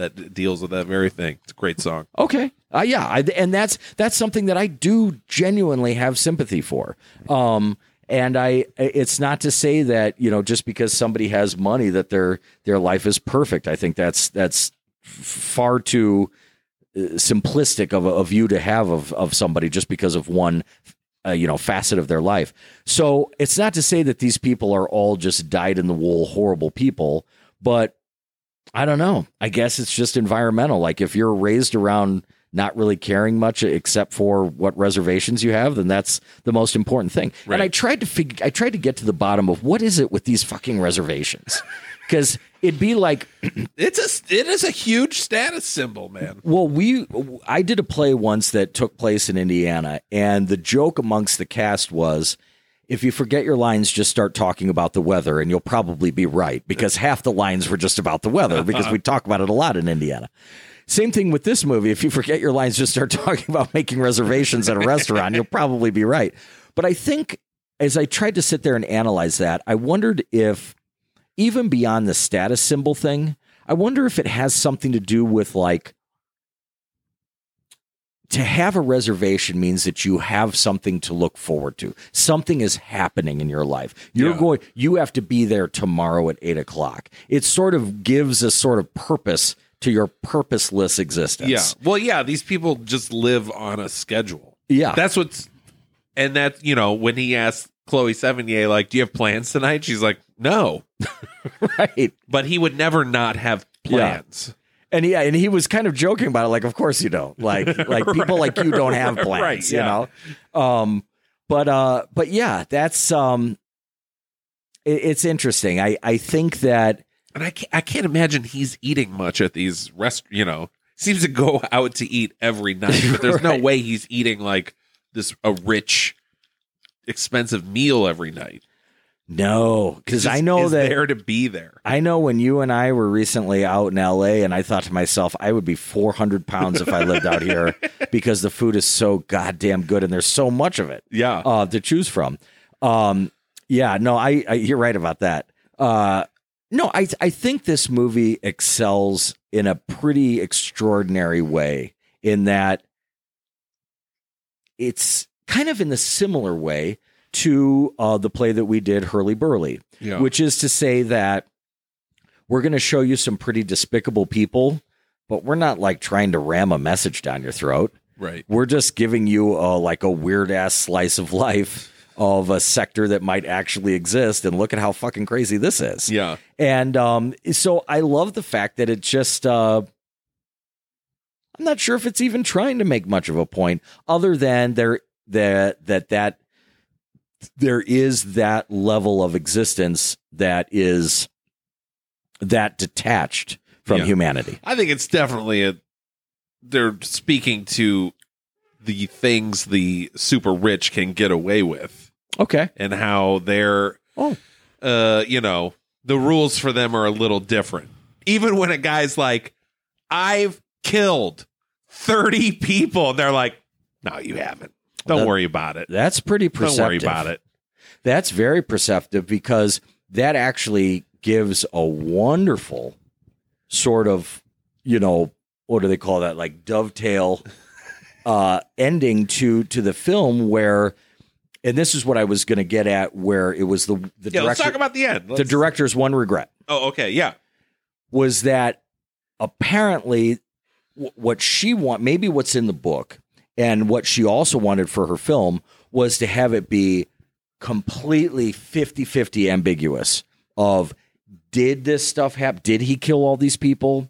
that 0.00 0.34
deals 0.34 0.62
with 0.62 0.70
that 0.70 0.86
very 0.86 1.10
thing. 1.10 1.38
It's 1.42 1.52
a 1.52 1.54
great 1.54 1.80
song. 1.80 2.06
Okay. 2.18 2.52
Uh, 2.74 2.82
yeah, 2.82 3.06
I, 3.06 3.20
and 3.36 3.52
that's 3.52 3.78
that's 3.96 4.16
something 4.16 4.46
that 4.46 4.56
I 4.56 4.66
do 4.66 5.20
genuinely 5.28 5.94
have 5.94 6.18
sympathy 6.18 6.60
for. 6.60 6.96
Um, 7.28 7.76
and 8.08 8.36
I, 8.36 8.66
it's 8.76 9.20
not 9.20 9.40
to 9.42 9.50
say 9.50 9.82
that 9.82 10.20
you 10.20 10.30
know 10.30 10.42
just 10.42 10.64
because 10.64 10.92
somebody 10.92 11.28
has 11.28 11.56
money 11.56 11.90
that 11.90 12.10
their 12.10 12.40
their 12.64 12.78
life 12.78 13.06
is 13.06 13.18
perfect. 13.18 13.68
I 13.68 13.76
think 13.76 13.96
that's 13.96 14.28
that's 14.30 14.72
far 15.02 15.78
too 15.78 16.30
uh, 16.96 17.00
simplistic 17.16 17.92
of 17.92 18.06
a, 18.06 18.10
a 18.10 18.24
view 18.24 18.48
to 18.48 18.58
have 18.58 18.88
of 18.88 19.12
of 19.12 19.34
somebody 19.34 19.68
just 19.68 19.88
because 19.88 20.14
of 20.14 20.28
one. 20.28 20.64
Uh, 21.26 21.32
you 21.32 21.46
know, 21.46 21.58
facet 21.58 21.98
of 21.98 22.08
their 22.08 22.22
life. 22.22 22.54
So 22.86 23.30
it's 23.38 23.58
not 23.58 23.74
to 23.74 23.82
say 23.82 24.02
that 24.04 24.20
these 24.20 24.38
people 24.38 24.72
are 24.72 24.88
all 24.88 25.16
just 25.16 25.50
dyed 25.50 25.76
in 25.76 25.86
the 25.86 25.92
wool, 25.92 26.24
horrible 26.24 26.70
people, 26.70 27.26
but 27.60 27.99
I 28.74 28.84
don't 28.84 28.98
know. 28.98 29.26
I 29.40 29.48
guess 29.48 29.78
it's 29.78 29.94
just 29.94 30.16
environmental. 30.16 30.78
Like 30.80 31.00
if 31.00 31.16
you're 31.16 31.34
raised 31.34 31.74
around 31.74 32.26
not 32.52 32.76
really 32.76 32.96
caring 32.96 33.38
much 33.38 33.62
except 33.62 34.12
for 34.12 34.44
what 34.44 34.76
reservations 34.76 35.44
you 35.44 35.52
have, 35.52 35.76
then 35.76 35.86
that's 35.86 36.20
the 36.42 36.52
most 36.52 36.74
important 36.74 37.12
thing. 37.12 37.32
And 37.44 37.50
Right. 37.50 37.60
I 37.60 37.68
tried 37.68 38.00
to 38.00 38.06
figure 38.06 38.44
I 38.44 38.50
tried 38.50 38.72
to 38.72 38.78
get 38.78 38.96
to 38.96 39.04
the 39.04 39.12
bottom 39.12 39.48
of 39.48 39.62
what 39.62 39.82
is 39.82 39.98
it 39.98 40.10
with 40.10 40.24
these 40.24 40.42
fucking 40.42 40.80
reservations? 40.80 41.62
Cuz 42.08 42.38
it'd 42.60 42.80
be 42.80 42.96
like 42.96 43.28
It's 43.76 43.98
a 44.30 44.34
it 44.34 44.48
is 44.48 44.64
a 44.64 44.70
huge 44.72 45.20
status 45.20 45.64
symbol, 45.64 46.08
man. 46.08 46.40
well, 46.42 46.66
we 46.66 47.06
I 47.46 47.62
did 47.62 47.78
a 47.78 47.84
play 47.84 48.14
once 48.14 48.50
that 48.50 48.74
took 48.74 48.96
place 48.98 49.28
in 49.28 49.36
Indiana, 49.36 50.00
and 50.10 50.48
the 50.48 50.56
joke 50.56 50.98
amongst 50.98 51.38
the 51.38 51.46
cast 51.46 51.92
was 51.92 52.36
if 52.90 53.04
you 53.04 53.12
forget 53.12 53.44
your 53.44 53.56
lines, 53.56 53.88
just 53.88 54.10
start 54.10 54.34
talking 54.34 54.68
about 54.68 54.94
the 54.94 55.00
weather, 55.00 55.40
and 55.40 55.48
you'll 55.48 55.60
probably 55.60 56.10
be 56.10 56.26
right 56.26 56.66
because 56.66 56.96
half 56.96 57.22
the 57.22 57.30
lines 57.30 57.68
were 57.70 57.76
just 57.76 58.00
about 58.00 58.22
the 58.22 58.28
weather 58.28 58.64
because 58.64 58.86
we 58.86 58.94
uh-huh. 58.94 59.02
talk 59.04 59.26
about 59.26 59.40
it 59.40 59.48
a 59.48 59.52
lot 59.52 59.76
in 59.76 59.86
Indiana. 59.86 60.28
Same 60.88 61.12
thing 61.12 61.30
with 61.30 61.44
this 61.44 61.64
movie. 61.64 61.92
If 61.92 62.02
you 62.02 62.10
forget 62.10 62.40
your 62.40 62.50
lines, 62.50 62.76
just 62.76 62.90
start 62.90 63.10
talking 63.12 63.44
about 63.48 63.72
making 63.72 64.00
reservations 64.00 64.68
at 64.68 64.76
a 64.76 64.80
restaurant, 64.80 65.36
you'll 65.36 65.44
probably 65.44 65.92
be 65.92 66.04
right. 66.04 66.34
But 66.74 66.84
I 66.84 66.92
think 66.92 67.38
as 67.78 67.96
I 67.96 68.06
tried 68.06 68.34
to 68.34 68.42
sit 68.42 68.64
there 68.64 68.74
and 68.74 68.84
analyze 68.86 69.38
that, 69.38 69.62
I 69.68 69.76
wondered 69.76 70.24
if 70.32 70.74
even 71.36 71.68
beyond 71.68 72.08
the 72.08 72.14
status 72.14 72.60
symbol 72.60 72.96
thing, 72.96 73.36
I 73.68 73.74
wonder 73.74 74.04
if 74.04 74.18
it 74.18 74.26
has 74.26 74.52
something 74.52 74.90
to 74.90 75.00
do 75.00 75.24
with 75.24 75.54
like 75.54 75.94
to 78.30 78.42
have 78.42 78.76
a 78.76 78.80
reservation 78.80 79.58
means 79.60 79.84
that 79.84 80.04
you 80.04 80.18
have 80.18 80.56
something 80.56 81.00
to 81.00 81.12
look 81.14 81.36
forward 81.36 81.76
to. 81.78 81.94
Something 82.12 82.60
is 82.60 82.76
happening 82.76 83.40
in 83.40 83.48
your 83.48 83.64
life. 83.64 83.94
You're 84.12 84.32
Yeah. 84.32 84.38
going. 84.38 84.58
You 84.74 84.94
have 84.96 85.12
to 85.14 85.22
be 85.22 85.44
there 85.44 85.66
tomorrow 85.68 86.28
at 86.28 86.38
eight 86.42 86.56
o'clock. 86.58 87.10
It 87.28 87.44
sort 87.44 87.74
of 87.74 88.02
gives 88.02 88.42
a 88.42 88.50
sort 88.50 88.78
of 88.78 88.92
purpose 88.94 89.56
to 89.80 89.90
your 89.90 90.06
purposeless 90.06 90.98
existence. 90.98 91.50
Yeah. 91.50 91.62
Well, 91.88 91.98
yeah, 91.98 92.22
these 92.22 92.42
people 92.42 92.76
just 92.76 93.12
live 93.12 93.50
on 93.52 93.80
a 93.80 93.88
schedule. 93.88 94.56
Yeah. 94.68 94.92
That's 94.94 95.16
what's 95.16 95.48
and 96.16 96.36
that, 96.36 96.64
you 96.64 96.74
know, 96.74 96.92
when 96.92 97.16
he 97.16 97.34
asked 97.34 97.68
Chloe 97.86 98.12
Sevigny, 98.12 98.68
like, 98.68 98.90
do 98.90 98.98
you 98.98 99.02
have 99.02 99.12
plans 99.12 99.50
tonight? 99.52 99.84
She's 99.84 100.02
like, 100.02 100.18
no. 100.38 100.84
right. 101.78 102.12
But 102.28 102.44
he 102.44 102.58
would 102.58 102.76
never 102.76 103.04
not 103.04 103.36
have 103.36 103.66
plans. 103.84 104.54
And 104.92 105.06
yeah, 105.06 105.20
and 105.20 105.36
he 105.36 105.48
was 105.48 105.66
kind 105.66 105.86
of 105.86 105.94
joking 105.94 106.26
about 106.26 106.46
it, 106.46 106.48
like, 106.48 106.64
of 106.64 106.74
course 106.74 107.00
you 107.00 107.10
don't. 107.10 107.38
Like, 107.38 107.66
like 107.88 108.04
people 108.12 108.38
like 108.38 108.56
you 108.58 108.72
don't 108.72 108.92
have 108.92 109.16
plans, 109.18 109.42
Right, 109.42 109.70
you 109.70 109.78
know. 109.78 110.08
Um, 110.52 111.04
but 111.48 111.68
uh, 111.68 112.06
but 112.12 112.28
yeah, 112.28 112.64
that's 112.68 113.12
um, 113.12 113.56
it, 114.84 115.04
it's 115.04 115.24
interesting. 115.24 115.80
I 115.80 115.96
I 116.02 116.16
think 116.16 116.60
that 116.60 117.04
And 117.34 117.44
I 117.44 117.50
can't, 117.50 117.74
I 117.74 117.80
can't 117.80 118.04
imagine 118.04 118.42
he's 118.44 118.78
eating 118.82 119.12
much 119.12 119.40
at 119.40 119.52
these 119.52 119.92
rest. 119.92 120.24
You 120.30 120.44
know, 120.44 120.70
seems 120.96 121.22
to 121.22 121.28
go 121.28 121.62
out 121.72 121.94
to 121.96 122.10
eat 122.10 122.32
every 122.40 122.74
night, 122.86 123.02
but 123.10 123.22
there's 123.22 123.42
no 123.42 123.58
way 123.58 123.78
he's 123.78 124.06
eating 124.10 124.40
like 124.40 124.74
this 125.12 125.34
a 125.44 125.52
rich, 125.52 126.16
expensive 127.06 127.66
meal 127.66 128.06
every 128.06 128.30
night. 128.30 128.64
No, 129.32 129.92
because 130.04 130.26
I 130.26 130.40
know 130.40 130.64
is 130.64 130.72
that 130.72 130.88
there 130.88 131.06
to 131.06 131.14
be 131.14 131.46
there. 131.46 131.80
I 131.84 132.00
know 132.00 132.18
when 132.18 132.40
you 132.40 132.62
and 132.62 132.72
I 132.72 132.90
were 132.90 133.08
recently 133.08 133.64
out 133.64 133.92
in 133.92 133.94
LA, 133.94 134.42
and 134.42 134.52
I 134.52 134.62
thought 134.62 134.82
to 134.84 134.92
myself, 134.92 135.36
I 135.38 135.52
would 135.52 135.64
be 135.64 135.76
400 135.76 136.48
pounds 136.48 136.80
if 136.80 136.88
I 136.88 137.04
lived 137.04 137.26
out 137.26 137.40
here 137.40 137.76
because 138.10 138.42
the 138.42 138.50
food 138.50 138.74
is 138.74 138.84
so 138.84 139.18
goddamn 139.28 139.82
good 139.82 140.02
and 140.02 140.12
there's 140.12 140.26
so 140.26 140.50
much 140.50 140.80
of 140.80 140.90
it. 140.90 141.04
Yeah, 141.12 141.42
uh, 141.44 141.64
to 141.66 141.80
choose 141.80 142.08
from. 142.08 142.38
Um, 142.82 143.30
yeah, 143.68 143.98
no, 144.00 144.16
I, 144.16 144.44
I 144.48 144.54
you're 144.54 144.78
right 144.78 144.96
about 144.96 145.20
that. 145.20 145.46
Uh, 145.78 146.24
no, 146.72 146.90
I 146.92 147.06
I 147.20 147.30
think 147.30 147.64
this 147.64 147.88
movie 147.88 148.40
excels 148.42 149.34
in 149.52 149.68
a 149.68 149.76
pretty 149.76 150.40
extraordinary 150.40 151.40
way 151.40 151.94
in 152.20 152.44
that 152.44 152.82
it's 154.76 155.28
kind 155.46 155.68
of 155.68 155.80
in 155.80 155.88
the 155.88 155.96
similar 155.96 156.54
way 156.54 156.98
to 157.32 157.94
uh, 157.98 158.18
the 158.18 158.30
play 158.30 158.52
that 158.52 158.64
we 158.64 158.80
did, 158.80 159.04
Hurlyburly, 159.04 159.80
yeah. 160.00 160.18
which 160.18 160.40
is 160.40 160.58
to 160.58 160.68
say 160.68 161.02
that 161.02 161.46
we're 162.48 162.62
going 162.62 162.72
to 162.72 162.78
show 162.78 163.00
you 163.00 163.16
some 163.16 163.36
pretty 163.36 163.62
despicable 163.62 164.26
people, 164.26 164.80
but 165.28 165.44
we're 165.44 165.54
not 165.54 165.78
like 165.78 166.00
trying 166.00 166.32
to 166.32 166.38
ram 166.38 166.72
a 166.72 166.78
message 166.78 167.22
down 167.22 167.42
your 167.42 167.52
throat 167.52 167.94
right. 168.20 168.44
we're 168.48 168.66
just 168.66 168.94
giving 168.94 169.26
you 169.26 169.56
a, 169.56 169.78
like 169.78 170.02
a 170.02 170.10
weird 170.10 170.50
ass 170.50 170.74
slice 170.74 171.18
of 171.18 171.32
life 171.32 171.92
of 172.16 172.50
a 172.50 172.60
sector 172.60 173.08
that 173.08 173.22
might 173.22 173.46
actually 173.46 173.94
exist 173.94 174.44
and 174.44 174.56
look 174.58 174.72
at 174.72 174.78
how 174.78 174.92
fucking 174.92 175.24
crazy 175.24 175.56
this 175.56 175.80
is 175.80 176.10
Yeah, 176.10 176.36
and 176.58 176.96
um 176.96 177.34
so 177.50 177.84
i 177.88 178.00
love 178.00 178.34
the 178.34 178.42
fact 178.42 178.76
that 178.76 178.90
it 178.90 179.00
just 179.00 179.46
uh 179.46 179.82
i'm 181.58 181.64
not 181.64 181.80
sure 181.80 181.96
if 181.96 182.06
it's 182.06 182.20
even 182.20 182.42
trying 182.42 182.78
to 182.78 182.84
make 182.84 183.06
much 183.06 183.28
of 183.28 183.36
a 183.36 183.46
point 183.46 183.82
other 184.06 184.36
than 184.36 184.74
there 184.74 185.00
that 185.28 185.84
that 185.86 186.10
that 186.10 186.38
there 187.56 187.80
is 187.80 188.34
that 188.34 188.70
level 188.70 189.22
of 189.22 189.34
existence 189.34 190.16
that 190.32 190.68
is 190.70 191.28
that 192.40 192.78
detached 192.78 193.58
from 193.84 193.98
Yeah. 193.98 194.04
humanity 194.06 194.58
I 194.64 194.74
think 194.76 194.90
it's 194.90 195.06
definitely 195.06 195.64
a. 195.64 195.76
They're 196.62 196.96
speaking 197.00 197.64
to 197.66 198.12
the 198.82 199.06
things 199.06 199.64
the 199.66 200.10
super 200.16 200.52
rich 200.54 200.92
can 200.92 201.12
get 201.12 201.30
away 201.30 201.62
with, 201.62 202.10
okay 202.38 202.68
and 202.76 202.92
how 202.94 203.40
they're 203.40 203.98
oh 204.16 204.36
uh, 204.82 205.24
you 205.28 205.40
know, 205.40 205.74
the 206.04 206.18
rules 206.18 206.58
for 206.58 206.72
them 206.72 206.94
are 206.94 207.04
a 207.06 207.10
little 207.10 207.40
different. 207.40 207.88
Even 208.26 208.56
when 208.56 208.70
a 208.70 208.78
guy's 208.78 209.18
like, 209.18 209.54
I've 210.10 210.60
killed 210.82 211.46
30 211.90 212.52
people, 212.52 213.10
and 213.10 213.18
they're 213.18 213.32
like, 213.32 213.60
No, 214.02 214.18
you 214.18 214.36
haven't. 214.36 214.72
Don't 215.06 215.20
That- 215.20 215.26
worry 215.26 215.44
about 215.44 215.76
it. 215.76 215.86
that's 215.88 216.20
pretty 216.20 216.48
perceptive. 216.48 216.76
Don't 216.78 216.86
worry 216.86 216.96
about 216.98 217.26
it. 217.26 217.40
That's 218.02 218.30
very 218.30 218.62
perceptive 218.62 219.26
because 219.26 219.80
that 220.10 220.36
actually 220.36 221.04
gives 221.22 221.64
a 221.72 221.84
wonderful 221.84 222.96
sort 223.68 224.08
of, 224.08 224.42
you 224.84 224.98
know, 224.98 225.32
what 225.66 225.82
do 225.82 225.88
they 225.88 225.96
call 225.96 226.20
that? 226.20 226.36
Like 226.36 226.64
dovetail 226.64 227.42
uh 228.26 228.60
ending 228.76 229.26
to 229.26 229.64
to 229.64 229.80
the 229.82 229.92
film 229.94 230.48
where 230.48 230.94
and 231.64 231.76
this 231.76 231.94
is 231.94 232.04
what 232.06 232.16
I 232.18 232.24
was 232.24 232.44
going 232.44 232.56
to 232.58 232.64
get 232.64 232.86
at, 232.86 233.14
where 233.14 233.52
it 233.52 233.62
was 233.64 233.86
the 233.86 233.96
the 234.18 234.30
Yeah, 234.30 234.42
let's 234.42 234.60
talk 234.60 234.74
about 234.74 234.92
the 234.94 235.06
end. 235.06 235.28
the 235.28 235.34
Let's- 235.34 235.48
director's 235.50 235.94
one 235.96 236.14
regret 236.14 236.50
Oh, 236.68 236.88
okay, 236.88 237.10
yeah, 237.10 237.34
was 238.10 238.42
that 238.42 238.82
apparently 239.40 240.38
what 240.94 241.40
she 241.40 241.72
want 241.74 242.02
maybe 242.02 242.28
what's 242.28 242.54
in 242.54 242.66
the 242.66 242.72
book 242.72 243.18
and 243.56 243.88
what 243.88 244.06
she 244.06 244.24
also 244.24 244.58
wanted 244.58 244.88
for 244.88 245.06
her 245.06 245.16
film 245.16 245.62
was 245.90 246.18
to 246.18 246.26
have 246.26 246.52
it 246.54 246.68
be 246.68 247.06
completely 247.60 248.52
50-50 248.52 249.50
ambiguous 249.50 250.24
of 250.56 250.94
did 251.50 251.84
this 251.84 252.06
stuff 252.06 252.34
happen 252.36 252.60
did 252.62 252.80
he 252.82 252.96
kill 252.96 253.18
all 253.24 253.36
these 253.36 253.56
people? 253.56 254.08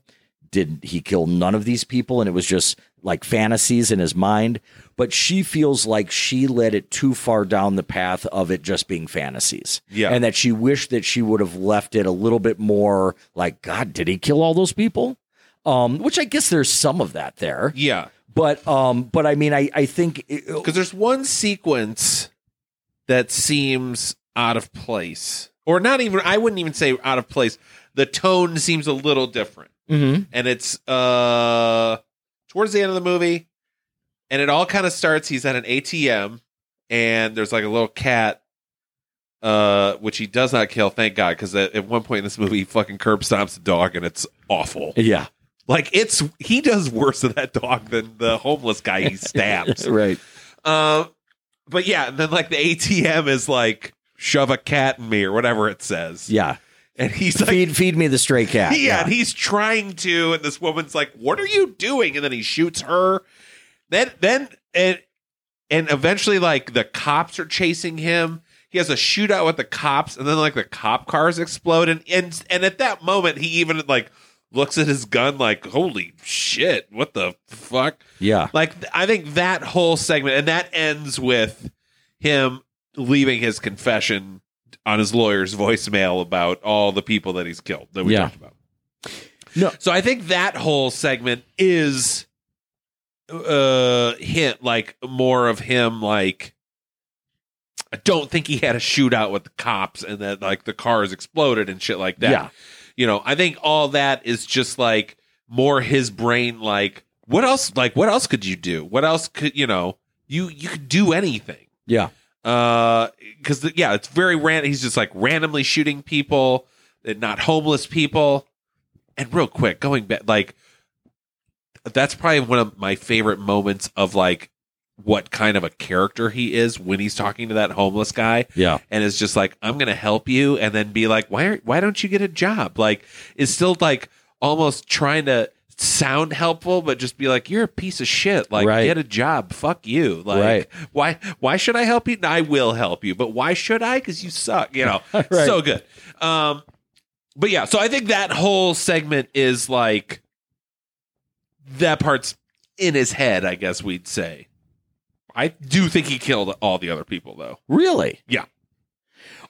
Did 0.51 0.81
he 0.83 1.01
kill 1.01 1.27
none 1.27 1.55
of 1.55 1.65
these 1.65 1.85
people? 1.85 2.21
And 2.21 2.29
it 2.29 2.33
was 2.33 2.47
just 2.47 2.79
like 3.03 3.25
fantasies 3.25 3.91
in 3.91 3.99
his 3.99 4.15
mind. 4.15 4.61
But 4.97 5.13
she 5.13 5.43
feels 5.43 5.87
like 5.87 6.11
she 6.11 6.47
led 6.47 6.75
it 6.75 6.91
too 6.91 7.15
far 7.15 7.45
down 7.45 7.77
the 7.77 7.83
path 7.83 8.27
of 8.27 8.51
it 8.51 8.63
just 8.63 8.89
being 8.89 9.07
fantasies. 9.07 9.81
Yeah. 9.89 10.11
and 10.11 10.23
that 10.25 10.35
she 10.35 10.53
wished 10.53 10.91
that 10.91 11.05
she 11.05 11.23
would 11.23 11.41
have 11.41 11.57
left 11.57 11.95
it 11.95 12.05
a 12.05 12.11
little 12.11 12.41
bit 12.41 12.59
more 12.59 13.17
like 13.35 13.63
god 13.63 13.93
did 13.93 14.07
he 14.09 14.19
kill 14.19 14.43
all 14.43 14.55
those 14.55 14.73
people? 14.73 15.17
Um 15.65 15.99
which 15.99 16.19
i 16.19 16.25
guess 16.25 16.49
there's 16.51 16.71
some 16.71 17.01
of 17.01 17.13
that 17.15 17.37
there. 17.37 17.73
Yeah. 17.75 18.09
But 18.35 18.67
um 18.69 19.03
but 19.05 19.27
i 19.27 19.35
mean 19.35 19.53
i 19.55 19.69
i 19.75 19.87
think 19.87 20.25
Because 20.29 20.75
there's 20.75 20.95
one 20.95 21.25
sequence 21.25 22.29
that 23.09 23.31
seems 23.31 24.15
out 24.37 24.57
of 24.57 24.73
place, 24.73 25.51
or 25.67 25.81
not 25.81 26.01
even. 26.01 26.21
I 26.25 26.39
wouldn't 26.39 26.61
even 26.61 26.73
say 26.75 26.97
out 27.03 27.19
of 27.19 27.29
place. 27.29 27.59
The 27.95 28.07
tone 28.07 28.57
seems 28.59 28.87
a 28.87 28.93
little 28.93 29.27
different, 29.27 29.73
Mhm. 29.91 30.27
and 30.33 30.47
it's 30.47 30.79
uh 30.89 31.99
towards 32.49 32.73
the 32.73 32.81
end 32.83 32.91
of 32.91 32.95
the 32.95 33.01
movie, 33.01 33.49
and 34.31 34.41
it 34.41 34.49
all 34.49 34.65
kind 34.65 34.87
of 34.87 34.93
starts. 34.93 35.27
He's 35.29 35.45
at 35.45 35.57
an 35.57 35.65
ATM, 35.65 36.41
and 36.89 37.35
there's 37.35 37.51
like 37.53 37.65
a 37.65 37.69
little 37.69 37.89
cat. 37.89 38.43
Uh, 39.43 39.95
which 39.97 40.19
he 40.19 40.27
does 40.27 40.53
not 40.53 40.69
kill, 40.69 40.91
thank 40.91 41.15
God, 41.15 41.31
because 41.31 41.55
at, 41.55 41.75
at 41.75 41.87
one 41.89 42.03
point 42.03 42.19
in 42.19 42.25
this 42.25 42.37
movie, 42.37 42.59
he 42.59 42.65
fucking 42.65 42.99
curb 42.99 43.23
stomps 43.23 43.57
a 43.57 43.61
dog, 43.61 43.97
and 43.97 44.05
it's 44.05 44.27
awful. 44.51 44.93
yeah 44.97 45.29
Like 45.71 45.89
it's 45.93 46.21
he 46.41 46.61
does 46.61 46.91
worse 46.91 47.21
to 47.21 47.29
that 47.29 47.53
dog 47.53 47.91
than 47.91 48.19
the 48.19 48.39
homeless 48.39 48.81
guy 48.81 49.09
he 49.09 49.15
stabs. 49.17 49.89
right 49.89 50.19
Um, 50.65 51.11
but 51.69 51.87
yeah, 51.87 52.09
and 52.09 52.19
then 52.19 52.31
like 52.31 52.51
the 52.51 52.57
ATM 52.57 53.29
is 53.29 53.49
like 53.49 53.93
shove 54.17 54.51
a 54.51 54.57
cat 54.57 54.99
in 54.99 55.09
me 55.09 55.23
or 55.23 55.31
whatever 55.31 55.69
it 55.69 55.81
says. 55.81 56.29
yeah 56.29 56.57
and 56.97 57.13
he's 57.13 57.41
like, 57.41 57.51
feed 57.51 57.77
feed 57.77 57.97
me 57.97 58.09
the 58.09 58.19
stray 58.19 58.47
cat 58.47 58.77
yeah, 58.77 59.05
and 59.05 59.13
he's 59.13 59.33
trying 59.33 59.93
to, 59.95 60.33
and 60.33 60.43
this 60.43 60.61
woman's 60.61 60.93
like, 60.93 61.13
"What 61.13 61.39
are 61.39 61.47
you 61.47 61.75
doing?" 61.79 62.17
And 62.17 62.25
then 62.25 62.33
he 62.33 62.43
shoots 62.43 62.81
her. 62.81 63.23
Then 63.91 64.11
then 64.19 64.49
and 64.75 65.01
and 65.71 65.89
eventually 65.91 66.41
like 66.41 66.73
the 66.73 66.83
cops 66.83 67.39
are 67.39 67.47
chasing 67.47 67.97
him. 67.99 68.43
He 68.71 68.79
has 68.79 68.91
a 68.91 68.97
shootout 68.97 69.47
with 69.47 69.57
the 69.57 69.65
cops, 69.65 70.17
and 70.17 70.27
then 70.27 70.37
like 70.37 70.55
the 70.55 70.65
cop 70.65 71.07
cars 71.07 71.39
explode, 71.39 71.89
and 71.89 72.03
and 72.11 72.43
and 72.51 72.65
at 72.65 72.79
that 72.79 73.05
moment 73.05 73.39
he 73.39 73.47
even 73.61 73.81
like 73.87 74.11
looks 74.53 74.77
at 74.79 74.87
his 74.87 75.05
gun 75.05 75.39
like, 75.39 75.67
"Holy 75.67 76.13
shit, 76.23 76.89
what 76.91 77.15
the 77.15 77.35
fuck." 77.49 78.03
yeah 78.19 78.49
Like 78.53 78.73
I 78.95 79.07
think 79.07 79.35
that 79.35 79.63
whole 79.63 79.97
segment 79.97 80.37
and 80.37 80.49
that 80.49 80.69
ends 80.73 81.19
with 81.21 81.71
him 82.19 82.61
leaving 82.97 83.41
his 83.41 83.59
confession 83.59 84.41
on 84.87 84.99
his 84.99 85.15
lawyer's 85.15 85.55
voicemail 85.55 86.21
about 86.23 86.63
all 86.63 86.91
the 86.93 87.03
people 87.03 87.35
that 87.35 87.47
he's 87.47 87.61
killed 87.61 87.89
that 87.93 88.05
we 88.05 88.15
Yeah. 88.15 88.21
talked 88.23 88.37
about. 88.37 88.55
No. 89.57 89.73
So 89.79 89.91
I 89.93 90.01
think 90.01 90.29
that 90.29 90.57
whole 90.57 90.91
segment 90.91 91.45
is 91.59 92.27
uh 93.29 94.15
hint 94.17 94.63
like 94.63 94.97
more 95.09 95.49
of 95.49 95.61
him 95.61 96.03
like 96.03 96.55
I 97.93 97.97
don't 98.05 98.31
think 98.31 98.47
he 98.49 98.59
had 98.59 98.75
a 98.77 98.81
shootout 98.81 99.31
with 99.31 99.45
the 99.45 99.51
cops 99.51 100.03
and 100.03 100.19
that 100.19 100.41
like 100.43 100.65
the 100.65 100.73
cars 100.73 101.13
exploded 101.13 101.69
and 101.69 101.81
shit 101.81 101.99
like 101.99 102.19
that 102.21 102.31
Yeah. 102.31 102.49
You 102.97 103.07
know 103.07 103.23
i 103.25 103.35
think 103.35 103.57
all 103.63 103.89
that 103.89 104.25
is 104.27 104.47
just 104.47 104.79
like 104.79 105.17
more 105.49 105.81
his 105.81 106.11
brain 106.11 106.61
like 106.61 107.05
what 107.31 107.45
else 107.45 107.75
like 107.77 107.95
what 107.95 108.09
else 108.09 108.27
could 108.27 108.45
you 108.45 108.57
do? 108.57 108.85
What 108.85 109.05
else 109.05 109.29
could 109.29 109.57
you 109.57 109.67
know 109.67 109.99
you 110.27 110.49
you 110.49 110.69
could 110.69 110.89
do 110.89 111.13
anything. 111.13 111.67
Yeah. 111.87 112.09
Uh 112.45 113.09
because 113.39 113.65
yeah 113.77 113.95
it's 113.95 114.09
very 114.09 114.35
random 114.35 114.69
he's 114.69 114.83
just 114.83 114.97
like 114.97 115.11
randomly 115.15 115.63
shooting 115.63 116.03
people 116.03 116.67
and 117.05 117.21
not 117.21 117.39
homeless 117.39 117.87
people. 117.87 118.49
And 119.17 119.33
real 119.33 119.47
quick 119.47 119.79
going 119.79 120.07
back 120.07 120.23
like 120.27 120.57
that's 121.85 122.17
probably 122.17 122.41
one 122.41 122.59
of 122.59 122.77
my 122.77 122.97
favorite 122.97 123.39
moments 123.39 123.91
of 123.97 124.17
like 124.17 124.51
what 125.05 125.31
kind 125.31 125.57
of 125.57 125.65
a 125.65 125.71
character 125.71 126.31
he 126.31 126.55
is 126.55 126.79
when 126.79 127.01
he's 127.01 127.15
talking 127.15 127.49
to 127.49 127.55
that 127.55 127.71
homeless 127.73 128.13
guy. 128.13 128.47
Yeah. 128.55 128.79
And 128.91 129.03
is 129.05 129.19
just 129.19 129.37
like 129.37 129.57
i'm 129.63 129.79
gonna 129.79 129.95
help 129.95 130.29
you 130.29 130.59
and 130.59 130.75
then 130.75 130.93
be 130.93 131.07
like 131.09 131.27
why 131.29 131.45
are, 131.45 131.57
why 131.65 131.81
don't 131.81 132.03
you 132.03 132.09
get 132.09 132.21
a 132.23 132.29
job? 132.29 132.79
Like 132.79 133.05
is 133.37 133.55
still 133.55 133.77
like 133.81 134.09
almost 134.41 134.89
trying 134.89 135.27
to 135.27 135.51
sound 135.77 136.33
helpful 136.35 136.83
but 136.83 136.99
just 136.99 137.17
be 137.17 137.27
like 137.29 137.49
you're 137.49 137.63
a 137.65 137.69
piece 137.69 138.01
of 138.01 138.07
shit. 138.07 138.51
Like 138.53 138.67
Right. 138.67 138.85
get 138.85 138.99
a 138.99 139.05
job. 139.05 139.53
Fuck 139.53 139.87
you. 139.87 140.23
Like 140.25 140.43
Right. 140.45 140.67
why 140.93 141.19
why 141.39 141.57
should 141.57 141.77
i 141.77 141.83
help 141.85 142.07
you? 142.09 142.19
I 142.23 142.41
will 142.43 142.73
help 142.75 143.05
you 143.05 143.15
but 143.15 143.33
why 143.33 143.55
should 143.55 143.83
i? 143.83 143.99
Because 143.99 144.23
you 144.25 144.31
suck 144.31 144.75
you 144.77 144.85
know? 144.85 145.01
Right. 145.13 145.31
so 145.31 145.63
good. 145.63 145.83
Um 146.21 146.63
but 147.37 147.49
yeah 147.51 147.65
so 147.65 147.79
i 147.79 147.89
think 147.89 148.09
that 148.09 148.33
whole 148.33 148.75
segment 148.75 149.29
is 149.35 149.69
like 149.71 150.21
that 151.79 152.01
part's 152.01 152.37
in 152.77 152.95
his 152.95 153.13
head 153.13 153.45
i 153.45 153.55
guess 153.55 153.83
we'd 153.83 154.09
say 154.09 154.49
i 155.37 155.49
do 155.49 155.89
think 155.89 156.07
he 156.07 156.19
killed 156.19 156.55
all 156.61 156.79
the 156.79 156.91
other 156.91 157.05
people 157.05 157.37
though 157.37 157.59
Really? 157.69 158.21
Yeah. 158.29 158.45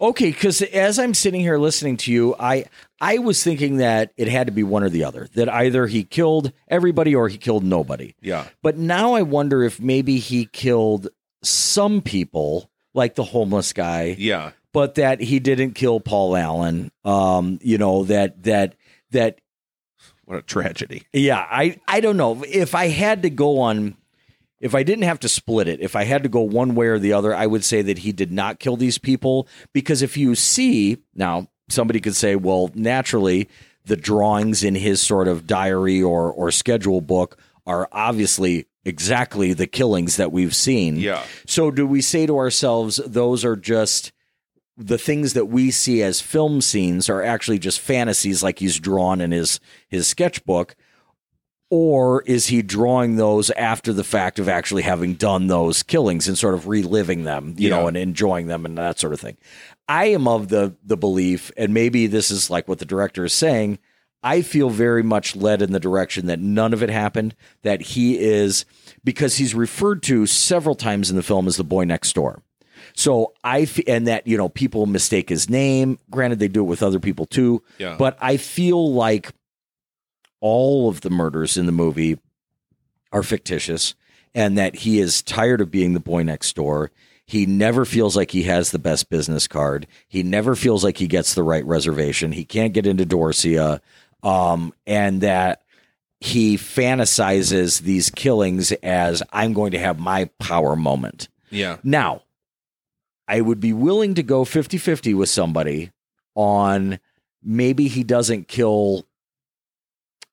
Okay, 0.00 0.30
because 0.30 0.62
as 0.62 0.98
I'm 0.98 1.12
sitting 1.14 1.40
here 1.42 1.58
listening 1.58 1.96
to 1.98 2.12
you, 2.12 2.34
I 2.40 2.64
I 3.00 3.18
was 3.18 3.44
thinking 3.44 3.76
that 3.76 4.12
it 4.16 4.28
had 4.28 4.46
to 4.46 4.52
be 4.52 4.62
one 4.62 4.82
or 4.82 4.88
the 4.88 5.04
other. 5.04 5.28
That 5.34 5.48
either 5.48 5.86
he 5.86 6.04
killed 6.04 6.52
everybody 6.68 7.14
or 7.14 7.28
he 7.28 7.36
killed 7.38 7.64
nobody. 7.64 8.14
yeah 8.20 8.46
But 8.62 8.78
now 8.78 9.12
I 9.12 9.22
wonder 9.22 9.62
if 9.62 9.78
maybe 9.80 10.18
he 10.18 10.46
killed 10.46 11.08
some 11.42 12.00
people, 12.00 12.70
like 12.94 13.14
the 13.14 13.24
homeless 13.24 13.72
guy, 13.72 14.16
yeah 14.18 14.52
but 14.72 14.94
that 14.94 15.20
he 15.20 15.38
didn't 15.40 15.72
kill 15.72 16.00
Paul 16.00 16.36
Allen. 16.36 16.90
Um, 17.04 17.58
you 17.62 17.76
know 17.78 18.04
that 18.04 18.42
that 18.44 18.74
that 19.10 19.40
What 20.24 20.38
a 20.38 20.42
tragedy. 20.42 21.02
yeah, 21.12 21.46
I 21.50 21.78
I 21.86 22.00
don't 22.00 22.16
know 22.16 22.42
if 22.48 22.74
I 22.74 22.88
had 22.88 23.22
to 23.22 23.30
go 23.30 23.60
on. 23.60 23.96
If 24.60 24.74
I 24.74 24.82
didn't 24.82 25.04
have 25.04 25.20
to 25.20 25.28
split 25.28 25.68
it, 25.68 25.80
if 25.80 25.96
I 25.96 26.04
had 26.04 26.22
to 26.22 26.28
go 26.28 26.42
one 26.42 26.74
way 26.74 26.86
or 26.86 26.98
the 26.98 27.14
other, 27.14 27.34
I 27.34 27.46
would 27.46 27.64
say 27.64 27.80
that 27.82 27.98
he 27.98 28.12
did 28.12 28.30
not 28.30 28.60
kill 28.60 28.76
these 28.76 28.98
people 28.98 29.48
because 29.72 30.02
if 30.02 30.16
you 30.16 30.34
see 30.34 30.98
now, 31.14 31.48
somebody 31.68 32.00
could 32.00 32.14
say, 32.14 32.36
well, 32.36 32.70
naturally, 32.74 33.48
the 33.86 33.96
drawings 33.96 34.62
in 34.62 34.74
his 34.74 35.00
sort 35.00 35.28
of 35.28 35.46
diary 35.46 36.02
or 36.02 36.30
or 36.30 36.50
schedule 36.50 37.00
book 37.00 37.38
are 37.66 37.88
obviously 37.92 38.66
exactly 38.84 39.52
the 39.52 39.66
killings 39.66 40.16
that 40.16 40.32
we've 40.32 40.54
seen. 40.54 40.96
Yeah. 40.96 41.22
So 41.46 41.70
do 41.70 41.86
we 41.86 42.00
say 42.00 42.26
to 42.26 42.36
ourselves, 42.36 43.00
those 43.06 43.44
are 43.44 43.56
just 43.56 44.12
the 44.76 44.98
things 44.98 45.34
that 45.34 45.46
we 45.46 45.70
see 45.70 46.02
as 46.02 46.20
film 46.20 46.60
scenes 46.60 47.10
are 47.10 47.22
actually 47.22 47.58
just 47.58 47.80
fantasies 47.80 48.42
like 48.42 48.58
he's 48.58 48.78
drawn 48.78 49.20
in 49.20 49.30
his 49.30 49.60
his 49.88 50.08
sketchbook? 50.08 50.76
Or 51.72 52.22
is 52.22 52.48
he 52.48 52.62
drawing 52.62 53.14
those 53.14 53.48
after 53.50 53.92
the 53.92 54.02
fact 54.02 54.40
of 54.40 54.48
actually 54.48 54.82
having 54.82 55.14
done 55.14 55.46
those 55.46 55.84
killings 55.84 56.26
and 56.26 56.36
sort 56.36 56.54
of 56.54 56.66
reliving 56.66 57.22
them, 57.22 57.54
you 57.56 57.70
know, 57.70 57.86
and 57.86 57.96
enjoying 57.96 58.48
them 58.48 58.64
and 58.66 58.76
that 58.76 58.98
sort 58.98 59.12
of 59.12 59.20
thing? 59.20 59.36
I 59.88 60.06
am 60.06 60.26
of 60.26 60.48
the 60.48 60.74
the 60.84 60.96
belief, 60.96 61.52
and 61.56 61.72
maybe 61.72 62.06
this 62.08 62.30
is 62.30 62.50
like 62.50 62.66
what 62.66 62.80
the 62.80 62.84
director 62.84 63.24
is 63.24 63.32
saying. 63.32 63.78
I 64.22 64.42
feel 64.42 64.68
very 64.68 65.02
much 65.02 65.34
led 65.34 65.62
in 65.62 65.72
the 65.72 65.80
direction 65.80 66.26
that 66.26 66.40
none 66.40 66.72
of 66.72 66.82
it 66.82 66.90
happened. 66.90 67.34
That 67.62 67.80
he 67.80 68.18
is 68.18 68.64
because 69.04 69.36
he's 69.36 69.54
referred 69.54 70.02
to 70.04 70.26
several 70.26 70.74
times 70.74 71.08
in 71.08 71.16
the 71.16 71.22
film 71.22 71.46
as 71.46 71.56
the 71.56 71.64
boy 71.64 71.84
next 71.84 72.14
door. 72.14 72.42
So 72.94 73.32
I 73.44 73.62
f- 73.62 73.80
and 73.86 74.06
that 74.08 74.26
you 74.26 74.36
know 74.36 74.48
people 74.48 74.86
mistake 74.86 75.28
his 75.28 75.48
name. 75.48 75.98
Granted, 76.10 76.38
they 76.40 76.48
do 76.48 76.60
it 76.60 76.68
with 76.68 76.82
other 76.82 77.00
people 77.00 77.26
too. 77.26 77.62
Yeah. 77.78 77.96
But 77.96 78.18
I 78.20 78.36
feel 78.36 78.92
like 78.92 79.32
all 80.40 80.88
of 80.88 81.00
the 81.02 81.10
murders 81.10 81.56
in 81.56 81.66
the 81.66 81.72
movie 81.72 82.18
are 83.12 83.22
fictitious, 83.22 83.94
and 84.34 84.56
that 84.56 84.76
he 84.76 85.00
is 85.00 85.22
tired 85.22 85.60
of 85.60 85.70
being 85.70 85.94
the 85.94 86.00
boy 86.00 86.22
next 86.22 86.54
door. 86.56 86.90
He 87.26 87.46
never 87.46 87.84
feels 87.84 88.16
like 88.16 88.32
he 88.32 88.44
has 88.44 88.70
the 88.70 88.78
best 88.78 89.08
business 89.08 89.46
card. 89.46 89.86
He 90.08 90.22
never 90.22 90.56
feels 90.56 90.82
like 90.82 90.98
he 90.98 91.06
gets 91.06 91.34
the 91.34 91.42
right 91.42 91.64
reservation. 91.64 92.32
He 92.32 92.44
can't 92.44 92.74
get 92.74 92.86
into 92.86 93.06
Dorsia, 93.06 93.80
um, 94.22 94.72
and 94.86 95.20
that 95.20 95.62
he 96.20 96.56
fantasizes 96.56 97.80
these 97.80 98.10
killings 98.10 98.72
as 98.72 99.22
I'm 99.32 99.52
going 99.52 99.72
to 99.72 99.78
have 99.78 99.98
my 99.98 100.26
power 100.38 100.76
moment. 100.76 101.28
Yeah. 101.50 101.78
Now, 101.82 102.22
I 103.26 103.40
would 103.40 103.60
be 103.60 103.72
willing 103.72 104.14
to 104.14 104.22
go 104.22 104.44
50 104.44 104.76
50 104.76 105.14
with 105.14 105.28
somebody 105.28 105.92
on 106.34 106.98
maybe 107.42 107.88
he 107.88 108.04
doesn't 108.04 108.48
kill 108.48 109.06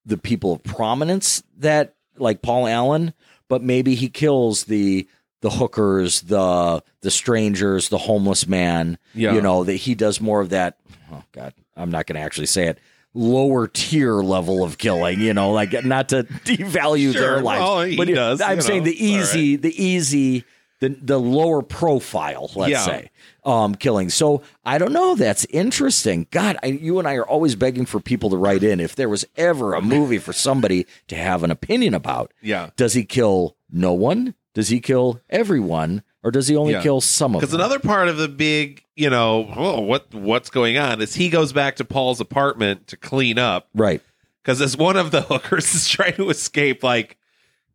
the 0.07 0.17
people 0.17 0.53
of 0.53 0.63
prominence 0.63 1.43
that, 1.57 1.93
like 2.17 2.41
Paul 2.41 2.65
Allen, 2.67 3.13
but 3.47 3.61
maybe 3.61 3.93
he 3.93 4.09
kills 4.09 4.63
the 4.63 5.07
the 5.41 5.51
hookers, 5.51 6.21
the 6.21 6.81
the 7.01 7.11
strangers, 7.11 7.89
the 7.89 7.97
homeless 7.99 8.47
man. 8.47 8.97
Yeah. 9.13 9.33
You 9.33 9.41
know 9.41 9.63
that 9.65 9.73
he 9.73 9.93
does 9.93 10.19
more 10.19 10.41
of 10.41 10.49
that. 10.49 10.77
Oh 11.11 11.23
God, 11.31 11.53
I'm 11.75 11.91
not 11.91 12.07
going 12.07 12.15
to 12.15 12.21
actually 12.21 12.47
say 12.47 12.65
it. 12.67 12.79
Lower 13.13 13.67
tier 13.67 14.15
level 14.15 14.63
of 14.63 14.77
killing, 14.77 15.19
you 15.21 15.33
know, 15.33 15.51
like 15.51 15.83
not 15.85 16.09
to 16.09 16.23
devalue 16.45 17.13
Sure, 17.13 17.21
their 17.21 17.41
life. 17.41 17.59
well, 17.59 17.81
he 17.81 17.95
but 17.97 18.07
does, 18.07 18.41
I'm 18.41 18.61
saying 18.61 18.79
know, 18.83 18.89
the 18.89 19.05
easy, 19.05 19.55
the 19.55 19.83
easy, 19.83 20.43
the 20.79 20.89
the 20.89 21.19
lower 21.19 21.61
profile, 21.61 22.51
let's 22.55 22.71
Yeah. 22.71 22.85
say, 22.85 23.09
um, 23.43 23.75
killing. 23.75 24.09
So 24.09 24.41
I 24.65 24.77
don't 24.77 24.93
know. 24.93 25.15
That's 25.15 25.45
interesting. 25.45 26.27
God, 26.31 26.57
I, 26.61 26.67
you 26.67 26.99
and 26.99 27.07
I 27.07 27.15
are 27.15 27.25
always 27.25 27.55
begging 27.55 27.85
for 27.85 27.99
people 27.99 28.29
to 28.29 28.37
write 28.37 28.63
in. 28.63 28.79
If 28.79 28.95
there 28.95 29.09
was 29.09 29.25
ever 29.35 29.73
a 29.73 29.81
movie 29.81 30.17
for 30.19 30.33
somebody 30.33 30.85
to 31.07 31.15
have 31.15 31.43
an 31.43 31.51
opinion 31.51 31.93
about, 31.93 32.31
Yeah. 32.41 32.69
does 32.75 32.93
he 32.93 33.03
kill 33.05 33.55
no 33.71 33.93
one? 33.93 34.35
Does 34.53 34.69
he 34.69 34.79
kill 34.79 35.21
everyone, 35.29 36.03
or 36.23 36.31
does 36.31 36.47
he 36.47 36.55
only 36.55 36.73
Yeah. 36.73 36.81
kill 36.81 37.01
some 37.01 37.35
of 37.35 37.41
Because 37.41 37.53
another 37.53 37.79
part 37.79 38.07
of 38.07 38.17
the 38.17 38.27
big, 38.27 38.83
you 38.95 39.09
know, 39.09 39.51
oh, 39.55 39.81
what 39.81 40.13
what's 40.13 40.49
going 40.49 40.77
on 40.77 41.01
is 41.01 41.15
he 41.15 41.29
goes 41.29 41.53
back 41.53 41.75
to 41.77 41.85
Paul's 41.85 42.19
apartment 42.19 42.87
to 42.87 42.97
clean 42.97 43.37
up 43.39 43.67
right. 43.75 44.01
because 44.43 44.59
as 44.61 44.75
one 44.77 44.97
of 44.97 45.11
the 45.11 45.21
hookers 45.29 45.73
is 45.75 45.87
trying 45.87 46.13
to 46.15 46.29
escape, 46.29 46.83
like 46.83 47.17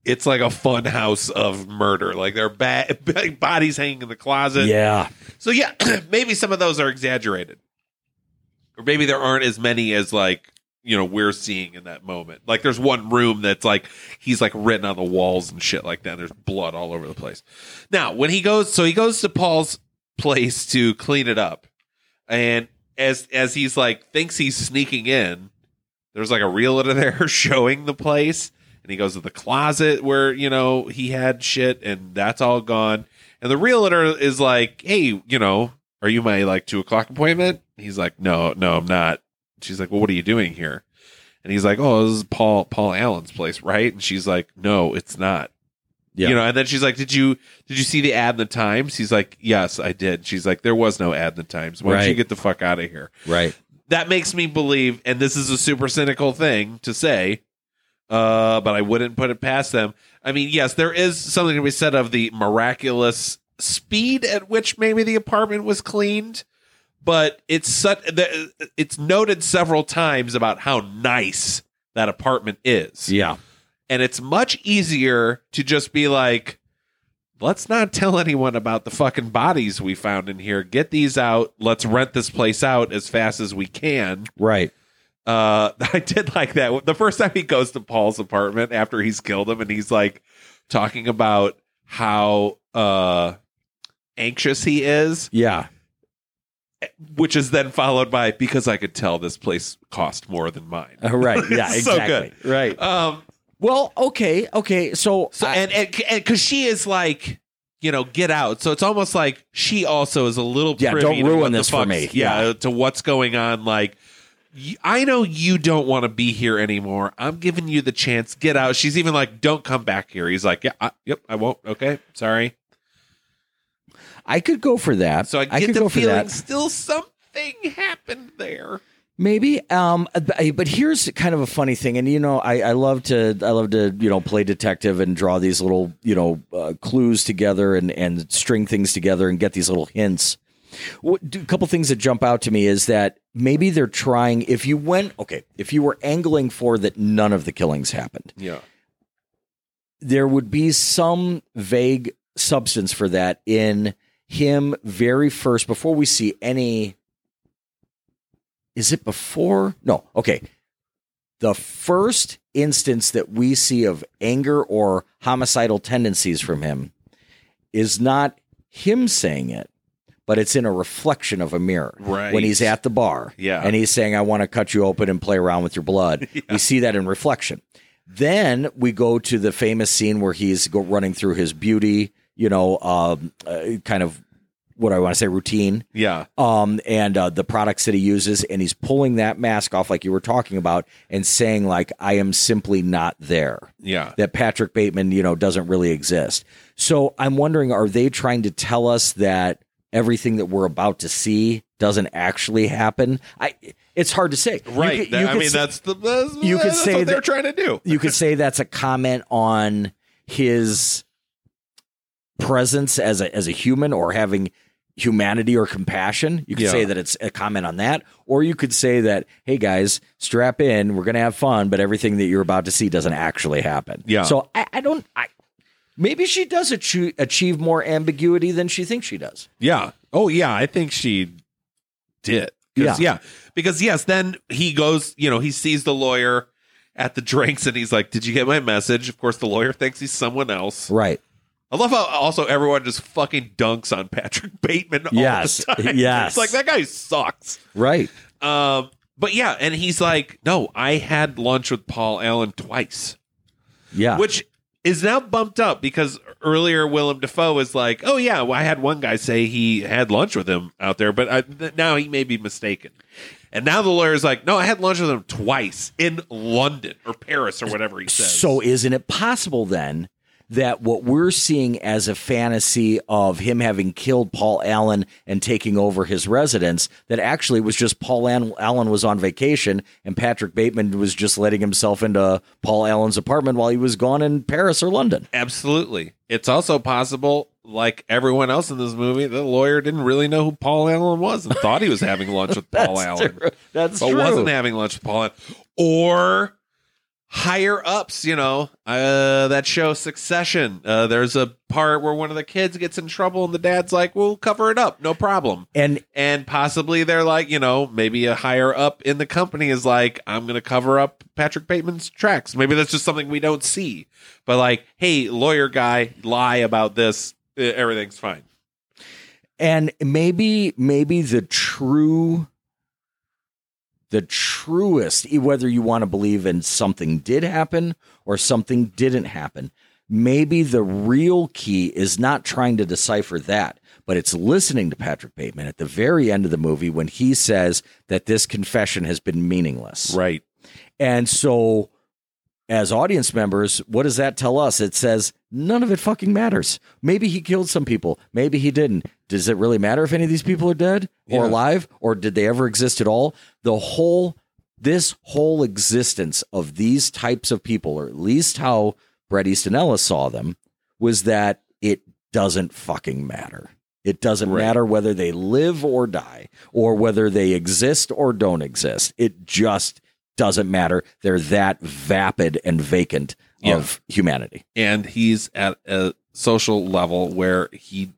it's 0.05 0.27
like 0.27 0.41
a 0.41 0.51
fun 0.51 0.85
house 0.85 1.29
of 1.31 1.69
murder. 1.69 2.15
Like 2.15 2.35
there 2.35 2.47
are 2.47 2.49
ba- 2.49 2.97
bodies 3.41 3.77
hanging 3.77 4.03
in 4.03 4.09
the 4.09 4.17
closet. 4.17 4.67
Yeah. 4.67 5.09
So 5.39 5.51
yeah, 5.51 5.73
maybe 6.11 6.35
some 6.35 6.53
of 6.53 6.59
those 6.59 6.81
are 6.81 6.89
exaggerated, 6.89 7.59
or 8.77 8.85
maybe 8.85 9.07
there 9.07 9.19
aren't 9.19 9.45
as 9.45 9.59
many 9.59 9.95
as 9.95 10.13
like 10.13 10.49
you 10.83 10.97
know 10.97 11.05
we're 11.05 11.33
seeing 11.33 11.75
in 11.75 11.85
that 11.85 12.05
moment. 12.05 12.43
Like 12.47 12.63
there's 12.63 12.81
one 12.81 13.09
room 13.11 13.43
that's 13.43 13.65
like 13.65 13.87
he's 14.19 14.41
like 14.41 14.53
written 14.55 14.85
on 14.85 14.97
the 14.97 15.03
walls 15.03 15.53
and 15.53 15.63
shit 15.63 15.85
like 15.85 16.03
that. 16.03 16.19
There's 16.19 16.33
blood 16.33 16.75
all 16.75 16.93
over 16.93 17.07
the 17.07 17.15
place. 17.15 17.43
Now 17.91 18.13
when 18.13 18.31
he 18.31 18.41
goes, 18.41 18.73
so 18.73 18.85
he 18.85 18.93
goes 18.93 19.21
to 19.21 19.29
Paul's 19.29 19.79
place 20.19 20.67
to 20.67 20.95
clean 20.95 21.29
it 21.29 21.39
up, 21.39 21.67
and 22.29 22.69
as 22.99 23.29
as 23.33 23.55
he's 23.55 23.77
like 23.77 24.11
thinks 24.13 24.37
he's 24.37 24.57
sneaking 24.57 25.07
in, 25.07 25.51
there's 26.15 26.31
like 26.31 26.43
a 26.43 26.49
realtor 26.49 26.95
there 26.95 27.29
showing 27.29 27.85
the 27.85 27.95
place. 27.95 28.51
And 28.83 28.91
he 28.91 28.97
goes 28.97 29.15
to 29.15 29.21
the 29.21 29.31
closet 29.31 30.03
where, 30.03 30.33
you 30.33 30.51
know, 30.51 30.87
he 30.89 31.11
had 31.11 31.43
shit 31.43 31.81
and 31.83 32.15
that's 32.15 32.41
all 32.41 32.61
gone. 32.61 33.07
And 33.41 33.51
the 33.51 33.57
realtor 33.57 34.05
is 34.05 34.41
like, 34.41 34.83
Hey, 34.85 35.23
you 35.27 35.39
know, 35.39 35.73
are 36.01 36.09
you 36.09 36.23
my 36.23 36.43
like 36.43 36.67
two 36.67 36.81
o'clock 36.81 37.09
appointment? 37.11 37.61
He's 37.77 37.99
like, 37.99 38.19
No, 38.21 38.53
no, 38.57 38.77
I'm 38.79 38.87
not. 38.87 39.21
She's 39.61 39.79
like, 39.79 39.91
Well, 39.91 40.01
what 40.01 40.11
are 40.11 40.15
you 40.15 40.23
doing 40.23 40.55
here? 40.55 40.83
And 41.45 41.53
he's 41.53 41.65
like, 41.65 41.79
Oh, 41.79 42.05
this 42.07 42.17
is 42.17 42.25
Paul 42.25 42.65
Paul 42.65 42.93
Allen's 42.95 43.31
place, 43.33 43.63
right? 43.63 43.93
And 43.93 44.03
she's 44.03 44.27
like, 44.27 44.49
No, 44.57 44.95
it's 44.95 45.17
not. 45.17 45.51
Yeah. 46.15 46.29
You 46.29 46.35
know, 46.35 46.43
and 46.43 46.57
then 46.57 46.67
she's 46.67 46.83
like, 46.83 46.97
Did 46.97 47.13
you 47.13 47.37
did 47.69 47.79
you 47.79 47.85
see 47.85 48.01
the 48.01 48.15
ad 48.15 48.35
in 48.35 48.39
the 48.39 48.47
Times? 48.47 48.97
He's 48.97 49.13
like, 49.13 49.37
Yes, 49.41 49.79
I 49.79 49.93
did. 49.93 50.27
She's 50.27 50.45
like, 50.45 50.63
There 50.63 50.75
was 50.75 50.99
no 50.99 51.15
ad 51.15 51.35
in 51.35 51.37
the 51.37 51.43
Times. 51.45 51.83
Why 51.83 51.93
don't 51.99 52.09
you 52.09 52.15
get 52.15 52.29
the 52.29 52.37
fuck 52.37 52.63
out 52.63 52.81
of 52.81 52.91
here? 52.91 53.11
Right. 53.27 53.57
that 53.89 54.09
makes 54.09 54.35
me 54.35 54.47
believe, 54.47 55.01
and 55.05 55.21
this 55.21 55.37
is 55.37 55.51
a 55.51 55.59
super 55.59 55.87
cynical 55.89 56.33
thing 56.33 56.81
to 56.83 56.93
say, 56.95 57.43
uh, 58.13 58.61
but 58.61 58.75
I 58.75 58.83
wouldn't 58.83 59.17
put 59.17 59.31
it 59.31 59.41
past 59.41 59.73
them. 59.73 59.95
I 60.23 60.31
mean, 60.33 60.51
yes, 60.51 60.75
there 60.75 60.93
is 60.93 61.19
something 61.19 61.57
to 61.57 61.63
be 61.63 61.71
said 61.73 61.95
of 61.97 62.11
the 62.13 62.31
miraculous 62.33 63.39
speed 63.59 64.25
at 64.25 64.49
which 64.49 64.77
maybe 64.79 65.03
the 65.03 65.15
apartment 65.15 65.65
was 65.65 65.81
cleaned, 65.81 66.45
but 67.05 67.43
it's 67.49 67.69
such 67.69 68.01
it's 68.77 68.99
noted 68.99 69.43
several 69.43 69.83
times 69.83 70.35
about 70.35 70.61
how 70.61 70.81
nice 70.81 71.63
that 71.95 72.09
apartment 72.09 72.59
is, 72.65 73.09
Yeah. 73.11 73.37
and 73.91 74.01
it's 74.03 74.21
much 74.21 74.59
easier 74.63 75.43
to 75.53 75.65
just 75.65 75.93
be 75.93 76.07
like. 76.07 76.59
Let's 77.41 77.69
not 77.69 77.93
tell 77.93 78.21
anyone 78.21 78.55
about 78.55 78.85
the 78.85 78.93
fucking 78.93 79.31
bodies 79.31 79.81
we 79.81 79.97
found 79.97 80.29
in 80.29 80.39
here. 80.39 80.63
Get 80.63 80.93
these 80.93 81.19
out. 81.19 81.53
Let's 81.59 81.85
rent 81.85 82.13
this 82.13 82.31
place 82.31 82.63
out 82.63 82.93
as 82.93 83.09
fast 83.09 83.41
as 83.41 83.53
we 83.53 83.67
can 83.67 84.27
Right. 84.39 84.71
Uh 85.27 85.71
I 85.93 85.99
did 86.01 86.35
like 86.35 86.55
that. 86.55 86.85
The 86.87 86.95
first 86.95 87.19
time 87.19 87.31
he 87.35 87.43
goes 87.43 87.71
to 87.73 87.81
Paul's 87.81 88.19
apartment 88.19 88.73
after 88.73 89.01
he's 89.01 89.21
killed 89.21 89.49
him 89.49 89.61
and 89.61 89.71
he's 89.71 89.91
like 89.91 90.23
talking 90.69 91.07
about 91.09 91.59
how 91.85 92.59
uh 92.75 93.35
anxious 94.17 94.65
he 94.65 94.83
is, 94.85 95.29
Yeah. 95.33 95.67
which 97.17 97.37
is 97.37 97.51
then 97.51 97.71
followed 97.71 98.11
by 98.11 98.33
because 98.33 98.67
I 98.67 98.77
could 98.77 98.95
tell 98.95 99.19
this 99.19 99.37
place 99.37 99.77
cost 99.91 100.29
more 100.29 100.51
than 100.51 100.67
mine. 100.69 100.97
Uh, 101.03 101.17
right. 101.17 101.43
Yeah. 101.51 101.69
So 101.73 101.93
Exactly. 101.93 102.33
Right. 102.51 102.81
Um 102.81 103.23
Well, 103.61 103.93
okay. 103.97 104.49
Okay. 104.53 104.95
So, 104.95 105.31
so 105.33 105.47
I- 105.47 105.55
and 105.57 105.73
and 105.73 105.91
because 106.25 106.41
she 106.41 106.65
is 106.65 106.87
like 106.87 107.39
you 107.81 107.91
know, 107.91 108.05
get 108.05 108.31
out. 108.31 108.63
So 108.63 108.71
it's 108.71 108.83
almost 108.85 109.13
like 109.13 109.45
she 109.51 109.85
also 109.85 110.27
is 110.29 110.37
a 110.37 110.43
little 110.43 110.77
Yeah, 110.79 110.95
don't 110.95 111.25
ruin 111.25 111.51
this 111.51 111.69
for 111.69 111.85
me. 111.85 112.09
Yeah, 112.13 112.43
Yeah. 112.47 112.53
to 112.53 112.71
what's 112.71 113.03
going 113.03 113.35
on. 113.35 113.65
Like, 113.65 113.97
I 114.83 115.05
know 115.05 115.23
you 115.23 115.57
don't 115.57 115.87
want 115.87 116.03
to 116.03 116.09
be 116.09 116.33
here 116.33 116.59
anymore. 116.59 117.13
I'm 117.17 117.39
giving 117.39 117.69
you 117.69 117.81
the 117.81 117.93
chance. 117.93 118.35
Get 118.35 118.57
out. 118.57 118.77
She's 118.77 118.99
even 118.99 119.15
like, 119.15 119.41
don't 119.41 119.65
come 119.65 119.85
back 119.85 120.11
here. 120.11 120.29
He's 120.29 120.45
like, 120.45 120.65
yeah, 120.65 120.73
I, 120.81 120.91
yep, 121.07 121.21
I 121.29 121.37
won't. 121.37 121.59
Okay, 121.67 121.99
sorry. 122.13 122.55
I 124.27 124.41
could 124.41 124.61
go 124.61 124.77
for 124.77 124.95
that. 124.97 125.27
So 125.27 125.41
I 125.41 125.47
get 125.47 125.67
could 125.67 125.75
the 125.77 125.81
go 125.81 125.89
for 125.89 126.01
feeling 126.01 126.15
that. 126.17 126.31
still 126.31 126.69
something 126.69 127.55
happened 127.75 128.33
there. 128.37 128.81
Maybe, 129.19 129.61
um, 129.71 130.09
but 130.15 130.57
but 130.57 130.67
here's 130.67 131.09
kind 131.11 131.35
of 131.35 131.41
a 131.43 131.47
funny 131.47 131.75
thing, 131.75 131.99
and 131.99 132.09
you 132.09 132.19
know, 132.19 132.41
I, 132.41 132.61
I 132.61 132.73
love 132.73 133.03
to 133.05 133.37
I 133.43 133.51
love 133.51 133.71
to 133.71 133.95
you 134.01 134.09
know 134.09 134.21
play 134.21 134.43
detective 134.43 135.01
and 135.01 135.15
draw 135.15 135.39
these 135.39 135.61
little 135.61 135.93
you 136.03 136.15
know 136.15 136.43
uh, 136.53 136.73
clues 136.81 137.23
together 137.23 137.77
and 137.77 137.93
and 137.93 138.31
string 138.33 138.67
things 138.67 138.93
together 138.93 139.29
and 139.29 139.39
get 139.39 139.53
these 139.53 139.69
little 139.69 139.87
hints. 139.87 140.39
What, 141.01 141.21
a 141.35 141.45
couple 141.45 141.67
things 141.67 141.89
that 141.89 141.97
jump 141.97 142.23
out 142.23 142.43
to 142.43 142.51
me 142.51 142.67
is 142.67 142.87
that 142.87 143.19
maybe 143.35 143.71
they're 143.71 143.87
trying. 143.87 144.43
If 144.43 144.67
you 144.67 144.77
went 144.77 145.13
okay, 145.19 145.45
if 145.59 145.73
you 145.73 145.83
were 145.83 145.99
angling 146.03 146.51
for 146.51 146.79
that, 146.79 146.97
none 146.97 147.33
of 147.33 147.45
the 147.45 147.53
killings 147.53 147.91
happened. 147.93 148.33
Yeah. 148.37 148.61
there 150.01 150.27
would 150.27 150.51
be 150.51 150.73
some 150.73 151.43
vague 151.55 152.13
substance 152.37 152.93
for 152.93 153.09
that 153.09 153.41
in 153.47 153.95
him 154.27 154.75
very 154.83 155.29
first 155.31 155.67
before 155.67 155.95
we 155.95 156.07
see 156.07 156.35
any 156.41 156.97
is 158.75 158.91
it 158.93 159.05
before 159.05 159.77
no 159.85 160.03
okay 160.17 160.41
the 161.41 161.55
first 161.55 162.39
instance 162.55 163.11
that 163.11 163.29
we 163.29 163.55
see 163.55 163.85
of 163.85 164.03
anger 164.21 164.63
or 164.63 165.05
homicidal 165.21 165.79
tendencies 165.79 166.41
from 166.41 166.63
him 166.63 166.93
is 167.75 168.01
not 168.01 168.39
him 168.71 169.07
saying 169.07 169.51
it 169.51 169.69
but 170.27 170.39
it's 170.39 170.55
in 170.57 170.65
a 170.65 170.73
reflection 170.73 171.41
of 171.41 171.53
a 171.53 171.59
mirror 171.59 171.95
Right. 171.99 172.33
when 172.33 172.45
he's 172.45 172.61
at 172.63 172.83
the 172.83 172.91
bar 172.91 173.33
Yeah. 173.37 173.61
and 173.65 173.75
he's 173.75 173.91
saying 173.91 174.15
i 174.15 174.21
want 174.21 174.43
to 174.43 174.49
cut 174.49 174.75
you 174.75 174.85
open 174.85 175.09
and 175.11 175.21
play 175.21 175.37
around 175.37 175.63
with 175.63 175.75
your 175.77 175.83
blood 175.83 176.29
we 176.51 176.59
see 176.59 176.81
that 176.81 176.95
in 176.97 177.07
reflection 177.07 177.61
then 178.07 178.69
we 178.77 178.93
go 178.93 179.19
to 179.19 179.39
the 179.39 179.53
famous 179.53 179.91
scene 179.91 180.21
where 180.21 180.33
he's 180.33 180.69
go 180.69 180.81
running 180.81 181.15
through 181.15 181.35
his 181.35 181.53
beauty, 181.53 182.13
you 182.35 182.49
know, 182.49 182.79
um, 182.81 183.33
uh, 183.47 183.79
kind 183.85 184.03
of 184.03 184.21
what 184.77 184.93
I 184.93 184.99
want 184.99 185.15
to 185.15 185.19
say 185.19 185.29
routine, 185.29 185.85
Yeah. 185.95 186.27
um, 186.37 186.81
and 186.87 187.17
uh, 187.17 187.31
the 187.31 187.45
products 187.45 187.85
that 187.85 187.95
he 187.95 188.01
uses, 188.01 188.43
and 188.45 188.61
he's 188.61 188.73
pulling 188.73 189.15
that 189.17 189.39
mask 189.39 189.75
off, 189.75 189.89
like 189.89 190.05
you 190.05 190.11
were 190.11 190.21
talking 190.21 190.57
about, 190.59 190.87
and 191.09 191.25
saying 191.25 191.67
like, 191.67 191.93
"I 192.01 192.15
am 192.15 192.33
simply 192.33 192.83
not 192.83 193.15
there." 193.21 193.73
Yeah. 193.79 194.13
That 194.17 194.33
Patrick 194.33 194.75
Bateman, 194.75 195.13
you 195.13 195.23
know, 195.23 195.37
doesn't 195.37 195.69
really 195.69 195.91
exist. 195.93 196.45
So 196.75 197.15
I'm 197.19 197.37
wondering, 197.37 197.71
are 197.71 197.89
they 197.89 198.11
trying 198.11 198.43
to 198.43 198.51
tell 198.51 198.89
us 198.89 199.13
that 199.13 199.62
everything 199.93 200.37
that 200.37 200.47
we're 200.47 200.65
about 200.65 200.99
to 201.01 201.09
see 201.09 201.63
doesn't 201.79 202.09
actually 202.13 202.67
happen? 202.69 203.21
I. 203.41 203.55
It's 203.95 204.13
hard 204.13 204.31
to 204.31 204.37
say. 204.37 204.61
You 204.67 204.73
Right. 204.73 205.01
could- 205.11 205.21
you 205.21 205.27
I 205.27 205.35
mean, 205.35 205.51
say- 205.51 205.59
that's 205.59 205.81
the 205.81 205.95
that's, 205.95 206.35
you 206.43 206.57
could 206.59 206.69
that's 206.69 206.83
say 206.85 206.95
what 206.97 207.07
they're 207.07 207.21
trying 207.21 207.43
to 207.45 207.53
do. 207.53 207.81
you 207.85 207.99
could 207.99 208.15
say 208.15 208.35
that's 208.35 208.59
a 208.61 208.65
comment 208.65 209.23
on 209.31 209.93
his 210.27 211.05
presence 212.39 212.99
as 212.99 213.21
a 213.21 213.35
as 213.35 213.47
a 213.47 213.53
human 213.53 213.93
or 213.93 214.13
having 214.13 214.51
humanity 214.97 215.57
or 215.57 215.67
compassion. 215.67 216.45
You 216.47 216.55
could 216.57 216.65
Yeah. 216.65 216.71
say 216.71 216.85
that 216.85 216.99
it's 216.99 217.17
a 217.21 217.31
comment 217.31 217.65
on 217.67 217.77
that, 217.79 218.03
or 218.27 218.43
you 218.43 218.55
could 218.55 218.75
say 218.75 219.01
that, 219.03 219.27
hey 219.45 219.57
guys, 219.57 220.01
strap 220.19 220.61
in, 220.61 220.95
we're 220.97 221.05
gonna 221.05 221.19
have 221.19 221.35
fun, 221.35 221.69
but 221.71 221.81
everything 221.81 222.19
that 222.19 222.25
you're 222.25 222.43
about 222.43 222.65
to 222.67 222.71
see 222.71 222.89
doesn't 222.91 223.13
actually 223.15 223.63
happen. 223.63 224.03
Yeah. 224.07 224.25
So 224.25 224.51
I, 224.55 224.67
I 224.73 224.81
don't. 224.83 225.07
I 225.17 225.27
maybe 226.03 226.27
she 226.27 226.45
does 226.45 226.71
achieve, 226.73 227.15
achieve 227.19 227.61
more 227.61 227.83
ambiguity 227.85 228.51
than 228.51 228.69
she 228.69 228.85
thinks 228.85 229.07
she 229.07 229.17
does. 229.19 229.49
Yeah. 229.59 229.93
Oh 230.13 230.29
yeah, 230.29 230.55
I 230.55 230.67
think 230.67 230.93
she 230.93 231.37
did. 232.23 232.51
'Cause, 232.77 232.99
yeah. 233.01 233.19
Because 233.55 233.83
yes, 233.83 234.05
then 234.05 234.37
he 234.49 234.73
goes, 234.73 235.15
you 235.17 235.29
know, 235.31 235.39
he 235.41 235.51
sees 235.51 235.85
the 235.85 235.95
lawyer 235.95 236.49
at 236.97 237.15
the 237.15 237.21
drinks 237.21 237.67
and 237.67 237.77
he's 237.77 237.93
like, 237.93 238.11
Did 238.11 238.27
you 238.27 238.33
get 238.35 238.47
my 238.47 238.61
message? 238.61 239.09
Of 239.09 239.19
course 239.19 239.37
the 239.37 239.47
lawyer 239.47 239.73
thinks 239.73 240.01
he's 240.01 240.13
someone 240.13 240.51
else. 240.51 240.91
Right. 240.91 241.21
I 241.71 241.77
love 241.77 241.91
how 241.91 242.05
also 242.07 242.45
everyone 242.45 242.85
just 242.85 243.01
fucking 243.01 243.53
dunks 243.57 243.97
on 243.97 244.09
Patrick 244.09 244.53
Bateman 244.61 245.07
all 245.07 245.13
Yes. 245.15 245.65
the 245.65 245.75
time. 245.75 245.97
Yes. 245.97 246.29
It's 246.37 246.37
like 246.39 246.51
that 246.51 246.67
guy 246.67 246.83
sucks. 246.83 247.59
Right. 247.75 248.11
Um 248.41 248.91
but 249.19 249.35
yeah, 249.35 249.55
and 249.61 249.75
he's 249.75 250.01
like, 250.01 250.39
No, 250.45 250.69
I 250.75 250.97
had 250.97 251.39
lunch 251.39 251.71
with 251.71 251.87
Paul 251.87 252.21
Allen 252.21 252.53
twice. 252.53 253.17
Yeah. 253.95 254.17
Which 254.19 254.45
is 254.85 255.03
now 255.03 255.21
bumped 255.21 255.61
up 255.61 255.81
because 255.81 256.19
earlier 256.43 256.87
Willem 256.87 257.21
Dafoe 257.21 257.55
was 257.55 257.75
like, 257.75 258.03
"Oh 258.05 258.17
yeah, 258.17 258.43
well, 258.43 258.59
I 258.59 258.63
had 258.63 258.81
one 258.83 259.01
guy 259.01 259.17
say 259.17 259.47
he 259.47 259.81
had 259.83 260.11
lunch 260.11 260.35
with 260.37 260.49
him 260.49 260.73
out 260.81 260.99
there, 260.99 261.13
but 261.13 261.29
I, 261.29 261.41
th- 261.43 261.77
now 261.77 261.97
he 261.97 262.09
may 262.09 262.25
be 262.25 262.39
mistaken." 262.39 262.91
And 263.53 263.65
now 263.65 263.83
the 263.83 263.91
lawyer's 263.91 264.25
like, 264.25 264.47
"No, 264.47 264.57
I 264.57 264.65
had 264.65 264.81
lunch 264.81 264.99
with 265.01 265.11
him 265.11 265.25
twice 265.25 265.93
in 265.99 266.21
London 266.29 266.95
or 267.07 267.15
Paris 267.15 267.63
or 267.63 267.67
whatever 267.67 268.01
he 268.01 268.09
says." 268.09 268.33
So 268.33 268.61
isn't 268.63 268.93
it 268.93 269.09
possible 269.09 269.67
then 269.67 270.09
that 270.53 270.83
what 270.83 271.05
we're 271.05 271.31
seeing 271.31 271.79
as 271.83 272.09
a 272.09 272.15
fantasy 272.15 273.01
of 273.09 273.39
him 273.39 273.61
having 273.61 273.93
killed 273.93 274.33
Paul 274.33 274.63
Allen 274.65 275.07
and 275.27 275.43
taking 275.43 275.77
over 275.79 276.05
his 276.05 276.29
residence 276.29 276.89
that 277.09 277.19
actually 277.19 277.61
was 277.61 277.77
just 277.77 278.01
Paul 278.01 278.29
Allen, 278.29 278.53
Allen 278.59 278.91
was 278.91 279.05
on 279.05 279.19
vacation 279.19 279.83
and 280.05 280.17
Patrick 280.17 280.55
Bateman 280.55 280.99
was 280.99 281.15
just 281.15 281.39
letting 281.39 281.61
himself 281.61 282.03
into 282.03 282.41
Paul 282.63 282.87
Allen's 282.87 283.17
apartment 283.17 283.59
while 283.59 283.69
he 283.71 283.77
was 283.77 283.97
gone 283.97 284.23
in 284.23 284.43
Paris 284.43 284.83
or 284.83 284.91
London. 284.91 285.27
Absolutely. 285.33 286.13
It's 286.29 286.49
also 286.49 286.79
possible, 286.79 287.49
like 287.65 288.05
everyone 288.09 288.51
else 288.51 288.71
in 288.71 288.79
this 288.79 288.95
movie, 288.95 289.27
the 289.27 289.43
lawyer 289.43 289.81
didn't 289.81 290.03
really 290.03 290.29
know 290.29 290.45
who 290.45 290.53
Paul 290.53 290.89
Allen 290.89 291.21
was 291.21 291.45
and 291.47 291.55
thought 291.57 291.83
he 291.83 291.89
was 291.89 292.01
having 292.01 292.29
lunch 292.31 292.57
with 292.57 292.71
Paul 292.71 292.97
That's 292.97 293.07
Allen. 293.07 293.37
true. 293.37 293.51
That's 293.73 294.01
but 294.01 294.09
true. 294.11 294.19
wasn't 294.19 294.49
having 294.49 294.75
lunch 294.75 294.95
with 294.95 295.03
Paul 295.05 295.23
Allen. 295.25 295.33
Or 295.77 296.55
higher 297.35 297.81
ups, 297.87 298.27
you 298.27 298.37
know, 298.37 298.69
uh, 298.85 299.49
that 299.49 299.67
show 299.67 299.95
Succession. 299.95 300.83
Uh, 300.85 301.07
there's 301.07 301.35
a 301.35 301.47
part 301.71 302.03
where 302.03 302.13
one 302.13 302.29
of 302.29 302.37
the 302.37 302.45
kids 302.45 302.77
gets 302.77 302.99
in 302.99 303.07
trouble 303.07 303.47
and 303.47 303.55
the 303.55 303.59
dad's 303.59 303.91
like, 303.91 304.15
we'll 304.15 304.37
cover 304.37 304.71
it 304.71 304.77
up, 304.77 305.01
no 305.01 305.15
problem. 305.15 305.67
and 305.75 306.05
And 306.15 306.47
possibly 306.47 307.05
they're 307.05 307.25
like, 307.25 307.49
you 307.49 307.59
know, 307.59 307.87
maybe 307.87 308.27
a 308.27 308.35
higher 308.35 308.77
up 308.77 309.01
in 309.03 309.17
the 309.17 309.25
company 309.25 309.71
is 309.71 309.87
like, 309.87 310.21
I'm 310.27 310.43
going 310.45 310.57
to 310.57 310.61
cover 310.61 310.99
up 311.01 311.25
Patrick 311.35 311.67
Bateman's 311.67 312.11
tracks. 312.11 312.55
Maybe 312.55 312.75
that's 312.75 312.91
just 312.91 313.05
something 313.05 313.29
we 313.31 313.41
don't 313.41 313.65
see. 313.65 314.09
But 314.45 314.59
like, 314.59 314.85
hey, 314.99 315.31
lawyer 315.31 315.69
guy, 315.69 316.13
lie 316.23 316.57
about 316.57 316.97
this. 316.97 317.35
Everything's 317.57 318.19
fine. 318.19 318.43
and 319.59 319.91
maybe 320.01 320.75
maybe 320.77 321.23
the 321.23 321.41
true 321.43 322.49
the 324.13 324.23
truest 324.23 325.27
whether 325.33 325.69
you 325.69 325.83
want 325.83 326.03
to 326.03 326.07
believe 326.07 326.47
in 326.47 326.63
something 326.63 327.19
did 327.19 327.43
happen 327.43 327.95
or 328.25 328.37
something 328.37 328.87
didn't 328.95 329.25
happen 329.25 329.73
maybe 330.09 330.63
the 330.63 330.83
real 330.83 331.49
key 331.55 331.87
is 331.87 332.19
not 332.19 332.45
trying 332.45 332.77
to 332.77 332.87
decipher 332.87 333.39
that 333.41 333.81
but 334.07 334.17
it's 334.17 334.35
listening 334.35 334.91
to 334.91 334.97
Patrick 334.97 335.35
Bateman 335.35 335.67
at 335.67 335.79
the 335.79 335.85
very 335.85 336.31
end 336.31 336.45
of 336.45 336.51
the 336.51 336.57
movie 336.57 336.91
when 336.91 337.09
he 337.09 337.35
says 337.35 337.83
that 338.09 338.27
this 338.27 338.47
confession 338.47 339.05
has 339.05 339.19
been 339.19 339.49
meaningless 339.49 340.15
Right. 340.15 340.43
and 341.01 341.29
so, 341.29 341.91
as 342.73 342.91
audience 342.91 343.35
members, 343.35 343.79
what 343.87 344.05
does 344.05 344.17
that 344.17 344.37
tell 344.37 344.59
us? 344.59 344.81
It 344.81 344.95
says 344.95 345.33
none 345.51 345.83
of 345.83 345.93
it 345.93 345.99
fucking 346.01 346.33
matters. 346.33 346.81
Maybe 347.03 347.29
he 347.29 347.43
killed 347.43 347.69
some 347.69 347.85
people. 347.85 348.19
Maybe 348.33 348.59
he 348.59 348.71
didn't. 348.71 349.05
Does 349.29 349.47
it 349.49 349.59
really 349.59 349.77
matter 349.79 350.03
if 350.05 350.13
any 350.15 350.25
of 350.25 350.31
these 350.31 350.43
people 350.43 350.71
are 350.71 350.75
dead 350.75 351.09
or 351.31 351.45
Yeah. 351.45 351.51
alive 351.51 351.87
or 352.01 352.15
did 352.15 352.35
they 352.35 352.47
ever 352.49 352.67
exist 352.67 353.01
at 353.01 353.07
all? 353.07 353.35
The 353.63 353.79
whole, 353.79 354.37
this 354.81 355.15
whole 355.23 355.63
existence 355.63 356.43
of 356.53 356.77
these 356.77 357.11
types 357.11 357.51
of 357.51 357.63
people, 357.63 357.93
or 357.93 358.07
at 358.09 358.19
least 358.19 358.57
how 358.59 358.95
Bret 359.29 359.47
Easton 359.47 359.75
Ellis 359.75 360.03
saw 360.03 360.31
them, 360.31 360.57
was 360.99 361.25
that 361.25 361.61
it 361.83 362.03
doesn't 362.33 362.73
fucking 362.73 363.27
matter. 363.27 363.71
It 364.05 364.21
doesn't 364.21 364.51
Right. 364.51 364.65
matter 364.65 364.85
whether 364.85 365.15
they 365.15 365.31
live 365.31 365.85
or 365.85 366.07
die, 366.07 366.49
or 366.73 366.95
whether 366.95 367.29
they 367.31 367.53
exist 367.53 368.11
or 368.15 368.33
don't 368.33 368.63
exist. 368.63 369.13
It 369.19 369.45
just 369.45 370.01
doesn't 370.37 370.71
matter. 370.71 371.05
They're 371.23 371.39
that 371.41 371.81
vapid 371.81 372.59
and 372.65 372.81
vacant 372.81 373.37
Yeah. 373.61 373.77
of 373.77 374.01
humanity. 374.09 374.65
and 374.75 375.07
he's 375.07 375.51
at 375.55 375.79
a 375.87 376.15
social 376.33 376.87
level 376.87 377.29
where 377.29 377.69
he 377.73 378.11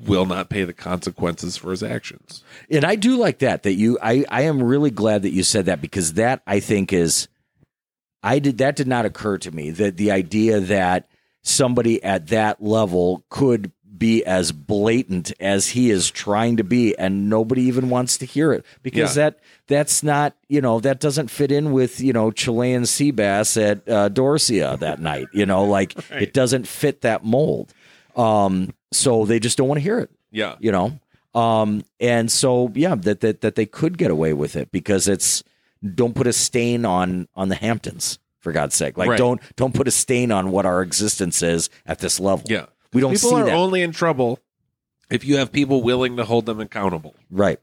will 0.00 0.26
not 0.26 0.48
pay 0.50 0.62
the 0.64 0.72
consequences 0.74 1.56
for 1.56 1.70
his 1.70 1.82
actions. 1.82 2.42
And 2.70 2.84
I 2.84 2.96
do 2.96 3.16
like 3.16 3.38
that. 3.38 3.62
That 3.62 3.74
you, 3.74 3.98
I, 4.02 4.24
I 4.28 4.42
am 4.42 4.62
really 4.62 4.90
glad 4.90 5.22
that 5.22 5.30
you 5.32 5.42
said 5.42 5.66
that 5.66 5.80
because 5.80 6.12
that 6.14 6.42
I 6.46 6.60
think 6.60 6.92
is, 6.92 7.28
I 8.22 8.38
did 8.38 8.58
that 8.58 8.76
did 8.76 8.86
not 8.86 9.04
occur 9.06 9.38
to 9.38 9.50
me 9.50 9.70
that 9.70 9.96
the 9.96 10.10
idea 10.10 10.60
that 10.60 11.08
somebody 11.42 12.02
at 12.04 12.26
that 12.28 12.62
level 12.62 13.24
could 13.30 13.70
be 13.98 14.24
as 14.24 14.52
blatant 14.52 15.32
as 15.40 15.68
he 15.68 15.90
is 15.90 16.10
trying 16.10 16.56
to 16.56 16.64
be 16.64 16.96
and 16.98 17.30
nobody 17.30 17.62
even 17.62 17.88
wants 17.88 18.18
to 18.18 18.26
hear 18.26 18.52
it 18.52 18.64
because 18.82 19.16
Yeah. 19.16 19.24
that 19.30 19.40
that's 19.68 20.02
not 20.02 20.34
you 20.48 20.60
know 20.60 20.80
that 20.80 21.00
doesn't 21.00 21.30
fit 21.30 21.50
in 21.52 21.72
with 21.72 22.00
you 22.00 22.12
know 22.12 22.30
Chilean 22.30 22.86
sea 22.86 23.10
bass 23.10 23.56
at 23.56 23.88
uh, 23.88 24.08
Dorsia 24.08 24.78
that 24.80 25.00
night 25.00 25.26
you 25.32 25.46
know 25.46 25.64
like 25.64 25.94
it 26.10 26.32
doesn't 26.32 26.66
fit 26.66 27.00
that 27.02 27.24
mold 27.24 27.72
um 28.16 28.72
so 28.92 29.24
they 29.24 29.38
just 29.38 29.58
don't 29.58 29.68
want 29.68 29.78
to 29.78 29.82
hear 29.82 29.98
it 29.98 30.10
Yeah. 30.30 30.56
you 30.60 30.72
know 30.72 30.98
um 31.34 31.84
and 32.00 32.30
so 32.32 32.72
yeah 32.74 32.94
that 32.94 33.20
that 33.20 33.40
that 33.42 33.54
they 33.56 33.66
could 33.66 33.98
get 33.98 34.10
away 34.10 34.32
with 34.32 34.56
it 34.56 34.70
because 34.72 35.06
it's 35.08 35.42
don't 35.94 36.14
put 36.14 36.26
a 36.26 36.32
stain 36.32 36.84
on 36.84 37.28
on 37.36 37.48
the 37.48 37.54
hamptons 37.56 38.18
for 38.40 38.52
god's 38.52 38.74
sake 38.74 38.96
like 38.96 39.10
Right. 39.10 39.18
don't 39.18 39.40
don't 39.56 39.74
put 39.74 39.86
a 39.88 39.90
stain 39.90 40.32
on 40.32 40.50
what 40.50 40.64
our 40.66 40.80
existence 40.82 41.42
is 41.42 41.68
at 41.84 41.98
this 41.98 42.18
level 42.20 42.46
Yeah. 42.48 42.66
We 42.92 43.00
don't 43.00 43.12
people 43.12 43.30
see 43.30 43.36
are 43.36 43.44
that 43.46 43.54
only 43.54 43.82
in 43.82 43.92
trouble 43.92 44.38
if 45.10 45.24
you 45.24 45.36
have 45.36 45.52
people 45.52 45.82
willing 45.82 46.16
to 46.16 46.24
hold 46.24 46.46
them 46.46 46.60
accountable. 46.60 47.14
right 47.30 47.60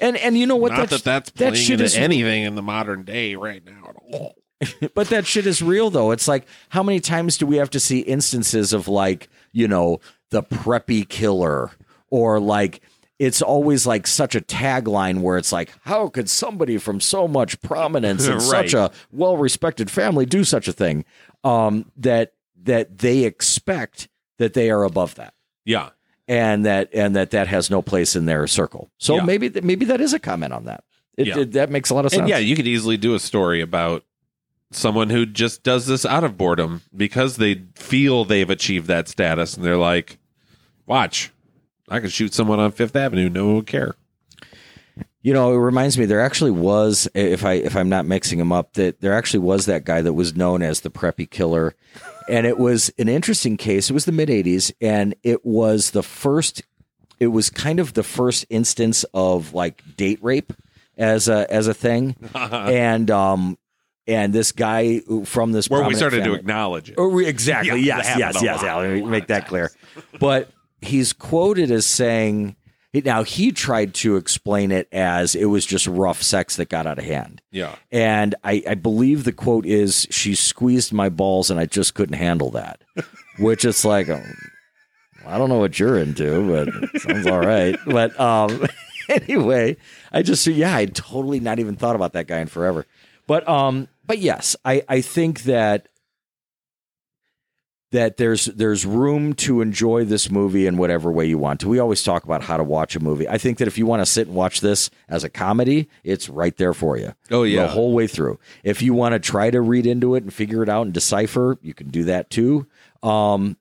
and 0.00 0.16
and 0.16 0.36
you 0.36 0.46
know 0.46 0.56
what 0.56 0.72
Not 0.72 0.88
that's, 0.90 1.02
that 1.02 1.04
that's 1.04 1.30
that 1.32 1.56
shit 1.56 1.74
into 1.74 1.84
is 1.84 1.96
anything 1.96 2.42
in 2.42 2.54
the 2.54 2.62
modern 2.62 3.04
day 3.04 3.34
right 3.36 3.64
now 3.64 3.90
at 3.90 3.96
all. 4.12 4.34
but 4.94 5.08
that 5.08 5.26
shit 5.26 5.46
is 5.46 5.62
real 5.62 5.90
though. 5.90 6.10
It's 6.10 6.28
like 6.28 6.46
how 6.70 6.82
many 6.82 7.00
times 7.00 7.36
do 7.38 7.46
we 7.46 7.56
have 7.56 7.70
to 7.70 7.80
see 7.80 8.00
instances 8.00 8.72
of 8.72 8.88
like, 8.88 9.28
you 9.52 9.68
know, 9.68 10.00
the 10.30 10.42
preppy 10.42 11.08
killer 11.08 11.70
or 12.10 12.40
like 12.40 12.80
it's 13.18 13.40
always 13.40 13.86
like 13.86 14.06
such 14.06 14.34
a 14.34 14.40
tagline 14.40 15.20
where 15.20 15.38
it's 15.38 15.52
like, 15.52 15.72
how 15.82 16.08
could 16.08 16.28
somebody 16.28 16.78
from 16.78 17.00
so 17.00 17.28
much 17.28 17.60
prominence 17.62 18.26
and 18.26 18.36
Right. 18.36 18.68
such 18.70 18.74
a 18.74 18.90
well-respected 19.12 19.90
family 19.90 20.26
do 20.26 20.42
such 20.44 20.66
a 20.66 20.72
thing? 20.72 21.04
Um, 21.44 21.90
that 21.98 22.32
that 22.64 22.98
they 22.98 23.24
expect 23.24 24.08
that 24.38 24.54
they 24.54 24.70
are 24.70 24.84
above 24.84 25.14
that, 25.14 25.34
Yeah. 25.64 25.90
and 26.28 26.64
that 26.66 26.90
and 26.92 27.14
that 27.16 27.30
that 27.30 27.48
has 27.48 27.70
no 27.70 27.82
place 27.82 28.16
in 28.16 28.26
their 28.26 28.46
circle. 28.46 28.90
So 28.98 29.16
Yeah. 29.16 29.22
maybe 29.24 29.50
th- 29.50 29.64
maybe 29.64 29.84
that 29.86 30.00
is 30.00 30.12
a 30.12 30.18
comment 30.18 30.52
on 30.52 30.64
that. 30.64 30.84
It, 31.16 31.26
Yeah. 31.28 31.38
it- 31.40 31.52
that 31.52 31.70
makes 31.70 31.90
a 31.90 31.94
lot 31.94 32.04
of 32.04 32.10
sense. 32.10 32.20
And 32.20 32.28
yeah, 32.28 32.38
you 32.38 32.56
could 32.56 32.66
easily 32.66 32.96
do 32.96 33.14
a 33.14 33.20
story 33.20 33.60
about 33.60 34.04
someone 34.72 35.10
who 35.10 35.24
just 35.24 35.62
does 35.62 35.86
this 35.86 36.04
out 36.04 36.24
of 36.24 36.36
boredom 36.36 36.82
because 36.96 37.36
they 37.36 37.62
feel 37.76 38.24
they've 38.24 38.50
achieved 38.50 38.88
that 38.88 39.08
status 39.08 39.56
and 39.56 39.64
they're 39.64 39.76
like, 39.76 40.18
watch, 40.86 41.30
I 41.88 42.00
can 42.00 42.08
shoot 42.10 42.34
someone 42.34 42.58
on 42.58 42.72
Fifth 42.72 42.96
Avenue. 42.96 43.28
No 43.28 43.46
one 43.46 43.54
would 43.56 43.66
care. 43.68 43.94
You 45.22 45.32
know, 45.32 45.54
it 45.54 45.58
reminds 45.58 45.96
me 45.96 46.04
there 46.04 46.20
actually 46.20 46.50
was 46.50 47.08
if 47.14 47.44
I 47.44 47.54
if 47.54 47.76
I'm 47.76 47.88
not 47.88 48.04
mixing 48.04 48.38
them 48.38 48.52
up 48.52 48.74
that 48.74 49.00
there 49.00 49.14
actually 49.14 49.40
was 49.40 49.66
that 49.66 49.84
guy 49.84 50.02
that 50.02 50.12
was 50.12 50.34
known 50.36 50.60
as 50.62 50.80
the 50.80 50.90
preppy 50.90 51.28
killer 51.30 51.74
and 52.28 52.46
it 52.46 52.58
was 52.58 52.90
an 52.98 53.08
interesting 53.08 53.56
case. 53.56 53.90
It 53.90 53.92
was 53.92 54.04
the 54.04 54.12
mid 54.12 54.28
80s 54.28 54.72
and 54.80 55.14
it 55.22 55.44
was 55.44 55.90
the 55.90 56.02
first 56.02 56.62
it 57.20 57.28
was 57.28 57.48
kind 57.48 57.78
of 57.80 57.94
the 57.94 58.02
first 58.02 58.44
instance 58.50 59.04
of 59.14 59.54
like 59.54 59.82
date 59.96 60.18
rape 60.22 60.52
as 60.96 61.28
a 61.28 61.50
as 61.52 61.66
a 61.66 61.74
thing. 61.74 62.16
and 62.34 63.10
um 63.10 63.58
and 64.06 64.32
this 64.32 64.52
guy 64.52 65.00
from 65.24 65.52
this 65.52 65.68
Where 65.70 65.86
we 65.86 65.94
started 65.94 66.24
to 66.24 66.34
acknowledge 66.34 66.90
it. 66.90 66.96
Oh, 66.98 67.18
exactly. 67.18 67.80
Yeah, 67.80 67.98
yes, 67.98 68.18
yes, 68.18 68.42
yes. 68.42 68.62
yeah, 68.62 68.76
let 68.76 68.90
me 68.90 69.02
make 69.02 69.28
that 69.28 69.46
clear. 69.48 69.70
But 70.20 70.50
he's 70.82 71.12
quoted 71.12 71.70
as 71.70 71.86
saying, 71.86 72.56
now 73.02 73.24
he 73.24 73.50
tried 73.50 73.94
to 73.94 74.16
explain 74.16 74.70
it 74.70 74.88
as 74.92 75.34
it 75.34 75.46
was 75.46 75.66
just 75.66 75.86
rough 75.86 76.22
sex 76.22 76.56
that 76.56 76.68
got 76.68 76.86
out 76.86 76.98
of 76.98 77.04
hand. 77.04 77.42
Yeah. 77.50 77.74
And 77.90 78.34
I, 78.44 78.62
I 78.68 78.74
believe 78.74 79.24
the 79.24 79.32
quote 79.32 79.66
is, 79.66 80.06
she 80.10 80.34
squeezed 80.34 80.92
my 80.92 81.08
balls 81.08 81.50
and 81.50 81.58
I 81.58 81.66
just 81.66 81.94
couldn't 81.94 82.16
handle 82.18 82.50
that. 82.50 82.82
Which 83.38 83.64
it's 83.64 83.84
like, 83.84 84.08
um, 84.08 84.36
I 85.26 85.38
don't 85.38 85.48
know 85.48 85.58
what 85.58 85.78
you're 85.78 85.98
into, 85.98 86.46
but 86.48 86.68
it 86.94 87.02
sounds 87.02 87.26
all 87.26 87.40
right. 87.40 87.76
But 87.84 88.18
um, 88.20 88.66
anyway, 89.08 89.76
I 90.12 90.22
just, 90.22 90.46
yeah, 90.46 90.76
I 90.76 90.86
totally 90.86 91.40
not 91.40 91.58
even 91.58 91.74
thought 91.74 91.96
about 91.96 92.12
that 92.12 92.28
guy 92.28 92.38
in 92.38 92.46
forever. 92.46 92.86
But 93.26 93.48
um, 93.48 93.88
but 94.06 94.18
yes, 94.18 94.54
I, 94.64 94.82
I 94.88 95.00
think 95.00 95.44
that 95.44 95.88
that 97.94 98.16
there's 98.16 98.46
there's 98.46 98.84
room 98.84 99.32
to 99.34 99.60
enjoy 99.60 100.04
this 100.04 100.28
movie 100.30 100.66
in 100.66 100.76
whatever 100.76 101.10
way 101.12 101.24
you 101.26 101.38
want 101.38 101.60
to. 101.60 101.68
We 101.68 101.78
always 101.78 102.02
talk 102.02 102.24
about 102.24 102.42
how 102.42 102.56
to 102.56 102.64
watch 102.64 102.96
a 102.96 103.00
movie. 103.00 103.28
I 103.28 103.38
think 103.38 103.58
that 103.58 103.68
if 103.68 103.78
you 103.78 103.86
want 103.86 104.02
to 104.02 104.06
sit 104.06 104.26
and 104.26 104.34
watch 104.36 104.60
this 104.60 104.90
as 105.08 105.22
a 105.22 105.28
comedy, 105.30 105.88
it's 106.02 106.28
right 106.28 106.56
there 106.56 106.74
for 106.74 106.98
you. 106.98 107.14
Oh, 107.30 107.44
yeah. 107.44 107.62
the 107.62 107.68
whole 107.68 107.92
way 107.92 108.06
through. 108.08 108.38
If 108.64 108.82
you 108.82 108.94
want 108.94 109.12
to 109.12 109.18
try 109.20 109.48
to 109.50 109.60
read 109.60 109.86
into 109.86 110.16
it 110.16 110.24
and 110.24 110.32
figure 110.34 110.62
it 110.62 110.68
out 110.68 110.82
and 110.82 110.92
decipher, 110.92 111.56
you 111.62 111.72
can 111.72 111.88
do 111.88 112.04
that 112.04 112.30
too. 112.30 112.66
Um, 113.02 113.56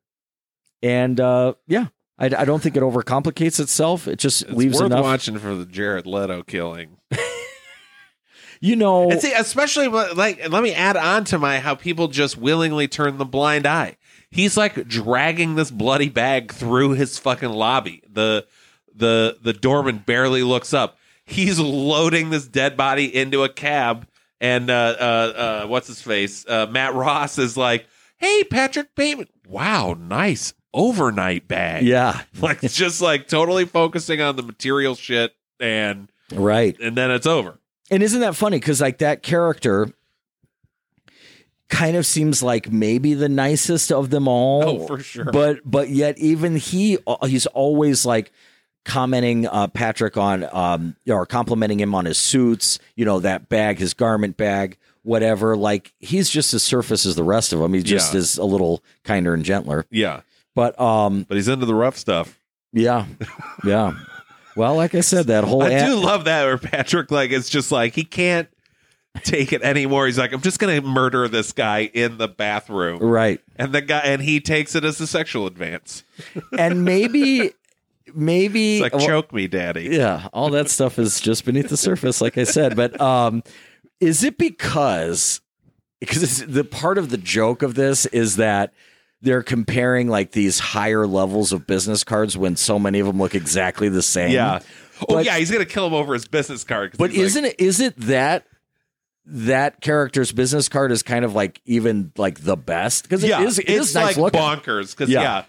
and 0.81 1.19
uh, 1.19 1.53
yeah, 1.67 1.87
I, 2.17 2.25
I 2.25 2.45
don't 2.45 2.61
think 2.61 2.75
it 2.75 2.83
overcomplicates 2.83 3.59
itself. 3.59 4.07
It 4.07 4.17
just 4.19 4.41
It's 4.41 4.51
leaves 4.51 4.79
worth 4.79 4.87
enough. 4.87 5.03
watching 5.03 5.37
for 5.37 5.53
the 5.53 5.65
Jared 5.65 6.05
Leto 6.07 6.43
killing. 6.43 6.97
You 8.61 8.77
know, 8.77 9.11
And 9.11 9.19
see, 9.19 9.33
especially 9.33 9.89
like, 9.89 10.47
let 10.49 10.63
me 10.63 10.73
add 10.73 10.95
on 10.95 11.25
to 11.25 11.37
my 11.37 11.59
how 11.59 11.75
people 11.75 12.07
just 12.07 12.37
willingly 12.37 12.87
turn 12.87 13.17
the 13.17 13.25
blind 13.25 13.65
eye. 13.67 13.97
He's 14.33 14.57
like 14.57 14.87
dragging 14.87 15.53
this 15.53 15.69
bloody 15.69 16.09
bag 16.09 16.51
through 16.51 16.93
his 16.93 17.19
fucking 17.19 17.51
lobby. 17.51 18.01
The 18.11 18.47
the 18.95 19.37
the 19.39 19.53
doorman 19.53 19.99
barely 19.99 20.41
looks 20.41 20.73
up. 20.73 20.97
He's 21.23 21.59
loading 21.59 22.31
this 22.31 22.47
dead 22.47 22.75
body 22.75 23.15
into 23.15 23.43
a 23.43 23.49
cab, 23.49 24.07
and 24.41 24.71
uh, 24.71 24.95
uh, 24.99 25.03
uh, 25.03 25.67
what's 25.67 25.87
his 25.87 26.01
face? 26.01 26.47
Uh, 26.47 26.65
Matt 26.65 26.95
Ross 26.95 27.37
is 27.37 27.55
like, 27.55 27.85
"Hey, 28.17 28.43
Patrick 28.43 28.95
Bateman, 28.95 29.27
wow, 29.47 29.95
nice 29.99 30.55
overnight 30.73 31.47
bag." 31.47 31.83
yeah, 31.83 32.23
like 32.41 32.61
just 32.61 33.01
like 33.01 33.27
totally 33.27 33.65
focusing 33.65 34.19
on 34.19 34.35
the 34.35 34.43
material 34.43 34.95
shit, 34.95 35.35
and 35.59 36.11
right. 36.33 36.75
and 36.79 36.97
then 36.97 37.11
it's 37.11 37.27
over. 37.27 37.59
And 37.91 38.01
isn't 38.01 38.21
that 38.21 38.35
funny? 38.35 38.57
Because 38.57 38.81
like 38.81 38.97
that 38.97 39.21
character 39.21 39.91
kind 41.73 41.95
of 41.97 42.05
seems 42.05 42.43
like 42.43 42.71
maybe 42.71 43.13
the 43.15 43.27
nicest 43.29 43.91
of 43.91 44.09
them 44.11 44.27
all. 44.27 44.63
Oh, 44.63 44.87
for 44.87 44.99
sure. 44.99 45.25
But 45.25 45.59
but 45.65 45.89
yet 45.89 46.17
even 46.19 46.55
he 46.55 46.97
he's 47.25 47.45
always 47.47 48.05
like 48.05 48.31
commenting 48.85 49.47
uh, 49.47 49.67
Patrick 49.67 50.17
on 50.17 50.47
um 50.51 50.95
or 51.07 51.25
complimenting 51.25 51.79
him 51.79 51.95
on 51.95 52.05
his 52.05 52.17
suits, 52.17 52.79
you 52.95 53.05
know, 53.05 53.19
that 53.21 53.49
bag, 53.49 53.79
his 53.79 53.93
garment 53.93 54.37
bag, 54.37 54.77
whatever. 55.03 55.55
Like 55.55 55.93
he's 55.99 56.29
just 56.29 56.53
as 56.53 56.63
surface 56.63 57.05
as 57.05 57.15
the 57.15 57.23
rest 57.23 57.53
of 57.53 57.59
them. 57.59 57.73
He 57.73 57.81
just 57.81 58.13
Yeah. 58.13 58.19
is 58.19 58.37
a 58.37 58.45
little 58.45 58.83
kinder 59.03 59.33
and 59.33 59.43
gentler. 59.43 59.85
Yeah, 59.89 60.21
But 60.55 60.79
um 60.79 61.23
but 61.27 61.35
he's 61.35 61.47
into 61.47 61.65
the 61.65 61.75
rough 61.75 61.97
stuff. 61.97 62.37
yeah. 62.71 63.05
Yeah. 63.65 63.93
Well, 64.55 64.75
like 64.75 64.93
I 64.93 64.99
said, 65.01 65.27
that 65.27 65.45
whole 65.45 65.63
I 65.67 65.71
ad- 65.71 65.87
do 65.87 65.95
love 65.95 66.25
that 66.25 66.43
where 66.45 66.57
Patrick 66.59 67.09
like 67.09 67.31
it's 67.31 67.49
just 67.49 67.71
like 67.71 67.95
he 67.95 68.03
can't 68.03 68.47
take 69.23 69.53
it 69.53 69.61
anymore. 69.61 70.05
He's 70.07 70.17
like, 70.17 70.33
I'm 70.33 70.41
just 70.41 70.59
gonna 70.59 70.81
murder 70.81 71.27
this 71.27 71.51
guy 71.51 71.89
in 71.93 72.17
the 72.17 72.27
bathroom. 72.27 72.99
right. 72.99 73.39
And 73.55 73.71
the 73.73 73.81
guy 73.81 73.99
and 73.99 74.21
he 74.21 74.39
takes 74.41 74.75
it 74.75 74.83
as 74.83 74.99
a 74.99 75.07
sexual 75.07 75.45
advance. 75.47 76.03
And 76.57 76.83
maybe 76.83 77.51
maybe 78.13 78.75
It's 78.75 78.81
like 78.81 78.93
well, 78.93 79.05
choke 79.07 79.33
me, 79.33 79.47
daddy. 79.47 79.83
yeah 79.91 80.27
all 80.33 80.49
that 80.51 80.69
stuff 80.69 80.99
is 80.99 81.19
just 81.21 81.45
beneath 81.45 81.69
the 81.69 81.77
surface 81.77 82.19
like 82.21 82.37
i 82.37 82.43
said 82.43 82.75
but 82.75 82.99
um 83.01 83.41
is 83.99 84.23
it 84.23 84.37
because 84.37 85.41
because 85.99 86.21
it's, 86.21 86.39
the 86.41 86.63
part 86.65 86.97
of 86.97 87.09
the 87.09 87.17
joke 87.17 87.63
of 87.63 87.75
this 87.75 88.05
is 88.07 88.35
that 88.35 88.73
they're 89.21 89.41
comparing 89.41 90.09
like 90.09 90.31
these 90.33 90.59
higher 90.59 91.07
levels 91.07 91.53
of 91.53 91.65
business 91.65 92.03
cards 92.03 92.37
when 92.37 92.55
so 92.57 92.77
many 92.77 92.99
of 92.99 93.07
them 93.07 93.17
look 93.19 93.33
exactly 93.33 93.87
the 93.89 94.01
same 94.03 94.31
Yeah. 94.31 94.59
Oh 95.01 95.15
But- 95.15 95.25
yeah, 95.25 95.37
he's 95.37 95.49
gonna 95.49 95.65
kill 95.65 95.87
him 95.87 95.93
over 95.93 96.13
his 96.13 96.27
business 96.27 96.63
card. 96.65 96.95
but 96.97 97.09
he's 97.09 97.19
like- 97.19 97.25
isn't 97.27 97.45
it 97.45 97.55
is 97.59 97.79
it 97.79 97.95
that 98.01 98.45
that 99.25 99.79
character's 99.81 100.31
business 100.31 100.67
card 100.67 100.91
is 100.91 101.01
kind 101.03 101.23
of 101.23 101.33
like 101.33 101.61
even 101.65 102.11
like 102.17 102.41
the 102.41 102.57
best 102.57 103.03
because 103.03 103.23
yeah, 103.23 103.41
it 103.41 103.47
is 103.47 103.59
it 103.59 103.69
it's 103.69 103.89
is 103.89 103.95
nice 103.95 104.17
like 104.17 104.17
looking. 104.17 104.39
bonkers 104.41 104.91
because 104.91 105.09
Yeah. 105.09 105.21
yeah. 105.21 105.43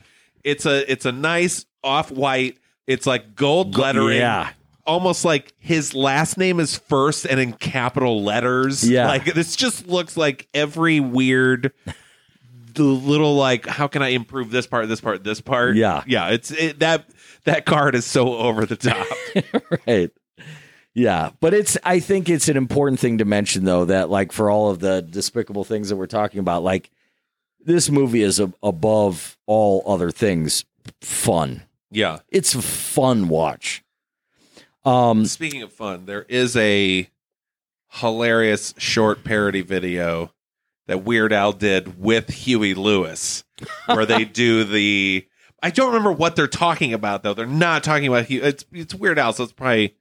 it's 0.44 0.64
a 0.66 0.90
it's 0.90 1.06
a 1.06 1.12
nice 1.12 1.66
off 1.82 2.10
white. 2.10 2.58
It's 2.86 3.06
like 3.06 3.34
gold 3.34 3.76
lettering. 3.76 4.18
yeah. 4.18 4.50
almost 4.86 5.24
like 5.24 5.52
his 5.58 5.94
last 5.94 6.36
name 6.38 6.60
is 6.60 6.76
first 6.76 7.24
and 7.24 7.40
in 7.40 7.52
capital 7.54 8.22
letters. 8.22 8.88
Yeah. 8.88 9.08
like 9.08 9.24
this 9.34 9.56
just 9.56 9.86
looks 9.88 10.16
like 10.16 10.46
every 10.54 11.00
weird 11.00 11.72
the 12.74 12.82
little 12.84 13.34
like 13.36 13.66
how 13.66 13.86
can 13.88 14.02
I 14.02 14.08
improve 14.08 14.50
this 14.50 14.66
part, 14.66 14.88
this 14.88 15.00
part, 15.00 15.24
this 15.24 15.40
part. 15.40 15.76
Yeah. 15.76 16.02
yeah. 16.06 16.28
It's 16.30 16.50
it, 16.50 16.78
that 16.80 17.08
that 17.44 17.66
card 17.66 17.94
is 17.94 18.04
so 18.06 18.36
over 18.36 18.66
the 18.66 18.76
top. 18.76 19.06
right. 19.86 20.10
Yeah, 20.94 21.30
but 21.40 21.52
it's 21.54 21.76
I 21.82 21.98
think 22.00 22.28
it's 22.28 22.48
an 22.48 22.56
important 22.56 23.00
thing 23.00 23.18
to 23.18 23.24
mention 23.24 23.64
though 23.64 23.84
that 23.86 24.10
like 24.10 24.30
for 24.30 24.50
all 24.50 24.70
of 24.70 24.78
the 24.78 25.02
despicable 25.02 25.64
things 25.64 25.88
that 25.88 25.96
we're 25.96 26.06
talking 26.06 26.38
about 26.38 26.62
like 26.62 26.90
this 27.60 27.90
movie 27.90 28.22
is 28.22 28.38
a, 28.38 28.52
above 28.62 29.36
all 29.46 29.82
other 29.86 30.10
things 30.10 30.64
fun. 31.00 31.62
yeah. 31.90 32.18
It's 32.28 32.54
a 32.54 32.62
fun 32.62 33.28
watch. 33.28 33.82
Um 34.84 35.24
Speaking 35.26 35.62
of 35.62 35.72
fun, 35.72 36.06
there 36.06 36.26
is 36.28 36.56
a 36.56 37.08
hilarious 37.90 38.74
short 38.78 39.24
parody 39.24 39.62
video 39.62 40.30
that 40.86 41.02
Weird 41.04 41.32
Al 41.32 41.52
did 41.52 41.98
with 41.98 42.28
Huey 42.28 42.74
Lewis, 42.74 43.44
where 43.86 44.04
they 44.04 44.24
do 44.24 44.64
the. 44.64 45.26
I 45.62 45.70
don't 45.70 45.86
remember 45.86 46.12
what 46.12 46.36
they're 46.36 46.46
talking 46.46 46.92
about 46.92 47.22
though. 47.22 47.32
They're 47.32 47.46
not 47.46 47.82
talking 47.82 48.08
about 48.08 48.26
Huey. 48.26 48.42
It's 48.42 48.64
it's 48.70 48.94
Weird 48.94 49.18
Al, 49.18 49.32
so 49.32 49.44
it's 49.44 49.52
probably 49.52 49.94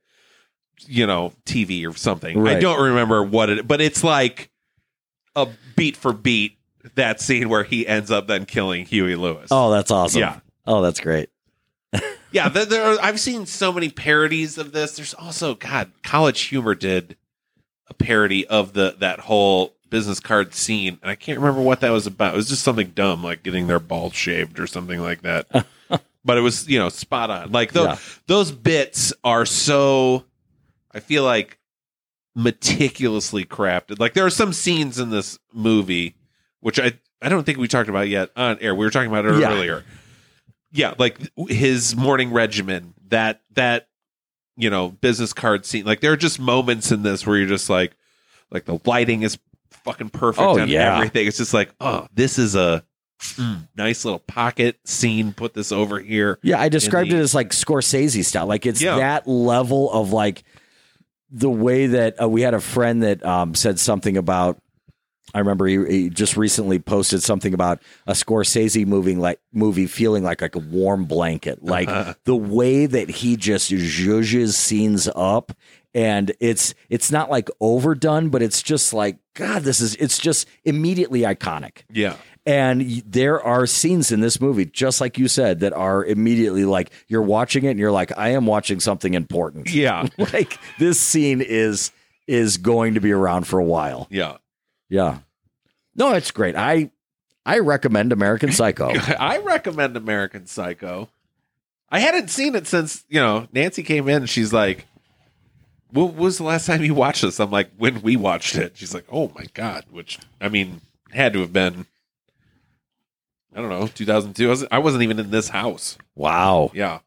you 0.88 1.05
know 1.07 1.34
TV 1.45 1.88
or 1.89 1.95
something. 1.95 2.47
I 2.47 2.60
don't 2.60 2.81
remember 2.81 3.23
what 3.23 3.49
it, 3.49 3.68
but 3.68 3.81
it's 3.81 4.03
like 4.03 4.49
a 5.35 5.47
beat 5.76 5.95
for 5.97 6.14
beat 6.14 6.57
that 6.95 7.19
scene 7.22 7.49
where 7.49 7.64
he 7.64 7.88
ends 7.88 8.11
up 8.11 8.27
then 8.27 8.45
killing 8.45 8.85
Huey 8.85 9.15
Lewis. 9.15 9.47
oh 9.51 9.72
that's 9.72 9.91
awesome. 9.91 10.22
Yeah. 10.22 10.39
Oh 10.65 10.81
that's 10.81 10.99
great. 10.99 11.30
Yeah, 12.31 12.49
there, 12.49 12.65
there 12.65 12.84
are, 12.84 12.97
I've 12.99 13.19
seen 13.19 13.45
so 13.45 13.72
many 13.72 13.89
parodies 13.89 14.57
of 14.57 14.72
this. 14.72 14.95
There's 14.95 15.14
also 15.14 15.53
God, 15.53 15.91
College 16.01 16.41
Humor 16.45 16.73
did 16.73 17.15
a 17.88 17.93
parody 17.93 18.47
of 18.47 18.73
the 18.73 18.95
that 19.01 19.19
whole 19.19 19.76
business 19.91 20.19
card 20.19 20.55
scene, 20.55 20.97
and 21.03 21.11
I 21.11 21.14
can't 21.15 21.38
remember 21.38 21.61
what 21.61 21.81
that 21.81 21.91
was 21.91 22.07
about. 22.07 22.34
It 22.34 22.38
was 22.38 22.49
just 22.49 22.64
something 22.64 22.88
dumb, 22.95 23.23
like 23.23 23.43
getting 23.43 23.68
their 23.68 23.80
balls 23.80 24.15
shaved 24.15 24.60
or 24.60 24.65
something 24.65 24.99
like 24.99 25.22
that. 25.22 25.45
but 26.26 26.38
it 26.39 26.41
was 26.41 26.68
you 26.68 26.80
know 26.80 26.89
spot 26.89 27.30
on. 27.30 27.51
Like 27.51 27.72
those 27.72 27.85
Yeah. 27.85 27.97
those 28.26 28.51
bits 28.51 29.14
are 29.23 29.45
so. 29.45 30.26
I 30.93 30.99
feel 30.99 31.23
like 31.23 31.57
meticulously 32.35 33.45
crafted. 33.45 33.99
Like 33.99 34.13
there 34.13 34.25
are 34.25 34.29
some 34.31 34.53
scenes 34.53 34.99
in 34.99 35.09
this 35.09 35.39
movie 35.53 36.15
which 36.61 36.79
I 36.79 36.93
I 37.21 37.29
don't 37.29 37.45
think 37.45 37.57
we 37.57 37.67
talked 37.67 37.89
about 37.89 38.07
yet 38.09 38.29
on 38.35 38.57
air. 38.59 38.73
We 38.75 38.85
were 38.85 38.91
talking 38.91 39.09
about 39.09 39.25
it 39.25 39.39
Yeah. 39.39 39.51
earlier. 39.51 39.83
Yeah, 40.71 40.93
like 40.97 41.17
his 41.49 41.95
morning 41.95 42.31
regimen, 42.33 42.93
that 43.09 43.41
that 43.53 43.87
you 44.57 44.69
know 44.69 44.89
business 44.89 45.33
card 45.33 45.65
scene. 45.65 45.85
Like 45.85 45.99
there 45.99 46.11
are 46.11 46.17
just 46.17 46.39
moments 46.39 46.91
in 46.91 47.03
this 47.03 47.25
where 47.27 47.37
you're 47.37 47.47
just 47.47 47.69
like, 47.69 47.95
like 48.49 48.65
the 48.65 48.79
lighting 48.85 49.21
is 49.23 49.37
fucking 49.71 50.09
perfect 50.09 50.41
Oh, 50.41 50.59
on 50.59 50.67
yeah. 50.69 50.95
everything. 50.95 51.27
It's 51.27 51.37
just 51.37 51.53
like, 51.53 51.69
oh, 51.79 52.07
this 52.13 52.39
is 52.39 52.55
a 52.55 52.83
mm, 53.19 53.67
nice 53.75 54.03
little 54.05 54.19
pocket 54.19 54.79
scene. 54.85 55.33
Put 55.33 55.53
this 55.53 55.71
over 55.71 55.99
here. 55.99 56.39
Yeah, 56.41 56.59
I 56.59 56.69
described 56.69 57.11
the- 57.11 57.17
it 57.17 57.19
as 57.21 57.35
like 57.35 57.49
Scorsese 57.49 58.23
style. 58.25 58.47
Like 58.47 58.65
it's 58.65 58.81
Yeah. 58.81 58.95
that 58.97 59.27
level 59.27 59.91
of 59.91 60.11
like 60.11 60.43
the 61.34 61.49
way 61.49 61.88
that 61.88 62.22
uh, 62.22 62.30
we 62.30 62.43
had 62.43 62.53
a 62.53 62.61
friend 62.61 63.03
that 63.03 63.26
um, 63.26 63.55
said 63.55 63.80
something 63.80 64.15
about. 64.15 64.60
I 65.34 65.39
remember 65.39 65.65
he, 65.65 65.84
he 65.85 66.10
just 66.10 66.38
recently 66.38 66.77
posted 66.77 67.23
something 67.23 67.55
about 67.55 67.81
a 68.05 68.11
Scorsese 68.11 68.85
movie 68.85 69.15
like 69.15 69.39
movie 69.51 69.88
feeling 69.88 70.23
like 70.23 70.41
like 70.41 70.55
a 70.55 70.60
warm 70.60 71.05
blanket, 71.05 71.64
like 71.64 71.89
the 72.26 72.35
way 72.35 72.85
that 72.85 73.10
he 73.10 73.35
just 73.35 73.72
zhuzhes 73.72 74.53
scenes 74.53 75.10
up, 75.15 75.51
and 75.95 76.31
it's 76.39 76.76
it's 76.88 77.11
not 77.11 77.31
like 77.31 77.49
overdone, 77.60 78.30
but 78.30 78.43
it's 78.43 78.61
just 78.61 78.93
like 78.93 79.18
God, 79.34 79.64
this 79.64 79.81
is 79.81 79.95
it's 79.95 80.19
just 80.19 80.47
immediately 80.65 81.22
iconic. 81.22 81.84
Yeah, 81.91 82.18
And 82.45 82.81
there 83.05 83.41
are 83.41 83.65
scenes 83.65 84.11
in 84.11 84.19
this 84.19 84.41
movie, 84.41 84.65
just 84.65 84.99
like 84.99 85.17
you 85.17 85.29
said, 85.29 85.61
that 85.61 85.71
are 85.71 86.03
immediately 86.03 86.65
like 86.65 86.91
you're 87.07 87.21
watching 87.21 87.63
it 87.63 87.69
and 87.71 87.79
you're 87.79 87.91
like, 87.91 88.17
I 88.17 88.29
am 88.29 88.45
watching 88.45 88.81
something 88.81 89.13
important. 89.13 89.69
yeah, 89.73 90.07
like 90.17 90.59
this 90.77 90.99
scene 90.99 91.39
is 91.41 91.91
is 92.27 92.57
going 92.57 92.95
to 92.95 93.01
be 93.01 93.11
around 93.11 93.47
for 93.47 93.59
a 93.59 93.63
while. 93.65 94.07
yeah. 94.09 94.37
Yeah. 94.89 95.19
No, 95.95 96.11
it's 96.13 96.31
great. 96.31 96.55
I 96.55 96.91
I 97.45 97.59
recommend 97.59 98.11
American 98.11 98.51
Psycho. 98.59 98.91
I 98.93 99.37
recommend 99.39 99.95
American 99.95 100.45
Psycho. 100.45 101.09
I 101.89 101.99
hadn't 101.99 102.29
seen 102.29 102.55
it 102.55 102.67
since 102.67 103.03
you 103.09 103.19
know 103.21 103.47
Nancy 103.53 103.83
came 103.83 104.09
in. 104.09 104.17
and 104.23 104.29
She's 104.29 104.51
like, 104.51 104.85
"What 105.91 106.13
was 106.15 106.37
the 106.39 106.43
last 106.43 106.65
time 106.65 106.83
you 106.83 106.93
watched 106.93 107.21
this?" 107.21 107.39
I'm 107.39 107.51
like, 107.51 107.69
"When 107.77 108.01
we 108.01 108.15
watched 108.17 108.55
it." 108.55 108.73
She's 108.75 108.93
like, 108.93 109.05
"Oh 109.11 109.31
my 109.35 109.45
god!" 109.53 109.85
Which 109.91 110.19
I 110.41 110.49
mean, 110.49 110.81
had 111.11 111.33
to 111.33 111.39
have 111.39 111.53
been. 111.53 111.85
I 113.55 113.61
don't 113.61 113.69
know, 113.69 113.88
2002. 113.88 114.45
I 114.45 114.49
wasn't, 114.49 114.73
I 114.73 114.80
wasn't 114.80 115.03
even 115.03 115.19
in 115.19 115.30
this 115.31 115.49
house. 115.49 115.97
wow. 116.15 116.71
Yeah, 116.73 116.99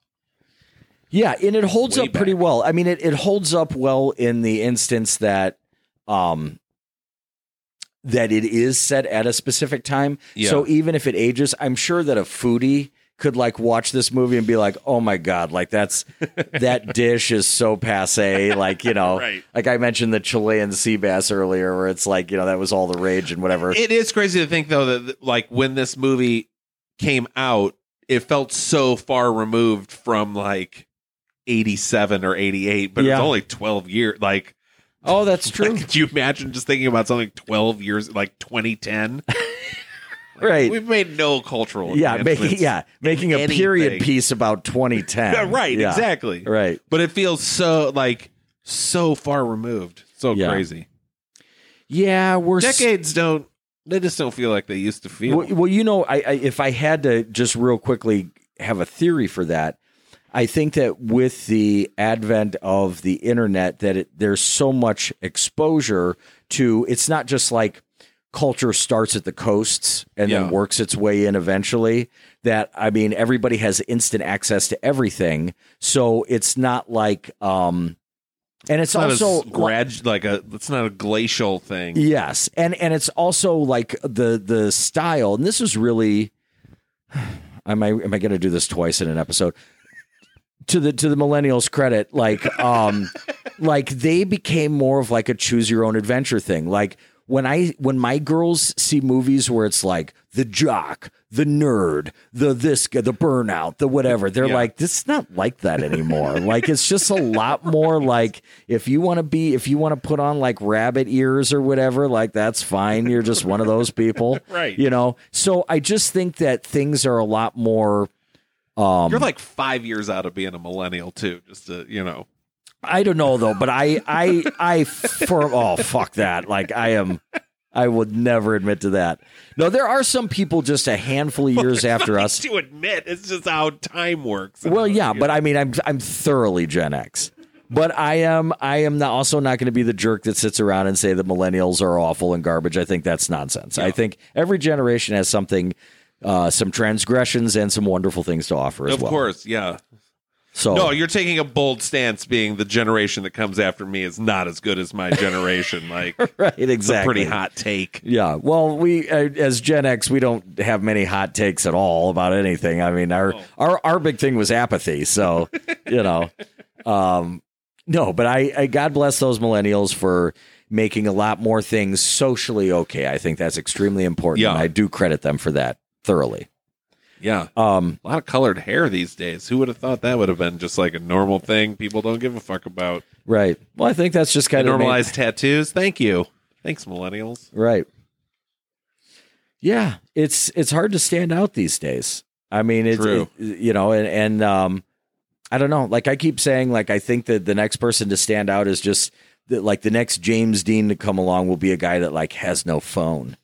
Yeah, 1.11 1.35
and 1.43 1.57
it 1.57 1.65
holds 1.65 1.99
Way 1.99 2.07
up 2.07 2.13
pretty 2.13 2.35
well. 2.35 2.63
I 2.63 2.73
mean, 2.73 2.87
it, 2.87 3.05
it 3.05 3.15
holds 3.15 3.55
up 3.55 3.75
well 3.75 4.11
in 4.11 4.43
the 4.43 4.63
instance 4.63 5.17
that 5.19 5.59
um 6.09 6.61
that 8.05 8.31
it 8.31 8.45
is 8.45 8.79
set 8.79 9.05
at 9.07 9.27
a 9.27 9.33
specific 9.33 9.83
time. 9.83 10.19
Yeah. 10.37 10.51
So 10.51 10.67
even 10.69 10.95
if 10.95 11.09
it 11.09 11.17
ages, 11.17 11.55
I'm 11.59 11.75
sure 11.75 12.05
that 12.05 12.17
a 12.17 12.23
foodie 12.23 12.91
could 13.19 13.35
like 13.37 13.59
watch 13.59 13.93
this 13.93 14.13
movie 14.13 14.37
and 14.37 14.47
be 14.47 14.57
like, 14.57 14.77
"Oh 14.87 15.01
my 15.01 15.17
god, 15.17 15.51
like 15.53 15.71
that's 15.71 16.05
that 16.53 16.93
dish 16.95 17.33
is 17.33 17.47
so 17.49 17.77
passe." 17.77 18.55
Like 18.55 18.85
you 18.85 18.95
know, 18.95 19.19
Right. 19.19 19.43
like 19.55 19.67
I 19.67 19.79
mentioned 19.79 20.13
the 20.13 20.21
Chilean 20.21 20.73
sea 20.73 20.97
bass 20.97 21.31
earlier, 21.31 21.77
where 21.77 21.89
it's 21.89 22.07
like 22.07 22.31
you 22.31 22.37
know 22.37 22.47
that 22.47 22.59
was 22.59 22.73
all 22.73 22.87
the 22.87 22.99
rage 23.01 23.33
and 23.33 23.41
whatever. 23.43 23.71
it 23.73 23.91
is 23.91 24.13
crazy 24.13 24.41
to 24.41 24.47
think 24.47 24.69
though 24.69 24.99
that 24.99 25.23
like 25.23 25.49
when 25.49 25.75
this 25.75 25.97
movie 25.97 26.51
came 26.99 27.27
out, 27.37 27.75
it 28.09 28.21
felt 28.21 28.53
so 28.53 28.97
far 28.97 29.33
removed 29.33 29.91
from 29.91 30.35
like 30.35 30.87
87 31.47 32.25
or 32.25 32.35
88, 32.35 32.95
but 32.95 33.05
Yeah. 33.05 33.15
it's 33.17 33.23
only 33.23 33.41
12 33.43 33.89
years. 33.89 34.21
Like 34.21 34.55
Oh, 35.05 35.25
that's 35.25 35.49
true. 35.53 35.69
Like, 35.71 35.81
could 35.83 35.95
you 35.95 36.07
imagine 36.11 36.53
just 36.53 36.67
thinking 36.67 36.89
about 36.89 37.07
something 37.07 37.31
12 37.31 37.81
years, 37.81 38.13
like 38.15 38.37
2010? 38.41 39.23
right. 40.41 40.71
We've 40.71 40.87
made 40.89 41.17
no 41.17 41.41
cultural 41.41 41.97
Yeah, 41.97 42.23
making 42.23 42.59
yeah, 42.59 42.83
making 43.01 43.33
a 43.33 43.47
period 43.47 44.03
piece 44.03 44.31
about 44.31 44.65
2010. 44.65 45.33
Yeah, 45.35 45.47
right, 45.51 45.77
Yeah. 45.79 45.91
exactly. 45.91 46.43
Right. 46.45 46.81
But 46.91 47.01
it 47.01 47.11
feels 47.13 47.43
so 47.43 47.91
like 47.95 48.31
so 48.63 49.15
far 49.15 49.45
removed. 49.45 50.05
So 50.17 50.33
Yeah. 50.35 50.49
crazy. 50.49 50.89
Yeah, 51.89 52.37
we're 52.37 52.59
s- 52.59 52.79
Decades 52.79 53.13
don't 53.13 53.47
they 53.89 54.01
just 54.01 54.19
don't 54.19 54.35
feel 54.35 54.51
like 54.51 54.67
they 54.67 54.77
used 54.77 55.05
to 55.05 55.09
feel. 55.09 55.39
Well, 55.39 55.47
well 55.51 55.67
you 55.71 55.85
know, 55.85 56.05
I, 56.05 56.17
I 56.27 56.33
if 56.33 56.59
I 56.61 56.71
had 56.71 57.03
to 57.05 57.23
just 57.25 57.55
real 57.55 57.79
quickly 57.79 58.31
have 58.59 58.81
a 58.81 58.87
theory 58.87 59.29
for 59.29 59.45
that, 59.45 59.79
I 60.33 60.47
think 60.47 60.75
that 60.75 60.99
with 61.01 61.47
the 61.47 61.91
advent 61.97 62.57
of 62.63 63.03
the 63.03 63.15
internet, 63.15 63.79
that 63.79 63.97
it, 63.97 64.09
there's 64.19 64.41
so 64.41 64.73
much 64.73 65.13
exposure 65.23 66.17
to. 66.51 66.85
It's 66.89 67.09
not 67.09 67.27
just 67.27 67.53
like 67.53 67.83
culture 68.37 68.73
starts 68.75 69.17
at 69.17 69.25
the 69.25 69.33
coasts 69.33 70.05
and 70.17 70.31
Yeah. 70.31 70.41
then 70.43 70.51
works 70.51 70.79
its 70.79 70.95
way 70.95 71.25
in 71.25 71.35
eventually. 71.35 72.11
That 72.45 72.71
I 72.75 72.91
mean, 72.91 73.13
everybody 73.15 73.57
has 73.57 73.81
instant 73.89 74.23
access 74.23 74.69
to 74.69 74.85
everything, 74.85 75.55
so 75.81 76.25
it's 76.29 76.57
not 76.57 76.91
like. 76.93 77.31
um 77.41 77.97
and 78.69 78.81
it's, 78.81 78.95
it's 78.97 79.23
also 79.23 79.49
grad 79.49 80.05
like 80.05 80.25
a 80.25 80.43
it's 80.53 80.69
not 80.69 80.85
a 80.87 80.91
glacial 80.91 81.61
thing. 81.61 81.97
Yes, 81.97 82.51
and 82.57 82.75
and 82.75 82.93
it's 82.93 83.09
also 83.11 83.57
like 83.57 83.97
the 84.03 84.39
the 84.45 84.71
style, 84.71 85.35
and 85.35 85.45
this 85.47 85.61
is 85.61 85.77
really. 85.77 86.33
Am 87.69 87.83
I 87.83 87.89
am 87.89 88.15
I 88.15 88.19
going 88.19 88.31
to 88.31 88.39
do 88.39 88.51
this 88.51 88.69
twice 88.69 89.01
in 89.01 89.09
an 89.09 89.19
episode? 89.19 89.53
To 90.69 90.79
the 90.81 90.93
to 90.93 91.09
the 91.09 91.17
millennials' 91.17 91.69
credit, 91.71 92.15
like 92.15 92.45
um, 92.61 93.11
like 93.59 93.89
they 93.91 94.23
became 94.25 94.73
more 94.73 95.01
of 95.01 95.11
like 95.11 95.29
a 95.29 95.35
choose 95.35 95.69
your 95.69 95.85
own 95.85 95.97
adventure 95.97 96.39
thing. 96.39 96.69
Like 96.69 96.97
when 97.27 97.45
I 97.47 97.75
when 97.79 97.99
my 97.99 98.19
girls 98.19 98.73
see 98.77 99.01
movies 99.01 99.51
where 99.51 99.67
it's 99.67 99.83
like 99.83 100.15
the 100.33 100.45
jock, 100.45 101.11
the 101.31 101.45
nerd, 101.45 102.13
the 102.33 102.55
this 102.55 102.87
the 102.87 103.13
burnout, 103.13 103.79
the 103.79 103.89
whatever, 103.89 104.31
they're 104.31 104.47
Yeah. 104.47 104.55
like 104.55 104.77
this 104.77 105.01
is 105.01 105.07
not 105.09 105.27
like 105.35 105.59
that 105.59 105.83
anymore. 105.83 106.39
like 106.41 106.69
it's 106.69 106.89
just 106.89 107.11
a 107.11 107.15
lot 107.15 107.65
more 107.65 108.01
like 108.03 108.43
if 108.69 108.87
you 108.87 109.01
want 109.01 109.19
to 109.19 109.23
be 109.25 109.55
if 109.55 109.67
you 109.67 109.77
want 109.79 109.93
to 110.01 110.09
put 110.09 110.21
on 110.21 110.39
like 110.39 110.61
rabbit 110.61 111.09
ears 111.09 111.53
or 111.53 111.61
whatever, 111.61 112.09
like 112.09 112.33
that's 112.33 112.63
fine. 112.63 113.07
You're 113.07 113.23
just 113.23 113.45
one 113.45 113.61
of 113.61 113.67
those 113.67 113.91
people, 113.91 114.39
Right. 114.49 114.79
You 114.79 114.91
know. 114.91 115.17
So 115.33 115.65
I 115.69 115.81
just 115.81 116.13
think 116.13 116.37
that 116.37 116.65
things 116.65 117.05
are 117.07 117.19
a 117.19 117.25
lot 117.25 117.57
more. 117.57 118.09
Um, 118.77 119.11
You're 119.11 119.21
like 119.21 119.39
five 119.39 119.85
years 119.87 120.11
out 120.11 120.27
of 120.27 120.35
being 120.35 120.55
a 120.55 120.59
millennial 120.59 121.11
too. 121.11 121.41
Just 121.49 121.67
to 121.67 121.87
you 121.89 122.05
know, 122.05 122.27
I 122.87 123.03
don't 123.03 123.17
know 123.17 123.37
though, 123.37 123.55
but 123.55 123.69
I, 123.69 124.01
I, 124.07 124.45
I, 124.59 124.85
for 124.85 125.45
oh 125.53 125.77
fuck 125.77 126.13
that, 126.15 126.49
like 126.49 126.73
I 126.73 126.91
am, 126.91 127.21
I 127.73 127.89
would 127.89 128.17
never 128.17 128.55
admit 128.55 128.81
to 128.83 128.91
that. 128.91 129.21
No, 129.57 129.69
there 129.71 129.87
are 129.87 130.03
some 130.03 130.29
people 130.29 130.63
just 130.63 130.89
a 130.89 130.97
handful 130.97 131.49
of 131.49 131.55
years 131.55 131.85
after 131.85 132.19
us. 132.19 132.39
to 132.41 132.57
admit 132.57 133.05
it's 133.07 133.29
just 133.29 133.47
how 133.47 133.71
time 133.71 134.25
works. 134.25 134.65
Well, 134.65 134.89
yeah, 134.89 135.13
but 135.13 135.31
I 135.31 135.41
mean, 135.41 135.57
I'm, 135.57 135.73
I'm 135.85 135.99
thoroughly 135.99 136.67
Gen 136.67 136.95
X. 136.95 137.33
But 137.69 137.99
I 137.99 138.15
am, 138.21 138.53
I 138.61 138.79
am 138.85 138.99
not, 138.99 139.11
also 139.11 139.41
not 139.41 139.59
going 139.59 139.67
to 139.67 139.73
be 139.73 139.83
the 139.83 139.93
jerk 139.93 140.23
that 140.23 140.37
sits 140.37 140.61
around 140.61 140.87
and 140.87 140.97
say 140.97 141.15
that 141.15 141.27
millennials 141.27 141.83
are 141.83 141.99
awful 141.99 142.33
and 142.33 142.45
garbage. 142.45 142.79
I 142.79 142.85
think 142.85 143.03
that's 143.03 143.29
nonsense. 143.29 143.77
I 143.77 143.91
think 143.91 144.19
every 144.37 144.59
generation 144.59 145.17
has 145.17 145.29
something, 145.29 145.75
uh, 146.23 146.49
some 146.51 146.71
transgressions 146.71 147.57
and 147.57 147.73
some 147.73 147.85
wonderful 147.85 148.23
things 148.23 148.47
to 148.49 148.57
offer 148.57 148.87
as 148.87 148.95
of 148.95 149.03
well. 149.03 149.11
course, 149.11 149.47
yeah. 149.47 149.79
So 150.57 150.75
No, 150.75 150.91
you're 150.91 151.07
taking 151.07 151.39
a 151.39 151.45
bold 151.45 151.83
stance. 151.83 152.25
Being 152.25 152.57
the 152.57 152.65
generation 152.65 153.25
that 153.25 153.33
comes 153.33 153.59
after 153.59 153.85
me 153.85 154.03
is 154.03 154.19
not 154.19 154.49
as 154.49 154.59
good 154.59 154.79
as 154.79 154.95
my 154.95 155.11
generation. 155.11 155.85
Like, 155.97 156.19
right, 156.39 156.55
it's 156.57 156.69
a 156.69 156.73
exactly. 156.73 157.15
pretty 157.15 157.25
hot 157.25 157.55
take. 157.55 158.01
Yeah, 158.03 158.35
well, 158.35 158.77
we 158.77 159.09
uh, 159.09 159.29
as 159.37 159.61
Gen 159.61 159.87
X, 159.87 160.11
we 160.11 160.21
don't 160.21 160.59
have 160.59 160.83
many 160.83 161.05
hot 161.05 161.35
takes 161.35 161.65
at 161.65 161.75
all 161.75 162.11
about 162.11 162.33
anything. 162.33 162.83
I 162.83 162.91
mean, 162.91 163.13
our 163.13 163.35
our 163.57 163.81
our 163.85 163.99
big 163.99 164.19
thing 164.19 164.37
was 164.37 164.51
apathy. 164.51 165.05
So, 165.05 165.49
you 165.87 166.03
know, 166.03 166.31
um, 166.85 167.43
no, 167.87 168.13
but 168.13 168.27
I, 168.27 168.53
I 168.57 168.67
God 168.67 168.95
bless 168.95 169.19
those 169.19 169.39
millennials 169.39 169.95
for 169.95 170.35
making 170.69 171.07
a 171.07 171.13
lot 171.13 171.41
more 171.41 171.63
things 171.63 172.01
socially 172.01 172.73
okay. 172.73 173.09
I 173.09 173.19
think 173.19 173.39
that's 173.39 173.59
extremely 173.59 174.05
important. 174.05 174.43
Yeah. 174.43 174.51
and 174.51 174.59
I 174.59 174.67
do 174.67 174.89
credit 174.89 175.23
them 175.23 175.39
for 175.39 175.53
that 175.53 175.79
thoroughly. 176.05 176.49
Yeah, 177.21 177.49
Um, 177.57 177.99
a 178.05 178.09
lot 178.09 178.19
of 178.19 178.27
colored 178.27 178.59
hair 178.59 178.89
these 178.89 179.15
days. 179.15 179.49
Who 179.49 179.59
would 179.59 179.69
have 179.69 179.79
thought 179.79 180.03
that 180.03 180.19
would 180.19 180.29
have 180.29 180.39
been 180.39 180.59
just 180.59 180.77
like 180.79 180.95
a 180.95 180.99
normal 180.99 181.39
thing? 181.39 181.77
People 181.77 182.03
don't 182.03 182.19
give 182.19 182.37
a 182.37 182.41
fuck 182.41 182.67
about 182.67 183.03
right. 183.27 183.59
Well, 183.77 183.89
I 183.89 183.93
think 183.93 184.13
that's 184.13 184.33
just 184.33 184.51
kind 184.51 184.67
of 184.69 184.79
normalized 184.79 185.15
tattoos. 185.15 185.73
Thank 185.73 185.99
you, 186.01 186.27
thanks, 186.63 186.85
millennials. 186.85 187.49
Right. 187.53 187.87
Yeah, 189.61 189.97
it's 190.15 190.51
it's 190.55 190.71
hard 190.71 190.93
to 190.93 190.99
stand 190.99 191.33
out 191.33 191.55
these 191.55 191.79
days. 191.79 192.23
I 192.51 192.63
mean, 192.63 192.87
it's 192.87 193.03
True. 193.03 193.29
it- 193.39 193.59
you 193.59 193.73
know, 193.73 193.93
and 193.93 194.07
and 194.07 194.43
um, 194.43 194.85
I 195.51 195.59
don't 195.59 195.71
know. 195.71 195.87
Like 195.87 196.09
I 196.09 196.17
keep 196.17 196.39
saying, 196.39 196.71
like 196.71 196.91
I 196.91 196.99
think 196.99 197.27
that 197.27 197.45
the 197.47 197.55
next 197.55 197.77
person 197.77 198.09
to 198.11 198.17
stand 198.17 198.51
out 198.51 198.67
is 198.69 198.81
just 198.81 199.13
like 199.49 199.83
the 199.83 199.91
next 199.91 200.19
James 200.19 200.63
Dean 200.63 200.89
to 200.89 200.97
come 200.97 201.19
along 201.19 201.49
will 201.49 201.57
be 201.57 201.73
a 201.73 201.77
guy 201.77 201.99
that 202.01 202.13
like 202.13 202.35
has 202.35 202.67
no 202.67 202.81
phone. 202.81 203.37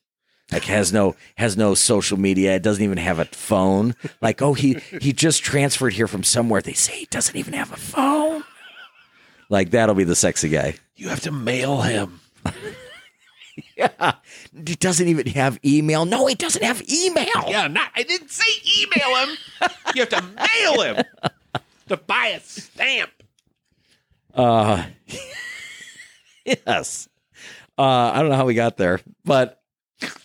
Like 0.52 0.64
has 0.64 0.92
no 0.92 1.16
has 1.38 1.56
no 1.56 1.74
social 1.74 2.18
media. 2.18 2.54
It 2.54 2.62
doesn't 2.62 2.82
even 2.82 2.98
have 2.98 3.18
a 3.18 3.24
phone. 3.24 3.94
Like 4.20 4.42
oh 4.42 4.52
he 4.52 4.74
he 5.00 5.12
just 5.12 5.42
transferred 5.42 5.94
here 5.94 6.06
from 6.06 6.22
somewhere. 6.22 6.60
They 6.60 6.74
say 6.74 6.98
he 7.00 7.06
doesn't 7.06 7.36
even 7.36 7.54
have 7.54 7.72
a 7.72 7.76
phone. 7.76 8.44
Like 9.48 9.70
that'll 9.70 9.94
be 9.94 10.04
the 10.04 10.16
sexy 10.16 10.48
guy. 10.48 10.74
You 10.96 11.08
have 11.08 11.20
to 11.20 11.32
mail 11.32 11.80
him. 11.82 12.20
Yeah. 13.76 14.14
He 14.54 14.74
doesn't 14.76 15.06
even 15.08 15.26
have 15.28 15.58
email. 15.64 16.04
No, 16.04 16.26
he 16.26 16.34
doesn't 16.34 16.62
have 16.62 16.82
email. 16.88 17.26
Yeah, 17.48 17.68
not. 17.68 17.90
I 17.94 18.02
didn't 18.02 18.30
say 18.30 18.50
email 18.80 19.16
him. 19.16 19.36
you 19.94 20.02
have 20.02 20.08
to 20.10 20.22
mail 20.22 20.82
him 20.82 21.04
to 21.88 21.96
buy 21.96 22.28
a 22.28 22.40
stamp. 22.40 23.10
Uh, 24.34 24.84
yes. 26.44 27.08
Uh, 27.76 27.82
I 27.82 28.20
don't 28.20 28.30
know 28.30 28.36
how 28.36 28.46
we 28.46 28.54
got 28.54 28.76
there, 28.76 29.00
but 29.24 29.61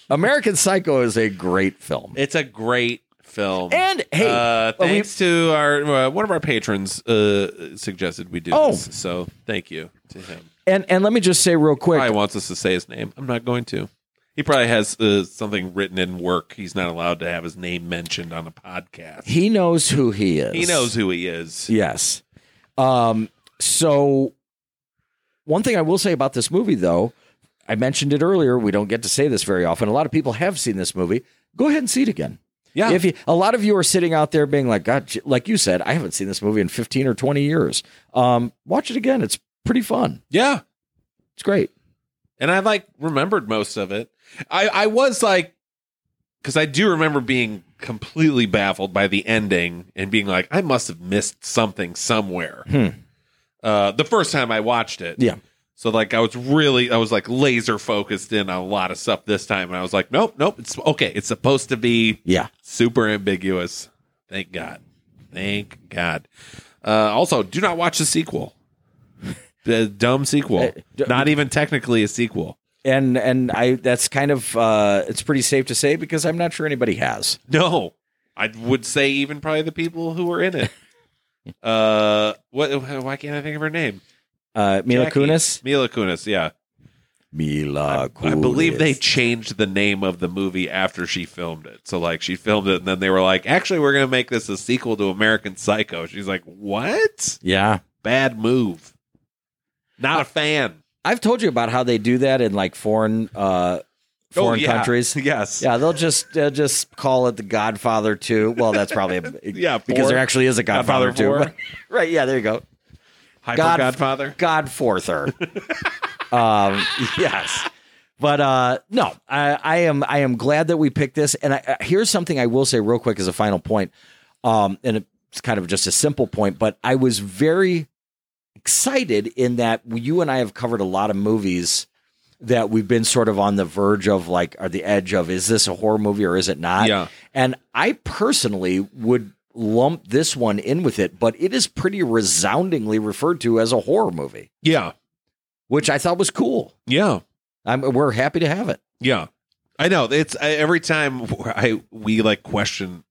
American 0.10 0.56
Psycho 0.56 1.02
is 1.02 1.18
a 1.18 1.30
great 1.30 1.82
film. 1.82 2.14
It's 2.16 2.36
a 2.36 2.44
great 2.44 3.02
film. 3.24 3.74
And 3.74 4.06
hey, 4.12 4.30
uh, 4.30 4.74
we- 4.80 4.88
thanks 4.88 5.18
to 5.18 5.52
our 5.54 5.84
uh, 5.84 6.10
one 6.10 6.24
of 6.26 6.32
our 6.32 6.40
patrons 6.40 7.02
uh, 7.08 7.76
suggested 7.78 8.32
we 8.32 8.40
do 8.40 8.52
Oh. 8.54 8.72
this, 8.72 8.96
so 8.96 9.28
thank 9.46 9.70
you 9.72 9.90
to 10.10 10.20
him. 10.20 10.50
and 10.66 10.86
and 10.90 11.04
let 11.04 11.14
me 11.14 11.20
just 11.20 11.42
say 11.44 11.56
real 11.56 11.76
quick. 11.76 12.00
Probably 12.00 12.16
wants 12.16 12.36
us 12.36 12.48
to 12.48 12.56
say 12.56 12.74
his 12.74 12.88
name. 12.90 13.14
I'm 13.18 13.26
not 13.28 13.46
going 13.46 13.66
to. 13.66 13.90
He 14.36 14.44
probably 14.44 14.68
has 14.68 15.00
uh, 15.00 15.24
something 15.24 15.74
written 15.74 15.98
in 15.98 16.20
work. 16.20 16.54
He's 16.54 16.76
not 16.76 16.90
allowed 16.90 17.20
to 17.22 17.28
have 17.28 17.44
his 17.44 17.58
name 17.58 17.90
mentioned 17.90 18.32
on 18.32 18.46
a 18.46 18.52
podcast. 18.52 19.26
He 19.26 19.50
knows 19.50 19.90
who 19.90 20.12
he 20.12 20.38
is. 20.40 20.54
He 20.54 20.66
knows 20.66 20.94
who 20.94 21.10
he 21.10 21.28
is. 21.28 21.68
Yes. 21.70 22.22
Um. 22.78 23.30
So, 23.60 24.34
one 25.46 25.64
thing 25.64 25.76
I 25.76 25.82
will 25.82 25.98
say 25.98 26.12
about 26.12 26.34
this 26.34 26.52
movie, 26.52 26.76
though, 26.76 27.14
I 27.68 27.76
mentioned 27.76 28.14
it 28.14 28.22
earlier. 28.23 28.57
We 28.57 28.72
don't 28.72 28.88
get 28.88 29.03
to 29.03 29.10
say 29.10 29.27
this 29.27 29.44
very 29.44 29.65
often. 29.65 29.88
A 29.89 29.91
lot 29.94 30.06
of 30.06 30.11
people 30.11 30.34
have 30.34 30.60
seen 30.60 30.77
this 30.77 30.95
movie. 30.95 31.23
Go 31.56 31.68
ahead 31.68 31.80
and 31.80 31.89
see 31.89 32.03
it 32.03 32.07
again. 32.10 32.39
Yeah. 32.73 32.91
If 32.91 33.03
you, 33.03 33.14
a 33.27 33.34
lot 33.34 33.56
of 33.56 33.64
you 33.64 33.76
are 33.77 33.84
sitting 33.84 34.14
out 34.14 34.31
there 34.31 34.45
being 34.45 34.68
like, 34.68 34.84
God, 34.84 35.11
like 35.26 35.48
you 35.48 35.57
said, 35.57 35.81
I 35.81 35.94
haven't 35.94 36.14
seen 36.14 36.27
this 36.27 36.41
movie 36.44 36.61
in 36.61 36.68
15 36.68 37.07
or 37.07 37.14
20 37.15 37.41
years. 37.41 37.81
Um, 38.14 38.53
watch 38.65 38.91
it 38.91 38.98
again. 38.98 39.22
It's 39.23 39.39
pretty 39.65 39.81
fun. 39.81 40.22
yeah. 40.30 40.60
It's 41.34 41.44
great. 41.44 41.69
and 42.39 42.49
I 42.49 42.60
like 42.60 42.85
remembered 42.99 43.48
most 43.49 43.77
of 43.77 43.91
it. 43.91 44.10
I 44.49 44.68
I 44.69 44.88
was 44.88 45.22
like, 45.22 45.53
because 46.41 46.57
I 46.57 46.65
do 46.65 46.89
remember 46.89 47.19
being 47.22 47.64
completely 47.77 48.48
baffled 48.48 48.91
by 48.94 49.06
the 49.07 49.23
ending 49.27 49.91
and 49.95 50.10
being 50.10 50.26
like, 50.26 50.48
I 50.49 50.61
must 50.61 50.88
have 50.88 50.99
missed 50.99 51.45
something 51.45 51.94
somewhere. 51.94 52.64
Hmm. 52.68 52.88
Uh, 53.61 53.91
the 53.91 54.03
first 54.03 54.31
time 54.31 54.52
I 54.52 54.61
watched 54.61 55.02
it, 55.02 55.18
Yeah. 55.19 55.35
So 55.80 55.91
like 55.91 56.16
I 56.16 56.20
was 56.20 56.36
really 56.36 56.90
I 56.90 56.98
was 56.98 57.12
like 57.12 57.30
laser 57.30 57.78
focused 57.78 58.34
in 58.34 58.49
on 58.49 58.58
a 58.58 58.66
lot 58.66 58.90
of 58.90 58.98
stuff 58.98 59.26
this 59.26 59.45
time, 59.45 59.70
and 59.70 59.78
I 59.78 59.84
was 59.84 59.94
like, 59.94 60.12
nope, 60.12 60.34
nope, 60.40 60.58
it's 60.58 60.76
okay. 60.80 61.12
It's 61.14 61.28
supposed 61.28 61.70
to 61.70 61.78
be 61.78 62.20
Yeah. 62.26 62.48
super 62.64 63.08
ambiguous. 63.08 63.88
Thank 64.28 64.52
God. 64.52 64.82
Thank 65.32 65.78
God. 65.90 66.28
Uh, 66.84 67.12
also, 67.14 67.44
do 67.44 67.62
not 67.62 67.78
watch 67.78 67.99
the 67.99 68.06
sequel. 68.08 68.56
The 69.66 69.86
dumb 69.88 70.26
sequel. 70.26 70.64
Uh, 70.99 71.04
not 71.08 71.28
even 71.28 71.48
technically 71.49 72.02
a 72.02 72.08
sequel. 72.08 72.58
And, 72.86 73.18
and 73.18 73.52
I, 73.52 73.76
that's 73.76 74.08
kind 74.08 74.32
of, 74.32 74.56
uh, 74.56 75.04
it's 75.10 75.22
pretty 75.22 75.41
safe 75.41 75.66
to 75.68 75.76
say 75.76 75.95
because 75.98 76.26
I'm 76.26 76.38
not 76.38 76.54
sure 76.54 76.66
anybody 76.66 76.95
has. 76.95 77.38
No, 77.49 77.94
I 78.36 78.48
would 78.58 78.86
say 78.86 79.12
even 79.12 79.41
probably 79.41 79.64
the 79.64 79.72
people 79.74 80.14
who 80.14 80.26
were 80.26 80.41
in 80.41 80.56
it. 80.56 80.72
uh, 81.64 82.34
what? 82.52 82.72
Why 83.04 83.18
can't 83.18 83.36
I 83.36 83.41
think 83.41 83.56
of 83.56 83.62
her 83.62 83.70
name? 83.70 83.99
Uh, 84.56 84.82
Mila 84.86 85.06
Jackie. 85.06 85.19
Kunis? 85.19 85.64
Mila 85.64 85.88
Kunis. 85.90 86.26
Yeah, 86.26 86.52
Mila 87.32 88.10
I 88.22 88.36
believe 88.36 88.80
they 88.80 88.94
changed 88.94 89.57
the 89.57 89.68
name 89.68 90.03
of 90.03 90.19
the 90.19 90.28
movie 90.28 90.69
after 90.69 91.06
she 91.06 91.26
filmed 91.26 91.65
it. 91.68 91.82
So 91.88 91.99
like 91.99 92.22
she 92.22 92.36
filmed 92.36 92.68
it, 92.68 92.78
and 92.78 92.86
then 92.88 92.99
they 92.99 93.10
were 93.10 93.22
like, 93.22 93.45
"Actually, 93.45 93.80
we're 93.80 93.94
gonna 93.94 94.07
make 94.07 94.30
this 94.30 94.49
a 94.49 94.57
sequel 94.57 94.95
to 94.98 95.10
American 95.10 95.56
Psycho." 95.57 96.06
She's 96.06 96.28
like, 96.28 96.44
"What? 96.45 97.38
Yeah. 97.41 97.80
Bad 98.02 98.40
move. 98.40 98.94
Not 99.99 100.22
a 100.22 100.26
fan." 100.26 100.84
I've 101.06 101.22
told 101.22 101.41
you 101.41 101.49
about 101.49 101.69
how 101.69 101.84
they 101.84 101.98
do 101.98 102.18
that 102.19 102.41
in 102.41 102.53
like 102.53 102.76
foreign 102.76 103.30
uh 103.36 103.80
foreign 104.32 104.60
Oh, 104.60 104.64
yeah. 104.64 104.74
countries. 104.74 105.15
Yes. 105.22 105.61
Yeah, 105.61 105.78
they'll 105.78 105.94
just 105.94 106.34
they'll 106.34 106.49
just 106.49 106.95
call 106.95 107.28
it 107.28 107.38
the 107.38 107.44
Godfather 107.44 108.15
2. 108.15 108.52
Well, 108.57 108.72
that's 108.74 108.91
probably 108.91 109.18
a, 109.18 109.34
Yeah, 109.44 109.78
because 109.78 110.03
four. 110.03 110.10
there 110.10 110.18
actually 110.18 110.48
is 110.48 110.57
a 110.57 110.64
Godfather, 110.64 111.07
Godfather 111.11 111.45
2. 111.45 111.52
four. 111.52 111.56
right, 111.98 112.10
yeah, 112.10 112.26
there 112.26 112.38
you 112.38 112.44
go. 112.44 112.61
Hyper 113.48 113.57
God- 113.57 113.78
Godfather. 113.78 114.36
Godforther. 114.38 115.34
um, 116.34 116.86
yes. 117.18 117.69
But 118.19 118.41
uh, 118.41 118.80
no, 118.90 119.15
I, 119.30 119.57
I 119.64 119.78
am 119.78 120.03
I 120.06 120.19
am 120.19 120.36
glad 120.36 120.68
that 120.68 120.76
we 120.76 120.90
picked 120.90 121.15
this. 121.15 121.36
And 121.36 121.53
I, 121.53 121.64
uh, 121.65 121.76
here's 121.80 122.10
something 122.10 122.38
I 122.40 122.48
will 122.48 122.65
say 122.65 122.82
real 122.82 122.99
quick 122.99 123.19
as 123.19 123.28
a 123.28 123.34
final 123.34 123.60
point, 123.60 123.91
um, 124.44 124.78
and 124.84 125.06
it's 125.32 125.40
kind 125.40 125.60
of 125.60 125.68
just 125.68 125.88
a 125.88 125.91
simple 125.91 126.28
point. 126.28 126.60
But 126.60 126.78
I 126.84 126.95
was 126.95 127.19
very 127.19 127.88
excited 128.56 129.28
in 129.28 129.57
that 129.57 129.82
you 129.86 130.19
and 130.22 130.30
I 130.30 130.40
have 130.40 130.53
covered 130.53 130.82
a 130.82 130.86
lot 130.86 131.10
of 131.10 131.15
movies 131.15 131.88
that 132.41 132.69
we've 132.69 132.88
been 132.88 133.06
sort 133.06 133.30
of 133.30 133.40
on 133.40 133.56
the 133.56 133.65
verge 133.65 134.07
of, 134.07 134.28
like, 134.28 134.56
or 134.60 134.68
the 134.68 134.84
edge 134.84 135.14
of 135.14 135.30
is 135.30 135.48
this 135.48 135.68
a 135.68 135.74
horror 135.74 135.98
movie 135.98 136.26
or 136.26 136.36
is 136.36 136.49
it 136.49 136.60
not? 136.60 136.88
Yeah. 136.88 137.07
And 137.34 137.56
I 137.74 137.94
personally 137.94 138.80
would 138.80 139.32
lump 139.58 140.08
this 140.08 140.36
one 140.36 140.60
in 140.60 140.84
with 140.84 141.00
it, 141.00 141.20
but 141.20 141.36
it 141.40 141.54
is 141.54 141.68
pretty 141.68 142.04
resoundingly 142.04 143.00
referred 143.00 143.42
to 143.42 143.60
as 143.60 143.72
a 143.74 143.82
horror 143.82 144.12
movie, 144.12 144.52
Yeah. 144.62 144.92
which 145.68 145.90
I 145.90 145.98
thought 145.98 146.18
was 146.18 146.30
cool. 146.30 146.74
Yeah. 146.86 147.20
I'm, 147.66 147.82
we're 147.82 148.12
happy 148.12 148.40
to 148.40 148.48
have 148.48 148.70
it. 148.70 148.80
Yeah, 149.02 149.28
I 149.78 149.90
know. 149.90 150.06
It's 150.06 150.36
I, 150.40 150.52
every 150.52 150.80
time 150.80 151.24
I 151.46 151.82
we 151.92 152.22
like 152.22 152.42
question. 152.44 153.04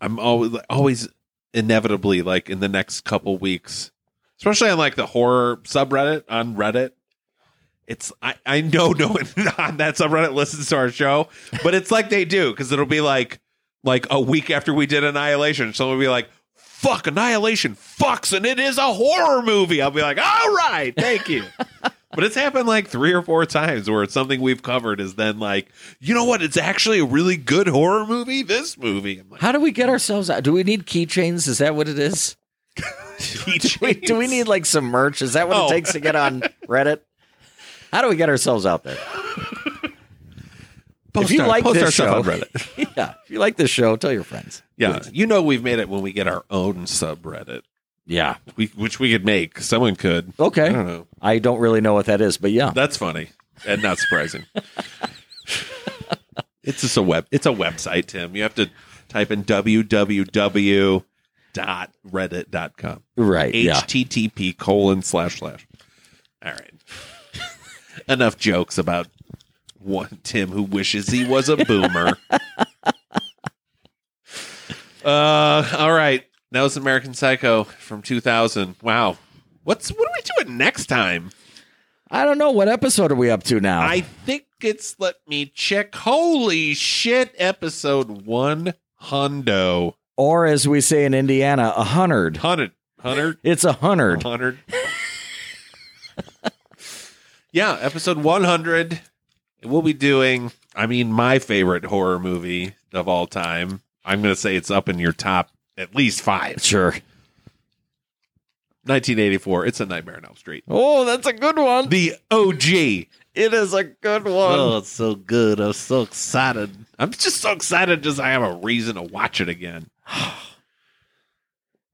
I'm 0.00 0.18
always 0.18 0.52
always 0.68 1.08
inevitably 1.54 2.22
like 2.22 2.50
in 2.50 2.60
the 2.60 2.68
next 2.68 3.02
couple 3.02 3.38
weeks, 3.38 3.90
especially 4.38 4.68
on 4.70 4.78
like 4.78 4.94
the 4.96 5.06
horror 5.06 5.56
subreddit 5.64 6.24
on 6.28 6.54
Reddit. 6.56 6.90
It's 7.86 8.12
I 8.22 8.34
I 8.44 8.60
know 8.60 8.92
no 8.92 9.08
one 9.08 9.26
on 9.58 9.78
that 9.78 9.94
subreddit 9.96 10.34
listens 10.34 10.68
to 10.68 10.76
our 10.76 10.90
show, 10.90 11.28
but 11.64 11.74
it's 11.74 11.90
like 11.90 12.10
they 12.10 12.24
do 12.24 12.50
because 12.50 12.70
it'll 12.72 12.84
be 12.86 13.00
like 13.00 13.40
like 13.84 14.06
a 14.10 14.20
week 14.20 14.50
after 14.50 14.72
we 14.74 14.86
did 14.86 15.04
Annihilation, 15.04 15.72
someone 15.74 15.96
will 15.98 16.04
be 16.04 16.08
like. 16.08 16.28
Fuck 16.54 17.06
Annihilation, 17.06 17.76
fucks, 17.76 18.36
and 18.36 18.44
it 18.44 18.58
is 18.58 18.76
a 18.76 18.92
horror 18.92 19.40
movie. 19.40 19.80
I'll 19.80 19.92
be 19.92 20.02
like, 20.02 20.18
all 20.18 20.52
right, 20.52 20.92
thank 20.96 21.28
you. 21.28 21.44
But 22.14 22.24
it's 22.24 22.34
happened 22.34 22.66
like 22.66 22.88
three 22.88 23.12
or 23.14 23.22
four 23.22 23.46
times 23.46 23.88
where 23.88 24.02
it's 24.02 24.12
something 24.12 24.38
we've 24.40 24.62
covered 24.62 25.00
is 25.00 25.14
then 25.14 25.38
like, 25.38 25.68
you 25.98 26.12
know 26.12 26.24
what? 26.24 26.42
It's 26.42 26.58
actually 26.58 26.98
a 26.98 27.06
really 27.06 27.38
good 27.38 27.68
horror 27.68 28.04
movie. 28.04 28.42
This 28.42 28.76
movie. 28.76 29.22
Like, 29.30 29.40
How 29.40 29.50
do 29.52 29.60
we 29.60 29.70
get 29.70 29.88
ourselves 29.88 30.28
out? 30.28 30.42
Do 30.42 30.52
we 30.52 30.62
need 30.62 30.84
keychains? 30.86 31.48
Is 31.48 31.56
that 31.58 31.74
what 31.74 31.88
it 31.88 31.98
is? 31.98 32.36
Wait, 33.80 34.02
do 34.04 34.16
we 34.18 34.26
need 34.26 34.46
like 34.48 34.66
some 34.66 34.84
merch? 34.86 35.22
Is 35.22 35.32
that 35.34 35.48
what 35.48 35.56
Oh. 35.56 35.66
it 35.66 35.70
takes 35.70 35.92
to 35.92 36.00
get 36.00 36.14
on 36.16 36.42
Reddit? 36.68 37.00
How 37.92 38.02
do 38.02 38.08
we 38.08 38.16
get 38.16 38.28
ourselves 38.28 38.66
out 38.66 38.82
there? 38.84 38.98
Post 41.12 41.30
if 41.30 41.36
you 41.36 41.42
our- 41.42 41.48
like 41.48 41.64
post 41.64 41.74
this 41.74 42.00
our 42.00 42.06
show, 42.06 42.14
on 42.16 42.22
Reddit. 42.24 42.68
yeah, 42.96 43.14
if 43.24 43.30
you 43.30 43.38
like 43.38 43.56
this 43.56 43.70
show, 43.70 43.96
tell 43.96 44.12
your 44.12 44.24
friends. 44.24 44.62
Yeah, 44.76 45.00
you 45.12 45.26
know 45.26 45.42
we've 45.42 45.62
made 45.62 45.78
it 45.78 45.88
when 45.88 46.02
we 46.02 46.12
get 46.12 46.26
our 46.26 46.44
own 46.50 46.86
subreddit, 46.86 47.62
Yeah. 48.06 48.36
we, 48.56 48.66
which 48.68 48.98
we 48.98 49.12
could 49.12 49.24
make. 49.24 49.58
Someone 49.60 49.94
could. 49.96 50.32
Okay. 50.40 50.68
I 50.68 50.72
don't 50.72 50.86
know. 50.86 51.06
I 51.20 51.38
don't 51.38 51.60
really 51.60 51.80
know 51.80 51.94
what 51.94 52.06
that 52.06 52.20
is, 52.20 52.36
but 52.38 52.50
yeah. 52.52 52.70
That's 52.74 52.96
funny 52.96 53.30
and 53.66 53.82
not 53.82 53.98
surprising. 53.98 54.44
it's 56.64 56.80
just 56.80 56.96
a 56.96 57.02
web. 57.02 57.26
It's 57.30 57.46
a 57.46 57.50
website, 57.50 58.06
Tim. 58.06 58.34
You 58.34 58.42
have 58.42 58.54
to 58.56 58.68
type 59.08 59.30
in 59.30 59.44
www.reddit.com. 59.44 61.02
right. 63.16 63.54
Yeah. 63.54 63.74
http 63.74 64.58
colon 64.58 65.02
slash 65.02 65.38
slash. 65.38 65.66
All 66.44 66.52
right. 66.52 66.72
Enough 68.08 68.36
jokes 68.38 68.78
about 68.78 69.06
one 69.84 70.20
Tim 70.22 70.50
who 70.50 70.62
wishes 70.62 71.08
he 71.08 71.24
was 71.24 71.48
a 71.48 71.56
boomer. 71.56 72.16
uh, 75.04 75.76
all 75.78 75.92
right. 75.92 76.24
That 76.52 76.62
was 76.62 76.76
American 76.76 77.14
Psycho 77.14 77.64
from 77.64 78.02
2000. 78.02 78.76
Wow. 78.82 79.16
What's 79.64 79.90
what 79.90 80.08
are 80.08 80.12
we 80.16 80.44
doing 80.44 80.58
next 80.58 80.86
time? 80.86 81.30
I 82.10 82.24
don't 82.24 82.38
know. 82.38 82.50
What 82.50 82.68
episode 82.68 83.10
are 83.10 83.14
we 83.16 83.30
up 83.30 83.42
to 83.44 83.58
now? 83.60 83.80
I 83.80 84.02
think 84.02 84.44
it's 84.60 84.96
let 84.98 85.14
me 85.26 85.46
check. 85.46 85.94
Holy 85.94 86.74
shit! 86.74 87.34
Episode 87.38 88.26
one 88.26 88.74
hundo 89.02 89.94
or 90.16 90.46
as 90.46 90.68
we 90.68 90.80
say 90.80 91.04
in 91.04 91.14
Indiana, 91.14 91.72
a 91.76 91.84
hundred. 91.84 92.38
hundred 92.38 92.72
hundred 93.00 93.38
It's 93.42 93.64
a 93.64 93.72
hundred. 93.72 94.22
hundred. 94.22 94.58
yeah, 97.52 97.76
episode 97.80 98.18
one 98.18 98.44
hundred. 98.44 99.00
We'll 99.64 99.82
be 99.82 99.92
doing. 99.92 100.52
I 100.74 100.86
mean, 100.86 101.12
my 101.12 101.38
favorite 101.38 101.84
horror 101.84 102.18
movie 102.18 102.74
of 102.92 103.08
all 103.08 103.26
time. 103.26 103.80
I'm 104.04 104.22
going 104.22 104.34
to 104.34 104.40
say 104.40 104.56
it's 104.56 104.70
up 104.70 104.88
in 104.88 104.98
your 104.98 105.12
top 105.12 105.50
at 105.78 105.94
least 105.94 106.20
five. 106.22 106.62
Sure. 106.62 106.94
1984. 108.84 109.66
It's 109.66 109.80
a 109.80 109.86
Nightmare 109.86 110.16
on 110.16 110.24
Elm 110.24 110.36
Street. 110.36 110.64
Oh, 110.68 111.04
that's 111.04 111.26
a 111.26 111.32
good 111.32 111.56
one. 111.56 111.88
The 111.88 112.14
OG. 112.30 112.64
It 113.34 113.54
is 113.54 113.72
a 113.72 113.84
good 113.84 114.24
one. 114.24 114.58
Oh, 114.58 114.78
it's 114.78 114.88
so 114.88 115.14
good. 115.14 115.60
I'm 115.60 115.72
so 115.72 116.02
excited. 116.02 116.70
I'm 116.98 117.12
just 117.12 117.40
so 117.40 117.52
excited 117.52 118.02
just 118.02 118.18
I 118.20 118.30
have 118.32 118.42
a 118.42 118.56
reason 118.56 118.96
to 118.96 119.02
watch 119.02 119.40
it 119.40 119.48
again. 119.48 119.86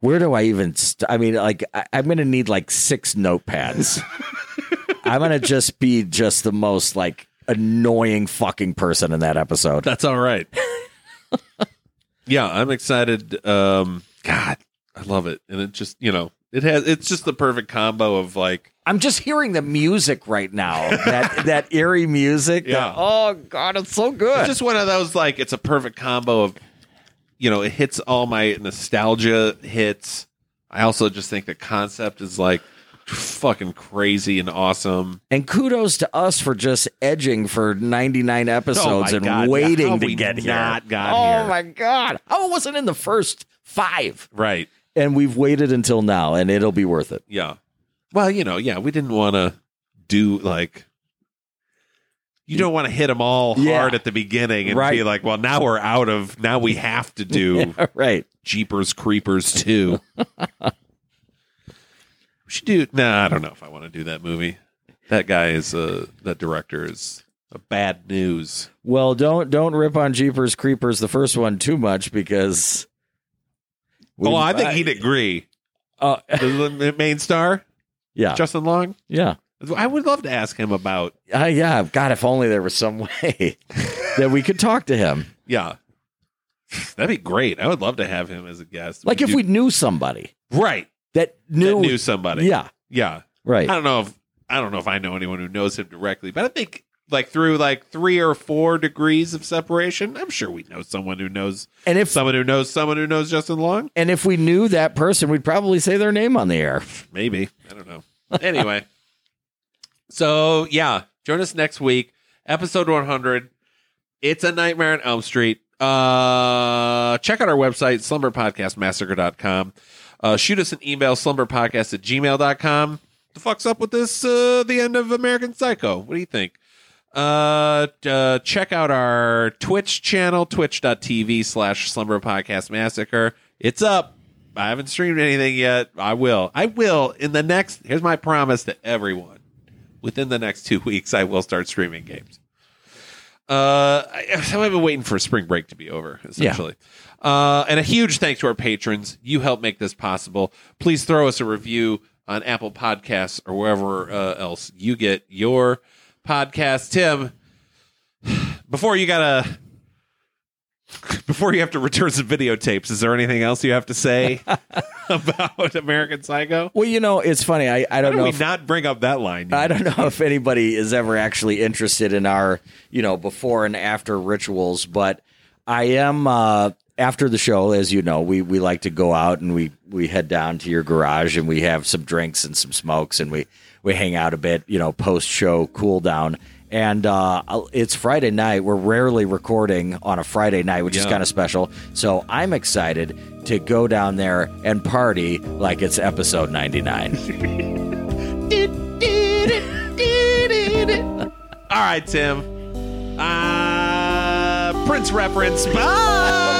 Where 0.01 0.19
do 0.19 0.33
I 0.33 0.45
even? 0.45 0.75
St- 0.75 1.09
I 1.11 1.19
mean, 1.19 1.35
like, 1.35 1.63
I- 1.75 1.85
I'm 1.93 2.07
going 2.07 2.19
to 2.19 2.25
need 2.25 2.49
like 2.49 2.71
six 2.71 3.15
notepads. 3.15 4.03
I'm 5.05 5.19
going 5.21 5.31
to 5.31 5.39
just 5.39 5.79
be 5.79 6.05
just 6.05 6.43
the 6.43 6.53
most 6.53 6.97
like 6.97 7.28
annoying 7.49 8.27
fucking 8.27 8.75
person 8.75 9.13
in 9.13 9.21
that 9.21 9.37
episode. 9.37 9.83
That's 9.85 10.05
all 10.05 10.19
right. 10.19 10.47
yeah, 12.27 12.47
I'm 12.49 12.71
excited. 12.71 13.45
Um, 13.47 14.03
God, 14.23 14.59
I 14.95 15.03
love 15.03 15.27
it, 15.27 15.41
and 15.49 15.61
it 15.61 15.73
just 15.73 15.97
you 16.01 16.13
know 16.13 16.31
it 16.53 16.63
has 16.63 16.87
it's 16.87 17.09
just 17.09 17.25
the 17.25 17.33
perfect 17.33 17.69
combo 17.69 18.17
of 18.17 18.37
like 18.37 18.73
I'm 18.87 18.99
just 18.99 19.21
hearing 19.21 19.53
the 19.53 19.63
music 19.63 20.27
right 20.27 20.53
now. 20.53 20.89
That 20.91 21.43
that 21.47 21.73
eerie 21.75 22.07
music. 22.07 22.65
that- 22.65 22.71
Yeah. 22.71 22.95
oh 22.97 23.35
God, 23.35 23.77
it's 23.77 23.95
so 23.95 24.13
good. 24.13 24.39
it's 24.41 24.49
just 24.49 24.63
one 24.63 24.77
of 24.77 24.87
those 24.87 25.15
like 25.15 25.39
it's 25.39 25.53
a 25.53 25.59
perfect 25.59 25.97
combo 25.97 26.45
of 26.45 26.55
you 27.39 27.51
know 27.51 27.63
it 27.63 27.73
hits 27.73 27.99
all 28.01 28.27
my 28.27 28.57
nostalgia 28.61 29.57
hits. 29.63 30.27
I 30.71 30.83
also 30.83 31.09
just 31.09 31.31
think 31.31 31.47
the 31.47 31.55
concept 31.55 32.21
is 32.21 32.39
like 32.39 32.61
fucking 33.09 33.73
crazy 33.73 34.39
and 34.39 34.49
awesome. 34.51 35.21
and 35.31 35.47
kudos 35.47 35.99
to 35.99 36.17
us 36.17 36.41
for 36.41 36.55
just 36.55 36.89
edging 37.03 37.47
for 37.47 37.75
99 37.75 38.49
episodes 38.49 39.13
Oh 39.13 39.17
and 39.17 39.25
God, 39.25 39.49
waiting 39.49 39.99
to 40.01 40.15
get 40.15 40.39
here. 40.39 40.53
not 40.55 40.89
got 40.89 41.13
oh 41.15 41.39
here? 41.41 41.49
my 41.49 41.63
God. 41.63 42.21
Oh, 42.29 42.49
it 42.49 42.51
wasn't 42.51 42.77
in 42.77 42.85
the 42.85 42.95
first 42.95 43.47
five. 43.63 44.29
Right. 44.33 44.69
And 44.97 45.15
we've 45.15 45.37
waited 45.37 45.71
until 45.73 46.03
now, 46.03 46.35
and 46.35 46.51
it'll 46.51 46.73
be 46.73 46.85
worth 46.85 47.13
it. 47.13 47.23
Yeah. 47.29 47.55
Well, 48.13 48.31
you 48.31 48.43
know, 48.45 48.57
yeah, 48.57 48.79
we 48.79 48.91
didn't 48.91 49.13
want 49.13 49.35
to 49.35 49.55
do 50.09 50.39
like. 50.39 50.85
You 52.47 52.57
don't 52.57 52.73
want 52.73 52.87
to 52.87 52.91
hit 52.93 53.09
them 53.09 53.21
all 53.21 53.55
Yeah. 53.59 53.79
hard 53.79 53.95
at 53.95 54.05
the 54.05 54.13
beginning 54.13 54.69
and 54.71 54.79
Right. 54.79 54.93
be 54.93 55.03
like, 55.03 55.23
well, 55.23 55.37
now 55.37 55.61
we're 55.63 55.79
out 55.79 56.09
of, 56.09 56.41
now 56.41 56.59
we 56.59 56.77
have 56.77 57.15
to 57.17 57.27
do 57.27 57.75
right. 57.95 58.25
Jeepers 58.43 58.95
Creepers 58.95 59.53
2. 59.53 60.01
we 62.49 62.53
should 62.53 62.65
do, 62.65 62.87
nah, 62.93 63.27
I 63.27 63.29
don't 63.29 63.43
know 63.43 63.51
if 63.53 63.63
I 63.63 63.69
want 63.69 63.85
to 63.85 63.91
do 63.91 64.05
that 64.05 64.23
movie. 64.23 64.57
That 65.11 65.27
guy 65.27 65.51
is, 65.51 65.75
uh, 65.75 66.07
that 66.23 66.39
director 66.39 66.85
is 66.85 67.23
a 67.53 67.59
bad 67.59 68.09
news. 68.09 68.71
Well, 68.85 69.15
don't 69.15 69.51
don't 69.51 69.75
rip 69.75 69.97
on 69.97 70.13
Jeepers 70.15 70.55
Creepers 70.55 70.99
the 70.99 71.09
first 71.09 71.37
one 71.37 71.59
too 71.59 71.77
much 71.79 72.11
because. 72.11 72.87
oh, 74.21 74.35
I 74.35 74.53
think 74.55 74.71
he'd 74.71 74.89
agree. 74.89 75.47
Uh, 75.99 76.17
The 76.29 76.95
main 76.97 77.19
star, 77.19 77.65
yeah, 78.15 78.35
Justin 78.35 78.65
Long. 78.65 78.95
yeah, 79.09 79.35
I 79.77 79.87
would 79.87 80.07
love 80.07 80.23
to 80.23 80.31
ask 80.31 80.57
him 80.57 80.73
about, 80.73 81.15
uh, 81.35 81.45
yeah. 81.47 81.83
God, 81.83 82.13
if 82.13 82.25
only 82.25 82.49
there 82.49 82.63
was 82.63 82.75
some 82.75 82.99
way 83.23 83.59
that 84.17 84.31
we 84.31 84.43
could 84.43 84.59
talk 84.59 84.87
to 84.87 84.97
him. 84.97 85.27
yeah. 85.47 85.77
That'd 86.97 87.09
be 87.09 87.17
great. 87.23 87.59
I 87.61 87.67
would 87.67 87.81
love 87.81 87.97
to 87.97 88.07
have 88.07 88.29
him 88.29 88.47
as 88.47 88.61
a 88.61 88.65
guest. 88.67 89.07
Like 89.07 89.23
if 89.23 89.31
do- 89.31 89.37
we 89.37 89.43
knew 89.43 89.71
somebody 89.71 90.35
right 90.53 90.87
that 91.15 91.37
knew, 91.49 91.75
that 91.75 91.81
knew 91.81 91.99
somebody. 91.99 92.47
yeah, 92.47 92.69
yeah. 92.89 93.23
right. 93.45 93.69
I 93.69 93.75
don't 93.75 93.85
know 93.85 94.01
if 94.03 94.19
I 94.49 94.61
don't 94.61 94.73
know 94.73 94.79
if 94.79 94.89
I 94.89 94.99
know 94.99 95.17
anyone 95.17 95.39
who 95.39 95.49
knows 95.49 95.79
him 95.79 95.87
directly, 95.89 96.31
but 96.31 96.45
I 96.45 96.49
think 96.49 96.85
like 97.11 97.29
through 97.29 97.57
like 97.57 97.87
three 97.87 98.19
or 98.19 98.35
four 98.35 98.79
degrees 98.79 99.35
of 99.35 99.45
separation, 99.45 100.17
I'm 100.17 100.31
sure 100.31 100.51
we 100.51 100.65
know 100.65 100.83
someone 100.83 101.19
who 101.19 101.29
knows 101.29 101.69
And 101.87 101.99
if 101.99 102.09
someone 102.09 102.35
who 102.35 102.45
knows 102.45 102.71
someone 102.71 102.97
who 102.97 103.07
knows 103.07 103.31
Justin 103.31 103.59
Long. 103.59 103.91
and 103.97 104.11
if 104.11 104.25
we 104.25 104.37
knew 104.37 104.69
that 104.69 104.95
person, 104.95 105.31
we'd 105.31 105.45
probably 105.45 105.79
say 105.81 105.97
their 105.97 106.13
name 106.13 106.37
on 106.37 106.49
the 106.49 106.57
air. 106.57 106.83
Maybe 107.13 107.49
I 107.71 107.75
don't 107.75 107.89
know. 107.89 108.03
Anyway, 108.41 108.85
so 110.11 110.67
yeah, 110.71 111.05
join 111.25 111.41
us 111.41 111.55
next 111.55 111.81
week, 111.81 112.13
episode 112.47 112.89
100. 112.89 113.51
It's 114.21 114.45
a 114.45 114.53
nightmare 114.53 114.95
on 114.95 115.01
Elm 115.03 115.23
Street. 115.23 115.61
Uh, 115.81 117.17
check 117.19 117.41
out 117.41 117.49
our 117.49 117.57
website, 117.57 118.01
slumberpodcastmassacre.com. 118.01 119.73
Uh, 120.21 120.37
shoot 120.37 120.59
us 120.59 120.73
an 120.73 120.79
email, 120.87 121.15
slumberpodcast 121.15 121.95
at 121.95 122.01
gmail.com. 122.03 123.01
the 123.35 123.41
fuck's 123.41 123.67
up 123.67 123.79
with 123.81 123.91
this? 123.91 124.25
Uh, 124.25 124.65
the 124.67 124.81
end 124.81 124.97
of 124.97 125.13
American 125.13 125.55
Psycho. 125.55 125.99
What 125.99 126.15
do 126.15 126.21
you 126.21 126.27
think? 126.27 126.55
Uh, 127.15 127.87
uh, 128.05 128.39
check 128.41 128.73
out 128.73 128.91
our 128.91 129.51
Twitch 129.61 130.03
channel, 130.03 130.45
twitch.tv 130.45 131.45
slash 131.45 131.91
slumber 131.91 132.21
podcast 132.21 132.71
massacre. 132.71 133.35
It's 133.59 133.81
up. 133.83 134.15
I 134.57 134.69
haven't 134.71 134.89
streamed 134.89 135.19
anything 135.21 135.55
yet. 135.55 135.91
I 135.97 136.15
will. 136.15 136.51
I 136.55 136.67
will 136.67 137.13
in 137.13 137.33
the 137.33 137.43
next. 137.45 137.81
Here's 137.87 138.03
my 138.03 138.17
promise 138.17 138.65
to 138.65 138.77
everyone. 138.85 139.39
Within 140.03 140.29
the 140.29 140.39
next 140.39 140.65
two 140.65 140.81
weeks, 140.85 141.15
I 141.15 141.25
will 141.25 141.43
start 141.43 141.69
streaming 141.69 142.05
games. 142.05 142.41
Uh, 143.49 144.03
so 144.43 144.63
I've 144.63 144.73
been 144.73 144.83
waiting 144.83 145.03
for 145.03 145.19
spring 145.19 145.47
break 145.47 145.69
to 145.69 145.77
be 145.77 145.91
over, 145.91 146.21
essentially. 146.25 146.75
Uh, 147.23 147.65
and 147.69 147.81
a 147.81 147.83
huge 147.83 148.19
thanks 148.19 148.41
to 148.41 148.47
our 148.47 148.55
patrons. 148.55 149.19
You 149.23 149.41
help 149.41 149.61
make 149.61 149.79
this 149.79 149.95
possible. 149.95 150.53
Please 150.79 151.05
throw 151.05 151.29
us 151.29 151.41
a 151.41 151.45
review 151.45 152.03
on 152.27 152.43
Apple 152.43 152.71
Podcasts 152.71 153.41
or 153.47 153.55
wherever 153.55 154.11
uh, 154.11 154.35
else 154.35 154.71
you 154.77 154.97
get 154.97 155.25
your 155.29 155.81
podcast. 156.27 156.91
Tim, 156.91 157.33
before 158.71 158.97
you 158.97 159.07
gotta, 159.07 159.49
before 161.27 161.53
you 161.53 161.61
have 161.61 161.71
to 161.73 161.79
return 161.79 162.11
some 162.11 162.27
videotapes, 162.27 162.91
is 162.91 163.01
there 163.01 163.15
anything 163.15 163.43
else 163.43 163.63
you 163.63 163.73
have 163.73 163.87
to 163.87 163.95
say 163.95 164.41
about 165.09 165.75
American 165.75 166.23
Psycho? 166.23 166.71
Well, 166.75 166.89
you 166.89 167.01
know, 167.01 167.21
it's 167.21 167.43
funny. 167.43 167.69
I, 167.69 167.87
I 167.91 168.01
don't 168.01 168.13
do 168.13 168.19
know. 168.19 168.23
we 168.25 168.31
if- 168.31 168.41
not 168.41 168.67
bring 168.67 168.87
up 168.87 169.01
that 169.01 169.21
line? 169.21 169.53
I 169.53 169.69
don't 169.69 169.85
know 169.85 170.07
if 170.07 170.21
anybody 170.21 170.75
is 170.75 170.93
ever 170.93 171.17
actually 171.17 171.61
interested 171.63 172.13
in 172.13 172.27
our, 172.27 172.61
you 172.91 173.03
know, 173.03 173.17
before 173.17 173.67
and 173.67 173.77
after 173.77 174.19
rituals, 174.19 174.87
but 174.87 175.21
I 175.67 175.85
am 175.85 176.27
uh 176.27 176.71
after 176.97 177.29
the 177.29 177.39
show, 177.39 177.73
as 177.73 177.93
you 177.93 178.03
know, 178.03 178.23
we 178.23 178.43
we 178.43 178.59
like 178.59 178.81
to 178.83 178.91
go 178.91 179.13
out 179.13 179.41
and 179.41 179.55
we 179.55 179.71
we 179.89 180.09
head 180.09 180.27
down 180.29 180.59
to 180.59 180.71
your 180.71 180.83
garage 180.83 181.37
and 181.37 181.47
we 181.47 181.61
have 181.61 181.87
some 181.87 182.03
drinks 182.03 182.45
and 182.45 182.57
some 182.57 182.73
smokes 182.73 183.21
and 183.21 183.31
we 183.31 183.47
we 183.83 183.95
hang 183.95 184.17
out 184.17 184.35
a 184.35 184.39
bit, 184.39 184.65
you 184.67 184.79
know, 184.79 184.93
post 184.93 185.29
show 185.29 185.67
cool 185.69 186.01
down. 186.01 186.39
And 186.71 187.07
uh, 187.07 187.43
it's 187.73 187.95
Friday 187.95 188.31
night. 188.31 188.65
We're 188.65 188.75
rarely 188.77 189.25
recording 189.25 189.97
on 190.03 190.19
a 190.19 190.25
Friday 190.25 190.63
night, 190.63 190.83
which 190.83 190.97
is 190.97 191.07
kind 191.07 191.23
of 191.23 191.29
special. 191.29 191.71
So 191.95 192.25
I'm 192.29 192.53
excited 192.53 193.47
to 193.47 193.59
go 193.59 193.89
down 193.89 194.17
there 194.17 194.51
and 194.65 194.85
party 194.85 195.39
like 195.39 195.81
it's 195.81 195.99
episode 195.99 196.51
99. 196.51 197.17
All 201.71 201.77
right, 201.77 202.07
Tim. 202.07 202.41
Uh, 203.19 204.87
Prince 204.87 205.13
reference. 205.13 205.67
Bye. 205.67 206.58